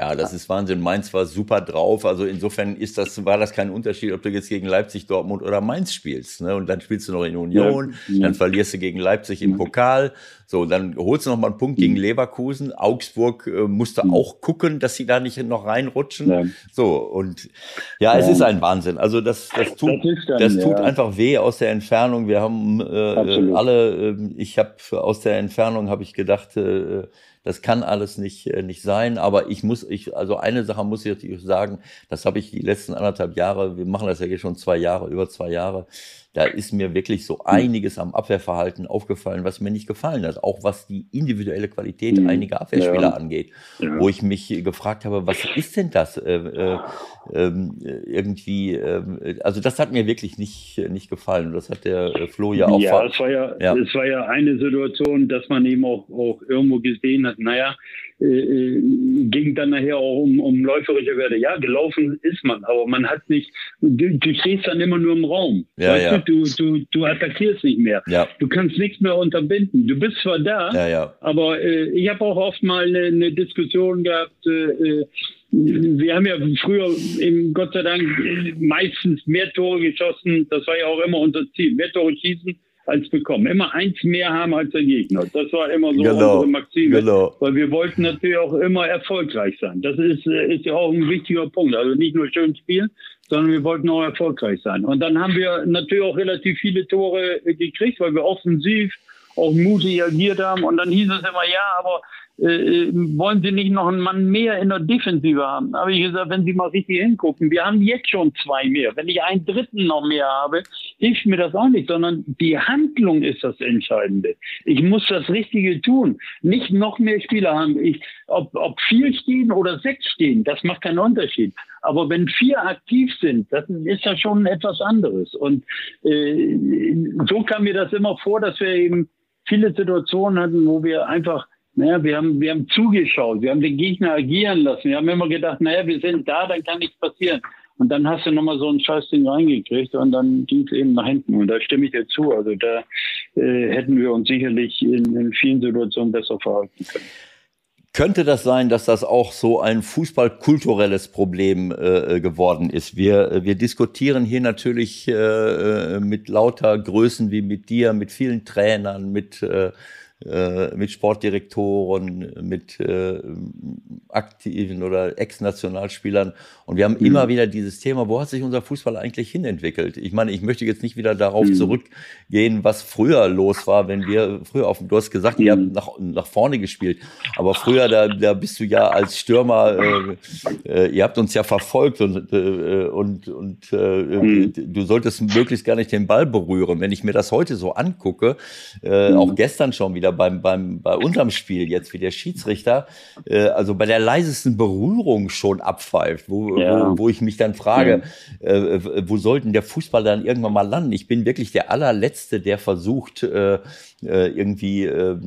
Ja, 0.02 0.16
das 0.16 0.34
ist 0.34 0.50
Wahnsinn. 0.50 0.82
Mainz 0.82 1.14
war 1.14 1.28
super 1.28 1.62
drauf. 1.62 2.06
Also 2.06 2.26
insofern 2.26 2.76
ist 2.76 2.98
das, 2.98 3.24
war 3.24 3.38
das 3.38 3.54
kein 3.54 3.70
Unterschied, 3.70 4.14
ob 4.14 4.24
du 4.24 4.30
jetzt 4.30 4.50
gegen 4.50 4.66
Leipzig, 4.66 5.06
Dortmund 5.06 5.44
oder 5.44 5.62
Mainz 5.62 5.94
spielst. 5.94 6.42
Ne? 6.42 6.56
Und 6.56 6.68
dann 6.68 6.82
spielst 6.82 7.08
du 7.08 7.12
noch 7.12 7.24
in 7.24 7.36
Union, 7.36 7.94
Ja. 8.08 8.16
Ja. 8.16 8.22
dann 8.24 8.34
verlierst 8.34 8.74
du 8.74 8.80
gegen 8.80 8.98
Leipzig 8.98 9.44
im 9.44 9.58
Pokal. 9.58 10.14
So, 10.48 10.66
dann 10.66 10.96
holst 10.98 11.28
du 11.28 11.30
noch 11.30 11.38
mal 11.38 11.50
einen 11.50 11.60
Punkt 11.60 11.78
gegen 11.78 11.96
Leverkusen. 11.96 12.74
Augsburg 12.74 13.46
äh, 13.46 13.68
musste 13.68 14.04
auch 14.10 14.42
gucken, 14.42 14.80
dass 14.80 14.96
sie 14.96 15.06
da 15.06 15.20
nicht 15.20 15.38
noch 15.44 15.68
reinrutschen. 15.68 16.30
Ja. 16.30 16.44
So, 16.72 16.96
und 16.98 17.50
ja, 18.00 18.18
es 18.18 18.28
ist 18.28 18.42
ein 18.42 18.60
Wahnsinn. 18.60 18.98
Also 18.98 19.22
das, 19.22 19.50
das 19.56 19.76
tut, 19.76 20.04
Das 20.04 20.26
dann, 20.26 20.40
das 20.40 20.54
tut 20.56 20.80
ja. 20.80 20.84
einfach 20.84 21.16
weh 21.16 21.38
aus 21.38 21.60
der 21.60 21.70
Entfernung. 21.70 22.28
Wir 22.28 22.42
haben 22.42 22.82
äh, 22.82 22.84
Absolut. 23.14 23.56
alle, 23.56 24.10
äh, 24.10 24.16
ich 24.38 24.58
habe 24.58 24.74
aus 24.94 25.20
der 25.20 25.38
Entfernung 25.38 25.90
habe 25.92 26.02
ich 26.02 26.14
gedacht, 26.14 26.58
äh, 26.58 27.04
das 27.44 27.62
kann 27.62 27.84
alles 27.84 28.18
nicht 28.18 28.48
äh, 28.48 28.62
nicht 28.64 28.82
sein. 28.82 29.18
Aber 29.18 29.50
ich 29.50 29.64
muss, 29.64 29.84
ich 29.84 30.16
also 30.16 30.38
eine 30.38 30.64
Sache 30.64 30.84
muss 30.84 31.06
ich 31.06 31.42
sagen, 31.42 31.80
das 32.10 32.26
habe 32.26 32.40
ich 32.40 32.52
die 32.52 32.60
letzten 32.60 32.94
anderthalb 32.94 33.36
Jahre. 33.38 33.78
Wir 33.78 33.86
machen 33.86 34.08
das 34.08 34.20
ja 34.20 34.26
jetzt 34.26 34.42
schon 34.42 34.56
zwei 34.56 34.78
Jahre, 34.78 35.10
über 35.10 35.30
zwei 35.30 35.50
Jahre. 35.50 35.88
Da 36.34 36.46
ist 36.46 36.72
mir 36.72 36.94
wirklich 36.94 37.26
so 37.26 37.40
einiges 37.44 38.00
am 38.00 38.16
Abwehrverhalten 38.16 38.88
aufgefallen, 38.88 39.44
was 39.44 39.60
mir 39.60 39.70
nicht 39.70 39.86
gefallen 39.86 40.26
hat. 40.26 40.42
Auch 40.44 40.64
was 40.64 40.88
die 40.88 41.06
individuelle 41.12 41.68
Qualität 41.68 42.18
Mhm. 42.20 42.28
einiger 42.28 42.62
Abwehrspieler 42.62 43.02
Ja. 43.02 43.10
angeht. 43.10 43.52
Ja. 43.80 44.00
Wo 44.00 44.08
ich 44.08 44.22
mich 44.22 44.48
gefragt 44.64 45.04
habe, 45.04 45.28
was 45.28 45.46
ist 45.56 45.76
denn 45.76 45.90
das? 45.90 46.16
Äh, 46.18 46.36
äh, 46.36 46.78
ähm, 47.34 47.78
irgendwie, 48.06 48.76
ähm, 48.76 49.20
also 49.44 49.60
das 49.60 49.78
hat 49.78 49.92
mir 49.92 50.08
wirklich 50.08 50.38
nicht, 50.38 50.78
nicht 50.90 51.10
gefallen. 51.10 51.52
Das 51.52 51.70
hat 51.70 51.84
der 51.84 52.16
äh, 52.16 52.28
Flo 52.28 52.54
ja 52.54 52.68
auch 52.68 52.80
Ja, 52.80 53.06
es 53.06 53.20
war 53.20 53.30
ja, 53.30 53.56
Ja. 53.60 53.76
es 53.76 53.94
war 53.94 54.06
ja 54.06 54.26
eine 54.26 54.58
Situation, 54.58 55.28
dass 55.28 55.48
man 55.50 55.66
eben 55.66 55.84
auch, 55.84 56.10
auch 56.10 56.42
irgendwo 56.48 56.80
gesehen 56.80 57.28
hat, 57.28 57.40
naja, 57.40 57.72
äh, 57.72 57.72
äh, 57.72 58.11
ging 58.22 59.56
dann 59.56 59.72
nachher 59.72 59.98
auch 59.98 60.22
um, 60.22 60.40
um 60.40 60.64
läuferische 60.64 61.18
Werte. 61.18 61.38
Ja, 61.38 61.58
gelaufen 61.58 62.20
ist 62.22 62.44
man, 62.44 62.64
aber 62.66 62.86
man 62.86 63.08
hat 63.08 63.28
nicht, 63.30 63.50
du, 63.82 64.18
du 64.18 64.34
stehst 64.36 64.68
dann 64.68 64.80
immer 64.80 65.00
nur 65.00 65.16
im 65.16 65.26
Raum. 65.26 65.66
Ja, 65.78 65.98
ja. 65.98 66.18
Du, 66.20 66.44
du, 66.44 66.86
du, 66.92 67.06
attackierst 67.06 67.64
nicht 67.64 67.80
mehr. 67.80 68.04
Ja. 68.08 68.28
Du 68.40 68.48
kannst 68.48 68.78
nichts 68.78 69.02
mehr 69.02 69.18
unterbinden. 69.18 69.88
Du 69.88 69.98
bist 69.98 70.18
zwar 70.22 70.38
da, 70.38 70.72
Ja, 70.72 70.88
ja. 70.88 71.16
aber 71.22 71.60
äh, 71.62 71.90
ich 71.90 72.10
habe 72.10 72.24
auch 72.24 72.38
oft 72.38 72.62
mal 72.62 72.86
eine, 72.86 73.06
eine 73.06 73.32
Diskussion 73.32 74.04
gehabt. 74.04 74.46
Äh, 74.46 74.50
äh, 74.50 75.06
wir 75.52 76.16
haben 76.16 76.26
ja 76.28 76.38
früher 76.62 76.90
eben 77.20 77.54
Gott 77.54 77.74
sei 77.74 77.82
Dank 77.82 78.04
äh, 78.04 78.54
meistens 78.60 79.26
mehr 79.26 79.52
Tore 79.54 79.82
geschossen. 79.82 80.48
Das 80.52 80.66
war 80.68 80.78
ja 80.78 80.86
auch 80.86 81.00
immer 81.00 81.18
unser 81.18 81.42
Ziel. 81.56 81.74
Mehr 81.74 81.92
Tore 81.92 82.16
schießen 82.16 82.56
als 82.86 83.08
bekommen. 83.10 83.48
Immer 83.48 83.74
eins 83.74 84.04
mehr 84.04 84.30
haben 84.32 84.54
als 84.54 84.72
der 84.72 84.84
Gegner. 84.84 85.24
Das 85.34 85.52
war 85.54 85.70
immer 85.72 85.94
so 85.94 86.02
Genau, 86.02 86.42
unsere 86.42 86.48
Maxime. 86.48 87.00
genau. 87.00 87.36
Weil 87.40 87.56
wir 87.56 87.72
wollten 87.72 88.02
natürlich 88.02 88.38
auch 88.38 88.54
immer 88.54 88.88
erfolgreich 88.88 89.58
sein. 89.60 89.82
Das 89.82 89.98
ist, 89.98 90.26
äh, 90.28 90.56
ist 90.56 90.66
ja 90.66 90.74
auch 90.74 90.92
ein 90.92 91.08
wichtiger 91.10 91.50
Punkt. 91.50 91.76
Also 91.76 91.96
nicht 91.96 92.16
nur 92.16 92.28
schön 92.32 92.56
spielen, 92.56 92.90
sondern 93.30 93.52
wir 93.52 93.64
wollten 93.64 93.90
auch 93.90 94.04
erfolgreich 94.04 94.62
sein. 94.62 94.84
Und 94.84 95.00
dann 95.00 95.20
haben 95.20 95.36
wir 95.36 95.66
natürlich 95.66 96.04
auch 96.04 96.18
relativ 96.18 96.58
viele 96.60 96.88
Tore 96.88 97.46
äh, 97.46 97.54
gekriegt, 97.54 98.00
weil 98.00 98.14
wir 98.14 98.24
offensiv 98.24 98.94
auch 99.36 99.54
mutig 99.54 100.04
agiert 100.04 100.40
haben. 100.40 100.64
Und 100.64 100.78
dann 100.78 100.90
hieß 100.90 101.10
es 101.10 101.20
immer, 101.20 101.46
ja, 101.52 101.64
aber 101.80 102.02
äh, 102.42 102.92
wollen 102.92 103.42
Sie 103.44 103.52
nicht 103.52 103.72
noch 103.72 103.88
einen 103.88 104.00
Mann 104.00 104.26
mehr 104.26 104.60
in 104.60 104.70
der 104.70 104.80
Defensive 104.80 105.46
haben? 105.46 105.76
Habe 105.76 105.94
ich 105.94 106.02
gesagt, 106.02 106.32
wenn 106.32 106.44
Sie 106.44 106.54
mal 106.54 106.70
richtig 106.70 107.00
hingucken, 107.00 107.52
wir 107.52 107.64
haben 107.64 107.82
jetzt 107.82 108.10
schon 108.10 108.34
zwei 108.44 108.68
mehr. 108.68 108.96
Wenn 108.96 109.08
ich 109.08 109.22
einen 109.22 109.46
dritten 109.46 109.86
noch 109.86 110.06
mehr 110.08 110.26
habe, 110.26 110.64
hilft 110.98 111.26
mir 111.28 111.38
das 111.38 111.54
auch 111.54 111.70
nicht, 111.70 111.88
sondern 111.88 112.24
die 112.40 112.58
Handlung 112.58 113.22
ist 113.22 113.44
das 113.44 113.60
Entscheidende. 113.62 114.36
Ich 114.66 114.82
muss 114.82 115.06
das 115.08 115.30
Richtige 115.30 115.80
tun. 115.82 116.18
Nicht 116.42 116.72
noch 116.72 116.98
mehr 116.98 117.22
Spieler 117.22 117.54
haben. 117.54 117.78
Ich, 117.80 118.02
ob, 118.28 118.56
ob 118.56 118.80
vier 118.82 119.14
stehen 119.14 119.52
oder 119.52 119.78
sechs 119.80 120.06
stehen, 120.08 120.44
das 120.44 120.64
macht 120.64 120.82
keinen 120.82 121.00
Unterschied. 121.00 121.54
Aber 121.84 122.10
wenn 122.10 122.28
vier 122.28 122.64
aktiv 122.64 123.12
sind, 123.20 123.52
das 123.52 123.70
ist 123.70 124.04
ja 124.04 124.18
schon 124.18 124.46
etwas 124.48 124.82
anderes. 124.82 125.34
Und 125.36 125.64
äh, 126.04 126.58
so 127.30 127.44
kam 127.44 127.64
mir 127.64 127.74
das 127.74 127.94
immer 127.94 128.18
vor, 128.18 128.40
dass 128.40 128.60
wir 128.60 128.70
eben 128.70 129.10
viele 129.48 129.74
Situationen 129.74 130.42
hatten, 130.42 130.66
wo 130.66 130.84
wir 130.84 131.08
einfach 131.08 131.48
naja, 131.76 132.04
wir 132.04 132.18
haben, 132.18 132.42
wir 132.42 132.52
haben 132.52 132.68
zugeschaut, 132.68 133.42
wir 133.42 133.52
haben 133.52 133.62
den 133.62 133.78
Gegner 133.78 134.14
agieren 134.14 134.60
lassen. 134.60 134.90
Wir 134.90 134.98
haben 134.98 135.08
immer 135.08 135.30
gedacht, 135.30 135.62
naja, 135.62 135.88
wir 135.88 136.00
sind 136.00 136.28
da, 136.28 136.48
dann 136.48 136.64
kann 136.64 136.80
nichts 136.80 136.98
passieren. 137.00 137.42
Und 137.78 137.90
dann 137.90 138.08
hast 138.08 138.26
du 138.26 138.32
nochmal 138.32 138.60
so 138.60 138.70
ein 138.70 138.80
Scheißding 138.80 139.28
reingekriegt 139.28 139.96
und 139.96 140.12
dann 140.12 140.46
ging 140.46 140.68
es 140.68 140.72
eben 140.72 140.94
nach 140.94 141.08
hinten. 141.08 141.36
Und 141.36 141.48
da 141.48 141.60
stimme 141.62 141.86
ich 141.86 141.92
dir 141.92 142.06
zu. 142.08 142.32
Also 142.32 142.54
da 142.56 142.84
äh, 143.36 143.70
hätten 143.74 143.98
wir 143.98 144.12
uns 144.12 144.28
sicherlich 144.28 144.82
in, 144.82 145.16
in 145.16 145.34
vielen 145.34 145.62
Situationen 145.62 146.12
besser 146.12 146.38
verhalten 146.40 146.86
können. 146.86 147.06
Könnte 147.94 148.24
das 148.24 148.44
sein, 148.44 148.70
dass 148.70 148.86
das 148.86 149.04
auch 149.04 149.34
so 149.34 149.60
ein 149.60 149.82
fußballkulturelles 149.82 151.10
Problem 151.10 151.72
äh, 151.72 152.22
geworden 152.22 152.70
ist? 152.70 152.96
Wir, 152.96 153.32
äh, 153.32 153.44
wir 153.44 153.56
diskutieren 153.56 154.24
hier 154.24 154.40
natürlich 154.40 155.10
äh, 155.10 156.00
mit 156.00 156.30
lauter 156.30 156.78
Größen 156.78 157.32
wie 157.32 157.42
mit 157.42 157.70
dir, 157.70 157.92
mit 157.92 158.12
vielen 158.12 158.46
Trainern, 158.46 159.12
mit, 159.12 159.42
äh, 159.42 159.72
äh, 160.26 160.76
mit 160.76 160.92
Sportdirektoren, 160.92 162.34
mit 162.42 162.80
äh, 162.80 163.20
aktiven 164.10 164.84
oder 164.84 165.18
Ex-Nationalspielern. 165.18 166.34
Und 166.66 166.78
wir 166.78 166.86
haben 166.86 166.98
Mhm. 167.00 167.06
immer 167.06 167.28
wieder 167.28 167.48
dieses 167.48 167.80
Thema, 167.80 168.08
wo 168.08 168.20
hat 168.22 168.30
sich 168.30 168.44
unser 168.44 168.62
Fußball 168.62 168.98
eigentlich 168.98 169.32
hinentwickelt? 169.32 169.98
Ich 169.98 170.12
meine, 170.14 170.32
ich 170.32 170.42
möchte 170.42 170.66
jetzt 170.66 170.84
nicht 170.84 170.96
wieder 170.98 171.16
darauf 171.16 171.48
Mhm. 171.48 171.54
zurückgehen, 171.56 172.64
was 172.64 172.82
früher 172.82 173.28
los 173.28 173.68
war, 173.68 173.88
wenn 173.88 174.06
wir 174.08 174.42
früher 174.44 174.68
auf 174.68 174.78
dem, 174.80 174.88
du 174.88 174.98
hast 174.98 175.12
gesagt, 175.12 175.40
ihr 175.40 175.56
Mhm. 175.56 175.62
habt 175.62 175.74
nach, 175.76 175.90
nach 176.00 176.28
vorne 176.28 176.60
gespielt. 176.60 177.00
Aber 177.38 177.54
früher, 177.54 177.88
da, 177.88 178.08
da 178.08 178.34
bist 178.34 178.60
du 178.60 178.64
ja 178.66 178.90
als 178.90 179.18
Stürmer, 179.18 179.76
äh, 180.66 180.70
äh, 180.70 180.88
ihr 180.92 181.04
habt 181.04 181.18
uns 181.18 181.34
ja 181.34 181.44
verfolgt 181.44 182.02
und, 182.02 182.32
äh, 182.34 182.86
und, 182.86 183.28
und 183.28 183.72
Mhm. 183.72 184.54
du 184.56 184.82
solltest 184.84 185.22
möglichst 185.22 185.66
gar 185.66 185.76
nicht 185.76 185.92
den 185.92 186.08
Ball 186.08 186.26
berühren. 186.26 186.80
Wenn 186.80 186.92
ich 186.92 187.04
mir 187.04 187.14
das 187.14 187.32
heute 187.32 187.56
so 187.56 187.74
angucke, 187.74 188.38
äh, 188.84 189.12
Mhm. 189.12 189.18
auch 189.18 189.36
gestern 189.36 189.74
schon 189.74 189.94
wieder 189.94 190.11
wieder 190.12 190.18
beim, 190.18 190.42
beim, 190.42 190.82
bei 190.82 190.96
unserem 190.96 191.32
Spiel 191.32 191.70
jetzt, 191.70 191.94
wie 191.94 191.98
der 191.98 192.12
Schiedsrichter, 192.12 192.88
äh, 193.26 193.48
also 193.48 193.76
bei 193.76 193.86
der 193.86 194.00
leisesten 194.00 194.58
Berührung 194.58 195.30
schon 195.30 195.62
abpfeift, 195.62 196.30
wo, 196.30 196.58
ja. 196.58 196.92
wo, 196.92 196.98
wo 196.98 197.10
ich 197.10 197.22
mich 197.22 197.38
dann 197.38 197.54
frage, 197.54 198.04
ja. 198.42 198.50
äh, 198.50 199.10
wo 199.10 199.18
sollten 199.18 199.54
der 199.54 199.64
Fußball 199.64 200.04
dann 200.04 200.26
irgendwann 200.26 200.54
mal 200.54 200.68
landen? 200.68 200.92
Ich 200.92 201.08
bin 201.08 201.26
wirklich 201.26 201.52
der 201.52 201.72
allerletzte, 201.72 202.40
der 202.40 202.58
versucht, 202.58 203.24
äh, 203.24 203.60
äh 204.04 204.28
irgendwie 204.28 204.86
äh, 204.86 205.18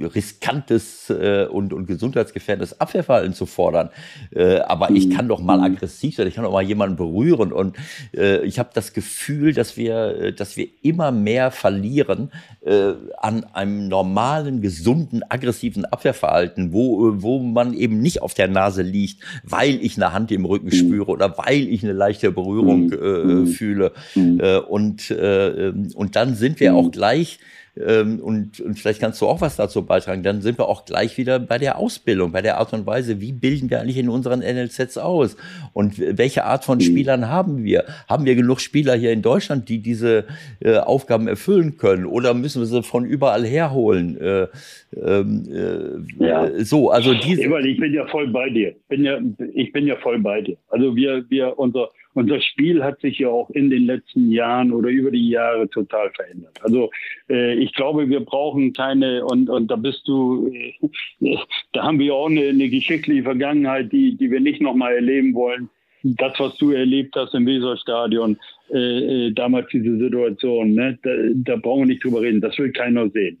riskantes 0.00 1.10
äh, 1.10 1.46
und, 1.50 1.72
und 1.72 1.86
gesundheitsgefährdendes 1.86 2.80
Abwehrverhalten 2.80 3.34
zu 3.34 3.46
fordern. 3.46 3.90
Äh, 4.34 4.58
aber 4.60 4.90
ich 4.90 5.10
kann 5.10 5.28
doch 5.28 5.40
mal 5.40 5.58
mhm. 5.58 5.74
aggressiv 5.74 6.16
sein, 6.16 6.26
ich 6.26 6.34
kann 6.34 6.44
doch 6.44 6.52
mal 6.52 6.62
jemanden 6.62 6.96
berühren. 6.96 7.52
Und 7.52 7.76
äh, 8.14 8.42
ich 8.44 8.58
habe 8.58 8.70
das 8.72 8.92
Gefühl, 8.92 9.52
dass 9.52 9.76
wir, 9.76 10.16
äh, 10.16 10.32
dass 10.32 10.56
wir 10.56 10.68
immer 10.82 11.12
mehr 11.12 11.50
verlieren 11.50 12.32
äh, 12.62 12.92
an 13.18 13.44
einem 13.52 13.69
normalen, 13.70 14.60
gesunden, 14.60 15.22
aggressiven 15.28 15.84
Abwehrverhalten, 15.84 16.72
wo, 16.72 17.22
wo 17.22 17.38
man 17.38 17.74
eben 17.74 18.00
nicht 18.00 18.22
auf 18.22 18.34
der 18.34 18.48
Nase 18.48 18.82
liegt, 18.82 19.22
weil 19.44 19.78
ich 19.82 19.96
eine 19.96 20.12
Hand 20.12 20.30
im 20.32 20.44
Rücken 20.44 20.66
mhm. 20.66 20.72
spüre 20.72 21.10
oder 21.10 21.36
weil 21.38 21.68
ich 21.68 21.82
eine 21.82 21.92
leichte 21.92 22.30
Berührung 22.32 22.86
mhm. 22.86 23.44
äh, 23.44 23.46
fühle. 23.46 23.92
Äh, 24.16 24.58
und, 24.58 25.10
äh, 25.10 25.68
ähm, 25.68 25.88
und 25.94 26.16
dann 26.16 26.34
sind 26.34 26.60
wir 26.60 26.74
auch 26.74 26.90
gleich 26.90 27.38
ähm, 27.76 28.20
und, 28.20 28.60
und 28.60 28.78
vielleicht 28.78 29.00
kannst 29.00 29.20
du 29.20 29.26
auch 29.26 29.40
was 29.40 29.56
dazu 29.56 29.84
beitragen. 29.84 30.22
Dann 30.22 30.42
sind 30.42 30.58
wir 30.58 30.68
auch 30.68 30.84
gleich 30.84 31.16
wieder 31.18 31.38
bei 31.38 31.58
der 31.58 31.78
Ausbildung, 31.78 32.32
bei 32.32 32.42
der 32.42 32.58
Art 32.58 32.72
und 32.72 32.86
Weise, 32.86 33.20
wie 33.20 33.32
bilden 33.32 33.70
wir 33.70 33.80
eigentlich 33.80 33.98
in 33.98 34.08
unseren 34.08 34.40
NLZs 34.40 34.98
aus? 34.98 35.36
Und 35.72 35.98
welche 35.98 36.44
Art 36.44 36.64
von 36.64 36.80
Spielern 36.80 37.28
haben 37.28 37.64
wir? 37.64 37.84
Haben 38.08 38.24
wir 38.24 38.34
genug 38.34 38.60
Spieler 38.60 38.94
hier 38.94 39.12
in 39.12 39.22
Deutschland, 39.22 39.68
die 39.68 39.78
diese 39.78 40.24
äh, 40.60 40.78
Aufgaben 40.78 41.28
erfüllen 41.28 41.76
können? 41.76 42.06
Oder 42.06 42.34
müssen 42.34 42.60
wir 42.60 42.66
sie 42.66 42.82
von 42.82 43.04
überall 43.04 43.46
herholen? 43.46 44.20
Äh, 44.20 44.46
ähm, 44.96 45.48
äh, 46.18 46.24
ja. 46.24 46.50
So, 46.64 46.90
also 46.90 47.14
diese. 47.14 47.42
Ich 47.42 47.78
bin 47.78 47.94
ja 47.94 48.06
voll 48.08 48.28
bei 48.28 48.50
dir. 48.50 48.74
Bin 48.88 49.04
ja, 49.04 49.18
ich 49.54 49.72
bin 49.72 49.86
ja 49.86 49.96
voll 49.96 50.18
bei 50.18 50.40
dir. 50.40 50.56
Also 50.68 50.96
wir, 50.96 51.24
wir, 51.28 51.58
unser 51.58 51.90
unser 52.20 52.40
Spiel 52.40 52.84
hat 52.84 53.00
sich 53.00 53.18
ja 53.18 53.28
auch 53.28 53.48
in 53.50 53.70
den 53.70 53.86
letzten 53.86 54.30
Jahren 54.30 54.72
oder 54.72 54.90
über 54.90 55.10
die 55.10 55.30
Jahre 55.30 55.68
total 55.70 56.10
verändert. 56.10 56.58
Also 56.62 56.90
äh, 57.30 57.54
ich 57.54 57.72
glaube, 57.72 58.08
wir 58.08 58.20
brauchen 58.20 58.74
keine, 58.74 59.24
und, 59.24 59.48
und 59.48 59.70
da 59.70 59.76
bist 59.76 60.06
du, 60.06 60.52
äh, 60.52 60.74
da 61.72 61.84
haben 61.84 61.98
wir 61.98 62.14
auch 62.14 62.28
eine, 62.28 62.48
eine 62.48 62.68
geschichtliche 62.68 63.22
Vergangenheit, 63.22 63.90
die, 63.90 64.16
die 64.16 64.30
wir 64.30 64.40
nicht 64.40 64.60
nochmal 64.60 64.94
erleben 64.94 65.34
wollen. 65.34 65.70
Das, 66.02 66.32
was 66.38 66.56
du 66.56 66.72
erlebt 66.72 67.14
hast 67.16 67.34
im 67.34 67.46
Weserstadion, 67.46 68.38
äh, 68.70 69.26
äh, 69.26 69.32
damals 69.32 69.68
diese 69.70 69.98
Situation, 69.98 70.74
ne, 70.74 70.98
da, 71.02 71.10
da 71.34 71.56
brauchen 71.56 71.82
wir 71.82 71.86
nicht 71.86 72.04
drüber 72.04 72.20
reden, 72.20 72.40
das 72.40 72.58
will 72.58 72.72
keiner 72.72 73.08
sehen. 73.10 73.38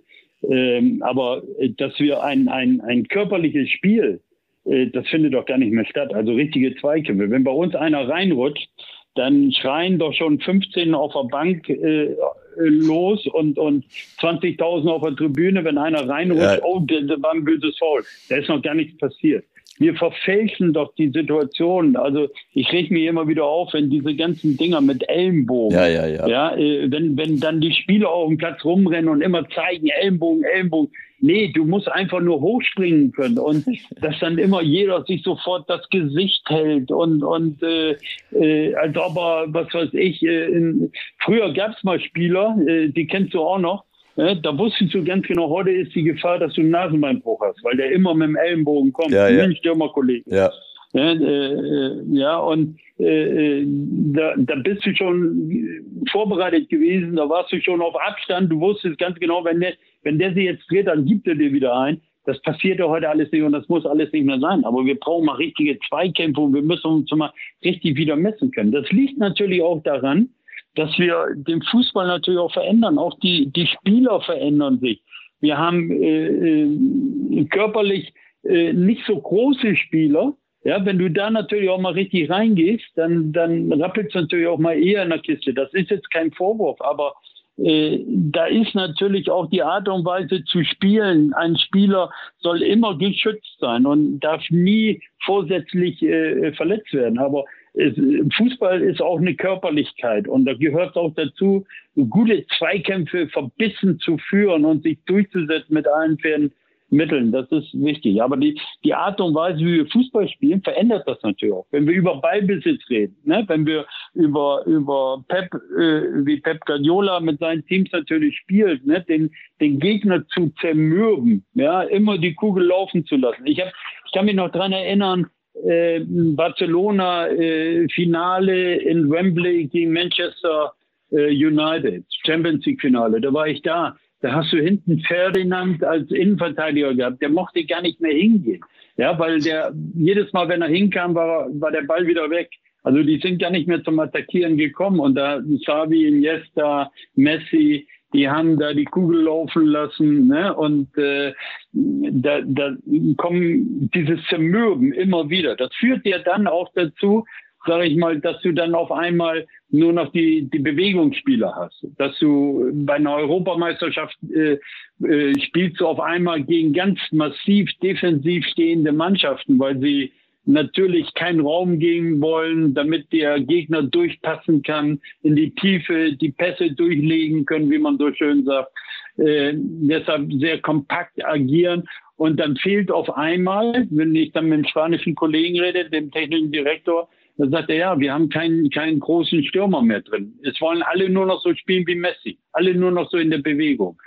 Ähm, 0.48 1.02
aber 1.02 1.42
äh, 1.58 1.70
dass 1.70 1.98
wir 2.00 2.22
ein, 2.22 2.48
ein, 2.48 2.80
ein 2.80 3.06
körperliches 3.08 3.68
Spiel 3.68 4.20
das 4.64 5.08
findet 5.08 5.34
doch 5.34 5.46
gar 5.46 5.58
nicht 5.58 5.72
mehr 5.72 5.86
statt. 5.86 6.14
Also 6.14 6.32
richtige 6.32 6.74
Zweikämpfe. 6.76 7.30
Wenn 7.30 7.44
bei 7.44 7.50
uns 7.50 7.74
einer 7.74 8.08
reinrutscht, 8.08 8.68
dann 9.14 9.52
schreien 9.52 9.98
doch 9.98 10.14
schon 10.14 10.38
15 10.40 10.94
auf 10.94 11.12
der 11.12 11.28
Bank 11.28 11.68
äh, 11.68 12.14
los 12.56 13.26
und, 13.26 13.58
und 13.58 13.84
20.000 14.20 14.88
auf 14.88 15.02
der 15.02 15.16
Tribüne, 15.16 15.64
wenn 15.64 15.78
einer 15.78 16.08
reinrutscht, 16.08 16.60
ja. 16.60 16.64
oh, 16.64 16.80
das 16.80 17.22
war 17.22 17.32
ein 17.32 17.44
böses 17.44 17.76
Foul. 17.78 18.04
Da 18.28 18.36
ist 18.36 18.48
noch 18.48 18.62
gar 18.62 18.74
nichts 18.74 18.96
passiert. 18.98 19.44
Wir 19.78 19.94
verfälschen 19.94 20.74
doch 20.74 20.94
die 20.96 21.08
Situation. 21.08 21.96
Also 21.96 22.28
ich 22.52 22.70
reg 22.70 22.90
mir 22.90 23.08
immer 23.08 23.26
wieder 23.28 23.46
auf, 23.46 23.72
wenn 23.72 23.88
diese 23.88 24.14
ganzen 24.14 24.56
Dinger 24.58 24.82
mit 24.82 25.08
Ellenbogen, 25.08 25.76
ja, 25.76 25.88
ja, 25.88 26.06
ja. 26.06 26.28
ja 26.28 26.56
äh, 26.56 26.90
wenn, 26.90 27.16
wenn 27.16 27.40
dann 27.40 27.60
die 27.60 27.72
Spieler 27.72 28.10
auf 28.10 28.28
dem 28.28 28.36
Platz 28.36 28.62
rumrennen 28.64 29.08
und 29.08 29.22
immer 29.22 29.48
zeigen, 29.48 29.88
Ellenbogen, 29.88 30.44
Ellenbogen. 30.44 30.92
Nee, 31.20 31.52
du 31.54 31.64
musst 31.64 31.90
einfach 31.90 32.20
nur 32.20 32.40
hochspringen 32.40 33.12
können 33.12 33.38
und 33.38 33.64
dass 34.00 34.18
dann 34.20 34.38
immer 34.38 34.62
jeder 34.62 35.04
sich 35.04 35.22
sofort 35.22 35.68
das 35.68 35.88
Gesicht 35.90 36.42
hält 36.48 36.90
und 36.90 37.22
und 37.22 37.62
äh, 37.62 37.96
äh, 38.32 38.74
als 38.74 38.96
ob 38.96 39.16
er, 39.16 39.46
was 39.48 39.72
weiß 39.72 39.90
ich, 39.92 40.22
äh, 40.22 40.46
in, 40.46 40.92
früher 41.18 41.52
gab 41.52 41.76
es 41.76 41.84
mal 41.84 42.00
Spieler, 42.00 42.56
äh, 42.66 42.88
die 42.88 43.06
kennst 43.06 43.34
du 43.34 43.40
auch 43.40 43.58
noch, 43.58 43.84
äh, 44.16 44.36
da 44.42 44.56
wusstest 44.56 44.94
du 44.94 45.04
ganz 45.04 45.26
genau, 45.26 45.48
heute 45.48 45.70
ist 45.70 45.94
die 45.94 46.02
Gefahr, 46.02 46.38
dass 46.38 46.54
du 46.54 46.62
einen 46.62 46.70
Nasenbeinbruch 46.70 47.40
hast, 47.40 47.62
weil 47.64 47.76
der 47.76 47.92
immer 47.92 48.14
mit 48.14 48.28
dem 48.28 48.36
Ellenbogen 48.36 48.92
kommt, 48.92 49.12
ja, 49.12 49.28
ja. 49.28 49.50
Stürmerkollege. 49.54 50.24
Ja. 50.26 50.50
Ja, 50.92 51.12
äh, 51.12 52.02
ja 52.10 52.36
und 52.38 52.78
äh, 52.98 53.64
da, 53.64 54.34
da 54.36 54.54
bist 54.56 54.84
du 54.84 54.94
schon 54.94 56.04
vorbereitet 56.10 56.68
gewesen, 56.68 57.16
da 57.16 57.28
warst 57.28 57.52
du 57.52 57.60
schon 57.60 57.80
auf 57.80 57.94
Abstand, 58.00 58.50
du 58.50 58.60
wusstest 58.60 58.98
ganz 58.98 59.18
genau, 59.20 59.44
wenn 59.44 59.60
der, 59.60 59.74
wenn 60.02 60.18
der 60.18 60.34
sie 60.34 60.42
jetzt 60.42 60.70
dreht, 60.70 60.86
dann 60.86 61.04
gibt 61.04 61.26
er 61.26 61.34
dir 61.34 61.52
wieder 61.52 61.76
ein. 61.76 62.00
Das 62.26 62.40
passiert 62.42 62.78
ja 62.78 62.86
heute 62.86 63.08
alles 63.08 63.32
nicht 63.32 63.42
und 63.42 63.52
das 63.52 63.68
muss 63.68 63.86
alles 63.86 64.12
nicht 64.12 64.24
mehr 64.24 64.38
sein. 64.38 64.64
Aber 64.64 64.84
wir 64.84 64.98
brauchen 64.98 65.26
mal 65.26 65.36
richtige 65.36 65.78
Zweikämpfe 65.88 66.40
und 66.40 66.54
wir 66.54 66.62
müssen 66.62 66.86
uns 66.86 67.10
mal 67.12 67.32
richtig 67.64 67.96
wieder 67.96 68.16
messen 68.16 68.50
können. 68.50 68.72
Das 68.72 68.90
liegt 68.90 69.18
natürlich 69.18 69.62
auch 69.62 69.82
daran, 69.82 70.28
dass 70.74 70.96
wir 70.98 71.34
den 71.34 71.62
Fußball 71.62 72.06
natürlich 72.06 72.38
auch 72.38 72.52
verändern. 72.52 72.98
Auch 72.98 73.18
die, 73.20 73.50
die 73.50 73.66
Spieler 73.66 74.20
verändern 74.20 74.78
sich. 74.80 75.02
Wir 75.40 75.56
haben 75.56 75.90
äh, 75.90 76.26
äh, 76.26 77.44
körperlich 77.46 78.12
äh, 78.44 78.72
nicht 78.72 79.04
so 79.06 79.18
große 79.20 79.76
Spieler. 79.76 80.34
Ja, 80.62 80.84
wenn 80.84 80.98
du 80.98 81.10
da 81.10 81.30
natürlich 81.30 81.70
auch 81.70 81.80
mal 81.80 81.94
richtig 81.94 82.28
reingehst, 82.28 82.84
dann, 82.94 83.32
dann 83.32 83.72
rappelt 83.72 84.08
es 84.08 84.14
natürlich 84.14 84.46
auch 84.46 84.58
mal 84.58 84.78
eher 84.78 85.02
in 85.02 85.08
der 85.08 85.20
Kiste. 85.20 85.54
Das 85.54 85.72
ist 85.72 85.90
jetzt 85.90 86.10
kein 86.10 86.30
Vorwurf, 86.32 86.78
aber 86.82 87.14
da 87.62 88.46
ist 88.46 88.74
natürlich 88.74 89.30
auch 89.30 89.50
die 89.50 89.62
Art 89.62 89.86
und 89.88 90.06
Weise 90.06 90.44
zu 90.44 90.64
spielen. 90.64 91.34
Ein 91.34 91.58
Spieler 91.58 92.10
soll 92.38 92.62
immer 92.62 92.96
geschützt 92.96 93.58
sein 93.58 93.84
und 93.84 94.20
darf 94.20 94.42
nie 94.48 95.02
vorsätzlich 95.24 96.02
äh, 96.02 96.52
verletzt 96.54 96.94
werden. 96.94 97.18
Aber 97.18 97.44
es, 97.74 97.94
Fußball 98.36 98.80
ist 98.80 99.02
auch 99.02 99.18
eine 99.18 99.34
Körperlichkeit 99.34 100.26
und 100.26 100.46
da 100.46 100.54
gehört 100.54 100.96
auch 100.96 101.12
dazu, 101.14 101.66
gute 102.08 102.46
Zweikämpfe 102.58 103.28
verbissen 103.28 103.98
zu 103.98 104.16
führen 104.16 104.64
und 104.64 104.82
sich 104.82 104.98
durchzusetzen 105.04 105.74
mit 105.74 105.86
allen 105.86 106.18
Pferden 106.18 106.52
Mitteln. 106.90 107.32
Das 107.32 107.50
ist 107.50 107.72
wichtig. 107.72 108.22
Aber 108.22 108.36
die, 108.36 108.58
die 108.84 108.94
Art 108.94 109.20
und 109.20 109.34
Weise, 109.34 109.58
wie 109.60 109.78
wir 109.78 109.86
Fußball 109.86 110.28
spielen, 110.28 110.62
verändert 110.62 111.06
das 111.06 111.22
natürlich 111.22 111.54
auch. 111.54 111.66
Wenn 111.70 111.86
wir 111.86 111.94
über 111.94 112.16
Ballbesitz 112.20 112.82
reden, 112.90 113.16
ne? 113.24 113.44
wenn 113.46 113.66
wir 113.66 113.86
über, 114.14 114.62
über 114.66 115.24
Pep, 115.28 115.54
äh, 115.54 116.26
wie 116.26 116.40
Pep 116.40 116.64
Guardiola 116.66 117.20
mit 117.20 117.38
seinen 117.38 117.64
Teams 117.66 117.90
natürlich 117.92 118.36
spielt, 118.36 118.86
ne? 118.86 119.04
den, 119.08 119.30
den 119.60 119.78
Gegner 119.78 120.26
zu 120.28 120.52
zermürben, 120.60 121.44
ja, 121.54 121.82
immer 121.82 122.18
die 122.18 122.34
Kugel 122.34 122.66
laufen 122.66 123.04
zu 123.06 123.16
lassen. 123.16 123.46
Ich, 123.46 123.60
hab, 123.60 123.72
ich 124.06 124.12
kann 124.12 124.26
mich 124.26 124.34
noch 124.34 124.50
dran 124.50 124.72
erinnern, 124.72 125.26
äh, 125.64 126.00
Barcelona 126.06 127.28
äh, 127.28 127.88
Finale 127.88 128.76
in 128.76 129.10
Wembley 129.10 129.66
gegen 129.66 129.92
Manchester 129.92 130.72
äh, 131.10 131.28
United, 131.28 132.04
Champions 132.24 132.64
League 132.64 132.80
Finale, 132.80 133.20
da 133.20 133.32
war 133.32 133.48
ich 133.48 133.62
da. 133.62 133.96
Da 134.20 134.32
hast 134.32 134.52
du 134.52 134.58
hinten 134.58 135.00
Ferdinand 135.00 135.82
als 135.82 136.10
Innenverteidiger 136.10 136.94
gehabt, 136.94 137.22
der 137.22 137.30
mochte 137.30 137.64
gar 137.64 137.82
nicht 137.82 138.00
mehr 138.00 138.12
hingehen. 138.12 138.60
Ja, 138.96 139.18
weil 139.18 139.40
der 139.40 139.72
jedes 139.94 140.32
Mal, 140.32 140.48
wenn 140.48 140.62
er 140.62 140.68
hinkam, 140.68 141.14
war, 141.14 141.48
war 141.60 141.70
der 141.70 141.82
Ball 141.82 142.06
wieder 142.06 142.28
weg. 142.28 142.50
Also 142.82 143.02
die 143.02 143.18
sind 143.18 143.40
gar 143.40 143.50
nicht 143.50 143.66
mehr 143.66 143.82
zum 143.82 143.98
Attackieren 143.98 144.56
gekommen. 144.56 145.00
Und 145.00 145.14
da 145.14 145.40
Xavi, 145.40 146.06
Iniesta, 146.06 146.90
Messi, 147.14 147.86
die 148.12 148.28
haben 148.28 148.58
da 148.58 148.74
die 148.74 148.84
Kugel 148.84 149.22
laufen 149.22 149.66
lassen. 149.66 150.28
Ne? 150.28 150.54
Und 150.54 150.96
äh, 150.98 151.32
da, 151.72 152.40
da 152.42 152.74
kommen 153.16 153.90
dieses 153.94 154.22
Zermürben 154.28 154.92
immer 154.92 155.30
wieder. 155.30 155.56
Das 155.56 155.74
führt 155.76 156.04
ja 156.04 156.18
dann 156.18 156.46
auch 156.46 156.70
dazu, 156.74 157.24
sage 157.66 157.86
ich 157.86 157.96
mal, 157.96 158.20
dass 158.20 158.40
du 158.42 158.52
dann 158.52 158.74
auf 158.74 158.90
einmal 158.90 159.46
nur 159.70 159.92
noch 159.92 160.10
die, 160.12 160.48
die 160.50 160.58
Bewegungsspieler 160.58 161.54
hast. 161.54 161.86
Dass 161.98 162.18
du 162.18 162.70
bei 162.72 162.94
einer 162.94 163.14
Europameisterschaft 163.16 164.16
äh, 164.32 164.58
äh, 165.04 165.40
spielst 165.40 165.80
du 165.80 165.86
auf 165.86 166.00
einmal 166.00 166.42
gegen 166.42 166.72
ganz 166.72 166.98
massiv 167.12 167.70
defensiv 167.82 168.46
stehende 168.46 168.92
Mannschaften, 168.92 169.58
weil 169.58 169.78
sie 169.78 170.12
natürlich 170.46 171.12
keinen 171.14 171.40
Raum 171.40 171.78
geben 171.78 172.20
wollen, 172.20 172.74
damit 172.74 173.12
der 173.12 173.40
Gegner 173.40 173.82
durchpassen 173.82 174.62
kann, 174.62 175.00
in 175.22 175.36
die 175.36 175.54
Tiefe 175.54 176.14
die 176.14 176.32
Pässe 176.32 176.72
durchlegen 176.72 177.44
können, 177.44 177.70
wie 177.70 177.78
man 177.78 177.98
so 177.98 178.12
schön 178.12 178.44
sagt. 178.44 178.72
Äh, 179.16 179.52
deshalb 179.54 180.32
sehr 180.32 180.60
kompakt 180.60 181.24
agieren. 181.24 181.86
Und 182.16 182.38
dann 182.38 182.56
fehlt 182.56 182.90
auf 182.90 183.16
einmal, 183.16 183.86
wenn 183.90 184.14
ich 184.14 184.32
dann 184.32 184.48
mit 184.48 184.58
dem 184.58 184.66
spanischen 184.66 185.14
Kollegen 185.14 185.60
rede, 185.60 185.88
dem 185.88 186.10
technischen 186.10 186.52
Direktor, 186.52 187.08
dann 187.40 187.50
sagt 187.50 187.70
er, 187.70 187.76
ja, 187.76 187.98
wir 187.98 188.12
haben 188.12 188.28
keinen, 188.28 188.68
keinen 188.70 189.00
großen 189.00 189.42
Stürmer 189.44 189.80
mehr 189.80 190.02
drin. 190.02 190.38
Es 190.42 190.60
wollen 190.60 190.82
alle 190.82 191.08
nur 191.08 191.24
noch 191.24 191.40
so 191.40 191.54
spielen 191.54 191.86
wie 191.86 191.94
Messi. 191.94 192.38
Alle 192.52 192.74
nur 192.74 192.90
noch 192.90 193.10
so 193.10 193.16
in 193.16 193.30
der 193.30 193.38
Bewegung. 193.38 194.00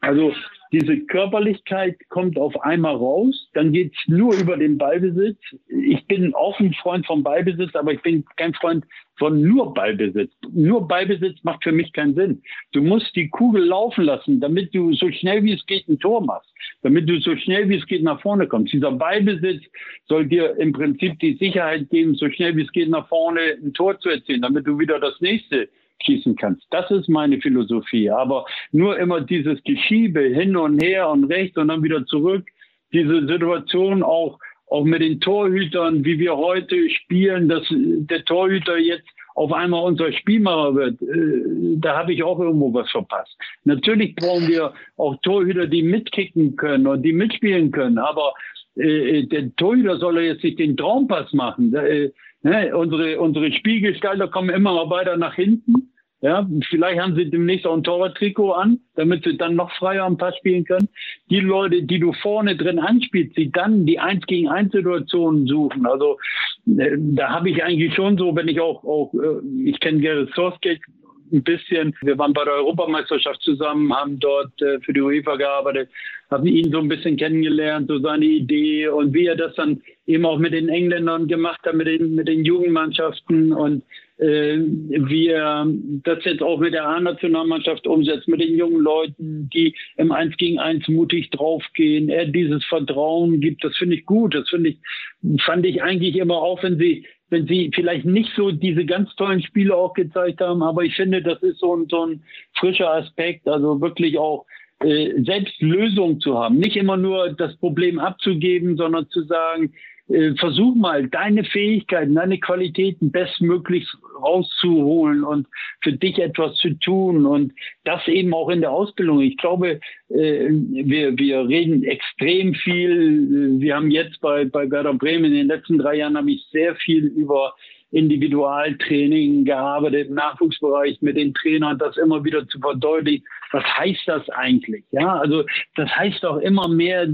Also 0.00 0.32
diese 0.72 0.98
Körperlichkeit 1.06 1.96
kommt 2.08 2.38
auf 2.38 2.60
einmal 2.62 2.94
raus, 2.94 3.50
dann 3.54 3.72
geht's 3.72 3.96
nur 4.06 4.34
über 4.34 4.56
den 4.56 4.78
Ballbesitz. 4.78 5.38
Ich 5.68 6.06
bin 6.06 6.34
auch 6.34 6.58
ein 6.60 6.74
Freund 6.74 7.06
vom 7.06 7.22
Ballbesitz, 7.22 7.74
aber 7.74 7.92
ich 7.92 8.02
bin 8.02 8.24
kein 8.36 8.54
Freund 8.54 8.84
von 9.18 9.40
nur 9.40 9.74
Ballbesitz. 9.74 10.32
Nur 10.52 10.86
Ballbesitz 10.86 11.42
macht 11.44 11.64
für 11.64 11.72
mich 11.72 11.92
keinen 11.92 12.14
Sinn. 12.14 12.42
Du 12.72 12.82
musst 12.82 13.14
die 13.16 13.28
Kugel 13.28 13.64
laufen 13.64 14.04
lassen, 14.04 14.40
damit 14.40 14.74
du 14.74 14.92
so 14.92 15.10
schnell 15.10 15.42
wie 15.44 15.54
es 15.54 15.64
geht 15.66 15.88
ein 15.88 15.98
Tor 15.98 16.24
machst, 16.24 16.52
damit 16.86 17.08
du 17.08 17.18
so 17.18 17.34
schnell 17.34 17.68
wie 17.68 17.78
es 17.78 17.86
geht 17.86 18.04
nach 18.04 18.20
vorne 18.20 18.46
kommst. 18.46 18.72
Dieser 18.72 18.92
Ballbesitz 18.92 19.64
soll 20.08 20.24
dir 20.24 20.56
im 20.56 20.72
Prinzip 20.72 21.18
die 21.18 21.34
Sicherheit 21.34 21.90
geben, 21.90 22.14
so 22.14 22.30
schnell 22.30 22.56
wie 22.56 22.62
es 22.62 22.70
geht 22.70 22.88
nach 22.88 23.08
vorne 23.08 23.40
ein 23.60 23.74
Tor 23.74 23.98
zu 23.98 24.08
erzielen, 24.08 24.42
damit 24.42 24.68
du 24.68 24.78
wieder 24.78 25.00
das 25.00 25.20
nächste 25.20 25.68
schießen 26.04 26.36
kannst. 26.36 26.64
Das 26.70 26.88
ist 26.92 27.08
meine 27.08 27.40
Philosophie. 27.40 28.08
Aber 28.08 28.44
nur 28.70 28.96
immer 29.00 29.20
dieses 29.20 29.60
Geschiebe 29.64 30.20
hin 30.20 30.56
und 30.56 30.80
her 30.80 31.08
und 31.08 31.24
rechts 31.24 31.56
und 31.56 31.68
dann 31.68 31.82
wieder 31.82 32.06
zurück, 32.06 32.46
diese 32.92 33.26
Situation 33.26 34.04
auch, 34.04 34.38
auch 34.68 34.84
mit 34.84 35.02
den 35.02 35.18
Torhütern, 35.20 36.04
wie 36.04 36.20
wir 36.20 36.36
heute 36.36 36.88
spielen, 36.88 37.48
dass 37.48 37.64
der 37.68 38.24
Torhüter 38.24 38.78
jetzt 38.78 39.08
auf 39.36 39.52
einmal 39.52 39.84
unser 39.84 40.12
Spielmacher 40.12 40.74
wird, 40.74 41.02
äh, 41.02 41.76
da 41.78 41.98
habe 41.98 42.14
ich 42.14 42.22
auch 42.22 42.40
irgendwo 42.40 42.72
was 42.72 42.90
verpasst. 42.90 43.36
Natürlich 43.64 44.14
brauchen 44.16 44.48
wir 44.48 44.72
auch 44.96 45.16
Torhüter, 45.22 45.66
die 45.66 45.82
mitkicken 45.82 46.56
können 46.56 46.86
und 46.86 47.02
die 47.02 47.12
mitspielen 47.12 47.70
können, 47.70 47.98
aber 47.98 48.32
äh, 48.76 49.24
der 49.24 49.54
Torhüter 49.56 49.98
soll 49.98 50.20
jetzt 50.20 50.42
nicht 50.42 50.58
den 50.58 50.76
Traumpass 50.76 51.32
machen. 51.34 51.74
Äh, 51.74 52.12
ne? 52.42 52.74
Unsere, 52.74 53.20
unsere 53.20 53.52
Spielgestalter 53.52 54.28
kommen 54.28 54.48
immer 54.48 54.88
weiter 54.88 55.18
nach 55.18 55.34
hinten 55.34 55.92
ja, 56.26 56.44
vielleicht 56.70 57.00
haben 57.00 57.14
sie 57.14 57.30
demnächst 57.30 57.68
auch 57.68 57.76
ein 57.76 57.84
Torwarttrikot 57.84 58.50
an, 58.50 58.80
damit 58.96 59.22
sie 59.22 59.36
dann 59.36 59.54
noch 59.54 59.70
freier 59.76 60.02
am 60.02 60.18
Pass 60.18 60.36
spielen 60.38 60.64
können. 60.64 60.88
Die 61.30 61.38
Leute, 61.38 61.84
die 61.84 62.00
du 62.00 62.12
vorne 62.14 62.56
drin 62.56 62.80
anspielst, 62.80 63.36
die 63.36 63.52
dann 63.52 63.86
die 63.86 64.00
Eins 64.00 64.26
gegen 64.26 64.48
Eins 64.48 64.72
Situationen 64.72 65.46
suchen. 65.46 65.86
Also 65.86 66.18
äh, 66.66 66.96
da 66.98 67.30
habe 67.30 67.50
ich 67.50 67.62
eigentlich 67.62 67.94
schon 67.94 68.18
so, 68.18 68.34
wenn 68.34 68.48
ich 68.48 68.58
auch, 68.60 68.82
auch 68.82 69.14
äh, 69.14 69.68
ich 69.68 69.78
kenne 69.78 70.00
Gareth 70.00 70.34
Southgate 70.34 70.80
ein 71.32 71.44
bisschen. 71.44 71.94
Wir 72.02 72.18
waren 72.18 72.32
bei 72.32 72.42
der 72.42 72.54
Europameisterschaft 72.54 73.40
zusammen, 73.42 73.94
haben 73.94 74.18
dort 74.18 74.60
äh, 74.60 74.80
für 74.80 74.92
die 74.92 75.02
UEFA 75.02 75.36
gearbeitet, 75.36 75.90
haben 76.28 76.46
ihn 76.46 76.72
so 76.72 76.80
ein 76.80 76.88
bisschen 76.88 77.16
kennengelernt, 77.16 77.86
so 77.86 78.00
seine 78.00 78.24
Idee 78.24 78.88
und 78.88 79.14
wie 79.14 79.26
er 79.26 79.36
das 79.36 79.54
dann 79.54 79.80
eben 80.08 80.26
auch 80.26 80.38
mit 80.38 80.54
den 80.54 80.68
Engländern 80.68 81.28
gemacht 81.28 81.60
hat, 81.64 81.74
mit 81.74 81.86
den, 81.86 82.16
mit 82.16 82.26
den 82.26 82.44
Jugendmannschaften 82.44 83.52
und 83.52 83.84
äh, 84.18 84.58
wie 84.58 85.28
er 85.28 85.66
das 86.04 86.24
jetzt 86.24 86.42
auch 86.42 86.58
mit 86.58 86.72
der 86.72 86.86
A-Nationalmannschaft 86.86 87.86
umsetzt, 87.86 88.28
mit 88.28 88.40
den 88.40 88.56
jungen 88.56 88.80
Leuten, 88.80 89.50
die 89.52 89.74
im 89.96 90.12
Eins 90.12 90.36
gegen 90.36 90.58
Eins 90.58 90.88
mutig 90.88 91.30
draufgehen, 91.30 92.08
er 92.08 92.26
dieses 92.26 92.64
Vertrauen 92.64 93.40
gibt, 93.40 93.62
das 93.64 93.76
finde 93.76 93.96
ich 93.96 94.06
gut. 94.06 94.34
Das 94.34 94.48
finde 94.48 94.70
ich, 94.70 94.78
fand 95.42 95.66
ich 95.66 95.82
eigentlich 95.82 96.16
immer 96.16 96.36
auch, 96.36 96.62
wenn 96.62 96.78
sie 96.78 97.06
wenn 97.28 97.46
sie 97.46 97.70
vielleicht 97.74 98.04
nicht 98.04 98.30
so 98.36 98.52
diese 98.52 98.84
ganz 98.84 99.14
tollen 99.16 99.42
Spiele 99.42 99.74
auch 99.74 99.94
gezeigt 99.94 100.40
haben, 100.40 100.62
aber 100.62 100.82
ich 100.82 100.94
finde, 100.94 101.22
das 101.22 101.42
ist 101.42 101.58
so 101.58 101.74
ein, 101.74 101.86
so 101.88 102.06
ein 102.06 102.22
frischer 102.54 102.92
Aspekt, 102.92 103.48
also 103.48 103.80
wirklich 103.80 104.16
auch 104.16 104.46
äh, 104.80 105.20
selbst 105.22 105.60
Lösungen 105.60 106.20
zu 106.20 106.38
haben, 106.38 106.58
nicht 106.58 106.76
immer 106.76 106.96
nur 106.96 107.32
das 107.32 107.56
Problem 107.56 107.98
abzugeben, 107.98 108.76
sondern 108.76 109.08
zu 109.08 109.22
sagen, 109.24 109.72
äh, 110.08 110.34
versuch 110.36 110.74
mal, 110.74 111.08
deine 111.08 111.44
Fähigkeiten, 111.44 112.14
deine 112.14 112.38
Qualitäten 112.38 113.10
bestmöglich 113.10 113.88
rauszuholen 114.22 115.24
und 115.24 115.48
für 115.82 115.92
dich 115.92 116.18
etwas 116.18 116.54
zu 116.56 116.70
tun 116.78 117.26
und 117.26 117.52
das 117.84 118.06
eben 118.06 118.32
auch 118.32 118.48
in 118.48 118.60
der 118.60 118.70
Ausbildung. 118.70 119.20
Ich 119.20 119.36
glaube, 119.36 119.80
äh, 120.08 120.48
wir, 120.48 121.18
wir 121.18 121.48
reden 121.48 121.82
extrem 121.84 122.54
viel. 122.54 123.60
Wir 123.60 123.74
haben 123.74 123.90
jetzt 123.90 124.20
bei, 124.20 124.44
bei 124.44 124.70
Werder 124.70 124.94
Bremen 124.94 125.26
in 125.26 125.34
den 125.34 125.46
letzten 125.48 125.78
drei 125.78 125.96
Jahren 125.96 126.16
habe 126.16 126.30
ich 126.30 126.44
sehr 126.52 126.76
viel 126.76 127.06
über 127.06 127.54
Individualtraining 127.90 129.44
gearbeitet, 129.44 130.08
im 130.08 130.14
Nachwuchsbereich 130.14 131.00
mit 131.02 131.16
den 131.16 131.34
Trainern, 131.34 131.78
das 131.78 131.96
immer 131.96 132.24
wieder 132.24 132.46
zu 132.48 132.58
verdeutlichen. 132.60 133.24
Was 133.52 133.64
heißt 133.64 134.02
das 134.06 134.28
eigentlich? 134.30 134.84
Ja, 134.90 135.18
also 135.18 135.44
das 135.76 135.88
heißt 135.90 136.24
auch 136.24 136.38
immer 136.38 136.68
mehr 136.68 137.08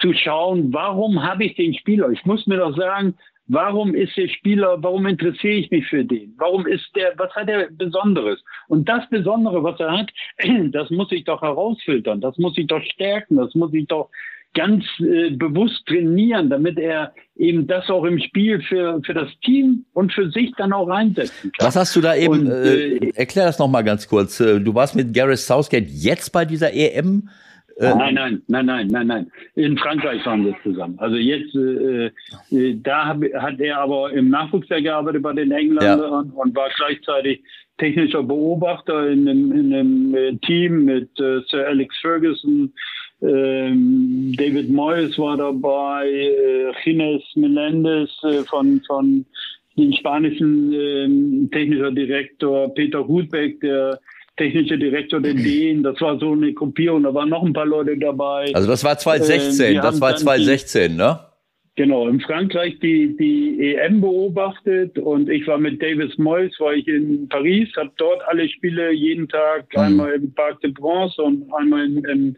zu 0.00 0.12
schauen, 0.12 0.72
warum 0.72 1.22
habe 1.22 1.44
ich 1.44 1.56
den 1.56 1.74
Spieler? 1.74 2.10
Ich 2.10 2.24
muss 2.24 2.46
mir 2.46 2.58
doch 2.58 2.76
sagen, 2.76 3.14
warum 3.48 3.94
ist 3.94 4.16
der 4.16 4.28
Spieler, 4.28 4.76
warum 4.80 5.06
interessiere 5.06 5.54
ich 5.54 5.70
mich 5.70 5.86
für 5.86 6.04
den? 6.04 6.34
Warum 6.38 6.66
ist 6.66 6.88
der, 6.94 7.12
was 7.16 7.32
hat 7.34 7.48
er 7.48 7.68
Besonderes? 7.70 8.42
Und 8.68 8.88
das 8.88 9.08
Besondere, 9.10 9.62
was 9.62 9.78
er 9.80 9.92
hat, 9.98 10.10
das 10.72 10.90
muss 10.90 11.10
ich 11.12 11.24
doch 11.24 11.42
herausfiltern, 11.42 12.20
das 12.20 12.38
muss 12.38 12.56
ich 12.56 12.66
doch 12.66 12.82
stärken, 12.82 13.36
das 13.36 13.54
muss 13.54 13.72
ich 13.74 13.86
doch 13.86 14.10
ganz 14.54 14.84
äh, 15.00 15.30
bewusst 15.30 15.86
trainieren, 15.86 16.50
damit 16.50 16.78
er 16.78 17.14
eben 17.36 17.66
das 17.66 17.88
auch 17.88 18.04
im 18.04 18.18
Spiel 18.18 18.60
für, 18.60 19.00
für 19.02 19.14
das 19.14 19.28
Team 19.42 19.86
und 19.94 20.12
für 20.12 20.30
sich 20.30 20.52
dann 20.58 20.74
auch 20.74 20.88
einsetzen 20.88 21.50
kann. 21.56 21.68
Was 21.68 21.76
hast 21.76 21.96
du 21.96 22.02
da 22.02 22.14
eben, 22.14 22.32
und, 22.32 22.46
äh, 22.48 22.96
äh 22.96 23.12
erklär 23.14 23.46
das 23.46 23.58
nochmal 23.58 23.82
ganz 23.82 24.06
kurz. 24.06 24.40
Äh, 24.40 24.60
du 24.60 24.74
warst 24.74 24.94
mit 24.94 25.14
Gareth 25.14 25.38
Southgate 25.38 25.88
jetzt 25.88 26.32
bei 26.32 26.44
dieser 26.44 26.72
EM 26.74 27.30
äh, 27.76 27.94
nein, 27.94 28.14
nein, 28.14 28.42
nein, 28.48 28.66
nein, 28.66 28.86
nein, 28.88 29.06
nein. 29.06 29.32
In 29.54 29.76
Frankreich 29.78 30.24
waren 30.26 30.44
wir 30.44 30.54
zusammen. 30.62 30.98
Also 30.98 31.16
jetzt, 31.16 31.54
äh, 31.54 32.10
äh, 32.50 32.76
da 32.82 33.06
hab, 33.06 33.22
hat 33.22 33.60
er 33.60 33.78
aber 33.78 34.12
im 34.12 34.30
Nachwuchs 34.30 34.68
gearbeitet 34.68 35.22
bei 35.22 35.32
den 35.32 35.50
Engländern 35.50 36.32
ja. 36.34 36.42
und 36.42 36.54
war 36.54 36.68
gleichzeitig 36.76 37.42
technischer 37.78 38.22
Beobachter 38.22 39.08
in 39.08 39.28
einem, 39.28 39.52
in 39.52 39.74
einem 39.74 40.14
äh, 40.14 40.36
Team 40.38 40.84
mit 40.84 41.08
äh, 41.18 41.40
Sir 41.48 41.66
Alex 41.66 41.96
Ferguson, 42.00 42.72
ähm, 43.22 44.34
David 44.36 44.70
Moyes 44.70 45.16
war 45.18 45.36
dabei, 45.36 46.08
äh, 46.08 46.72
Gines 46.82 47.22
Melendez 47.36 48.10
von, 48.48 48.80
von 48.86 49.24
dem 49.76 49.92
spanischen 49.92 50.72
äh, 50.72 51.48
technischer 51.50 51.92
Direktor, 51.92 52.74
Peter 52.74 53.06
Hudbeck, 53.06 53.60
der 53.60 53.98
technische 54.36 54.78
Direktor 54.78 55.20
der 55.20 55.34
DEN, 55.34 55.82
das 55.82 56.00
war 56.00 56.18
so 56.18 56.32
eine 56.32 56.52
Gruppierung, 56.52 57.02
da 57.02 57.12
waren 57.12 57.28
noch 57.28 57.44
ein 57.44 57.52
paar 57.52 57.66
Leute 57.66 57.96
dabei. 57.98 58.50
Also 58.54 58.68
das 58.68 58.82
war 58.84 58.96
2016, 58.98 59.76
äh, 59.76 59.80
das 59.80 60.00
war 60.00 60.16
2016, 60.16 60.92
die, 60.92 60.96
ne? 60.96 61.20
Genau, 61.74 62.06
in 62.06 62.20
Frankreich 62.20 62.78
die, 62.80 63.16
die 63.16 63.74
EM 63.74 64.02
beobachtet 64.02 64.98
und 64.98 65.30
ich 65.30 65.46
war 65.46 65.56
mit 65.56 65.82
Davis 65.82 66.18
Moyes, 66.18 66.58
war 66.60 66.74
ich 66.74 66.86
in 66.86 67.28
Paris, 67.30 67.68
habe 67.76 67.90
dort 67.96 68.20
alle 68.28 68.46
Spiele 68.48 68.92
jeden 68.92 69.26
Tag, 69.28 69.66
mhm. 69.74 69.80
einmal 69.80 70.12
im 70.12 70.34
Parc 70.34 70.60
de 70.60 70.72
Prince 70.72 71.20
und 71.22 71.50
einmal 71.54 71.86
in, 71.86 72.04
in 72.04 72.36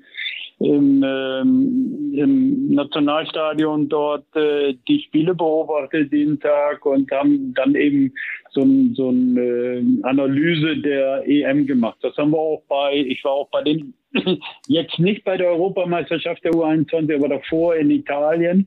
im, 0.65 1.05
ähm, 1.07 2.13
im 2.15 2.75
Nationalstadion 2.75 3.89
dort 3.89 4.25
äh, 4.35 4.75
die 4.89 5.01
Spiele 5.01 5.35
beobachtet 5.35 6.13
jeden 6.13 6.41
Tag 6.41 6.85
und 6.87 7.11
haben 7.11 7.53
dann 7.55 7.75
eben 7.75 8.13
so 8.51 8.63
eine 8.63 8.95
so 8.95 9.11
ein, 9.11 9.37
äh, 9.37 10.07
Analyse 10.07 10.79
der 10.79 11.23
EM 11.27 11.67
gemacht. 11.67 11.99
Das 12.03 12.17
haben 12.17 12.31
wir 12.31 12.39
auch 12.39 12.63
bei, 12.69 12.97
ich 12.97 13.23
war 13.25 13.33
auch 13.33 13.51
bei 13.51 13.63
den, 13.63 13.95
jetzt 14.69 14.99
nicht 14.99 15.25
bei 15.25 15.37
der 15.37 15.49
Europameisterschaft 15.49 16.45
der 16.45 16.53
U21, 16.53 17.15
aber 17.15 17.29
davor 17.29 17.77
in 17.77 17.91
Italien 17.91 18.67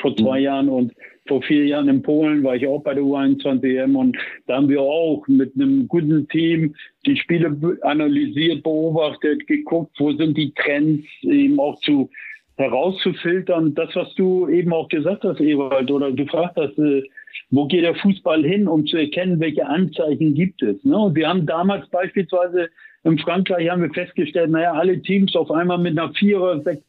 vor 0.00 0.14
zwei 0.16 0.40
mhm. 0.40 0.44
Jahren 0.44 0.68
und 0.68 0.92
vor 1.26 1.42
vier 1.42 1.66
Jahren 1.66 1.88
in 1.88 2.02
Polen 2.02 2.42
war 2.42 2.56
ich 2.56 2.66
auch 2.66 2.82
bei 2.82 2.94
der 2.94 3.02
U21 3.02 3.64
EM 3.64 3.96
und 3.96 4.16
da 4.46 4.56
haben 4.56 4.68
wir 4.68 4.80
auch 4.80 5.24
mit 5.28 5.54
einem 5.54 5.86
guten 5.86 6.26
Team 6.28 6.74
die 7.08 7.16
Spiele 7.16 7.56
analysiert, 7.82 8.62
beobachtet, 8.62 9.46
geguckt, 9.46 9.96
wo 9.98 10.12
sind 10.12 10.36
die 10.36 10.52
Trends, 10.54 11.06
eben 11.22 11.58
auch 11.58 11.78
zu 11.80 12.10
herauszufiltern. 12.56 13.74
Das, 13.74 13.94
was 13.94 14.14
du 14.14 14.48
eben 14.48 14.72
auch 14.72 14.88
gesagt 14.88 15.24
hast, 15.24 15.40
Ewald, 15.40 15.90
oder 15.90 16.10
du 16.12 16.26
fragst 16.26 16.56
hast, 16.56 16.78
äh, 16.78 17.02
wo 17.50 17.66
geht 17.66 17.84
der 17.84 17.94
Fußball 17.94 18.44
hin, 18.44 18.68
um 18.68 18.86
zu 18.86 18.96
erkennen, 18.96 19.40
welche 19.40 19.66
Anzeichen 19.66 20.34
gibt 20.34 20.62
es. 20.62 20.82
Ne? 20.84 20.96
Und 20.98 21.14
wir 21.14 21.28
haben 21.28 21.46
damals 21.46 21.88
beispielsweise 21.88 22.68
in 23.04 23.18
Frankreich 23.18 23.70
haben 23.70 23.82
wir 23.82 23.92
festgestellt, 23.94 24.50
naja, 24.50 24.72
alle 24.72 25.00
Teams 25.00 25.34
auf 25.36 25.50
einmal 25.50 25.78
mit 25.78 25.98
einer 25.98 26.12
Vierer, 26.14 26.60
sechs, 26.62 26.82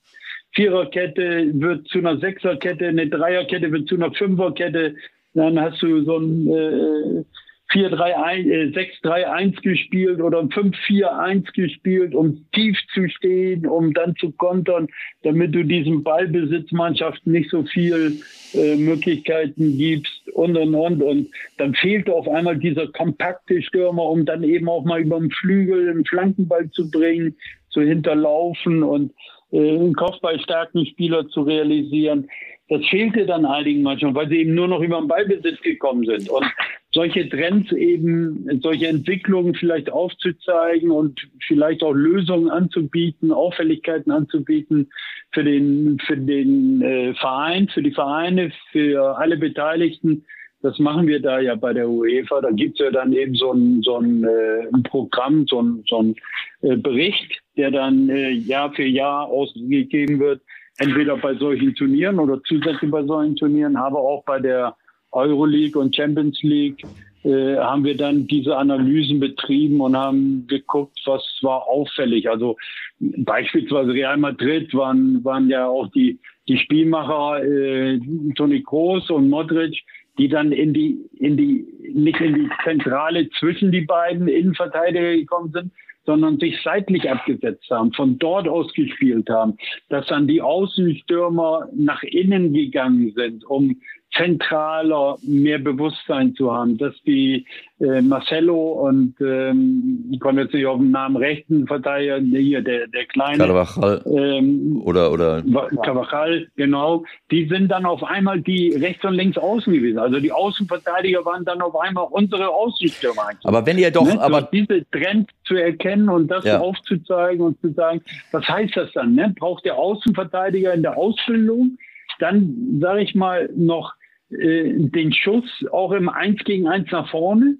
Viererkette 0.53 1.51
wird 1.53 1.87
zu 1.87 1.99
einer 1.99 2.17
Sechserkette, 2.17 2.87
eine 2.87 3.07
Dreierkette 3.07 3.71
wird 3.71 3.87
zu 3.87 3.95
einer 3.95 4.11
Fünferkette. 4.13 4.95
Dann 5.35 5.59
hast 5.59 5.81
du 5.81 6.03
so 6.03 6.17
ein 6.17 6.47
äh, 6.47 7.23
4-3-1, 7.71 8.49
äh, 8.49 8.71
6-3-1 9.03 9.61
gespielt 9.61 10.21
oder 10.21 10.39
5-4-1 10.39 11.53
gespielt, 11.53 12.15
um 12.15 12.45
tief 12.53 12.77
zu 12.93 13.07
stehen, 13.09 13.67
um 13.67 13.93
dann 13.93 14.15
zu 14.15 14.31
kontern, 14.31 14.87
damit 15.23 15.53
du 15.53 15.63
diesen 15.63 16.03
Ballbesitzmannschaften 16.03 17.31
nicht 17.31 17.49
so 17.51 17.63
viel 17.63 18.21
äh, 18.53 18.75
Möglichkeiten 18.75 19.77
gibst 19.77 20.29
und 20.33 20.57
und 20.57 20.73
und. 20.73 21.03
Und 21.03 21.27
dann 21.57 21.75
fehlte 21.75 22.13
auf 22.13 22.27
einmal 22.27 22.57
dieser 22.57 22.87
kompakte 22.87 23.61
Stürmer, 23.61 24.03
um 24.03 24.25
dann 24.25 24.43
eben 24.43 24.67
auch 24.67 24.83
mal 24.83 25.01
über 25.01 25.19
den 25.19 25.29
Flügel 25.31 25.89
einen 25.89 26.05
Flankenball 26.05 26.69
zu 26.71 26.89
bringen, 26.89 27.35
zu 27.69 27.81
hinterlaufen 27.81 28.81
und 28.81 29.13
äh, 29.51 29.57
einen 29.57 29.93
kopfballstarken 29.93 30.87
Spieler 30.87 31.27
zu 31.29 31.41
realisieren. 31.41 32.27
Das 32.67 32.85
fehlte 32.85 33.25
dann 33.25 33.45
einigen 33.45 33.81
manchmal, 33.81 34.13
weil 34.13 34.29
sie 34.29 34.37
eben 34.37 34.53
nur 34.53 34.67
noch 34.67 34.81
über 34.81 34.99
den 34.99 35.07
Ballbesitz 35.07 35.59
gekommen 35.61 36.05
sind. 36.05 36.29
Und 36.29 36.45
solche 36.91 37.29
Trends 37.29 37.71
eben, 37.71 38.59
solche 38.61 38.87
Entwicklungen 38.87 39.53
vielleicht 39.53 39.91
aufzuzeigen 39.91 40.89
und 40.89 41.19
vielleicht 41.47 41.83
auch 41.83 41.93
Lösungen 41.93 42.49
anzubieten, 42.49 43.31
Auffälligkeiten 43.31 44.11
anzubieten 44.11 44.89
für 45.31 45.43
den, 45.43 45.99
für 46.05 46.17
den 46.17 46.81
äh, 46.81 47.13
Verein, 47.13 47.67
für 47.67 47.83
die 47.83 47.91
Vereine, 47.91 48.51
für 48.71 49.17
alle 49.17 49.37
Beteiligten. 49.37 50.25
Das 50.61 50.77
machen 50.79 51.07
wir 51.07 51.21
da 51.21 51.39
ja 51.39 51.55
bei 51.55 51.73
der 51.73 51.87
UEFA. 51.87 52.41
Da 52.41 52.51
gibt's 52.51 52.79
ja 52.79 52.89
dann 52.91 53.13
eben 53.13 53.35
so 53.35 53.53
ein, 53.53 53.81
so 53.83 53.97
ein, 53.97 54.23
äh, 54.23 54.67
ein 54.73 54.83
Programm, 54.83 55.45
so 55.47 55.61
ein, 55.61 55.83
so 55.87 56.01
ein 56.01 56.15
äh, 56.61 56.75
Bericht, 56.75 57.39
der 57.55 57.71
dann 57.71 58.09
äh, 58.09 58.31
Jahr 58.31 58.73
für 58.73 58.83
Jahr 58.83 59.27
ausgegeben 59.27 60.19
wird, 60.19 60.41
entweder 60.79 61.17
bei 61.17 61.35
solchen 61.35 61.75
Turnieren 61.75 62.19
oder 62.19 62.41
zusätzlich 62.43 62.89
bei 62.89 63.03
solchen 63.03 63.35
Turnieren, 63.35 63.75
aber 63.75 63.99
auch 63.99 64.23
bei 64.25 64.39
der 64.39 64.75
Euroleague 65.11 65.79
und 65.79 65.95
Champions 65.95 66.41
League 66.43 66.83
äh, 67.23 67.57
haben 67.57 67.83
wir 67.83 67.97
dann 67.97 68.27
diese 68.27 68.55
Analysen 68.55 69.19
betrieben 69.19 69.81
und 69.81 69.97
haben 69.97 70.45
geguckt, 70.47 70.99
was 71.05 71.23
war 71.41 71.67
auffällig. 71.67 72.29
Also 72.29 72.55
beispielsweise 72.99 73.91
Real 73.91 74.17
Madrid 74.17 74.73
waren, 74.73 75.23
waren 75.23 75.49
ja 75.49 75.67
auch 75.67 75.87
die, 75.91 76.19
die 76.47 76.57
Spielmacher 76.57 77.43
äh, 77.43 77.99
Toni 78.35 78.63
Kroos 78.63 79.09
und 79.09 79.29
Modric, 79.29 79.77
die 80.17 80.29
dann 80.29 80.51
in 80.51 80.73
die, 80.73 80.97
in 81.17 81.37
die, 81.37 81.65
nicht 81.93 82.19
in 82.19 82.35
die 82.35 82.49
Zentrale 82.63 83.29
zwischen 83.31 83.71
die 83.71 83.81
beiden 83.81 84.27
Innenverteidiger 84.27 85.15
gekommen 85.15 85.51
sind, 85.53 85.71
sondern 86.05 86.39
sich 86.39 86.59
seitlich 86.63 87.09
abgesetzt 87.09 87.69
haben, 87.69 87.93
von 87.93 88.17
dort 88.17 88.47
aus 88.47 88.73
gespielt 88.73 89.29
haben, 89.29 89.57
dass 89.89 90.07
dann 90.07 90.27
die 90.27 90.41
Außenstürmer 90.41 91.69
nach 91.73 92.01
innen 92.03 92.53
gegangen 92.53 93.13
sind, 93.15 93.45
um 93.45 93.79
zentraler 94.19 95.17
mehr 95.21 95.59
Bewusstsein 95.59 96.35
zu 96.35 96.51
haben, 96.51 96.77
dass 96.77 96.93
die 97.05 97.45
äh, 97.79 98.01
Marcelo 98.01 98.87
und 98.87 99.15
ähm, 99.21 100.09
ich 100.11 100.19
komme 100.19 100.41
jetzt 100.41 100.53
nicht 100.53 100.65
auf 100.65 100.79
den 100.79 100.91
Namen 100.91 101.15
rechten 101.15 101.65
Verteidiger, 101.65 102.19
hier 102.19 102.61
der, 102.61 102.87
der 102.87 103.05
kleine 103.05 103.37
Carvajal 103.37 104.03
ähm, 104.05 104.81
oder 104.83 105.11
oder 105.11 105.41
Carvajal, 105.83 106.47
genau, 106.57 107.03
die 107.31 107.47
sind 107.47 107.69
dann 107.69 107.85
auf 107.85 108.03
einmal 108.03 108.41
die 108.41 108.75
rechts 108.75 109.05
und 109.05 109.13
links 109.13 109.37
außen 109.37 109.71
gewesen. 109.71 109.99
Also 109.99 110.19
die 110.19 110.31
Außenverteidiger 110.31 111.23
waren 111.23 111.45
dann 111.45 111.61
auf 111.61 111.75
einmal 111.79 112.07
unsere 112.11 112.49
Außenstürmer. 112.49 113.29
Aber 113.43 113.65
wenn 113.65 113.77
ihr 113.77 113.91
doch, 113.91 114.05
ne? 114.05 114.19
aber 114.21 114.41
diese 114.41 114.85
Trend 114.91 115.29
zu 115.45 115.55
erkennen 115.55 116.09
und 116.09 116.27
das 116.27 116.43
ja. 116.43 116.59
aufzuzeigen 116.59 117.45
und 117.45 117.61
zu 117.61 117.71
sagen, 117.71 118.01
was 118.31 118.47
heißt 118.47 118.75
das 118.75 118.91
dann? 118.93 119.15
Ne? 119.15 119.33
Braucht 119.39 119.63
der 119.63 119.77
Außenverteidiger 119.77 120.73
in 120.73 120.81
der 120.81 120.97
Ausbildung 120.97 121.77
dann, 122.19 122.79
sage 122.81 123.01
ich 123.01 123.15
mal, 123.15 123.49
noch 123.55 123.93
den 124.31 125.11
Schuss 125.11 125.45
auch 125.71 125.91
im 125.91 126.07
Eins 126.07 126.43
gegen 126.43 126.67
Eins 126.67 126.91
nach 126.91 127.09
vorne, 127.09 127.57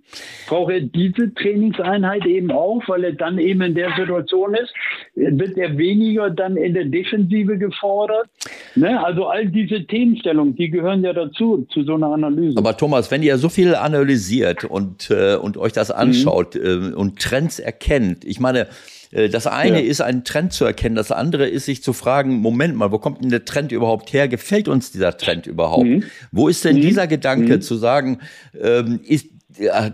braucht 0.48 0.72
er 0.72 0.82
diese 0.82 1.34
Trainingseinheit 1.34 2.26
eben 2.28 2.52
auch, 2.52 2.84
weil 2.88 3.04
er 3.04 3.14
dann 3.14 3.40
eben 3.40 3.62
in 3.62 3.74
der 3.74 3.92
Situation 3.98 4.54
ist, 4.54 4.74
wird 5.16 5.58
er 5.58 5.78
weniger 5.78 6.30
dann 6.30 6.58
in 6.58 6.76
der 6.76 6.86
Defensive 6.86 7.58
gefordert. 7.58 8.30
Ne? 8.76 9.04
Also 9.04 9.26
all 9.26 9.48
diese 9.48 9.86
Themenstellungen, 9.86 10.56
die 10.56 10.70
gehören 10.70 11.04
ja 11.04 11.14
dazu, 11.14 11.66
zu 11.72 11.84
so 11.84 11.96
einer 11.96 12.14
Analyse. 12.14 12.58
Aber 12.58 12.78
Thomas, 12.78 13.10
wenn 13.10 13.24
ihr 13.24 13.38
so 13.40 13.50
viel 13.50 13.74
analysiert 13.74 14.64
und, 14.64 15.10
äh, 15.10 15.36
und 15.36 15.58
euch 15.58 15.74
das 15.74 15.90
anschaut 15.90 16.56
mhm. 16.56 16.92
äh, 16.92 16.94
und 16.94 17.20
Trends 17.20 17.58
erkennt, 17.58 18.26
ich 18.26 18.40
meine, 18.40 18.68
äh, 18.68 18.68
das 19.12 19.48
eine 19.48 19.82
ja. 19.82 19.90
ist, 19.90 20.02
einen 20.02 20.24
Trend 20.24 20.54
zu 20.54 20.66
erkennen. 20.66 20.96
Das 20.96 21.12
andere 21.12 21.48
ist, 21.48 21.66
sich 21.66 21.82
zu 21.82 21.94
fragen, 21.94 22.36
Moment 22.36 22.76
mal, 22.76 22.92
wo 22.92 23.00
kommt 23.00 23.24
denn 23.24 23.30
der 23.30 23.44
Trend 23.44 23.72
überhaupt 23.72 24.14
her? 24.14 24.28
Gefällt 24.28 24.68
uns 24.68 24.92
dieser 24.92 25.18
Trend 25.18 25.48
überhaupt? 25.48 25.88
Mhm. 25.88 26.04
Wo 26.32 26.48
ist 26.48 26.64
denn 26.64 26.78
mhm. 26.78 26.82
dieser 26.82 27.08
Gedanke 27.08 27.56
mhm. 27.56 27.62
zu 27.62 27.76
sagen, 27.76 28.20
ähm, 28.62 29.00
ist, 29.04 29.26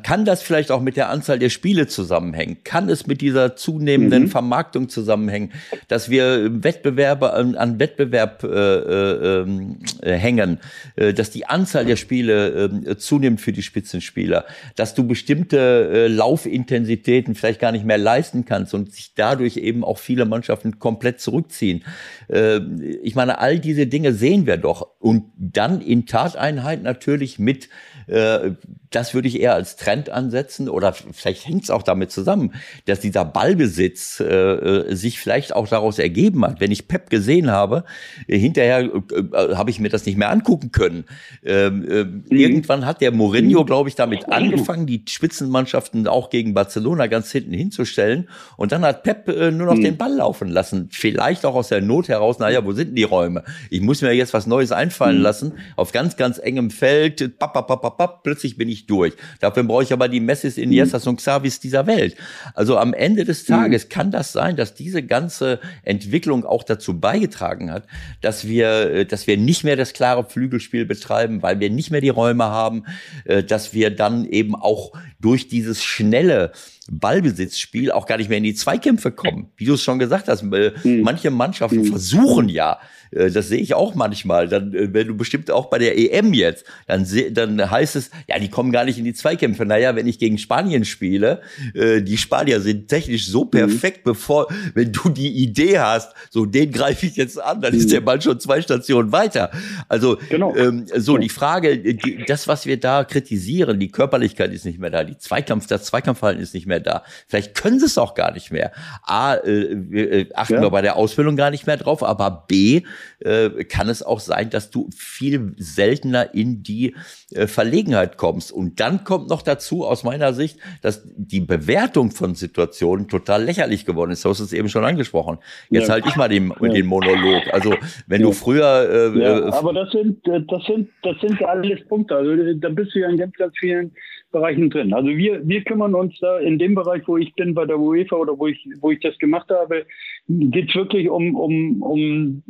kann 0.03 0.25
das 0.25 0.41
vielleicht 0.41 0.71
auch 0.71 0.81
mit 0.81 0.95
der 0.95 1.09
Anzahl 1.09 1.39
der 1.39 1.49
Spiele 1.49 1.87
zusammenhängen? 1.87 2.57
Kann 2.63 2.89
es 2.89 3.07
mit 3.07 3.21
dieser 3.21 3.55
zunehmenden 3.55 4.23
mhm. 4.23 4.27
Vermarktung 4.27 4.89
zusammenhängen, 4.89 5.51
dass 5.87 6.09
wir 6.09 6.63
Wettbewerbe 6.63 7.33
an, 7.33 7.55
an 7.55 7.79
Wettbewerb 7.79 8.43
äh, 8.43 8.47
äh, 8.47 9.41
ähm, 9.41 9.79
äh, 10.01 10.13
hängen, 10.13 10.59
äh, 10.95 11.13
dass 11.13 11.31
die 11.31 11.47
Anzahl 11.47 11.85
der 11.85 11.95
Spiele 11.95 12.65
äh, 12.85 12.97
zunimmt 12.97 13.41
für 13.41 13.51
die 13.51 13.63
Spitzenspieler, 13.63 14.45
dass 14.75 14.93
du 14.93 15.07
bestimmte 15.07 15.57
äh, 15.57 16.07
Laufintensitäten 16.07 17.33
vielleicht 17.33 17.59
gar 17.59 17.71
nicht 17.71 17.85
mehr 17.85 17.97
leisten 17.97 18.45
kannst 18.45 18.73
und 18.73 18.93
sich 18.93 19.13
dadurch 19.15 19.57
eben 19.57 19.83
auch 19.83 19.97
viele 19.97 20.25
Mannschaften 20.25 20.79
komplett 20.79 21.19
zurückziehen. 21.19 21.83
Äh, 22.27 22.59
ich 23.01 23.15
meine, 23.15 23.39
all 23.39 23.59
diese 23.59 23.87
Dinge 23.87 24.13
sehen 24.13 24.45
wir 24.45 24.57
doch 24.57 24.87
und 24.99 25.25
dann 25.37 25.81
in 25.81 26.05
Tateinheit 26.05 26.83
natürlich 26.83 27.39
mit 27.39 27.69
das 28.07 29.13
würde 29.13 29.27
ich 29.27 29.39
eher 29.41 29.53
als 29.53 29.75
Trend 29.75 30.09
ansetzen 30.09 30.69
oder 30.69 30.93
vielleicht 30.93 31.45
hängt 31.45 31.63
es 31.63 31.69
auch 31.69 31.83
damit 31.83 32.11
zusammen, 32.11 32.53
dass 32.85 33.01
dieser 33.01 33.25
Ballbesitz 33.25 34.21
äh, 34.21 34.25
äh, 34.25 34.95
sich 34.95 35.19
vielleicht 35.19 35.53
auch 35.53 35.67
daraus 35.67 35.99
ergeben 35.99 36.45
hat. 36.45 36.61
Wenn 36.61 36.71
ich 36.71 36.87
Pep 36.87 37.09
gesehen 37.09 37.51
habe, 37.51 37.83
äh, 38.27 38.37
hinterher 38.37 38.83
äh, 38.83 39.55
habe 39.55 39.69
ich 39.69 39.79
mir 39.79 39.89
das 39.89 40.05
nicht 40.05 40.17
mehr 40.17 40.29
angucken 40.29 40.71
können. 40.71 41.05
Ähm, 41.43 41.85
äh, 41.89 42.03
mhm. 42.05 42.23
Irgendwann 42.29 42.85
hat 42.85 43.01
der 43.01 43.11
Mourinho, 43.11 43.61
mhm. 43.61 43.65
glaube 43.65 43.89
ich, 43.89 43.95
damit 43.95 44.29
angefangen, 44.29 44.87
die 44.87 45.03
Spitzenmannschaften 45.07 46.07
auch 46.07 46.29
gegen 46.29 46.53
Barcelona 46.53 47.07
ganz 47.07 47.31
hinten 47.31 47.53
hinzustellen. 47.53 48.29
Und 48.55 48.71
dann 48.71 48.85
hat 48.85 49.03
Pep 49.03 49.27
äh, 49.27 49.51
nur 49.51 49.67
noch 49.67 49.75
mhm. 49.75 49.83
den 49.83 49.97
Ball 49.97 50.13
laufen 50.13 50.47
lassen. 50.47 50.87
Vielleicht 50.91 51.45
auch 51.45 51.55
aus 51.55 51.67
der 51.67 51.81
Not 51.81 52.07
heraus, 52.07 52.39
naja, 52.39 52.63
wo 52.63 52.71
sind 52.71 52.89
denn 52.89 52.95
die 52.95 53.03
Räume? 53.03 53.43
Ich 53.69 53.81
muss 53.81 54.01
mir 54.01 54.13
jetzt 54.13 54.33
was 54.33 54.47
Neues 54.47 54.71
einfallen 54.71 55.17
mhm. 55.17 55.23
lassen. 55.23 55.53
Auf 55.75 55.91
ganz, 55.91 56.15
ganz 56.15 56.37
engem 56.37 56.69
Feld, 56.69 57.37
papp, 57.39 57.53
papp, 57.53 57.67
papp, 57.67 57.94
papp, 57.97 58.23
plötzlich 58.23 58.57
bin 58.57 58.69
ich 58.69 58.87
durch. 58.87 59.13
Dafür 59.39 59.63
brauche 59.63 59.83
ich 59.83 59.93
aber 59.93 60.07
die 60.07 60.19
Messis, 60.19 60.57
Iniestas 60.57 61.05
mhm. 61.05 61.11
und 61.11 61.17
Xavis 61.17 61.59
dieser 61.59 61.87
Welt. 61.87 62.15
Also 62.53 62.77
am 62.77 62.93
Ende 62.93 63.25
des 63.25 63.45
Tages 63.45 63.85
mhm. 63.85 63.89
kann 63.89 64.11
das 64.11 64.31
sein, 64.31 64.55
dass 64.55 64.73
diese 64.73 65.03
ganze 65.03 65.59
Entwicklung 65.83 66.45
auch 66.45 66.63
dazu 66.63 66.99
beigetragen 66.99 67.71
hat, 67.71 67.85
dass 68.21 68.47
wir, 68.47 68.91
äh, 68.91 69.05
dass 69.05 69.27
wir 69.27 69.37
nicht 69.37 69.63
mehr 69.63 69.75
das 69.75 69.93
klare 69.93 70.23
Flügelspiel 70.23 70.85
betreiben, 70.85 71.41
weil 71.41 71.59
wir 71.59 71.69
nicht 71.69 71.91
mehr 71.91 72.01
die 72.01 72.09
Räume 72.09 72.45
haben, 72.45 72.85
äh, 73.25 73.43
dass 73.43 73.73
wir 73.73 73.95
dann 73.95 74.25
eben 74.25 74.55
auch 74.55 74.91
durch 75.19 75.47
dieses 75.47 75.83
schnelle 75.83 76.51
Ballbesitzspiel 76.89 77.91
auch 77.91 78.05
gar 78.05 78.17
nicht 78.17 78.29
mehr 78.29 78.37
in 78.37 78.43
die 78.43 78.53
Zweikämpfe 78.53 79.11
kommen. 79.11 79.49
Wie 79.57 79.65
du 79.65 79.73
es 79.73 79.81
schon 79.81 79.97
gesagt 79.97 80.27
hast, 80.27 80.43
äh, 80.43 80.71
mhm. 80.83 81.01
manche 81.01 81.31
Mannschaften 81.31 81.79
mhm. 81.79 81.87
versuchen 81.87 82.47
ja, 82.47 82.79
äh, 83.09 83.31
das 83.31 83.47
sehe 83.47 83.59
ich 83.59 83.73
auch 83.73 83.95
manchmal, 83.95 84.47
dann, 84.47 84.73
äh, 84.73 84.93
wenn 84.93 85.07
du 85.07 85.17
bestimmt 85.17 85.49
auch 85.49 85.71
bei 85.71 85.79
der 85.79 85.97
EM 85.97 86.33
jetzt, 86.33 86.65
dann, 86.87 87.07
dann 87.31 87.71
heißt 87.71 87.95
es, 87.95 88.11
ja, 88.27 88.37
die 88.37 88.49
kommen 88.49 88.71
gar 88.71 88.85
nicht 88.85 88.99
in 88.99 89.05
die 89.05 89.13
Zweikämpfe. 89.13 89.65
Naja, 89.65 89.95
wenn 89.95 90.07
ich 90.07 90.19
gegen 90.19 90.37
Spanien 90.37 90.85
spiele, 90.85 91.41
die 91.73 92.17
Spanier 92.17 92.61
sind 92.61 92.87
technisch 92.87 93.27
so 93.27 93.45
mhm. 93.45 93.49
perfekt, 93.49 94.03
bevor, 94.03 94.47
wenn 94.73 94.91
du 94.91 95.09
die 95.09 95.31
Idee 95.31 95.79
hast, 95.79 96.13
so 96.29 96.45
den 96.45 96.71
greife 96.71 97.05
ich 97.05 97.15
jetzt 97.15 97.41
an, 97.41 97.61
dann 97.61 97.73
ist 97.73 97.91
der 97.91 98.01
Ball 98.01 98.21
schon 98.21 98.39
zwei 98.39 98.61
Stationen 98.61 99.11
weiter. 99.11 99.51
Also 99.87 100.17
genau. 100.29 100.55
ähm, 100.55 100.85
so 100.95 101.17
die 101.17 101.29
Frage, 101.29 101.77
die, 101.77 102.23
das, 102.27 102.47
was 102.47 102.65
wir 102.65 102.79
da 102.79 103.03
kritisieren, 103.03 103.79
die 103.79 103.89
Körperlichkeit 103.89 104.53
ist 104.53 104.65
nicht 104.65 104.79
mehr 104.79 104.89
da, 104.89 105.03
die 105.05 105.17
Zweikampf, 105.17 105.67
das 105.67 105.85
Zweikampfverhalten 105.85 106.41
ist 106.41 106.53
nicht 106.53 106.67
mehr 106.67 106.79
da. 106.79 107.03
Vielleicht 107.27 107.55
können 107.55 107.79
sie 107.79 107.85
es 107.85 107.97
auch 107.97 108.13
gar 108.13 108.31
nicht 108.31 108.51
mehr. 108.51 108.71
A, 109.03 109.35
äh, 109.35 109.49
äh, 109.51 110.29
achten 110.33 110.55
ja. 110.55 110.61
wir 110.61 110.69
bei 110.69 110.81
der 110.81 110.95
Ausbildung 110.95 111.35
gar 111.35 111.51
nicht 111.51 111.67
mehr 111.67 111.77
drauf, 111.77 112.03
aber 112.03 112.45
B, 112.47 112.83
äh, 113.19 113.49
kann 113.65 113.89
es 113.89 114.03
auch 114.03 114.19
sein, 114.19 114.49
dass 114.49 114.69
du 114.69 114.89
viel 114.95 115.53
seltener 115.57 116.33
in 116.33 116.63
die 116.63 116.95
äh, 117.31 117.47
Verlegenheit 117.47 118.17
kommst. 118.17 118.51
Und 118.51 118.79
dann 118.79 119.03
kommt 119.03 119.29
noch 119.29 119.41
dazu, 119.41 119.85
aus 119.85 120.03
meiner 120.03 120.33
Sicht, 120.33 120.59
dass 120.81 121.03
die 121.15 121.41
Bewertung 121.41 122.11
von 122.11 122.35
Situationen 122.35 123.07
total 123.07 123.43
lächerlich 123.43 123.85
geworden 123.85 124.11
ist. 124.11 124.25
Du 124.25 124.29
hast 124.29 124.39
es 124.39 124.53
eben 124.53 124.69
schon 124.69 124.83
angesprochen. 124.83 125.37
Jetzt 125.69 125.87
ja. 125.87 125.93
halte 125.93 126.09
ich 126.09 126.15
mal 126.15 126.29
den, 126.29 126.53
ja. 126.59 126.69
den 126.69 126.85
Monolog. 126.85 127.43
Also 127.51 127.75
wenn 128.07 128.21
du 128.21 128.31
früher 128.31 129.13
äh, 129.15 129.19
ja, 129.19 129.53
aber 129.53 129.73
das 129.73 129.91
sind 129.91 130.25
äh, 130.27 130.41
das 130.47 130.63
sind 130.65 130.89
das 131.03 131.15
sind 131.21 131.41
alles 131.43 131.85
Punkte. 131.87 132.15
Also 132.15 132.53
da 132.55 132.69
bist 132.69 132.93
du 132.95 132.99
ja 132.99 133.09
in 133.09 133.17
ganz 133.17 133.33
ganz 133.35 133.53
vielen 133.57 133.91
Bereichen 134.35 134.69
drin. 134.69 134.93
Also 134.93 135.07
wir, 135.07 135.47
wir 135.47 135.63
kümmern 135.63 135.95
uns 135.95 136.19
da 136.19 136.39
in 136.39 136.59
dem 136.59 136.75
Bereich, 136.75 137.03
wo 137.07 137.15
ich 137.15 137.33
bin 137.35 137.53
bei 137.53 137.65
der 137.65 137.79
UEFA 137.79 138.17
oder 138.17 138.37
wo 138.37 138.47
ich, 138.47 138.67
wo 138.81 138.91
ich 138.91 138.99
das 138.99 139.17
gemacht 139.17 139.49
habe, 139.49 139.85
geht 140.27 140.69
es 140.69 140.75
wirklich 140.75 141.09
um, 141.09 141.35
um, 141.35 141.81
um 141.81 142.43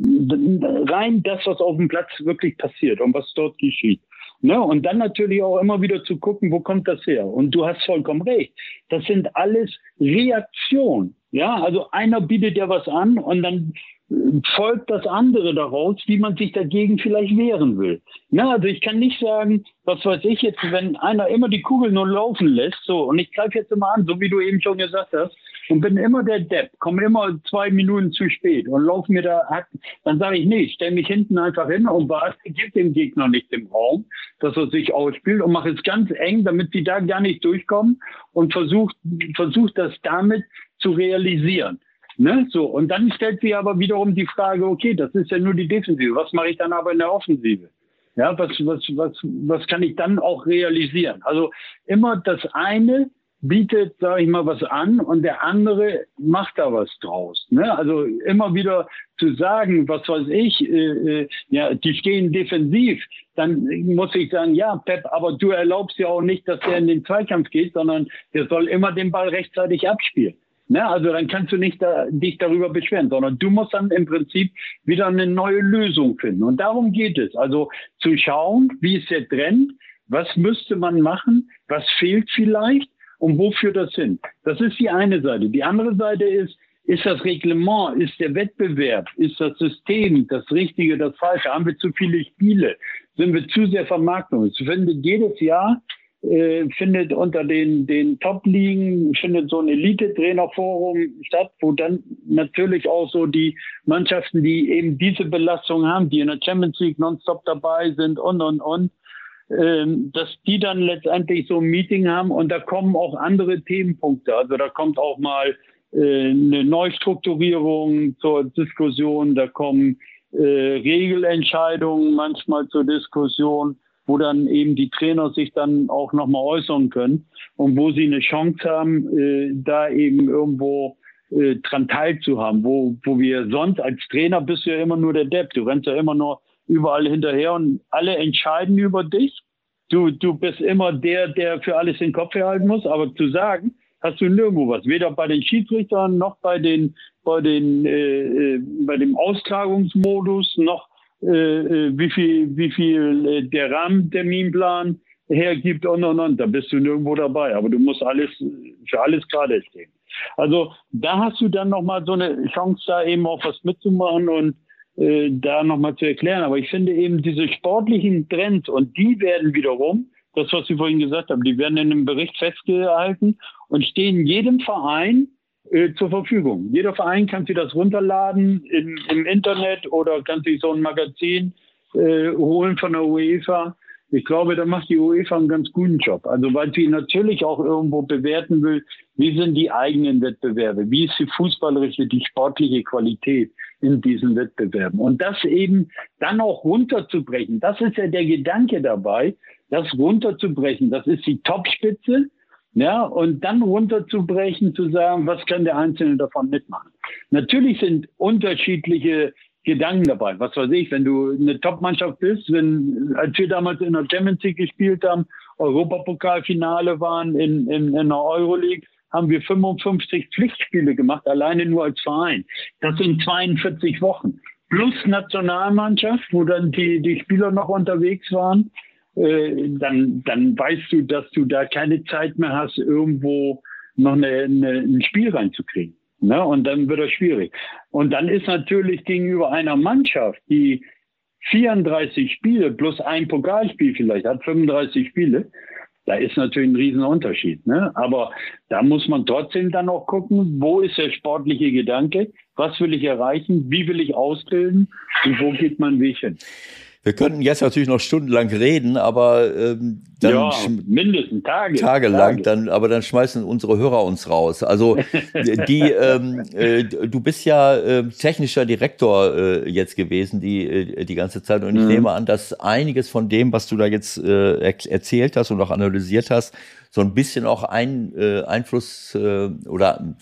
rein 0.88 1.22
das, 1.22 1.46
was 1.46 1.60
auf 1.60 1.76
dem 1.76 1.86
Platz 1.86 2.10
wirklich 2.18 2.58
passiert 2.58 3.00
und 3.00 3.14
was 3.14 3.32
dort 3.34 3.56
geschieht. 3.58 4.00
Ne? 4.40 4.60
Und 4.60 4.84
dann 4.84 4.98
natürlich 4.98 5.40
auch 5.42 5.58
immer 5.58 5.80
wieder 5.80 6.02
zu 6.02 6.18
gucken, 6.18 6.50
wo 6.50 6.58
kommt 6.58 6.88
das 6.88 7.06
her? 7.06 7.24
Und 7.24 7.52
du 7.52 7.64
hast 7.64 7.84
vollkommen 7.86 8.22
recht. 8.22 8.52
Das 8.88 9.04
sind 9.04 9.34
alles 9.36 9.72
Reaktionen. 10.00 11.14
Ja, 11.30 11.54
also 11.62 11.88
einer 11.92 12.20
bietet 12.20 12.56
ja 12.56 12.68
was 12.68 12.88
an 12.88 13.18
und 13.18 13.42
dann 13.42 13.74
folgt 14.54 14.88
das 14.88 15.04
andere 15.06 15.52
daraus, 15.54 15.96
wie 16.06 16.18
man 16.18 16.36
sich 16.36 16.52
dagegen 16.52 16.98
vielleicht 16.98 17.36
wehren 17.36 17.78
will. 17.78 18.00
Ja, 18.30 18.50
also 18.50 18.68
ich 18.68 18.80
kann 18.80 18.98
nicht 18.98 19.18
sagen, 19.20 19.64
was 19.84 20.04
weiß 20.04 20.24
ich 20.24 20.42
jetzt, 20.42 20.60
wenn 20.62 20.96
einer 20.96 21.26
immer 21.28 21.48
die 21.48 21.62
Kugel 21.62 21.90
nur 21.90 22.06
laufen 22.06 22.46
lässt, 22.46 22.78
so, 22.84 23.02
und 23.02 23.18
ich 23.18 23.32
greife 23.32 23.58
jetzt 23.58 23.72
immer 23.72 23.92
an, 23.94 24.06
so 24.06 24.20
wie 24.20 24.28
du 24.28 24.40
eben 24.40 24.60
schon 24.60 24.78
gesagt 24.78 25.12
hast, 25.12 25.36
und 25.68 25.80
bin 25.80 25.96
immer 25.96 26.22
der 26.22 26.40
Depp, 26.40 26.70
komme 26.78 27.04
immer 27.04 27.36
zwei 27.48 27.70
Minuten 27.70 28.12
zu 28.12 28.30
spät 28.30 28.68
und 28.68 28.84
laufe 28.84 29.10
mir 29.10 29.22
da, 29.22 29.42
dann 30.04 30.18
sage 30.20 30.36
ich, 30.36 30.46
nee, 30.46 30.70
stell 30.72 30.92
mich 30.92 31.08
hinten 31.08 31.38
einfach 31.38 31.68
hin 31.68 31.88
und 31.88 32.08
warte, 32.08 32.38
gib 32.44 32.72
dem 32.74 32.92
Gegner 32.92 33.26
nicht 33.26 33.50
den 33.50 33.66
Raum, 33.66 34.04
dass 34.38 34.56
er 34.56 34.68
sich 34.68 34.94
ausspielt 34.94 35.42
und 35.42 35.50
mache 35.50 35.70
es 35.70 35.82
ganz 35.82 36.10
eng, 36.18 36.44
damit 36.44 36.70
sie 36.72 36.84
da 36.84 37.00
gar 37.00 37.20
nicht 37.20 37.44
durchkommen 37.44 38.00
und 38.32 38.52
versucht, 38.52 38.96
versucht 39.34 39.76
das 39.76 39.92
damit 40.02 40.44
zu 40.78 40.92
realisieren. 40.92 41.80
Ne? 42.18 42.46
So, 42.50 42.64
und 42.64 42.88
dann 42.88 43.12
stellt 43.12 43.40
sich 43.40 43.54
aber 43.54 43.78
wiederum 43.78 44.14
die 44.14 44.26
Frage, 44.26 44.66
okay, 44.66 44.94
das 44.94 45.14
ist 45.14 45.30
ja 45.30 45.38
nur 45.38 45.54
die 45.54 45.68
Defensive, 45.68 46.14
was 46.14 46.32
mache 46.32 46.48
ich 46.48 46.58
dann 46.58 46.72
aber 46.72 46.92
in 46.92 46.98
der 46.98 47.12
Offensive? 47.12 47.68
Ja, 48.16 48.36
was, 48.38 48.50
was, 48.64 48.82
was, 48.96 49.12
was 49.22 49.66
kann 49.66 49.82
ich 49.82 49.94
dann 49.96 50.18
auch 50.18 50.46
realisieren? 50.46 51.20
Also 51.24 51.50
immer 51.84 52.16
das 52.16 52.40
eine 52.54 53.10
bietet, 53.42 53.98
sage 54.00 54.22
ich 54.22 54.28
mal, 54.28 54.46
was 54.46 54.62
an 54.62 55.00
und 55.00 55.22
der 55.22 55.42
andere 55.42 56.06
macht 56.18 56.56
da 56.56 56.72
was 56.72 56.90
draus. 57.00 57.46
Ne? 57.50 57.76
Also 57.76 58.04
immer 58.04 58.54
wieder 58.54 58.88
zu 59.18 59.34
sagen, 59.34 59.86
was 59.88 60.08
weiß 60.08 60.28
ich, 60.28 60.60
äh, 60.60 61.22
äh, 61.22 61.28
ja, 61.48 61.74
die 61.74 61.94
stehen 61.94 62.32
defensiv, 62.32 63.04
dann 63.34 63.66
muss 63.84 64.14
ich 64.14 64.30
sagen, 64.30 64.54
ja, 64.54 64.76
Pep, 64.76 65.04
aber 65.12 65.32
du 65.32 65.50
erlaubst 65.50 65.98
ja 65.98 66.08
auch 66.08 66.22
nicht, 66.22 66.48
dass 66.48 66.60
der 66.60 66.78
in 66.78 66.86
den 66.86 67.04
Zweikampf 67.04 67.50
geht, 67.50 67.74
sondern 67.74 68.08
der 68.32 68.46
soll 68.48 68.68
immer 68.68 68.92
den 68.92 69.10
Ball 69.10 69.28
rechtzeitig 69.28 69.88
abspielen. 69.88 70.34
Ne? 70.68 70.84
Also 70.84 71.12
dann 71.12 71.28
kannst 71.28 71.52
du 71.52 71.56
nicht 71.56 71.80
da, 71.80 72.06
dich 72.10 72.38
darüber 72.38 72.70
beschweren, 72.70 73.08
sondern 73.08 73.38
du 73.38 73.50
musst 73.50 73.74
dann 73.74 73.90
im 73.90 74.06
Prinzip 74.06 74.52
wieder 74.84 75.06
eine 75.06 75.26
neue 75.26 75.60
Lösung 75.60 76.18
finden. 76.18 76.42
Und 76.42 76.58
darum 76.58 76.92
geht 76.92 77.18
es. 77.18 77.34
Also 77.36 77.70
zu 78.00 78.16
schauen, 78.16 78.72
wie 78.80 78.96
ist 78.96 79.10
der 79.10 79.28
Trend, 79.28 79.72
was 80.08 80.36
müsste 80.36 80.76
man 80.76 81.00
machen, 81.00 81.50
was 81.68 81.84
fehlt 81.98 82.30
vielleicht 82.34 82.88
und 83.18 83.38
wo 83.38 83.50
führt 83.52 83.76
das 83.76 83.94
hin. 83.94 84.18
Das 84.44 84.60
ist 84.60 84.78
die 84.78 84.90
eine 84.90 85.20
Seite. 85.20 85.48
Die 85.48 85.62
andere 85.62 85.94
Seite 85.94 86.24
ist, 86.24 86.56
ist 86.84 87.04
das 87.04 87.24
Reglement, 87.24 88.00
ist 88.00 88.18
der 88.20 88.34
Wettbewerb, 88.34 89.08
ist 89.16 89.40
das 89.40 89.58
System 89.58 90.26
das 90.28 90.48
Richtige, 90.52 90.96
das 90.96 91.16
Falsche? 91.16 91.48
Haben 91.48 91.66
wir 91.66 91.76
zu 91.78 91.90
viele 91.92 92.24
Spiele? 92.24 92.76
Sind 93.16 93.34
wir 93.34 93.46
zu 93.48 93.66
sehr 93.66 93.86
Vermarktung? 93.86 94.44
Es 94.44 94.56
findet 94.56 95.04
jedes 95.04 95.40
Jahr 95.40 95.82
äh, 96.26 96.68
findet 96.76 97.12
unter 97.12 97.44
den, 97.44 97.86
den 97.86 98.18
Top-Ligen, 98.18 99.14
findet 99.14 99.48
so 99.48 99.60
ein 99.60 99.68
Elite-Trainerforum 99.68 100.96
statt, 101.22 101.52
wo 101.60 101.72
dann 101.72 102.02
natürlich 102.26 102.88
auch 102.88 103.10
so 103.10 103.26
die 103.26 103.56
Mannschaften, 103.84 104.42
die 104.42 104.70
eben 104.70 104.98
diese 104.98 105.24
Belastung 105.24 105.86
haben, 105.86 106.10
die 106.10 106.20
in 106.20 106.28
der 106.28 106.38
Champions 106.44 106.78
League 106.80 106.98
nonstop 106.98 107.44
dabei 107.44 107.92
sind 107.92 108.18
und, 108.18 108.40
und, 108.40 108.60
und, 108.60 108.90
ähm, 109.50 110.10
dass 110.12 110.28
die 110.46 110.58
dann 110.58 110.80
letztendlich 110.80 111.46
so 111.46 111.60
ein 111.60 111.66
Meeting 111.66 112.08
haben 112.08 112.30
und 112.32 112.48
da 112.48 112.58
kommen 112.58 112.96
auch 112.96 113.14
andere 113.14 113.62
Themenpunkte. 113.62 114.34
Also 114.34 114.56
da 114.56 114.68
kommt 114.68 114.98
auch 114.98 115.18
mal 115.18 115.56
äh, 115.92 116.30
eine 116.30 116.64
Neustrukturierung 116.64 118.16
zur 118.18 118.44
Diskussion, 118.44 119.36
da 119.36 119.46
kommen 119.46 119.98
äh, 120.32 120.42
Regelentscheidungen 120.42 122.14
manchmal 122.14 122.66
zur 122.68 122.84
Diskussion 122.84 123.76
wo 124.06 124.18
dann 124.18 124.46
eben 124.46 124.76
die 124.76 124.90
Trainer 124.90 125.30
sich 125.30 125.52
dann 125.52 125.90
auch 125.90 126.12
nochmal 126.12 126.42
äußern 126.44 126.90
können 126.90 127.26
und 127.56 127.76
wo 127.76 127.90
sie 127.90 128.04
eine 128.04 128.20
Chance 128.20 128.68
haben, 128.68 129.18
äh, 129.18 129.50
da 129.54 129.88
eben 129.88 130.28
irgendwo 130.28 130.96
äh, 131.30 131.56
dran 131.56 131.88
teilzuhaben, 131.88 132.62
wo, 132.62 132.96
wo 133.04 133.18
wir 133.18 133.48
sonst 133.50 133.80
als 133.80 133.98
Trainer 134.10 134.40
bist 134.40 134.64
du 134.64 134.70
ja 134.70 134.82
immer 134.82 134.96
nur 134.96 135.12
der 135.12 135.24
Depp, 135.24 135.50
du 135.54 135.64
rennst 135.64 135.86
ja 135.86 135.94
immer 135.94 136.14
nur 136.14 136.40
überall 136.68 137.08
hinterher 137.08 137.52
und 137.52 137.80
alle 137.90 138.16
entscheiden 138.16 138.78
über 138.78 139.04
dich. 139.04 139.40
Du, 139.88 140.10
du 140.10 140.34
bist 140.34 140.60
immer 140.60 140.92
der, 140.92 141.28
der 141.28 141.60
für 141.60 141.76
alles 141.76 141.98
den 141.98 142.12
Kopf 142.12 142.34
erhalten 142.34 142.66
muss, 142.66 142.84
aber 142.86 143.14
zu 143.14 143.28
sagen, 143.28 143.74
hast 144.02 144.20
du 144.20 144.28
nirgendwo 144.28 144.68
was, 144.68 144.84
weder 144.84 145.10
bei 145.10 145.26
den 145.28 145.42
Schiedsrichtern 145.42 146.18
noch 146.18 146.36
bei 146.38 146.58
den 146.58 146.94
bei 147.24 147.40
den 147.40 147.86
äh, 147.86 148.22
äh 148.22 148.60
bei 148.86 148.96
dem 148.96 149.16
Austragungsmodus 149.16 150.56
noch 150.58 150.88
wie 151.20 152.10
viel, 152.10 152.56
wie 152.56 152.70
viel 152.70 153.26
äh, 153.26 153.42
der 153.42 153.70
Rahmenterminplan 153.70 155.00
hergibt 155.28 155.86
und 155.86 156.04
und 156.04 156.20
und. 156.20 156.38
Da 156.38 156.46
bist 156.46 156.72
du 156.72 156.78
nirgendwo 156.78 157.14
dabei. 157.14 157.54
Aber 157.54 157.68
du 157.68 157.78
musst 157.78 158.02
alles 158.02 158.30
für 158.88 159.00
alles 159.00 159.26
gerade 159.28 159.62
stehen. 159.62 159.90
Also 160.36 160.72
da 160.92 161.18
hast 161.18 161.40
du 161.40 161.48
dann 161.48 161.70
nochmal 161.70 162.04
so 162.04 162.12
eine 162.12 162.46
Chance, 162.52 162.82
da 162.86 163.04
eben 163.04 163.26
auch 163.26 163.44
was 163.44 163.62
mitzumachen 163.64 164.28
und 164.28 164.56
äh, 164.96 165.30
da 165.30 165.62
nochmal 165.62 165.96
zu 165.96 166.06
erklären. 166.06 166.42
Aber 166.42 166.58
ich 166.58 166.70
finde 166.70 166.92
eben 166.92 167.22
diese 167.22 167.48
sportlichen 167.48 168.28
Trends 168.28 168.68
und 168.68 168.96
die 168.96 169.18
werden 169.20 169.54
wiederum, 169.54 170.10
das 170.34 170.52
was 170.52 170.66
Sie 170.66 170.76
vorhin 170.76 171.00
gesagt 171.00 171.30
haben, 171.30 171.42
die 171.42 171.58
werden 171.58 171.76
in 171.76 171.92
einem 171.92 172.04
Bericht 172.04 172.36
festgehalten 172.38 173.38
und 173.68 173.84
stehen 173.84 174.26
jedem 174.26 174.60
Verein 174.60 175.28
äh, 175.70 175.92
zur 175.94 176.10
Verfügung. 176.10 176.68
Jeder 176.72 176.94
Verein 176.94 177.26
kann 177.26 177.46
sich 177.46 177.56
das 177.56 177.74
runterladen 177.74 178.64
in, 178.64 178.98
im 179.08 179.26
Internet 179.26 179.90
oder 179.92 180.22
kann 180.22 180.42
sich 180.42 180.60
so 180.60 180.72
ein 180.72 180.80
Magazin 180.80 181.52
äh, 181.94 182.30
holen 182.30 182.76
von 182.78 182.92
der 182.92 183.04
UEFA. 183.04 183.76
Ich 184.10 184.24
glaube, 184.24 184.54
da 184.54 184.64
macht 184.64 184.88
die 184.88 184.98
UEFA 184.98 185.36
einen 185.36 185.48
ganz 185.48 185.70
guten 185.72 185.98
Job. 185.98 186.26
Also 186.26 186.52
weil 186.54 186.72
sie 186.72 186.86
natürlich 186.86 187.44
auch 187.44 187.58
irgendwo 187.58 188.02
bewerten 188.02 188.62
will, 188.62 188.84
wie 189.16 189.36
sind 189.36 189.54
die 189.54 189.70
eigenen 189.70 190.20
Wettbewerbe, 190.20 190.90
wie 190.90 191.06
ist 191.06 191.18
die 191.18 191.26
fußballerische, 191.26 192.06
die 192.06 192.24
sportliche 192.24 192.82
Qualität 192.84 193.50
in 193.80 194.00
diesen 194.00 194.36
Wettbewerben. 194.36 195.00
Und 195.00 195.20
das 195.20 195.42
eben 195.44 195.88
dann 196.20 196.40
auch 196.40 196.64
runterzubrechen, 196.64 197.60
das 197.60 197.80
ist 197.80 197.96
ja 197.96 198.06
der 198.06 198.24
Gedanke 198.24 198.80
dabei, 198.80 199.34
das 199.70 199.92
runterzubrechen. 199.98 200.90
Das 200.90 201.06
ist 201.06 201.26
die 201.26 201.42
Topspitze 201.42 202.26
ja, 202.76 203.04
und 203.04 203.42
dann 203.42 203.62
runterzubrechen, 203.62 204.74
zu 204.74 204.90
sagen, 204.90 205.26
was 205.26 205.44
kann 205.46 205.64
der 205.64 205.78
Einzelne 205.78 206.18
davon 206.18 206.50
mitmachen. 206.50 206.92
Natürlich 207.30 207.80
sind 207.80 208.06
unterschiedliche 208.18 209.32
Gedanken 209.64 210.04
dabei. 210.04 210.38
Was 210.38 210.54
weiß 210.54 210.70
ich, 210.72 210.90
wenn 210.90 211.02
du 211.02 211.30
eine 211.30 211.58
Top-Mannschaft 211.58 212.18
bist, 212.20 212.52
wenn, 212.52 213.14
als 213.16 213.36
wir 213.38 213.48
damals 213.48 213.80
in 213.80 213.94
der 213.94 214.06
Champions 214.12 214.42
League 214.42 214.58
gespielt 214.58 215.02
haben, 215.04 215.24
Europapokalfinale 215.56 217.00
waren 217.00 217.34
in, 217.34 217.66
in, 217.70 217.96
in 217.96 218.08
der 218.10 218.22
Euroleague, 218.22 218.86
haben 219.10 219.30
wir 219.30 219.40
55 219.40 220.28
Pflichtspiele 220.34 220.94
gemacht, 220.94 221.26
alleine 221.26 221.64
nur 221.64 221.84
als 221.84 221.98
Verein. 222.02 222.44
Das 222.80 222.98
sind 222.98 223.22
42 223.22 224.02
Wochen. 224.02 224.38
Plus 224.68 224.94
Nationalmannschaft, 225.06 226.30
wo 226.30 226.44
dann 226.44 226.72
die, 226.72 227.00
die 227.00 227.20
Spieler 227.20 227.50
noch 227.52 227.70
unterwegs 227.70 228.30
waren. 228.32 228.70
Äh, 229.16 229.70
dann, 229.78 230.22
dann 230.24 230.58
weißt 230.58 230.92
du, 230.92 231.02
dass 231.02 231.28
du 231.30 231.44
da 231.44 231.64
keine 231.64 232.04
Zeit 232.04 232.38
mehr 232.38 232.52
hast, 232.52 232.78
irgendwo 232.78 233.62
noch 233.96 234.12
eine, 234.12 234.44
eine, 234.44 234.80
ein 234.80 235.02
Spiel 235.02 235.30
reinzukriegen. 235.30 235.96
Ne? 236.20 236.42
Und 236.44 236.64
dann 236.64 236.88
wird 236.88 237.00
das 237.00 237.10
schwierig. 237.10 237.52
Und 237.90 238.10
dann 238.10 238.28
ist 238.28 238.46
natürlich 238.46 239.04
gegenüber 239.04 239.52
einer 239.52 239.76
Mannschaft, 239.76 240.40
die 240.48 240.84
34 241.50 242.32
Spiele 242.32 242.72
plus 242.72 243.00
ein 243.00 243.28
Pokalspiel 243.28 243.94
vielleicht 243.94 244.26
hat, 244.26 244.44
35 244.44 245.08
Spiele, 245.08 245.50
da 246.06 246.14
ist 246.14 246.36
natürlich 246.36 246.70
ein 246.70 246.76
Riesenunterschied. 246.76 247.66
Ne? 247.66 247.90
Aber 247.94 248.30
da 248.68 248.82
muss 248.82 249.08
man 249.08 249.26
trotzdem 249.26 249.70
dann 249.70 249.88
auch 249.88 250.06
gucken, 250.06 250.60
wo 250.60 250.80
ist 250.80 250.96
der 250.98 251.10
sportliche 251.10 251.72
Gedanke, 251.72 252.32
was 252.54 252.80
will 252.80 252.94
ich 252.94 253.04
erreichen, 253.04 253.70
wie 253.70 253.86
will 253.88 254.00
ich 254.00 254.14
ausbilden 254.14 254.88
und 255.24 255.40
wo 255.40 255.50
geht 255.52 255.78
mein 255.80 256.00
Weg 256.00 256.18
hin. 256.18 256.38
Wir 257.06 257.12
könnten 257.12 257.40
jetzt 257.40 257.62
natürlich 257.62 257.88
noch 257.88 258.00
stundenlang 258.00 258.48
reden, 258.48 258.96
aber 258.96 259.54
ähm, 259.56 260.02
dann 260.18 260.32
ja, 260.32 260.50
mindestens 260.88 261.44
Tage, 261.44 261.76
tagelang, 261.76 262.38
Tage. 262.38 262.42
dann, 262.42 262.68
aber 262.68 262.88
dann 262.88 263.00
schmeißen 263.00 263.44
unsere 263.44 263.78
Hörer 263.78 264.02
uns 264.02 264.28
raus. 264.28 264.64
Also 264.64 264.98
die, 265.68 265.82
ähm, 266.00 266.42
äh, 266.52 266.82
du 266.82 267.20
bist 267.20 267.44
ja 267.44 267.76
äh, 267.76 268.08
technischer 268.08 268.66
Direktor 268.66 269.36
äh, 269.36 269.70
jetzt 269.70 269.94
gewesen 269.94 270.40
die 270.40 270.66
äh, 270.66 271.04
die 271.04 271.14
ganze 271.14 271.44
Zeit 271.44 271.62
und 271.62 271.76
ich 271.76 271.82
mhm. 271.82 271.88
nehme 271.88 272.10
an, 272.10 272.26
dass 272.26 272.54
einiges 272.54 273.08
von 273.08 273.28
dem, 273.28 273.52
was 273.52 273.68
du 273.68 273.76
da 273.76 273.86
jetzt 273.86 274.18
äh, 274.18 274.58
erzählt 274.58 275.36
hast 275.36 275.52
und 275.52 275.60
auch 275.60 275.70
analysiert 275.70 276.30
hast, 276.30 276.56
so 276.90 277.02
ein 277.02 277.14
bisschen 277.14 277.46
auch 277.46 277.62
ein 277.62 278.14
äh, 278.18 278.42
Einfluss 278.42 279.14
äh, 279.14 279.50
oder 279.68 280.16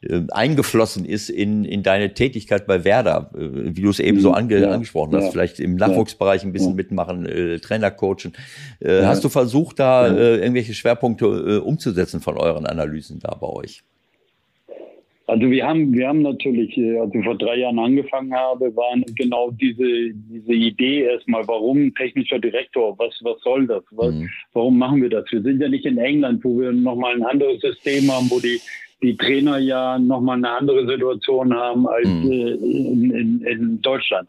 äh, 0.00 0.20
eingeflossen 0.30 1.04
ist 1.04 1.28
in, 1.28 1.64
in 1.64 1.82
deine 1.82 2.14
Tätigkeit 2.14 2.66
bei 2.66 2.84
Werder, 2.84 3.30
äh, 3.34 3.76
wie 3.76 3.82
du 3.82 3.90
es 3.90 3.98
eben 3.98 4.20
so 4.20 4.30
mhm. 4.30 4.34
ange, 4.34 4.60
ja, 4.60 4.70
angesprochen 4.70 5.14
hast, 5.16 5.24
ja, 5.24 5.30
vielleicht 5.30 5.60
im 5.60 5.74
Nachwuchsbereich 5.74 6.44
ein 6.44 6.52
bisschen 6.52 6.70
ja. 6.70 6.76
mitmachen, 6.76 7.26
äh, 7.26 7.58
Trainer 7.58 7.90
coachen. 7.90 8.32
Äh, 8.80 9.02
hast 9.02 9.24
du 9.24 9.28
versucht, 9.28 9.80
da 9.80 10.06
äh, 10.06 10.36
irgendwelche 10.36 10.74
Schwerpunkte 10.74 11.26
äh, 11.26 11.56
umzusetzen 11.58 12.20
von 12.20 12.36
euren 12.36 12.66
Analysen 12.66 13.18
da 13.18 13.34
bei 13.34 13.48
euch? 13.48 13.82
Also 15.28 15.50
wir 15.50 15.66
haben, 15.66 15.92
wir 15.92 16.08
haben 16.08 16.22
natürlich, 16.22 16.74
äh, 16.78 16.98
als 16.98 17.14
ich 17.14 17.22
vor 17.22 17.36
drei 17.36 17.56
Jahren 17.56 17.78
angefangen 17.78 18.32
habe, 18.32 18.74
waren 18.74 19.04
genau 19.14 19.50
diese, 19.50 20.14
diese 20.14 20.54
Idee 20.54 21.02
erstmal, 21.02 21.46
warum 21.46 21.94
technischer 21.94 22.38
Direktor, 22.38 22.98
was, 22.98 23.14
was 23.22 23.38
soll 23.42 23.66
das? 23.66 23.82
Was, 23.90 24.14
mhm. 24.14 24.30
Warum 24.54 24.78
machen 24.78 25.02
wir 25.02 25.10
das? 25.10 25.26
Wir 25.30 25.42
sind 25.42 25.60
ja 25.60 25.68
nicht 25.68 25.84
in 25.84 25.98
England, 25.98 26.42
wo 26.44 26.58
wir 26.58 26.72
nochmal 26.72 27.14
ein 27.14 27.24
anderes 27.24 27.60
System 27.60 28.10
haben, 28.10 28.30
wo 28.30 28.40
die 28.40 28.58
die 29.02 29.16
Trainer 29.16 29.58
ja 29.58 29.98
nochmal 29.98 30.38
eine 30.38 30.50
andere 30.50 30.86
Situation 30.86 31.54
haben 31.54 31.86
als 31.88 32.08
mhm. 32.08 32.30
äh, 32.30 32.50
in, 32.52 33.10
in, 33.10 33.40
in, 33.42 33.82
Deutschland. 33.82 34.28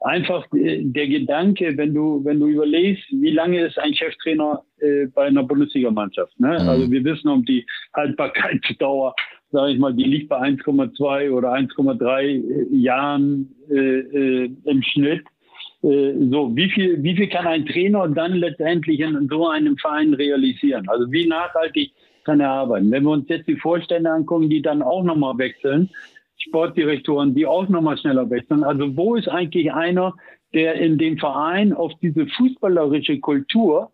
Einfach 0.00 0.44
äh, 0.52 0.82
der 0.82 1.08
Gedanke, 1.08 1.76
wenn 1.76 1.94
du, 1.94 2.24
wenn 2.24 2.40
du 2.40 2.46
überlegst, 2.46 3.04
wie 3.10 3.30
lange 3.30 3.60
ist 3.66 3.78
ein 3.78 3.94
Cheftrainer 3.94 4.62
äh, 4.80 5.06
bei 5.06 5.26
einer 5.26 5.44
Bundesligamannschaft. 5.44 6.38
Ne? 6.40 6.58
Mhm. 6.60 6.68
Also 6.68 6.90
wir 6.90 7.04
wissen 7.04 7.28
um 7.28 7.44
die 7.44 7.64
Haltbarkeitsdauer 7.94 9.14
sage 9.50 9.72
ich 9.72 9.78
mal, 9.78 9.94
die 9.94 10.04
liegt 10.04 10.28
bei 10.28 10.40
1,2 10.40 11.30
oder 11.30 11.52
1,3 11.52 12.74
Jahren 12.74 13.54
äh, 13.70 13.74
äh, 13.74 14.50
im 14.64 14.82
Schnitt. 14.82 15.24
Äh, 15.82 16.12
so, 16.30 16.54
wie 16.54 16.70
viel, 16.70 17.02
wie 17.02 17.16
viel 17.16 17.28
kann 17.28 17.46
ein 17.46 17.66
Trainer 17.66 18.08
dann 18.08 18.34
letztendlich 18.34 19.00
in 19.00 19.28
so 19.28 19.48
einem 19.48 19.76
Verein 19.78 20.14
realisieren? 20.14 20.88
Also 20.88 21.10
wie 21.10 21.26
nachhaltig 21.26 21.92
kann 22.28 22.40
er? 22.40 22.68
Wenn 22.68 22.90
wir 22.90 23.10
uns 23.10 23.26
jetzt 23.28 23.48
die 23.48 23.56
Vorstände 23.56 24.10
angucken, 24.10 24.50
die 24.50 24.60
dann 24.60 24.82
auch 24.82 25.02
nochmal 25.02 25.38
wechseln, 25.38 25.88
Sportdirektoren, 26.36 27.34
die 27.34 27.46
auch 27.46 27.68
nochmal 27.70 27.96
schneller 27.96 28.28
wechseln. 28.28 28.62
Also 28.62 28.94
wo 28.96 29.14
ist 29.14 29.28
eigentlich 29.28 29.72
einer, 29.72 30.14
der 30.52 30.74
in 30.74 30.98
dem 30.98 31.16
Verein 31.16 31.72
auf 31.72 31.92
diese 32.02 32.26
fußballerische 32.26 33.18
Kultur 33.20 33.90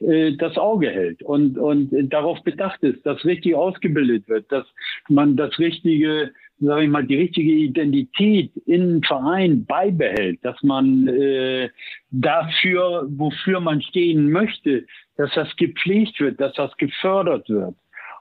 äh, 0.00 0.36
das 0.36 0.58
Auge 0.58 0.90
hält 0.90 1.22
und, 1.22 1.56
und 1.56 1.90
darauf 2.10 2.42
bedacht 2.44 2.82
ist, 2.82 3.04
dass 3.06 3.24
richtig 3.24 3.54
ausgebildet 3.54 4.28
wird, 4.28 4.52
dass 4.52 4.66
man 5.08 5.36
das 5.36 5.58
richtige, 5.58 6.30
sage 6.60 6.84
ich 6.84 6.90
mal, 6.90 7.06
die 7.06 7.16
richtige 7.16 7.52
Identität 7.52 8.52
im 8.66 9.02
Verein 9.02 9.64
beibehält, 9.64 10.40
dass 10.42 10.62
man 10.62 11.08
äh, 11.08 11.70
dafür, 12.10 13.08
wofür 13.10 13.60
man 13.60 13.80
stehen 13.80 14.30
möchte, 14.30 14.84
dass 15.18 15.30
das 15.34 15.54
gepflegt 15.56 16.18
wird, 16.20 16.40
dass 16.40 16.54
das 16.54 16.74
gefördert 16.78 17.48
wird. 17.50 17.74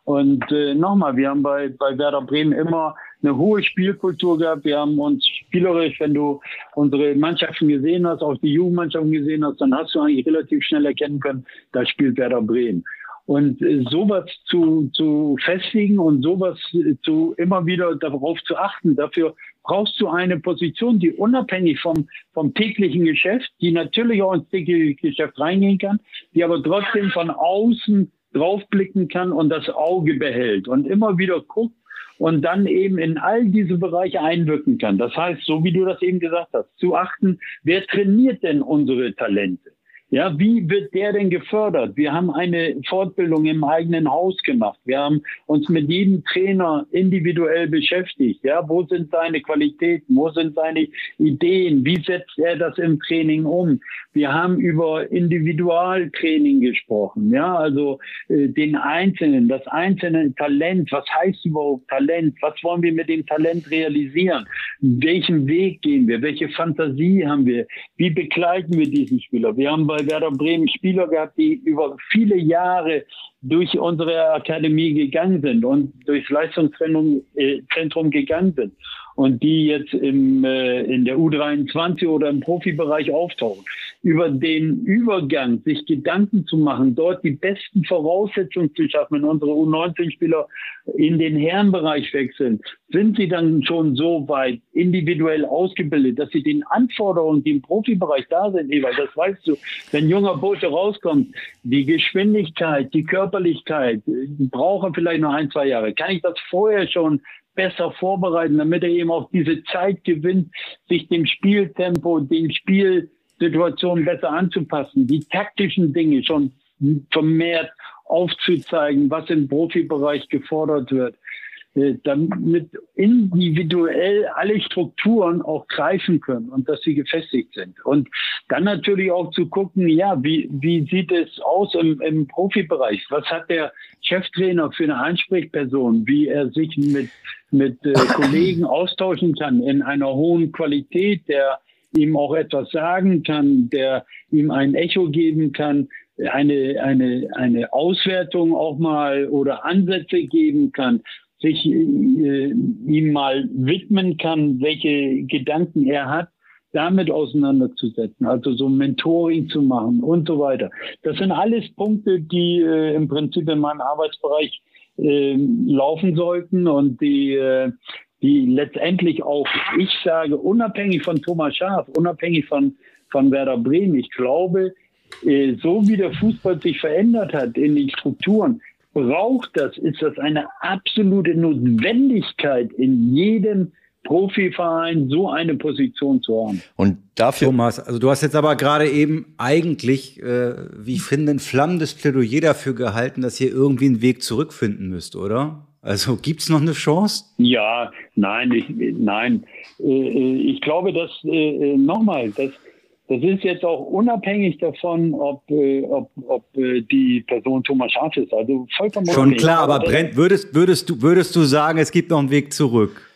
Und 0.03 0.49
äh, 0.51 0.73
nochmal, 0.73 1.17
wir 1.17 1.29
haben 1.29 1.43
bei, 1.43 1.67
bei 1.67 1.97
Werder 1.97 2.21
Bremen 2.21 2.53
immer 2.53 2.95
eine 3.21 3.35
hohe 3.35 3.61
Spielkultur 3.61 4.37
gehabt. 4.37 4.63
Wir 4.63 4.79
haben 4.79 4.97
uns 4.99 5.25
spielerisch, 5.27 5.99
wenn 5.99 6.13
du 6.13 6.39
unsere 6.75 7.13
Mannschaften 7.15 7.67
gesehen 7.67 8.07
hast, 8.07 8.21
auch 8.21 8.37
die 8.37 8.53
Jugendmannschaften 8.53 9.11
gesehen 9.11 9.45
hast, 9.45 9.59
dann 9.59 9.75
hast 9.75 9.93
du 9.93 10.01
eigentlich 10.01 10.25
relativ 10.25 10.63
schnell 10.63 10.85
erkennen 10.85 11.19
können, 11.19 11.45
da 11.73 11.85
spielt 11.85 12.17
Werder 12.17 12.41
Bremen. 12.41 12.85
Und 13.27 13.61
äh, 13.61 13.83
sowas 13.89 14.25
zu, 14.45 14.89
zu 14.93 15.37
festigen 15.43 15.99
und 15.99 16.23
sowas 16.23 16.57
zu 17.03 17.35
immer 17.37 17.65
wieder 17.65 17.95
darauf 17.95 18.41
zu 18.43 18.55
achten, 18.55 18.95
dafür 18.95 19.35
brauchst 19.63 19.99
du 19.99 20.07
eine 20.07 20.39
Position, 20.39 20.97
die 20.97 21.11
unabhängig 21.11 21.79
vom, 21.81 22.07
vom 22.33 22.53
täglichen 22.53 23.03
Geschäft, 23.03 23.51
die 23.59 23.71
natürlich 23.71 24.23
auch 24.23 24.33
ins 24.33 24.49
tägliche 24.49 24.95
Geschäft 24.95 25.37
reingehen 25.39 25.77
kann, 25.77 25.99
die 26.33 26.43
aber 26.43 26.63
trotzdem 26.63 27.09
von 27.11 27.29
außen 27.29 28.09
draufblicken 28.33 29.09
kann 29.09 29.33
und 29.33 29.49
das 29.49 29.69
Auge 29.69 30.15
behält 30.15 30.69
und 30.69 30.87
immer 30.87 31.17
wieder 31.17 31.41
guckt, 31.41 31.75
und 32.19 32.41
dann 32.41 32.65
eben 32.65 32.97
in 32.97 33.17
all 33.17 33.45
diese 33.45 33.77
Bereiche 33.77 34.21
einwirken 34.21 34.77
kann. 34.77 34.97
Das 34.97 35.15
heißt, 35.15 35.43
so 35.43 35.63
wie 35.63 35.71
du 35.71 35.85
das 35.85 36.01
eben 36.01 36.19
gesagt 36.19 36.49
hast, 36.53 36.67
zu 36.77 36.95
achten, 36.95 37.39
wer 37.63 37.85
trainiert 37.85 38.41
denn 38.43 38.61
unsere 38.61 39.13
Talente? 39.13 39.71
Ja, 40.09 40.39
wie 40.39 40.69
wird 40.69 40.93
der 40.93 41.11
denn 41.11 41.29
gefördert? 41.29 41.97
Wir 41.97 42.13
haben 42.13 42.31
eine 42.31 42.77
Fortbildung 42.87 43.45
im 43.45 43.65
eigenen 43.65 44.09
Haus 44.09 44.37
gemacht. 44.43 44.79
Wir 44.85 44.99
haben 44.99 45.21
uns 45.47 45.67
mit 45.67 45.89
jedem 45.89 46.23
Trainer 46.23 46.85
individuell 46.91 47.67
beschäftigt. 47.67 48.41
Ja, 48.41 48.63
wo 48.69 48.83
sind 48.83 49.11
seine 49.11 49.41
Qualitäten? 49.41 50.15
Wo 50.15 50.29
sind 50.29 50.55
seine 50.55 50.87
Ideen? 51.17 51.83
Wie 51.83 52.01
setzt 52.01 52.39
er 52.39 52.55
das 52.55 52.77
im 52.77 53.01
Training 53.01 53.43
um? 53.43 53.81
Wir 54.13 54.33
haben 54.33 54.59
über 54.59 55.11
Individualtraining 55.11 56.61
gesprochen. 56.61 57.29
Ja, 57.29 57.55
also 57.55 57.99
äh, 58.29 58.47
den 58.47 58.77
Einzelnen, 58.77 59.49
das 59.49 59.67
einzelne 59.67 60.33
Talent. 60.35 60.89
Was 60.91 61.05
heißt 61.19 61.45
überhaupt 61.45 61.89
Talent? 61.89 62.35
Was 62.41 62.55
wollen 62.63 62.81
wir 62.81 62.93
mit 62.93 63.09
dem 63.09 63.25
Talent 63.25 63.69
realisieren? 63.69 64.47
Welchen 64.79 65.47
Weg 65.47 65.81
gehen 65.81 66.07
wir? 66.07 66.21
Welche 66.21 66.47
Fantasie 66.49 67.27
haben 67.27 67.45
wir? 67.45 67.67
Wie 67.97 68.09
begleiten 68.09 68.77
wir 68.77 68.89
diesen 68.89 69.19
Spieler? 69.19 69.55
Wir 69.57 69.69
haben 69.69 69.85
bei 69.85 69.96
bei 69.97 70.05
Werder 70.07 70.31
Bremen 70.31 70.67
Spieler 70.69 71.07
gehabt, 71.07 71.37
die 71.37 71.53
über 71.53 71.97
viele 72.11 72.37
Jahre 72.37 73.05
durch 73.41 73.77
unsere 73.77 74.31
Akademie 74.31 74.93
gegangen 74.93 75.41
sind 75.41 75.65
und 75.65 75.93
durchs 76.07 76.29
Leistungszentrum 76.29 77.23
äh, 77.35 78.09
gegangen 78.09 78.53
sind 78.53 78.73
und 79.17 79.41
die 79.41 79.65
jetzt 79.65 79.95
im, 79.95 80.43
äh, 80.45 80.83
in 80.83 81.03
der 81.03 81.17
U23 81.17 82.07
oder 82.07 82.29
im 82.29 82.39
Profibereich 82.39 83.11
auftauchen. 83.11 83.65
Über 84.03 84.29
den 84.29 84.83
Übergang 84.83 85.59
sich 85.65 85.87
Gedanken 85.87 86.45
zu 86.45 86.55
machen, 86.55 86.93
dort 86.93 87.23
die 87.23 87.31
besten 87.31 87.83
Voraussetzungen 87.83 88.73
zu 88.75 88.87
schaffen, 88.87 89.15
wenn 89.15 89.23
unsere 89.23 89.51
U19-Spieler 89.51 90.47
in 90.97 91.17
den 91.17 91.35
Herrenbereich 91.35 92.13
wechseln, 92.13 92.61
sind 92.89 93.17
sie 93.17 93.27
dann 93.27 93.63
schon 93.63 93.95
so 93.95 94.27
weit 94.29 94.61
individuell 94.73 95.45
ausgebildet, 95.45 96.19
dass 96.19 96.29
sie 96.29 96.43
den 96.43 96.63
Anforderungen, 96.67 97.43
die 97.43 97.53
im 97.53 97.61
Profibereich 97.63 98.27
da 98.29 98.51
sind, 98.51 98.69
weil 98.69 98.95
das 98.95 99.17
weißt 99.17 99.47
du, 99.47 99.57
wenn 99.91 100.09
junger 100.09 100.37
Bursche 100.37 100.67
rauskommt, 100.67 101.35
die 101.63 101.85
Geschwindigkeit, 101.85 102.93
die 102.93 103.03
Körperlichkeit, 103.03 104.03
die 104.05 104.47
brauchen 104.47 104.93
vielleicht 104.93 105.21
noch 105.21 105.33
ein, 105.33 105.49
zwei 105.49 105.65
Jahre. 105.69 105.95
Kann 105.95 106.11
ich 106.11 106.21
das 106.21 106.35
vorher 106.51 106.87
schon 106.87 107.19
besser 107.57 107.91
vorbereiten, 107.99 108.57
damit 108.57 108.83
er 108.83 108.89
eben 108.89 109.11
auch 109.11 109.29
diese 109.31 109.61
Zeit 109.65 110.05
gewinnt, 110.05 110.49
sich 110.87 111.09
dem 111.09 111.25
Spieltempo, 111.25 112.21
den 112.21 112.53
Spielsituationen 112.53 114.05
besser 114.05 114.29
anzupassen, 114.29 115.07
die 115.07 115.25
taktischen 115.25 115.91
Dinge 115.91 116.23
schon 116.23 116.53
vermehrt 117.11 117.71
aufzuzeigen, 118.05 119.09
was 119.09 119.29
im 119.29 119.49
Profibereich 119.49 120.29
gefordert 120.29 120.91
wird. 120.91 121.15
Äh, 121.77 121.95
damit 122.03 122.71
individuell 122.95 124.25
alle 124.35 124.59
Strukturen 124.61 125.41
auch 125.43 125.67
greifen 125.67 126.19
können 126.19 126.49
und 126.49 126.67
dass 126.67 126.81
sie 126.81 126.95
gefestigt 126.95 127.53
sind. 127.53 127.83
Und 127.85 128.09
dann 128.49 128.63
natürlich 128.63 129.11
auch 129.11 129.31
zu 129.31 129.47
gucken, 129.47 129.87
ja, 129.87 130.17
wie, 130.23 130.49
wie 130.51 130.87
sieht 130.89 131.11
es 131.11 131.39
aus 131.41 131.75
im, 131.75 132.01
im 132.01 132.27
Profibereich? 132.27 133.05
Was 133.09 133.25
hat 133.25 133.49
der 133.49 133.73
Cheftrainer 134.01 134.71
für 134.71 134.85
eine 134.85 134.97
Ansprechperson? 134.97 136.07
Wie 136.07 136.27
er 136.27 136.49
sich 136.49 136.75
mit, 136.77 137.09
mit 137.51 137.83
äh, 137.85 137.93
Kollegen 138.13 138.63
austauschen 138.63 139.35
kann 139.35 139.61
in 139.61 139.81
einer 139.81 140.13
hohen 140.13 140.51
Qualität, 140.51 141.27
der 141.27 141.59
ihm 141.95 142.17
auch 142.17 142.35
etwas 142.35 142.69
sagen 142.71 143.23
kann, 143.23 143.69
der 143.69 144.05
ihm 144.31 144.51
ein 144.51 144.75
Echo 144.75 145.09
geben 145.09 145.51
kann, 145.51 145.87
eine, 146.31 146.81
eine, 146.81 147.29
eine 147.33 147.71
Auswertung 147.73 148.55
auch 148.55 148.77
mal 148.77 149.27
oder 149.29 149.65
Ansätze 149.65 150.23
geben 150.23 150.71
kann 150.71 151.01
sich 151.39 151.65
äh, 151.65 152.49
ihm 152.49 153.11
mal 153.11 153.47
widmen 153.51 154.17
kann, 154.17 154.59
welche 154.59 155.23
Gedanken 155.23 155.85
er 155.85 156.09
hat, 156.09 156.29
damit 156.73 157.11
auseinanderzusetzen, 157.11 158.25
also 158.25 158.53
so 158.53 158.69
Mentoring 158.69 159.47
zu 159.49 159.61
machen 159.61 160.01
und 160.01 160.27
so 160.27 160.39
weiter. 160.39 160.69
Das 161.03 161.17
sind 161.17 161.31
alles 161.31 161.71
Punkte, 161.75 162.19
die 162.19 162.61
äh, 162.61 162.95
im 162.95 163.07
Prinzip 163.07 163.47
in 163.49 163.59
meinem 163.59 163.81
Arbeitsbereich 163.81 164.61
äh, 164.97 165.35
laufen 165.65 166.15
sollten 166.15 166.67
und 166.67 166.99
die, 167.01 167.33
äh, 167.33 167.71
die 168.21 168.45
letztendlich 168.45 169.23
auch, 169.23 169.47
ich 169.77 169.89
sage, 170.03 170.37
unabhängig 170.37 171.03
von 171.03 171.21
Thomas 171.21 171.55
Schaaf, 171.55 171.87
unabhängig 171.95 172.45
von, 172.45 172.75
von 173.09 173.31
Werder 173.31 173.57
Bremen, 173.57 173.95
ich 173.95 174.09
glaube, 174.11 174.73
äh, 175.25 175.55
so 175.61 175.87
wie 175.87 175.97
der 175.97 176.11
Fußball 176.13 176.61
sich 176.61 176.79
verändert 176.79 177.33
hat 177.33 177.57
in 177.57 177.75
den 177.75 177.89
Strukturen, 177.89 178.61
braucht 178.93 179.51
das, 179.53 179.77
ist 179.77 180.01
das 180.01 180.17
eine 180.17 180.47
absolute 180.61 181.35
Notwendigkeit 181.35 182.71
in 182.73 183.13
jedem 183.13 183.71
Profiverein 184.07 185.09
so 185.09 185.29
eine 185.29 185.55
Position 185.55 186.21
zu 186.21 186.47
haben. 186.47 186.61
Und 186.77 186.97
dafür. 187.15 187.47
Thomas, 187.47 187.79
also 187.79 187.99
du 187.99 188.09
hast 188.09 188.21
jetzt 188.21 188.35
aber 188.35 188.55
gerade 188.55 188.89
eben 188.89 189.33
eigentlich, 189.37 190.21
äh, 190.23 190.53
wie 190.77 190.95
ich 190.95 191.03
finde, 191.03 191.33
ein 191.33 191.39
flammendes 191.39 191.93
Plädoyer 191.93 192.39
dafür 192.39 192.73
gehalten, 192.73 193.21
dass 193.21 193.39
ihr 193.41 193.49
irgendwie 193.49 193.87
einen 193.87 194.01
Weg 194.01 194.23
zurückfinden 194.23 194.89
müsst, 194.89 195.15
oder? 195.15 195.67
Also 195.81 196.15
gibt 196.15 196.39
es 196.39 196.49
noch 196.49 196.61
eine 196.61 196.71
Chance? 196.71 197.25
Ja, 197.37 197.91
nein, 198.15 198.51
ich, 198.51 198.65
nein. 198.97 199.43
Äh, 199.79 199.83
äh, 199.83 200.35
ich 200.53 200.61
glaube, 200.61 200.93
dass 200.93 201.11
äh, 201.23 201.75
nochmal, 201.75 202.31
dass 202.31 202.51
das 203.09 203.23
ist 203.23 203.43
jetzt 203.43 203.63
auch 203.63 203.85
unabhängig 203.85 204.57
davon, 204.57 205.13
ob, 205.13 205.49
äh, 205.49 205.83
ob, 205.83 206.11
ob 206.27 206.43
äh, 206.57 206.81
die 206.81 207.23
Person 207.25 207.63
Thomas 207.63 207.91
Schaf 207.93 208.15
ist. 208.17 208.33
Also 208.33 208.67
vollkommen 208.75 209.07
Schon 209.07 209.35
klar, 209.35 209.59
aber 209.59 209.79
Brent, 209.79 210.17
würdest, 210.17 210.53
würdest, 210.53 210.89
du, 210.89 211.01
würdest 211.01 211.33
du 211.33 211.43
sagen, 211.43 211.77
es 211.77 211.91
gibt 211.91 212.09
noch 212.09 212.19
einen 212.19 212.31
Weg 212.31 212.51
zurück? 212.51 213.06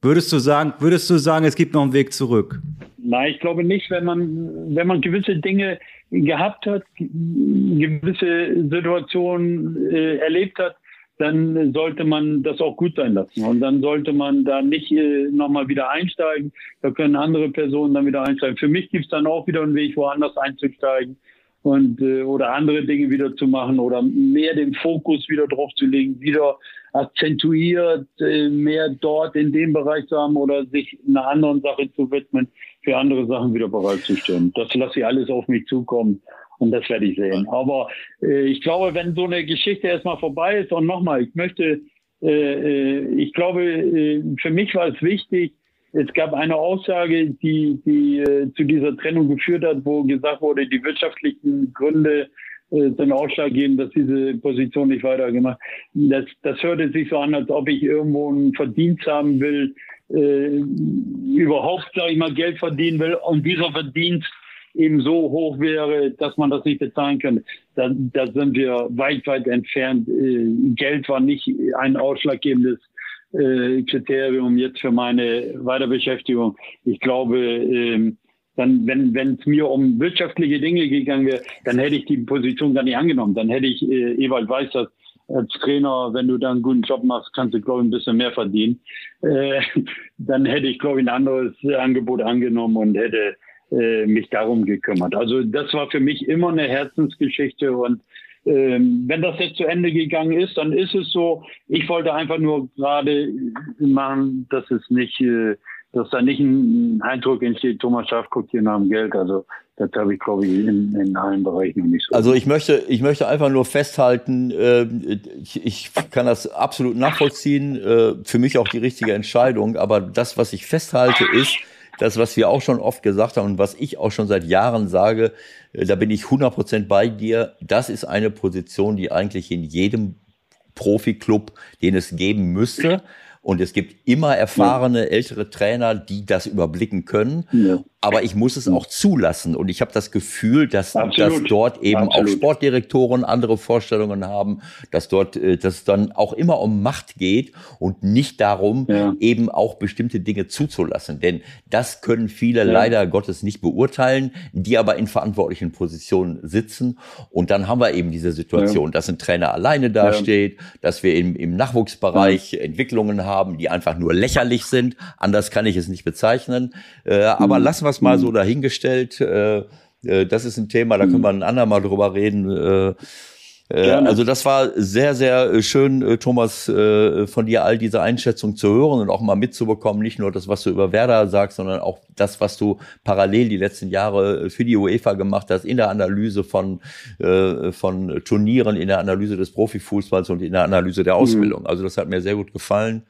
Würdest 0.00 0.32
du 0.32 0.38
sagen, 0.38 0.74
würdest 0.78 1.10
du 1.10 1.18
sagen, 1.18 1.44
es 1.44 1.56
gibt 1.56 1.74
noch 1.74 1.82
einen 1.82 1.92
Weg 1.92 2.12
zurück? 2.12 2.60
Nein, 2.98 3.32
ich 3.32 3.40
glaube 3.40 3.64
nicht, 3.64 3.90
wenn 3.90 4.04
man, 4.04 4.74
wenn 4.74 4.86
man 4.86 5.00
gewisse 5.00 5.36
Dinge 5.36 5.78
gehabt 6.10 6.66
hat, 6.66 6.82
gewisse 6.98 8.68
Situationen 8.68 9.90
äh, 9.90 10.16
erlebt 10.18 10.58
hat, 10.58 10.76
dann 11.18 11.72
sollte 11.72 12.04
man 12.04 12.44
das 12.44 12.60
auch 12.60 12.76
gut 12.76 12.94
sein 12.94 13.14
lassen. 13.14 13.44
Und 13.44 13.60
dann 13.60 13.80
sollte 13.80 14.12
man 14.12 14.44
da 14.44 14.62
nicht 14.62 14.92
äh, 14.92 15.28
nochmal 15.32 15.66
wieder 15.66 15.90
einsteigen. 15.90 16.52
Da 16.80 16.90
können 16.92 17.16
andere 17.16 17.48
Personen 17.50 17.94
dann 17.94 18.06
wieder 18.06 18.22
einsteigen. 18.22 18.56
Für 18.56 18.68
mich 18.68 18.88
gibt 18.90 19.06
es 19.06 19.10
dann 19.10 19.26
auch 19.26 19.46
wieder 19.46 19.62
einen 19.62 19.74
Weg, 19.74 19.96
woanders 19.96 20.36
einzusteigen 20.36 21.16
und 21.62 22.00
äh, 22.00 22.22
oder 22.22 22.52
andere 22.52 22.84
Dinge 22.84 23.10
wieder 23.10 23.34
zu 23.34 23.48
machen 23.48 23.80
oder 23.80 24.00
mehr 24.02 24.54
den 24.54 24.74
Fokus 24.74 25.28
wieder 25.28 25.48
drauf 25.48 25.72
zu 25.74 25.86
legen, 25.86 26.20
wieder 26.20 26.56
akzentuiert 26.92 28.08
äh, 28.20 28.48
mehr 28.48 28.88
dort 28.88 29.36
in 29.36 29.52
dem 29.52 29.72
Bereich 29.72 30.06
zu 30.06 30.16
haben 30.16 30.36
oder 30.36 30.66
sich 30.66 30.98
einer 31.06 31.26
anderen 31.26 31.60
Sache 31.60 31.90
zu 31.94 32.10
widmen, 32.10 32.48
für 32.82 32.96
andere 32.96 33.26
Sachen 33.26 33.54
wieder 33.54 33.68
bereitzustellen. 33.68 34.52
Das 34.54 34.72
lasse 34.74 35.00
ich 35.00 35.06
alles 35.06 35.28
auf 35.30 35.46
mich 35.48 35.66
zukommen. 35.66 36.22
Und 36.58 36.72
das 36.72 36.88
werde 36.88 37.06
ich 37.06 37.16
sehen. 37.16 37.46
Aber 37.50 37.88
äh, 38.20 38.46
ich 38.46 38.60
glaube, 38.62 38.92
wenn 38.94 39.14
so 39.14 39.24
eine 39.24 39.44
Geschichte 39.44 39.86
erstmal 39.86 40.18
vorbei 40.18 40.58
ist 40.58 40.72
und 40.72 40.86
nochmal, 40.86 41.22
ich 41.22 41.34
möchte 41.34 41.80
äh, 42.20 43.00
ich 43.14 43.32
glaube, 43.32 43.62
für 44.40 44.50
mich 44.50 44.74
war 44.74 44.88
es 44.88 45.00
wichtig, 45.02 45.54
es 45.92 46.12
gab 46.12 46.34
eine 46.34 46.54
Aussage, 46.54 47.30
die, 47.30 47.80
die 47.84 48.52
zu 48.56 48.64
dieser 48.64 48.96
Trennung 48.96 49.28
geführt 49.28 49.64
hat, 49.64 49.84
wo 49.84 50.04
gesagt 50.04 50.42
wurde, 50.42 50.66
die 50.68 50.82
wirtschaftlichen 50.84 51.72
Gründe 51.72 52.28
sind 52.70 53.12
ausschlaggebend, 53.12 53.80
dass 53.80 53.90
diese 53.90 54.34
Position 54.34 54.88
nicht 54.88 55.02
weitergemacht. 55.02 55.58
Das, 55.94 56.24
das 56.42 56.62
hörte 56.62 56.90
sich 56.90 57.08
so 57.08 57.18
an, 57.18 57.34
als 57.34 57.48
ob 57.50 57.68
ich 57.68 57.82
irgendwo 57.82 58.28
einen 58.30 58.54
Verdienst 58.54 59.06
haben 59.06 59.40
will, 59.40 59.74
äh, 60.10 60.62
überhaupt, 61.36 61.90
sage 61.94 62.12
ich 62.12 62.18
mal, 62.18 62.32
Geld 62.34 62.58
verdienen 62.58 62.98
will 62.98 63.14
und 63.14 63.44
dieser 63.44 63.70
Verdienst 63.72 64.28
eben 64.74 65.00
so 65.00 65.12
hoch 65.12 65.58
wäre, 65.58 66.12
dass 66.12 66.36
man 66.36 66.50
das 66.50 66.64
nicht 66.64 66.78
bezahlen 66.78 67.18
könnte. 67.18 67.44
Da, 67.74 67.90
da 67.92 68.26
sind 68.26 68.56
wir 68.56 68.88
weit, 68.90 69.26
weit 69.26 69.46
entfernt. 69.46 70.08
Äh, 70.08 70.74
Geld 70.74 71.08
war 71.08 71.20
nicht 71.20 71.50
ein 71.78 71.96
ausschlaggebendes 71.96 72.78
äh, 73.32 73.82
Kriterium 73.82 74.56
jetzt 74.56 74.80
für 74.80 74.92
meine 74.92 75.54
Weiterbeschäftigung. 75.56 76.56
Ich 76.84 77.00
glaube, 77.00 77.38
ähm, 77.38 78.18
dann, 78.58 78.86
wenn 78.86 79.14
wenn 79.14 79.34
es 79.34 79.46
mir 79.46 79.68
um 79.68 79.98
wirtschaftliche 80.00 80.60
Dinge 80.60 80.88
gegangen 80.88 81.26
wäre, 81.26 81.42
dann 81.64 81.78
hätte 81.78 81.96
ich 81.96 82.06
die 82.06 82.18
Position 82.18 82.74
gar 82.74 82.82
nicht 82.82 82.96
angenommen. 82.96 83.34
Dann 83.34 83.48
hätte 83.48 83.66
ich 83.66 83.82
äh, 83.82 84.14
Ewald 84.24 84.48
Weiß 84.48 84.70
das 84.72 84.88
als 85.28 85.48
Trainer, 85.60 86.10
wenn 86.12 86.26
du 86.26 86.38
da 86.38 86.50
einen 86.50 86.62
guten 86.62 86.82
Job 86.82 87.04
machst, 87.04 87.32
kannst 87.34 87.54
du, 87.54 87.60
glaube 87.60 87.82
ich, 87.82 87.88
ein 87.88 87.90
bisschen 87.90 88.16
mehr 88.16 88.32
verdienen. 88.32 88.80
Äh, 89.22 89.60
dann 90.18 90.44
hätte 90.46 90.66
ich, 90.66 90.78
glaube 90.78 91.00
ich, 91.00 91.06
ein 91.06 91.14
anderes 91.14 91.54
Angebot 91.78 92.22
angenommen 92.22 92.76
und 92.76 92.96
hätte 92.96 93.36
äh, 93.70 94.06
mich 94.06 94.28
darum 94.30 94.64
gekümmert. 94.64 95.14
Also 95.14 95.42
das 95.42 95.72
war 95.74 95.90
für 95.90 96.00
mich 96.00 96.26
immer 96.26 96.48
eine 96.48 96.66
Herzensgeschichte 96.66 97.72
und 97.72 98.00
ähm, 98.46 99.04
wenn 99.06 99.20
das 99.20 99.38
jetzt 99.38 99.56
zu 99.56 99.64
Ende 99.64 99.92
gegangen 99.92 100.32
ist, 100.32 100.56
dann 100.56 100.72
ist 100.72 100.94
es 100.94 101.12
so. 101.12 101.44
Ich 101.66 101.86
wollte 101.88 102.14
einfach 102.14 102.38
nur 102.38 102.68
gerade 102.76 103.30
machen, 103.78 104.46
dass 104.50 104.70
es 104.70 104.88
nicht 104.88 105.20
äh, 105.20 105.56
dass 105.92 106.10
da 106.10 106.20
nicht 106.20 106.40
ein 106.40 107.00
Eindruck 107.02 107.42
entsteht, 107.42 107.80
Thomas 107.80 108.08
Schaff 108.08 108.28
guckt 108.30 108.50
hier 108.50 108.62
nach 108.62 108.78
dem 108.78 108.90
Geld. 108.90 109.14
Also 109.14 109.46
das 109.76 109.90
habe 109.96 110.14
ich, 110.14 110.20
glaube 110.20 110.44
ich, 110.44 110.66
in, 110.66 110.94
in 110.94 111.16
allen 111.16 111.42
Bereichen 111.42 111.80
noch 111.80 111.86
nicht 111.86 112.06
so. 112.08 112.14
Also 112.14 112.34
ich 112.34 112.46
möchte, 112.46 112.84
ich 112.88 113.00
möchte 113.00 113.26
einfach 113.26 113.48
nur 113.48 113.64
festhalten, 113.64 114.50
äh, 114.50 114.82
ich, 115.40 115.64
ich 115.64 115.90
kann 116.10 116.26
das 116.26 116.50
absolut 116.50 116.96
nachvollziehen, 116.96 117.76
äh, 117.76 118.14
für 118.24 118.38
mich 118.38 118.58
auch 118.58 118.68
die 118.68 118.78
richtige 118.78 119.14
Entscheidung, 119.14 119.76
aber 119.76 120.00
das, 120.00 120.36
was 120.36 120.52
ich 120.52 120.66
festhalte, 120.66 121.24
ist, 121.32 121.58
das, 121.98 122.16
was 122.16 122.36
wir 122.36 122.48
auch 122.48 122.62
schon 122.62 122.80
oft 122.80 123.02
gesagt 123.02 123.36
haben 123.36 123.52
und 123.52 123.58
was 123.58 123.74
ich 123.74 123.98
auch 123.98 124.12
schon 124.12 124.28
seit 124.28 124.44
Jahren 124.44 124.88
sage, 124.88 125.32
äh, 125.72 125.84
da 125.84 125.94
bin 125.94 126.10
ich 126.10 126.24
100% 126.24 126.86
bei 126.86 127.08
dir, 127.08 127.54
das 127.60 127.88
ist 127.88 128.04
eine 128.04 128.30
Position, 128.30 128.96
die 128.96 129.10
eigentlich 129.10 129.50
in 129.50 129.62
jedem 129.62 130.16
Profiklub, 130.74 131.52
den 131.82 131.96
es 131.96 132.14
geben 132.14 132.52
müsste. 132.52 133.02
Und 133.48 133.62
es 133.62 133.72
gibt 133.72 134.06
immer 134.06 134.36
erfahrene 134.36 135.08
ältere 135.08 135.48
Trainer, 135.48 135.94
die 135.94 136.26
das 136.26 136.44
überblicken 136.44 137.06
können. 137.06 137.46
Ja 137.50 137.78
aber 138.00 138.22
ich 138.22 138.36
muss 138.36 138.56
es 138.56 138.68
auch 138.68 138.86
zulassen. 138.86 139.56
Und 139.56 139.68
ich 139.68 139.80
habe 139.80 139.90
das 139.92 140.12
Gefühl, 140.12 140.68
dass, 140.68 140.92
dass 140.92 141.42
dort 141.48 141.82
eben 141.82 142.02
Absolut. 142.02 142.28
auch 142.28 142.32
Sportdirektoren 142.32 143.24
andere 143.24 143.58
Vorstellungen 143.58 144.24
haben, 144.24 144.60
dass 144.92 145.08
dort, 145.08 145.36
äh, 145.36 145.56
dass 145.56 145.74
es 145.74 145.84
dann 145.84 146.12
auch 146.12 146.32
immer 146.32 146.60
um 146.60 146.82
Macht 146.82 147.16
geht 147.16 147.52
und 147.80 148.04
nicht 148.04 148.40
darum, 148.40 148.86
ja. 148.88 149.14
eben 149.18 149.50
auch 149.50 149.74
bestimmte 149.74 150.20
Dinge 150.20 150.46
zuzulassen. 150.46 151.18
Denn 151.18 151.40
das 151.68 152.00
können 152.00 152.28
viele 152.28 152.64
ja. 152.64 152.72
leider 152.72 153.06
Gottes 153.08 153.42
nicht 153.42 153.60
beurteilen, 153.60 154.32
die 154.52 154.78
aber 154.78 154.94
in 154.94 155.08
verantwortlichen 155.08 155.72
Positionen 155.72 156.38
sitzen. 156.44 156.98
Und 157.30 157.50
dann 157.50 157.66
haben 157.66 157.80
wir 157.80 157.94
eben 157.94 158.12
diese 158.12 158.30
Situation, 158.30 158.92
dass 158.92 159.08
ein 159.08 159.18
Trainer 159.18 159.52
alleine 159.52 159.90
dasteht, 159.90 160.58
dass 160.82 161.02
wir 161.02 161.16
im, 161.16 161.34
im 161.34 161.56
Nachwuchsbereich 161.56 162.54
Entwicklungen 162.54 163.24
haben, 163.24 163.37
die 163.44 163.68
einfach 163.68 163.96
nur 163.96 164.12
lächerlich 164.12 164.64
sind. 164.64 164.96
Anders 165.16 165.50
kann 165.50 165.66
ich 165.66 165.76
es 165.76 165.88
nicht 165.88 166.04
bezeichnen. 166.04 166.74
Äh, 167.04 167.22
aber 167.22 167.58
mhm. 167.58 167.64
lassen 167.64 167.84
wir 167.84 167.90
es 167.90 168.00
mal 168.00 168.18
so 168.18 168.28
mhm. 168.28 168.34
dahingestellt. 168.34 169.20
Äh, 169.20 169.64
äh, 170.04 170.26
das 170.26 170.44
ist 170.44 170.56
ein 170.56 170.68
Thema, 170.68 170.98
da 170.98 171.06
können 171.06 171.20
wir 171.20 171.28
ein 171.28 171.42
andermal 171.42 171.82
drüber 171.82 172.14
reden. 172.14 172.50
Äh, 172.50 172.94
äh, 173.70 173.90
also 173.90 174.24
das 174.24 174.46
war 174.46 174.70
sehr, 174.76 175.14
sehr 175.14 175.62
schön, 175.62 176.18
Thomas, 176.20 176.64
von 176.64 177.46
dir 177.46 177.64
all 177.64 177.76
diese 177.76 178.00
Einschätzung 178.00 178.56
zu 178.56 178.68
hören 178.68 179.00
und 179.00 179.10
auch 179.10 179.20
mal 179.20 179.36
mitzubekommen, 179.36 180.02
nicht 180.02 180.18
nur 180.18 180.32
das, 180.32 180.48
was 180.48 180.62
du 180.62 180.70
über 180.70 180.90
Werder 180.92 181.28
sagst, 181.28 181.58
sondern 181.58 181.80
auch 181.80 181.98
das, 182.16 182.40
was 182.40 182.56
du 182.56 182.78
parallel 183.04 183.50
die 183.50 183.58
letzten 183.58 183.90
Jahre 183.90 184.48
für 184.48 184.64
die 184.64 184.74
UEFA 184.74 185.12
gemacht 185.12 185.48
hast, 185.50 185.66
in 185.66 185.76
der 185.76 185.90
Analyse 185.90 186.44
von, 186.44 186.80
von 187.18 188.22
Turnieren, 188.24 188.76
in 188.76 188.88
der 188.88 189.00
Analyse 189.00 189.36
des 189.36 189.52
Profifußballs 189.52 190.30
und 190.30 190.40
in 190.40 190.52
der 190.52 190.64
Analyse 190.64 191.04
der 191.04 191.16
mhm. 191.16 191.20
Ausbildung. 191.20 191.66
Also 191.66 191.82
das 191.82 191.98
hat 191.98 192.08
mir 192.08 192.22
sehr 192.22 192.36
gut 192.36 192.54
gefallen. 192.54 193.02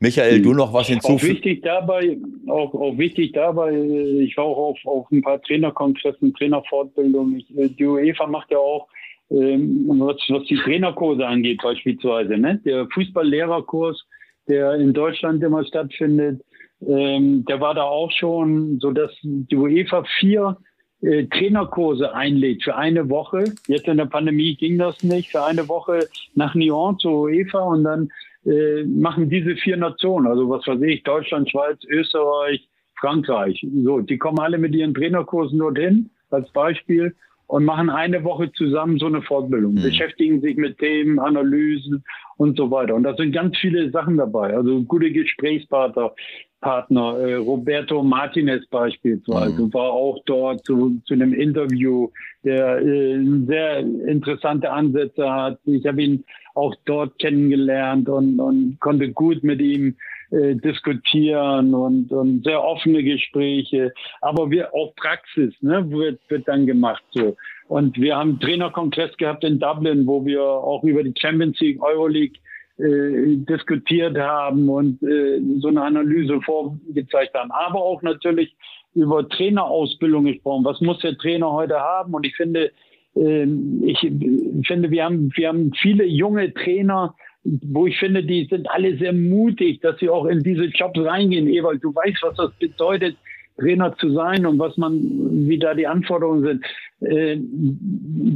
Michael, 0.00 0.42
du 0.42 0.54
noch 0.54 0.72
was 0.72 0.86
hinzufügen? 0.86 1.32
Auch 1.32 1.36
wichtig 1.36 1.62
dabei, 1.62 2.18
auch, 2.46 2.72
auch 2.72 2.96
wichtig 2.98 3.32
dabei, 3.32 3.72
ich 3.72 4.36
war 4.36 4.44
auch 4.44 4.70
auf, 4.70 4.78
auf 4.84 5.10
ein 5.10 5.22
paar 5.22 5.42
Trainerkongressen, 5.42 6.34
Trainerfortbildungen. 6.34 7.38
Ich, 7.38 7.58
äh, 7.58 7.68
die 7.68 7.84
UEFA 7.84 8.26
macht 8.28 8.50
ja 8.50 8.58
auch, 8.58 8.86
ähm, 9.30 9.86
was, 9.88 10.16
was 10.28 10.44
die 10.44 10.56
Trainerkurse 10.56 11.26
angeht 11.26 11.60
beispielsweise, 11.62 12.38
ne? 12.38 12.60
der 12.64 12.86
Fußballlehrerkurs, 12.94 14.04
der 14.46 14.74
in 14.74 14.92
Deutschland 14.92 15.42
immer 15.42 15.64
stattfindet, 15.64 16.42
ähm, 16.86 17.44
der 17.46 17.60
war 17.60 17.74
da 17.74 17.82
auch 17.82 18.12
schon, 18.12 18.78
so 18.80 18.92
dass 18.92 19.10
die 19.22 19.56
UEFA 19.56 20.04
vier 20.20 20.58
äh, 21.02 21.24
Trainerkurse 21.24 22.14
einlädt 22.14 22.62
für 22.62 22.76
eine 22.76 23.08
Woche. 23.08 23.52
Jetzt 23.66 23.88
in 23.88 23.96
der 23.96 24.06
Pandemie 24.06 24.54
ging 24.54 24.78
das 24.78 25.02
nicht. 25.02 25.30
Für 25.30 25.44
eine 25.44 25.68
Woche 25.68 26.08
nach 26.34 26.54
Nyon 26.54 26.98
zur 26.98 27.22
UEFA 27.22 27.60
und 27.60 27.84
dann 27.84 28.10
äh, 28.48 28.84
machen 28.84 29.28
diese 29.28 29.56
vier 29.56 29.76
Nationen, 29.76 30.26
also 30.26 30.48
was 30.48 30.66
weiß 30.66 30.80
ich, 30.82 31.02
Deutschland, 31.02 31.50
Schweiz, 31.50 31.78
Österreich, 31.88 32.68
Frankreich. 32.98 33.64
So, 33.84 34.00
die 34.00 34.18
kommen 34.18 34.38
alle 34.40 34.58
mit 34.58 34.74
ihren 34.74 34.94
Trainerkursen 34.94 35.58
dorthin, 35.58 36.10
als 36.30 36.50
Beispiel, 36.52 37.14
und 37.46 37.64
machen 37.64 37.88
eine 37.88 38.22
Woche 38.24 38.52
zusammen 38.52 38.98
so 38.98 39.06
eine 39.06 39.22
Fortbildung, 39.22 39.74
mhm. 39.74 39.82
beschäftigen 39.82 40.40
sich 40.40 40.56
mit 40.56 40.78
Themen, 40.78 41.18
Analysen 41.18 42.04
und 42.36 42.56
so 42.58 42.70
weiter. 42.70 42.94
Und 42.94 43.04
da 43.04 43.14
sind 43.14 43.32
ganz 43.32 43.56
viele 43.58 43.90
Sachen 43.90 44.18
dabei. 44.18 44.54
Also 44.54 44.82
gute 44.82 45.10
Gesprächspartner, 45.10 46.12
Partner, 46.60 47.18
äh, 47.18 47.34
Roberto 47.36 48.02
Martinez 48.02 48.66
beispielsweise, 48.66 49.62
mhm. 49.62 49.72
war 49.72 49.92
auch 49.92 50.20
dort 50.26 50.64
zu, 50.64 51.00
zu 51.06 51.14
einem 51.14 51.32
Interview, 51.32 52.08
der 52.44 52.80
äh, 52.80 53.18
sehr 53.46 53.78
interessante 53.78 54.70
Ansätze 54.70 55.30
hat. 55.30 55.58
Ich 55.64 55.86
habe 55.86 56.02
ihn 56.02 56.24
auch 56.58 56.74
dort 56.84 57.18
kennengelernt 57.18 58.08
und, 58.08 58.40
und 58.40 58.78
konnte 58.80 59.10
gut 59.12 59.42
mit 59.42 59.60
ihm 59.60 59.96
äh, 60.30 60.56
diskutieren 60.56 61.72
und, 61.72 62.12
und 62.12 62.44
sehr 62.44 62.62
offene 62.62 63.02
Gespräche. 63.02 63.92
Aber 64.20 64.50
wir 64.50 64.74
auch 64.74 64.94
Praxis 64.96 65.54
ne, 65.62 65.88
wird, 65.90 66.20
wird 66.28 66.46
dann 66.48 66.66
gemacht 66.66 67.02
so. 67.12 67.36
Und 67.68 67.98
wir 67.98 68.16
haben 68.16 68.40
Trainerkongress 68.40 69.16
gehabt 69.16 69.44
in 69.44 69.58
Dublin, 69.58 70.06
wo 70.06 70.24
wir 70.24 70.42
auch 70.42 70.82
über 70.84 71.02
die 71.02 71.14
Champions 71.18 71.58
League, 71.60 71.82
Euroleague 71.82 72.38
äh, 72.78 73.36
diskutiert 73.36 74.18
haben 74.18 74.68
und 74.68 75.02
äh, 75.02 75.40
so 75.60 75.68
eine 75.68 75.82
Analyse 75.82 76.40
vorgezeigt 76.42 77.34
haben. 77.34 77.50
Aber 77.50 77.82
auch 77.82 78.02
natürlich 78.02 78.54
über 78.94 79.28
Trainerausbildung 79.28 80.24
gesprochen. 80.24 80.64
Was 80.64 80.80
muss 80.80 80.98
der 81.00 81.16
Trainer 81.16 81.52
heute 81.52 81.78
haben? 81.78 82.14
Und 82.14 82.26
ich 82.26 82.36
finde, 82.36 82.72
ich 83.20 83.98
finde, 84.66 84.90
wir 84.90 85.04
haben, 85.04 85.30
wir 85.34 85.48
haben 85.48 85.72
viele 85.80 86.04
junge 86.04 86.52
Trainer, 86.54 87.14
wo 87.44 87.86
ich 87.86 87.98
finde, 87.98 88.22
die 88.22 88.46
sind 88.50 88.70
alle 88.70 88.96
sehr 88.98 89.12
mutig, 89.12 89.80
dass 89.80 89.98
sie 89.98 90.08
auch 90.08 90.26
in 90.26 90.40
diese 90.40 90.66
Jobs 90.66 90.98
reingehen. 90.98 91.48
Ewald, 91.48 91.82
du 91.82 91.94
weißt, 91.94 92.22
was 92.22 92.36
das 92.36 92.52
bedeutet, 92.58 93.16
Trainer 93.58 93.96
zu 93.96 94.12
sein 94.12 94.46
und 94.46 94.58
was 94.58 94.76
man, 94.76 95.00
wie 95.48 95.58
da 95.58 95.74
die 95.74 95.86
Anforderungen 95.86 96.42
sind, 96.42 96.64
äh, 97.10 97.36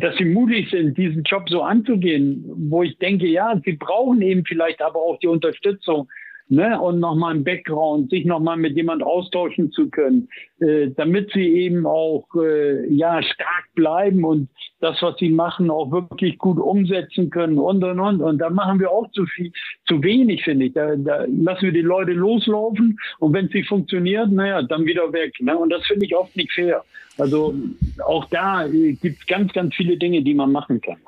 dass 0.00 0.16
sie 0.16 0.24
mutig 0.24 0.68
sind, 0.70 0.98
diesen 0.98 1.22
Job 1.22 1.48
so 1.48 1.62
anzugehen, 1.62 2.44
wo 2.68 2.82
ich 2.82 2.98
denke, 2.98 3.26
ja, 3.26 3.60
sie 3.64 3.74
brauchen 3.74 4.20
eben 4.20 4.44
vielleicht 4.44 4.82
aber 4.82 4.98
auch 5.00 5.18
die 5.20 5.28
Unterstützung 5.28 6.08
ne, 6.48 6.80
und 6.80 7.00
nochmal 7.00 7.36
im 7.36 7.44
Background, 7.44 8.10
sich 8.10 8.24
nochmal 8.24 8.56
mit 8.56 8.76
jemand 8.76 9.02
austauschen 9.02 9.72
zu 9.72 9.88
können, 9.90 10.28
äh, 10.60 10.88
damit 10.96 11.30
sie 11.32 11.46
eben 11.46 11.86
auch 11.86 12.26
äh, 12.36 12.86
ja 12.92 13.22
stark 13.22 13.68
bleiben 13.74 14.24
und 14.24 14.48
das, 14.80 15.00
was 15.00 15.16
sie 15.18 15.30
machen, 15.30 15.70
auch 15.70 15.90
wirklich 15.92 16.38
gut 16.38 16.58
umsetzen 16.58 17.30
können 17.30 17.58
und 17.58 17.82
und 17.84 18.00
und. 18.00 18.20
Und 18.20 18.38
da 18.38 18.50
machen 18.50 18.80
wir 18.80 18.90
auch 18.90 19.10
zu 19.12 19.26
viel, 19.26 19.52
zu 19.86 20.02
wenig, 20.02 20.42
finde 20.44 20.66
ich. 20.66 20.72
Da, 20.72 20.96
da 20.96 21.24
lassen 21.28 21.62
wir 21.62 21.72
die 21.72 21.80
Leute 21.80 22.12
loslaufen 22.12 22.98
und 23.20 23.32
wenn 23.32 23.48
sie 23.48 23.62
funktioniert, 23.62 24.30
naja, 24.30 24.62
dann 24.62 24.84
wieder 24.84 25.12
weg. 25.12 25.34
Ne? 25.40 25.56
Und 25.56 25.70
das 25.70 25.86
finde 25.86 26.06
ich 26.06 26.16
oft 26.16 26.36
nicht 26.36 26.52
fair. 26.52 26.84
Also 27.18 27.54
auch 28.04 28.24
da 28.26 28.66
äh, 28.66 28.92
gibt 28.94 29.20
es 29.20 29.26
ganz, 29.26 29.52
ganz 29.52 29.74
viele 29.74 29.96
Dinge, 29.96 30.22
die 30.22 30.34
man 30.34 30.50
machen 30.50 30.80
kann. 30.80 30.98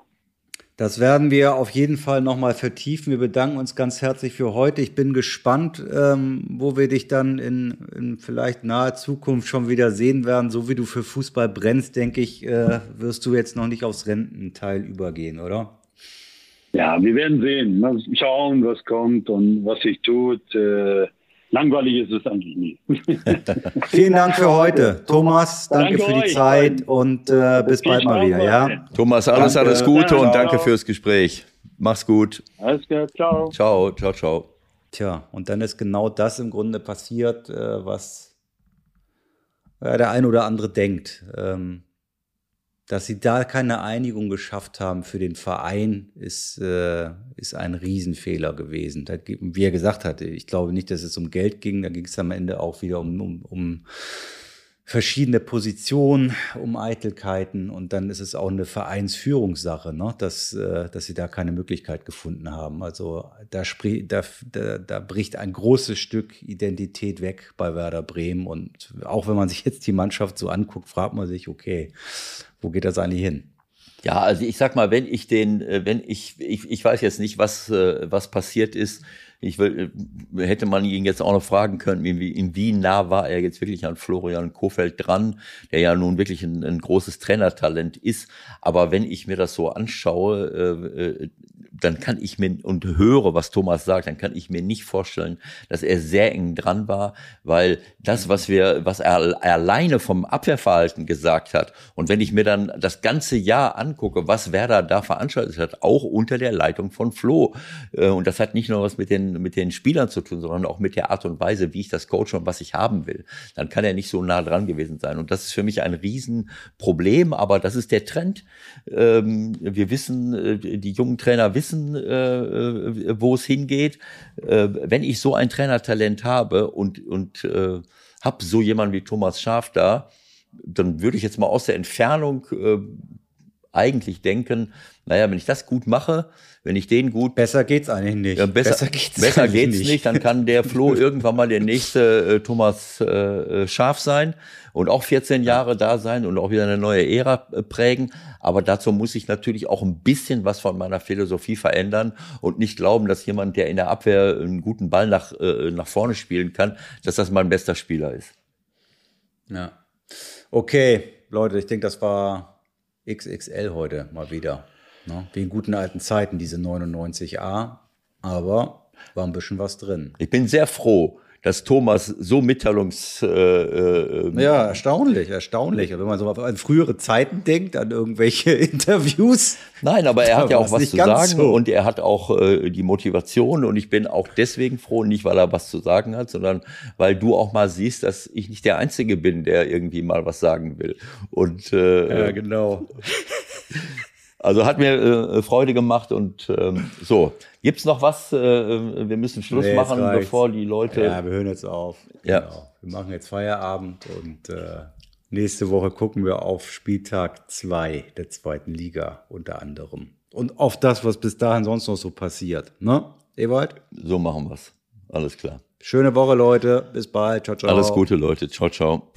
Das 0.76 0.98
werden 0.98 1.30
wir 1.30 1.54
auf 1.54 1.70
jeden 1.70 1.96
Fall 1.96 2.20
nochmal 2.20 2.52
vertiefen. 2.52 3.12
Wir 3.12 3.18
bedanken 3.18 3.58
uns 3.58 3.76
ganz 3.76 4.02
herzlich 4.02 4.32
für 4.32 4.54
heute. 4.54 4.82
Ich 4.82 4.96
bin 4.96 5.12
gespannt, 5.12 5.84
ähm, 5.94 6.42
wo 6.48 6.76
wir 6.76 6.88
dich 6.88 7.06
dann 7.06 7.38
in, 7.38 7.76
in, 7.94 8.18
vielleicht 8.18 8.64
naher 8.64 8.96
Zukunft 8.96 9.46
schon 9.46 9.68
wieder 9.68 9.92
sehen 9.92 10.24
werden. 10.24 10.50
So 10.50 10.68
wie 10.68 10.74
du 10.74 10.84
für 10.84 11.04
Fußball 11.04 11.48
brennst, 11.48 11.94
denke 11.94 12.20
ich, 12.20 12.44
äh, 12.44 12.80
wirst 12.98 13.24
du 13.24 13.36
jetzt 13.36 13.54
noch 13.54 13.68
nicht 13.68 13.84
aufs 13.84 14.08
Rententeil 14.08 14.82
übergehen, 14.82 15.38
oder? 15.38 15.78
Ja, 16.72 17.00
wir 17.00 17.14
werden 17.14 17.40
sehen. 17.40 17.78
Mal 17.78 17.96
schauen, 18.14 18.64
was 18.64 18.84
kommt 18.84 19.30
und 19.30 19.64
was 19.64 19.78
sich 19.80 20.00
tut. 20.02 20.42
Äh, 20.56 21.06
langweilig 21.54 22.08
ist 22.08 22.12
es 22.12 22.26
eigentlich 22.26 22.56
nie. 22.56 22.78
Vielen 23.88 24.12
Dank 24.12 24.34
für 24.34 24.50
heute. 24.50 25.04
Thomas, 25.06 25.68
danke, 25.68 25.98
Danke 25.98 26.04
für 26.04 26.12
die 26.12 26.24
euch. 26.24 26.34
Zeit 26.34 26.82
und 26.88 27.30
äh, 27.30 27.64
bis 27.66 27.80
Viel 27.80 27.92
bald 27.92 28.04
mal 28.04 28.26
wieder. 28.26 28.42
Ja? 28.42 28.86
Thomas, 28.94 29.28
alles, 29.28 29.54
Danke. 29.54 29.70
alles 29.70 29.84
Gute 29.84 30.16
Ja, 30.16 30.20
und 30.20 30.34
danke 30.34 30.58
fürs 30.58 30.84
Gespräch. 30.84 31.46
Mach's 31.78 32.04
gut. 32.04 32.42
Alles 32.58 32.86
klar, 32.86 33.06
ciao. 33.08 33.50
Ciao, 33.50 33.92
ciao, 33.92 34.12
ciao. 34.12 34.48
Tja, 34.90 35.28
und 35.32 35.48
dann 35.48 35.60
ist 35.60 35.76
genau 35.76 36.08
das 36.08 36.38
im 36.38 36.50
Grunde 36.50 36.80
passiert, 36.80 37.48
äh, 37.48 37.84
was 37.84 38.36
äh, 39.80 39.96
der 39.96 40.10
ein 40.10 40.24
oder 40.24 40.44
andere 40.44 40.68
denkt. 40.68 41.24
Ähm, 41.36 41.82
dass 42.86 43.06
sie 43.06 43.18
da 43.18 43.44
keine 43.44 43.80
Einigung 43.80 44.28
geschafft 44.28 44.78
haben 44.78 45.04
für 45.04 45.18
den 45.18 45.34
Verein, 45.36 46.10
ist, 46.16 46.58
äh, 46.58 47.10
ist 47.36 47.54
ein 47.54 47.74
Riesenfehler 47.74 48.52
gewesen. 48.52 49.04
Da, 49.06 49.16
ge- 49.16 49.38
wie 49.40 49.64
er 49.64 49.70
gesagt 49.70 50.04
hatte, 50.04 50.26
ich 50.26 50.46
glaube 50.46 50.72
nicht, 50.72 50.90
dass 50.90 51.02
es 51.02 51.16
um 51.16 51.30
Geld 51.30 51.60
ging, 51.60 51.82
da 51.82 51.88
ging 51.88 52.04
es 52.04 52.18
am 52.18 52.30
Ende 52.30 52.60
auch 52.60 52.82
wieder 52.82 53.00
um, 53.00 53.20
um, 53.20 53.42
um 53.42 53.86
verschiedene 54.86 55.40
Positionen, 55.40 56.34
um 56.62 56.76
Eitelkeiten 56.76 57.70
und 57.70 57.94
dann 57.94 58.10
ist 58.10 58.20
es 58.20 58.34
auch 58.34 58.50
eine 58.50 58.66
Vereinsführungssache, 58.66 59.94
ne? 59.94 60.14
dass, 60.18 60.52
äh, 60.52 60.90
dass 60.90 61.06
sie 61.06 61.14
da 61.14 61.26
keine 61.26 61.52
Möglichkeit 61.52 62.04
gefunden 62.04 62.50
haben. 62.50 62.82
Also 62.82 63.30
da, 63.48 63.62
da, 63.62 64.22
da, 64.52 64.78
da 64.78 65.00
bricht 65.00 65.36
ein 65.36 65.54
großes 65.54 65.98
Stück 65.98 66.42
Identität 66.42 67.22
weg 67.22 67.54
bei 67.56 67.74
Werder 67.74 68.02
Bremen 68.02 68.46
und 68.46 68.92
auch 69.04 69.26
wenn 69.26 69.36
man 69.36 69.48
sich 69.48 69.64
jetzt 69.64 69.86
die 69.86 69.92
Mannschaft 69.92 70.36
so 70.36 70.50
anguckt, 70.50 70.90
fragt 70.90 71.14
man 71.14 71.26
sich, 71.26 71.48
okay, 71.48 71.90
wo 72.64 72.70
geht 72.70 72.84
das 72.84 72.98
eigentlich 72.98 73.22
hin? 73.22 73.44
Ja, 74.02 74.20
also 74.20 74.44
ich 74.44 74.56
sag 74.56 74.76
mal, 74.76 74.90
wenn 74.90 75.06
ich 75.06 75.28
den, 75.28 75.62
äh, 75.62 75.82
wenn 75.84 76.02
ich, 76.06 76.36
ich, 76.38 76.70
ich 76.70 76.84
weiß 76.84 77.00
jetzt 77.00 77.20
nicht, 77.20 77.38
was, 77.38 77.70
äh, 77.70 78.10
was 78.10 78.30
passiert 78.30 78.74
ist. 78.74 79.02
Ich 79.40 79.58
will, 79.58 79.92
äh, 80.36 80.46
hätte 80.46 80.66
man 80.66 80.84
ihn 80.84 81.04
jetzt 81.04 81.22
auch 81.22 81.32
noch 81.32 81.42
fragen 81.42 81.78
können, 81.78 82.04
in 82.04 82.20
in 82.20 82.56
wie 82.56 82.72
nah 82.72 83.10
war 83.10 83.28
er 83.28 83.40
jetzt 83.40 83.60
wirklich 83.60 83.86
an 83.86 83.96
Florian 83.96 84.52
Kofeld 84.52 84.94
dran, 84.98 85.40
der 85.72 85.80
ja 85.80 85.94
nun 85.94 86.18
wirklich 86.18 86.42
ein, 86.42 86.64
ein 86.64 86.78
großes 86.80 87.18
Trainertalent 87.18 87.96
ist. 87.96 88.28
Aber 88.60 88.90
wenn 88.90 89.04
ich 89.04 89.26
mir 89.26 89.36
das 89.36 89.54
so 89.54 89.70
anschaue, 89.70 91.30
dann 91.80 91.98
kann 92.00 92.18
ich 92.20 92.38
mir 92.38 92.58
und 92.62 92.84
höre, 92.84 93.34
was 93.34 93.50
Thomas 93.50 93.84
sagt, 93.84 94.06
dann 94.06 94.16
kann 94.16 94.36
ich 94.36 94.50
mir 94.50 94.62
nicht 94.62 94.84
vorstellen, 94.84 95.38
dass 95.68 95.82
er 95.82 95.98
sehr 96.00 96.32
eng 96.32 96.54
dran 96.54 96.88
war, 96.88 97.14
weil 97.42 97.78
das, 97.98 98.28
was 98.28 98.48
wir, 98.48 98.84
was 98.84 99.00
er 99.00 99.42
alleine 99.42 99.98
vom 99.98 100.24
Abwehrverhalten 100.24 101.06
gesagt 101.06 101.54
hat, 101.54 101.72
und 101.94 102.08
wenn 102.08 102.20
ich 102.20 102.32
mir 102.32 102.44
dann 102.44 102.72
das 102.78 103.00
ganze 103.00 103.36
Jahr 103.36 103.76
angucke, 103.76 104.28
was 104.28 104.52
Werder 104.52 104.82
da 104.82 105.02
veranstaltet 105.02 105.58
hat, 105.58 105.82
auch 105.82 106.04
unter 106.04 106.38
der 106.38 106.52
Leitung 106.52 106.90
von 106.90 107.12
Flo, 107.12 107.54
äh, 107.92 108.08
und 108.08 108.26
das 108.26 108.40
hat 108.40 108.54
nicht 108.54 108.68
nur 108.68 108.82
was 108.82 108.98
mit 108.98 109.10
den, 109.10 109.32
mit 109.42 109.56
den 109.56 109.70
Spielern 109.70 110.08
zu 110.08 110.20
tun, 110.20 110.40
sondern 110.40 110.66
auch 110.66 110.78
mit 110.78 110.96
der 110.96 111.10
Art 111.10 111.24
und 111.24 111.40
Weise, 111.40 111.74
wie 111.74 111.80
ich 111.80 111.88
das 111.88 112.08
coache 112.08 112.34
und 112.34 112.46
was 112.46 112.60
ich 112.60 112.74
haben 112.74 113.06
will, 113.06 113.24
dann 113.54 113.68
kann 113.68 113.84
er 113.84 113.94
nicht 113.94 114.08
so 114.08 114.22
nah 114.22 114.42
dran 114.42 114.66
gewesen 114.66 114.98
sein. 114.98 115.18
Und 115.18 115.30
das 115.30 115.46
ist 115.46 115.52
für 115.52 115.62
mich 115.62 115.82
ein 115.82 115.94
Riesenproblem, 115.94 117.32
aber 117.32 117.58
das 117.58 117.74
ist 117.74 117.90
der 117.90 118.04
Trend. 118.04 118.44
Ähm, 118.90 119.56
wir 119.60 119.90
wissen, 119.90 120.34
äh, 120.34 120.78
die 120.78 120.92
jungen 120.92 121.18
Trainer 121.18 121.54
wissen, 121.54 121.63
äh, 121.72 121.98
äh, 121.98 123.20
wo 123.20 123.34
es 123.34 123.44
hingeht. 123.44 123.98
Äh, 124.36 124.68
wenn 124.72 125.02
ich 125.02 125.20
so 125.20 125.34
ein 125.34 125.48
Trainertalent 125.48 126.24
habe 126.24 126.70
und, 126.70 127.04
und 127.06 127.44
äh, 127.44 127.80
habe 128.22 128.44
so 128.44 128.60
jemanden 128.60 128.92
wie 128.92 129.02
Thomas 129.02 129.40
Schaf 129.40 129.70
da, 129.70 130.10
dann 130.64 131.00
würde 131.00 131.16
ich 131.16 131.22
jetzt 131.22 131.38
mal 131.38 131.46
aus 131.46 131.66
der 131.66 131.74
Entfernung 131.74 132.46
äh, 132.52 132.78
eigentlich 133.72 134.22
denken, 134.22 134.72
naja, 135.04 135.30
wenn 135.30 135.36
ich 135.36 135.44
das 135.44 135.66
gut 135.66 135.86
mache, 135.86 136.30
wenn 136.62 136.76
ich 136.76 136.86
den 136.86 137.10
gut 137.10 137.34
Besser 137.34 137.64
geht's 137.64 137.90
eigentlich 137.90 138.14
nicht. 138.14 138.38
ja, 138.38 138.46
besser, 138.46 138.86
geht's, 138.86 139.20
besser 139.20 139.42
eigentlich 139.42 139.72
geht's 139.72 139.88
nicht. 139.88 140.06
Dann 140.06 140.20
kann 140.20 140.46
der 140.46 140.64
Flo 140.64 140.94
irgendwann 140.94 141.36
mal 141.36 141.48
der 141.48 141.60
nächste 141.60 142.36
äh, 142.36 142.40
Thomas 142.40 143.00
äh, 143.00 143.66
Schaf 143.66 143.98
sein 143.98 144.34
und 144.74 144.88
auch 144.88 145.04
14 145.04 145.44
Jahre 145.44 145.76
da 145.76 145.98
sein 145.98 146.26
und 146.26 146.36
auch 146.36 146.50
wieder 146.50 146.64
eine 146.64 146.76
neue 146.76 147.08
Ära 147.08 147.46
äh, 147.52 147.62
prägen. 147.62 148.12
Aber 148.40 148.60
dazu 148.60 148.92
muss 148.92 149.14
ich 149.14 149.28
natürlich 149.28 149.68
auch 149.68 149.82
ein 149.82 150.00
bisschen 150.00 150.44
was 150.44 150.58
von 150.60 150.76
meiner 150.76 151.00
Philosophie 151.00 151.56
verändern 151.56 152.12
und 152.42 152.58
nicht 152.58 152.76
glauben, 152.76 153.06
dass 153.06 153.24
jemand, 153.24 153.56
der 153.56 153.68
in 153.68 153.76
der 153.76 153.88
Abwehr 153.88 154.36
einen 154.36 154.60
guten 154.60 154.90
Ball 154.90 155.06
nach, 155.06 155.32
äh, 155.40 155.70
nach 155.70 155.86
vorne 155.86 156.16
spielen 156.16 156.52
kann, 156.52 156.76
dass 157.04 157.14
das 157.14 157.30
mein 157.30 157.48
bester 157.48 157.76
Spieler 157.76 158.12
ist. 158.12 158.34
Ja. 159.48 159.72
Okay, 160.50 161.04
Leute, 161.30 161.56
ich 161.58 161.66
denke, 161.66 161.86
das 161.86 162.02
war 162.02 162.60
XXL 163.08 163.70
heute 163.72 164.08
mal 164.12 164.30
wieder. 164.32 164.64
Ne? 165.06 165.28
Wie 165.34 165.42
in 165.42 165.50
guten 165.50 165.74
alten 165.74 166.00
Zeiten, 166.00 166.36
diese 166.36 166.56
99a. 166.56 167.78
Aber 168.22 168.90
war 169.14 169.24
ein 169.24 169.32
bisschen 169.32 169.58
was 169.58 169.78
drin. 169.78 170.14
Ich 170.18 170.30
bin 170.30 170.48
sehr 170.48 170.66
froh, 170.66 171.20
dass 171.44 171.62
Thomas 171.62 172.06
so 172.06 172.40
mitteilungs 172.40 173.22
äh, 173.22 173.26
äh, 173.26 174.42
Ja, 174.42 174.64
erstaunlich, 174.68 175.28
erstaunlich. 175.28 175.90
Wenn 175.90 176.06
man 176.06 176.18
so 176.18 176.30
an 176.30 176.56
frühere 176.56 176.96
Zeiten 176.96 177.44
denkt, 177.44 177.76
an 177.76 177.90
irgendwelche 177.90 178.50
Interviews. 178.52 179.58
Nein, 179.82 180.06
aber 180.06 180.24
er 180.24 180.38
hat 180.38 180.50
ja 180.50 180.56
auch 180.56 180.72
was 180.72 180.88
zu 180.88 180.96
sagen 180.96 181.36
so. 181.36 181.52
und 181.52 181.68
er 181.68 181.84
hat 181.84 182.00
auch 182.00 182.40
äh, 182.40 182.70
die 182.70 182.82
Motivation 182.82 183.66
und 183.66 183.76
ich 183.76 183.90
bin 183.90 184.06
auch 184.06 184.26
deswegen 184.26 184.78
froh, 184.78 185.04
nicht 185.04 185.26
weil 185.26 185.36
er 185.36 185.52
was 185.52 185.68
zu 185.68 185.80
sagen 185.80 186.16
hat, 186.16 186.30
sondern 186.30 186.62
weil 186.96 187.14
du 187.14 187.36
auch 187.36 187.52
mal 187.52 187.68
siehst, 187.68 188.04
dass 188.04 188.26
ich 188.32 188.48
nicht 188.48 188.64
der 188.64 188.78
Einzige 188.78 189.18
bin, 189.18 189.44
der 189.44 189.68
irgendwie 189.68 190.00
mal 190.00 190.24
was 190.24 190.40
sagen 190.40 190.78
will. 190.78 190.96
Und 191.30 191.74
äh, 191.74 192.32
genau. 192.32 192.88
also 194.38 194.64
hat 194.64 194.78
mir 194.78 194.94
äh, 194.94 195.42
Freude 195.42 195.74
gemacht 195.74 196.10
und 196.10 196.50
ähm, 196.56 196.90
so. 197.02 197.34
Gibt's 197.64 197.86
noch 197.86 198.02
was? 198.02 198.30
Äh, 198.32 199.08
wir 199.08 199.16
müssen 199.16 199.42
Schluss 199.42 199.64
Nee, 199.64 199.74
machen, 199.74 199.98
reicht's. 199.98 200.26
bevor 200.26 200.50
die 200.50 200.64
Leute. 200.66 201.02
Ja, 201.02 201.24
wir 201.24 201.32
hören 201.32 201.46
jetzt 201.46 201.64
auf. 201.64 201.96
Ja. 202.22 202.40
Genau. 202.40 202.70
Wir 202.82 202.92
machen 202.92 203.10
jetzt 203.10 203.28
Feierabend 203.28 204.04
und 204.20 204.50
äh, 204.50 204.82
nächste 205.30 205.70
Woche 205.70 205.90
gucken 205.90 206.26
wir 206.26 206.42
auf 206.42 206.70
Spieltag 206.70 207.50
2 207.50 208.04
der 208.18 208.28
zweiten 208.28 208.74
Liga 208.74 209.24
unter 209.30 209.62
anderem. 209.62 210.10
Und 210.30 210.58
auf 210.58 210.78
das, 210.78 211.06
was 211.06 211.16
bis 211.16 211.38
dahin 211.38 211.64
sonst 211.64 211.88
noch 211.88 211.96
so 211.96 212.10
passiert. 212.10 212.72
Ne, 212.80 213.02
Ewald? 213.34 213.76
So 213.92 214.18
machen 214.18 214.50
wir's. 214.50 214.72
Alles 215.08 215.38
klar. 215.38 215.60
Schöne 215.80 216.14
Woche, 216.14 216.34
Leute. 216.34 216.90
Bis 216.92 217.06
bald. 217.10 217.46
Ciao, 217.46 217.56
ciao. 217.56 217.70
Alles 217.74 217.90
Gute, 217.90 218.14
Leute. 218.14 218.46
Ciao, 218.48 218.68
ciao. 218.68 219.10